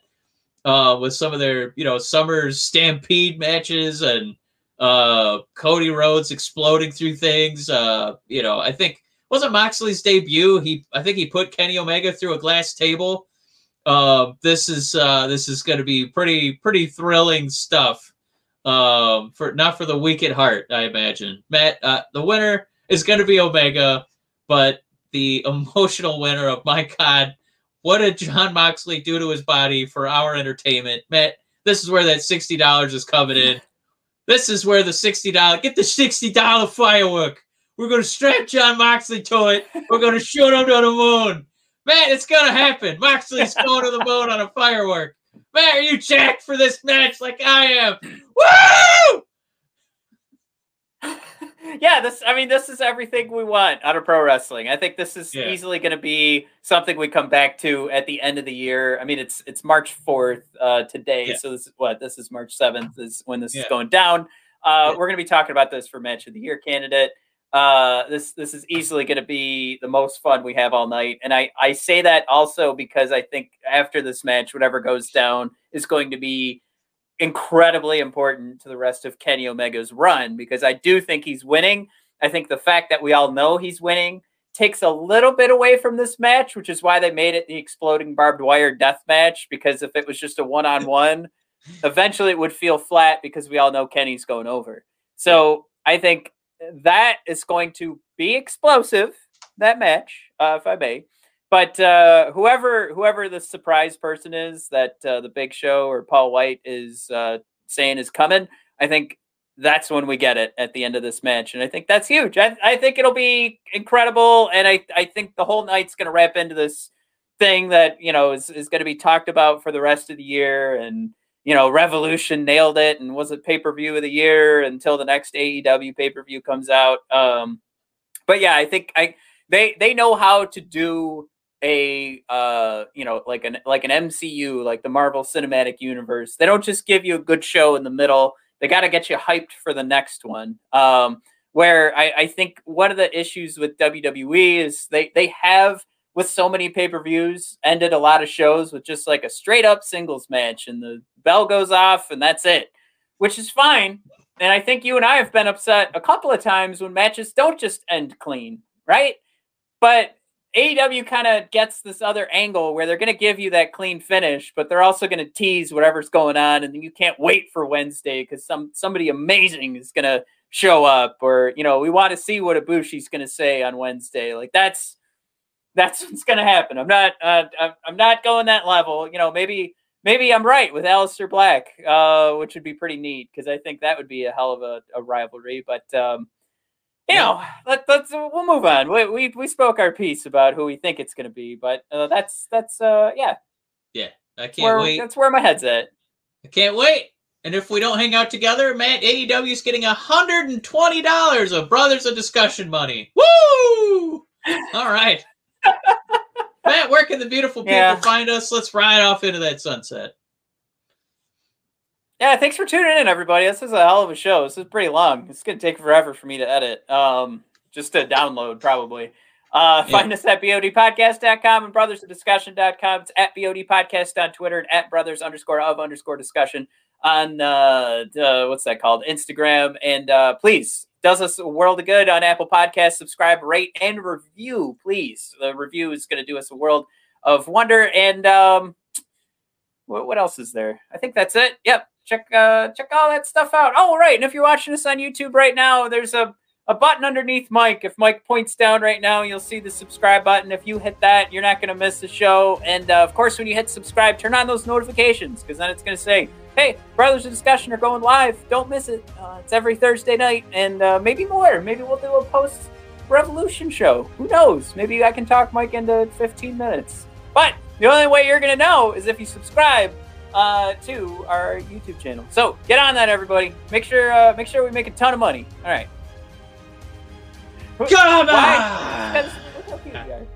uh, 0.65 0.99
with 1.01 1.15
some 1.15 1.33
of 1.33 1.41
their, 1.41 1.73
you 1.77 1.85
know, 1.85 1.99
summer's 1.99 2.61
stampede 2.61 3.39
matches 3.39 4.03
and 4.03 4.35
uh, 4.79 5.39
Cody 5.55 5.91
Rhodes 5.91 6.31
exploding 6.31 6.91
through 6.91 7.17
things. 7.17 7.71
Uh, 7.71 8.15
you 8.27 8.43
know, 8.43 8.59
I 8.59 8.73
think 8.73 9.03
wasn't 9.31 9.53
Moxley's 9.53 10.03
debut. 10.03 10.59
He, 10.61 10.85
I 10.93 11.03
think 11.03 11.17
he 11.17 11.27
put 11.27 11.57
Kenny 11.57 11.79
Omega 11.79 12.13
through 12.13 12.35
a 12.35 12.39
glass 12.39 12.75
table. 12.75 13.29
Uh, 13.87 14.33
this 14.43 14.69
is 14.69 14.95
uh, 14.95 15.27
this 15.27 15.49
is 15.49 15.63
going 15.63 15.79
to 15.79 15.85
be 15.85 16.07
pretty 16.07 16.55
pretty 16.55 16.87
thrilling 16.87 17.49
stuff 17.49 18.13
um, 18.65 19.33
for 19.33 19.53
not 19.53 19.79
for 19.79 19.87
the 19.87 19.99
weak 19.99 20.23
at 20.23 20.33
heart, 20.33 20.67
I 20.71 20.83
imagine. 20.83 21.43
Matt, 21.51 21.79
uh, 21.83 22.03
the 22.13 22.23
winner 22.23 22.69
is 22.89 23.03
going 23.03 23.19
to 23.19 23.25
be 23.25 23.41
Omega, 23.41 24.07
but 24.49 24.81
the 25.13 25.45
emotional 25.47 26.21
winner 26.21 26.49
of 26.49 26.65
my 26.65 26.89
God, 26.99 27.35
what 27.83 27.99
did 27.99 28.19
Jon 28.19 28.53
Moxley 28.53 29.01
do 29.01 29.19
to 29.19 29.31
his 29.31 29.43
body 29.43 29.87
for 29.87 30.07
our 30.07 30.35
entertainment? 30.35 31.03
Matt, 31.11 31.37
this 31.65 31.83
is 31.83 31.91
where 31.91 32.05
that 32.05 32.23
sixty 32.23 32.57
dollars 32.57 32.95
is 32.95 33.05
coming 33.05 33.37
in. 33.37 33.61
This 34.27 34.49
is 34.49 34.67
where 34.67 34.83
the 34.83 34.93
sixty 34.93 35.31
dollar 35.31 35.59
get 35.59 35.77
the 35.77 35.85
sixty 35.85 36.31
dollar 36.33 36.67
firework. 36.67 37.43
We're 37.77 37.89
gonna 37.89 38.05
strap 38.05 38.47
Jon 38.47 38.77
Moxley 38.77 39.23
to 39.23 39.49
it. 39.49 39.67
We're 39.89 40.01
gonna 40.01 40.21
shoot 40.21 40.53
him 40.53 40.67
to 40.67 40.73
the 40.73 40.83
moon. 40.83 41.47
Man, 41.87 42.11
it's 42.11 42.27
gonna 42.27 42.53
happen. 42.53 42.99
Moxley's 42.99 43.55
going 43.67 43.85
to 43.85 43.91
the 43.91 44.05
moon 44.05 44.31
on 44.31 44.41
a 44.43 44.49
firework. 44.49 45.17
Man, 45.55 45.77
are 45.77 45.81
you 45.81 45.99
jacked 45.99 46.43
for 46.43 46.57
this 46.57 46.85
match 46.85 47.21
like 47.21 47.43
I 47.45 47.67
am? 47.67 47.97
Woo! 48.03 49.23
yeah, 51.81 52.01
this 52.01 52.23
I 52.27 52.35
mean 52.35 52.49
this 52.49 52.69
is 52.69 52.81
everything 52.81 53.31
we 53.31 53.43
want 53.43 53.83
out 53.83 53.97
of 53.97 54.05
pro 54.05 54.23
wrestling. 54.23 54.69
I 54.69 54.77
think 54.77 54.97
this 54.97 55.17
is 55.17 55.35
yeah. 55.35 55.49
easily 55.49 55.79
going 55.79 55.93
to 55.93 55.97
be 55.97 56.47
something 56.63 56.97
we 56.97 57.09
come 57.09 57.29
back 57.29 57.59
to 57.59 57.91
at 57.91 58.07
the 58.07 58.21
end 58.21 58.39
of 58.39 58.45
the 58.45 58.55
year. 58.55 58.99
I 59.01 59.05
mean 59.05 59.19
it's 59.19 59.43
it's 59.47 59.65
March 59.65 59.97
4th 60.07 60.43
uh 60.61 60.85
today, 60.85 61.29
yeah. 61.29 61.37
so 61.37 61.51
this 61.51 61.67
is 61.67 61.73
what 61.77 62.01
this 62.01 62.19
is 62.19 62.31
March 62.31 62.57
7th 62.57 62.99
is 62.99 63.23
when 63.25 63.41
this 63.41 63.55
yeah. 63.55 63.63
is 63.63 63.69
going 63.69 63.89
down. 63.89 64.27
Uh 64.63 64.95
we're 64.97 65.07
going 65.07 65.17
to 65.19 65.25
be 65.25 65.29
talking 65.29 65.53
about 65.53 65.71
this 65.71 65.89
for 65.89 66.01
match 66.01 66.27
of 66.27 66.35
the 66.35 66.41
year 66.41 66.59
candidate. 66.59 67.11
Uh 67.53 68.09
this 68.09 68.33
this 68.33 68.55
is 68.55 68.65
easily 68.69 69.05
going 69.05 69.17
to 69.17 69.23
be 69.23 69.79
the 69.83 69.89
most 69.89 70.23
fun 70.23 70.45
we 70.45 70.55
have 70.55 70.73
all 70.73 70.87
night. 70.87 71.19
And 71.25 71.35
I 71.35 71.51
I 71.61 71.73
say 71.73 72.01
that 72.03 72.25
also 72.29 72.73
because 72.75 73.11
I 73.11 73.23
think 73.23 73.51
after 73.69 74.01
this 74.03 74.25
match 74.25 74.55
whatever 74.55 74.81
goes 74.81 75.11
down 75.11 75.51
is 75.73 75.85
going 75.87 76.11
to 76.13 76.17
be 76.17 76.63
incredibly 77.19 77.99
important 77.99 78.61
to 78.63 78.69
the 78.69 78.77
rest 78.77 79.05
of 79.05 79.19
Kenny 79.19 79.47
Omega's 79.47 79.93
run 79.93 80.37
because 80.37 80.63
I 80.65 80.73
do 80.73 81.01
think 81.01 81.25
he's 81.25 81.45
winning. 81.45 81.89
I 82.23 82.29
think 82.29 82.49
the 82.49 82.57
fact 82.57 82.89
that 82.91 83.03
we 83.03 83.13
all 83.13 83.33
know 83.33 83.59
he's 83.59 83.81
winning 83.81 84.23
takes 84.55 84.83
a 84.83 84.91
little 84.91 85.33
bit 85.33 85.51
away 85.51 85.77
from 85.77 85.97
this 85.97 86.19
match, 86.19 86.57
which 86.57 86.69
is 86.69 86.83
why 86.83 86.99
they 86.99 87.11
made 87.11 87.35
it 87.35 87.47
the 87.47 87.57
exploding 87.57 88.15
barbed 88.15 88.41
wire 88.41 88.75
death 88.75 89.03
match. 89.07 89.47
Because 89.51 89.83
if 89.83 89.91
it 89.95 90.07
was 90.07 90.19
just 90.19 90.39
a 90.39 90.45
one 90.45 90.67
on 90.67 90.87
one, 90.87 91.29
eventually 91.85 92.31
it 92.31 92.39
would 92.39 92.53
feel 92.53 92.79
flat 92.79 93.21
because 93.23 93.49
we 93.49 93.59
all 93.59 93.71
know 93.71 93.87
Kenny's 93.87 94.25
going 94.25 94.47
over. 94.47 94.85
So 95.17 95.67
I 95.87 95.99
think 95.99 96.33
that 96.83 97.19
is 97.27 97.45
going 97.45 97.73
to 97.73 98.01
be 98.17 98.35
explosive, 98.35 99.15
that 99.59 99.79
match, 99.79 100.31
uh, 100.39 100.59
if 100.61 100.67
I 100.67 100.77
may. 100.77 101.05
But 101.51 101.81
uh, 101.81 102.31
whoever 102.33 102.95
whoever 102.95 103.29
the 103.29 103.41
surprise 103.41 103.97
person 103.97 104.35
is 104.35 104.69
that 104.69 104.97
uh, 105.05 105.21
the 105.21 105.29
Big 105.29 105.53
Show 105.53 105.89
or 105.89 106.03
Paul 106.03 106.31
White 106.31 106.61
is 106.65 107.11
uh, 107.11 107.39
saying 107.67 107.99
is 107.99 108.09
coming, 108.09 108.47
I 108.81 108.87
think 108.87 109.19
that's 109.57 109.91
when 109.91 110.07
we 110.07 110.17
get 110.17 110.37
it 110.37 110.55
at 110.57 110.73
the 110.73 110.85
end 110.85 110.97
of 110.97 111.03
this 111.03 111.23
match, 111.23 111.55
and 111.55 111.63
I 111.63 111.67
think 111.67 111.87
that's 111.87 112.09
huge. 112.09 112.39
I, 112.39 112.57
I 112.63 112.77
think 112.77 112.99
it'll 112.99 113.13
be 113.13 113.61
incredible, 113.73 114.49
and 114.55 114.67
I, 114.67 114.85
I 114.97 115.05
think 115.05 115.35
the 115.37 115.45
whole 115.45 115.67
night's 115.67 115.95
going 115.95 116.07
to 116.07 116.13
wrap 116.13 116.37
into 116.37 116.55
this 116.55 116.91
thing 117.39 117.69
that 117.71 118.01
you 118.01 118.13
know 118.13 118.33
is, 118.33 118.49
is 118.49 118.69
going 118.69 118.79
to 118.81 118.85
be 118.85 118.95
talked 118.95 119.29
about 119.29 119.63
for 119.63 119.73
the 119.73 119.81
rest 119.81 120.09
of 120.09 120.17
the 120.17 120.23
year, 120.23 120.77
and 120.77 121.11
you 121.51 121.57
know 121.57 121.69
Revolution 121.69 122.45
nailed 122.45 122.79
it, 122.79 123.01
and 123.01 123.13
was 123.13 123.33
it 123.33 123.43
pay 123.43 123.59
per 123.59 123.73
view 123.73 123.97
of 123.97 124.03
the 124.03 124.09
year 124.09 124.63
until 124.63 124.97
the 124.97 125.05
next 125.05 125.35
AEW 125.35 125.97
pay 125.97 126.09
per 126.09 126.23
view 126.23 126.41
comes 126.41 126.71
out. 126.71 127.01
Um, 127.11 127.61
but 128.29 128.39
yeah, 128.41 128.55
I 128.55 128.67
think 128.67 128.93
I 128.95 129.17
they 129.49 129.75
they 129.81 129.93
know 129.93 130.15
how 130.15 130.45
to 130.45 130.61
do 130.61 131.29
a 131.61 132.23
uh 132.29 132.85
you 132.95 133.05
know 133.05 133.25
like 133.27 133.45
an 133.45 133.59
like 133.67 133.83
an 133.83 133.91
MCU 133.91 134.63
like 134.63 134.85
the 134.85 134.89
Marvel 134.89 135.25
Cinematic 135.25 135.81
Universe. 135.81 136.37
They 136.37 136.47
don't 136.47 136.63
just 136.63 136.87
give 136.87 137.05
you 137.05 137.17
a 137.17 137.19
good 137.19 137.43
show 137.43 137.75
in 137.75 137.83
the 137.83 137.91
middle. 137.91 138.35
They 138.61 138.69
got 138.69 138.83
to 138.83 138.89
get 138.89 139.11
you 139.11 139.17
hyped 139.17 139.51
for 139.61 139.75
the 139.75 139.83
next 139.83 140.25
one. 140.25 140.61
Um 140.73 141.21
where 141.51 141.93
I, 141.99 142.13
I 142.17 142.27
think 142.29 142.61
one 142.65 142.93
of 142.93 142.97
the 142.97 143.19
issues 143.19 143.59
with 143.59 143.77
WWE 143.77 144.59
is 144.59 144.87
they 144.87 145.11
they 145.17 145.35
have 145.43 145.85
with 146.21 146.29
so 146.29 146.51
many 146.51 146.69
pay 146.69 146.87
per 146.87 147.03
views, 147.03 147.57
ended 147.65 147.95
a 147.95 147.99
lot 147.99 148.23
of 148.23 148.29
shows 148.29 148.75
with 148.75 148.85
just 148.85 149.07
like 149.07 149.25
a 149.25 149.31
straight 149.31 149.65
up 149.65 149.83
singles 149.83 150.29
match, 150.29 150.69
and 150.69 150.83
the 150.83 151.01
bell 151.25 151.47
goes 151.47 151.71
off, 151.71 152.11
and 152.11 152.21
that's 152.21 152.45
it, 152.45 152.71
which 153.17 153.39
is 153.39 153.49
fine. 153.49 154.01
And 154.39 154.53
I 154.53 154.61
think 154.61 154.85
you 154.85 154.97
and 154.97 155.05
I 155.05 155.17
have 155.17 155.33
been 155.33 155.47
upset 155.47 155.91
a 155.95 156.01
couple 156.01 156.31
of 156.31 156.43
times 156.43 156.83
when 156.83 156.93
matches 156.93 157.33
don't 157.33 157.59
just 157.59 157.87
end 157.89 158.19
clean, 158.19 158.61
right? 158.87 159.15
But 159.81 160.19
AEW 160.55 161.07
kind 161.07 161.27
of 161.27 161.51
gets 161.51 161.81
this 161.81 162.03
other 162.03 162.29
angle 162.31 162.75
where 162.75 162.85
they're 162.85 162.99
going 162.99 163.07
to 163.07 163.19
give 163.19 163.39
you 163.39 163.49
that 163.53 163.73
clean 163.73 163.99
finish, 163.99 164.53
but 164.55 164.69
they're 164.69 164.83
also 164.83 165.09
going 165.09 165.25
to 165.25 165.33
tease 165.33 165.73
whatever's 165.73 166.11
going 166.11 166.37
on, 166.37 166.65
and 166.65 166.75
you 166.83 166.91
can't 166.91 167.19
wait 167.19 167.49
for 167.51 167.65
Wednesday 167.65 168.25
because 168.25 168.45
some 168.45 168.73
somebody 168.75 169.09
amazing 169.09 169.77
is 169.77 169.91
going 169.91 170.05
to 170.05 170.23
show 170.51 170.85
up, 170.85 171.17
or 171.23 171.55
you 171.57 171.65
know, 171.65 171.79
we 171.79 171.89
want 171.89 172.11
to 172.11 172.17
see 172.19 172.43
what 172.43 172.63
Ibushi's 172.63 173.09
going 173.09 173.23
to 173.23 173.29
say 173.29 173.63
on 173.63 173.79
Wednesday. 173.79 174.35
Like 174.35 174.51
that's 174.53 174.99
that's 175.81 176.03
what's 176.11 176.25
going 176.25 176.39
to 176.39 176.45
happen. 176.45 176.79
I'm 176.79 176.87
not 176.87 177.13
uh, 177.23 177.45
I'm 177.87 177.97
not 177.97 178.23
going 178.23 178.47
that 178.47 178.67
level. 178.67 179.09
You 179.11 179.19
know, 179.19 179.33
maybe 179.33 179.75
maybe 180.05 180.33
I'm 180.33 180.45
right 180.45 180.73
with 180.73 180.85
Aleister 180.85 181.29
Black, 181.29 181.69
uh, 181.87 182.35
which 182.35 182.55
would 182.55 182.65
be 182.65 182.75
pretty 182.75 182.97
neat 182.97 183.31
because 183.33 183.49
I 183.49 183.59
think 183.59 183.81
that 183.81 183.97
would 183.97 184.09
be 184.09 184.25
a 184.25 184.33
hell 184.33 184.53
of 184.53 184.63
a, 184.63 184.83
a 184.95 185.03
rivalry. 185.03 185.65
But 185.67 185.93
um, 185.99 186.29
you 187.09 187.17
know, 187.17 187.43
let, 187.67 187.89
us 187.89 188.09
we'll 188.11 188.47
move 188.47 188.65
on. 188.65 188.91
We, 188.91 189.07
we 189.07 189.33
we 189.35 189.49
spoke 189.49 189.79
our 189.79 189.93
piece 189.93 190.27
about 190.27 190.55
who 190.55 190.65
we 190.65 190.77
think 190.77 191.01
it's 191.01 191.15
going 191.15 191.25
to 191.25 191.31
be, 191.31 191.57
but 191.57 191.85
uh, 191.91 192.07
that's 192.07 192.47
that's 192.51 192.81
uh 192.81 193.11
yeah 193.17 193.37
yeah 193.95 194.09
I 194.39 194.49
can't 194.49 194.65
where, 194.65 194.79
wait. 194.79 194.99
That's 194.99 195.17
where 195.17 195.31
my 195.31 195.41
head's 195.41 195.65
at. 195.65 195.89
I 196.45 196.49
can't 196.49 196.77
wait. 196.77 197.11
And 197.43 197.55
if 197.55 197.71
we 197.71 197.81
don't 197.81 197.99
hang 197.99 198.15
out 198.15 198.29
together, 198.29 198.75
Matt, 198.75 199.01
AEW 199.01 199.51
is 199.51 199.63
getting 199.63 199.83
hundred 199.83 200.51
and 200.51 200.63
twenty 200.63 201.01
dollars 201.01 201.53
of 201.53 201.71
Brothers 201.71 202.05
of 202.05 202.15
Discussion 202.15 202.69
money. 202.69 203.13
Woo! 203.17 204.27
All 204.75 204.93
right. 204.93 205.25
Matt, 206.67 206.91
where 206.91 207.05
can 207.05 207.19
the 207.19 207.29
beautiful 207.29 207.63
people 207.63 207.75
yeah. 207.75 207.97
find 207.97 208.29
us? 208.29 208.53
Let's 208.53 208.75
ride 208.75 209.01
off 209.03 209.25
into 209.25 209.39
that 209.41 209.61
sunset. 209.61 210.15
Yeah, 212.21 212.37
thanks 212.37 212.57
for 212.57 212.67
tuning 212.67 212.99
in, 212.99 213.09
everybody. 213.09 213.47
This 213.47 213.63
is 213.63 213.73
a 213.73 213.79
hell 213.79 214.03
of 214.03 214.11
a 214.11 214.15
show. 214.15 214.45
This 214.45 214.59
is 214.59 214.65
pretty 214.65 214.91
long. 214.91 215.27
It's 215.31 215.43
gonna 215.43 215.59
take 215.59 215.79
forever 215.79 216.13
for 216.13 216.27
me 216.27 216.39
to 216.39 216.49
edit. 216.49 216.89
Um, 216.91 217.45
just 217.73 217.93
to 217.93 218.07
download, 218.07 218.61
probably. 218.61 219.13
Uh, 219.53 219.85
yeah. 219.87 219.91
Find 219.91 220.13
us 220.13 220.25
at 220.25 220.43
bodpodcast.com 220.43 221.65
and 221.65 221.75
brothersofdiscussion.com. 221.75 223.01
It's 223.01 223.13
at 223.17 223.35
bod 223.35 223.57
podcast 223.69 224.23
on 224.23 224.33
Twitter 224.33 224.59
and 224.59 224.71
at 224.71 224.91
brothers 224.91 225.23
underscore 225.23 225.61
of 225.61 225.81
underscore 225.81 226.17
discussion 226.17 226.69
on 227.03 227.41
uh, 227.41 228.05
uh 228.21 228.47
what's 228.47 228.65
that 228.65 228.81
called? 228.81 229.05
Instagram. 229.09 229.77
And 229.83 230.11
uh, 230.11 230.35
please 230.35 230.87
does 231.03 231.21
us 231.21 231.39
a 231.39 231.47
world 231.47 231.81
of 231.81 231.87
good 231.87 232.09
on 232.09 232.23
Apple 232.23 232.49
Podcasts. 232.49 232.95
Subscribe, 232.95 233.43
rate, 233.43 233.77
and 233.81 234.05
review, 234.05 234.77
please. 234.83 235.35
The 235.41 235.55
review 235.55 235.93
is 235.93 236.07
going 236.07 236.25
to 236.25 236.31
do 236.31 236.39
us 236.39 236.51
a 236.51 236.57
world 236.57 236.87
of 237.23 237.49
wonder. 237.49 237.91
And 237.95 238.27
um, 238.27 238.75
what, 239.87 240.07
what 240.07 240.19
else 240.19 240.39
is 240.39 240.53
there? 240.53 240.81
I 240.93 240.99
think 240.99 241.15
that's 241.15 241.37
it. 241.37 241.59
Yep 241.65 241.87
check 242.11 242.27
uh, 242.33 242.69
check 242.69 242.89
all 242.93 243.09
that 243.09 243.27
stuff 243.27 243.55
out. 243.55 243.73
Oh, 243.77 243.97
right. 243.97 244.15
And 244.15 244.25
if 244.25 244.35
you're 244.35 244.43
watching 244.43 244.73
this 244.73 244.85
on 244.85 244.99
YouTube 244.99 245.33
right 245.33 245.55
now, 245.55 245.89
there's 245.89 246.13
a, 246.13 246.35
a 246.67 246.75
button 246.75 247.05
underneath 247.05 247.51
Mike. 247.51 247.81
If 247.85 247.97
Mike 247.99 248.25
points 248.25 248.55
down 248.57 248.83
right 248.83 249.01
now, 249.01 249.23
you'll 249.23 249.41
see 249.41 249.61
the 249.61 249.71
subscribe 249.71 250.25
button. 250.25 250.53
If 250.53 250.67
you 250.67 250.79
hit 250.79 251.01
that, 251.01 251.33
you're 251.33 251.43
not 251.43 251.61
going 251.61 251.69
to 251.69 251.75
miss 251.75 252.01
the 252.01 252.09
show. 252.09 252.61
And 252.65 252.91
uh, 252.91 253.05
of 253.05 253.15
course, 253.15 253.39
when 253.39 253.47
you 253.47 253.55
hit 253.55 253.71
subscribe, 253.71 254.19
turn 254.19 254.35
on 254.35 254.47
those 254.47 254.67
notifications 254.67 255.43
because 255.43 255.59
then 255.59 255.71
it's 255.71 255.83
going 255.83 255.97
to 255.97 256.03
say, 256.03 256.29
hey, 256.61 256.77
Brothers 256.95 257.25
of 257.25 257.33
Discussion 257.33 257.73
are 257.73 257.79
going 257.79 258.03
live. 258.03 258.37
Don't 258.51 258.69
miss 258.69 258.91
it. 258.91 259.03
Uh, 259.19 259.39
it's 259.41 259.53
every 259.53 259.75
Thursday 259.75 260.17
night 260.17 260.45
and 260.53 260.83
uh, 260.83 260.99
maybe 260.99 261.25
more. 261.25 261.63
Maybe 261.63 261.83
we'll 261.83 261.97
do 261.97 262.15
a 262.17 262.25
post 262.27 262.69
revolution 263.09 263.71
show. 263.71 264.03
Who 264.19 264.29
knows? 264.29 264.77
Maybe 264.77 265.03
I 265.03 265.11
can 265.11 265.25
talk 265.25 265.55
Mike 265.55 265.73
into 265.73 266.07
15 266.19 266.59
minutes. 266.59 267.07
But 267.33 267.55
the 267.79 267.87
only 267.87 268.07
way 268.09 268.27
you're 268.27 268.41
going 268.41 268.53
to 268.53 268.63
know 268.63 268.93
is 268.93 269.07
if 269.07 269.19
you 269.19 269.25
subscribe 269.25 269.95
uh, 270.35 270.75
to 270.85 271.25
our 271.29 271.61
YouTube 271.61 271.99
channel. 271.99 272.27
So 272.29 272.59
get 272.69 272.79
on 272.79 272.95
that, 272.95 273.09
everybody. 273.09 273.55
Make 273.73 273.85
sure 273.85 274.13
uh, 274.13 274.35
make 274.37 274.47
sure 274.47 274.63
we 274.63 274.71
make 274.71 274.87
a 274.87 274.91
ton 274.91 275.15
of 275.15 275.19
money. 275.19 275.47
All 275.65 275.71
right. 275.71 275.89
Come 277.79 278.29
on! 278.29 280.27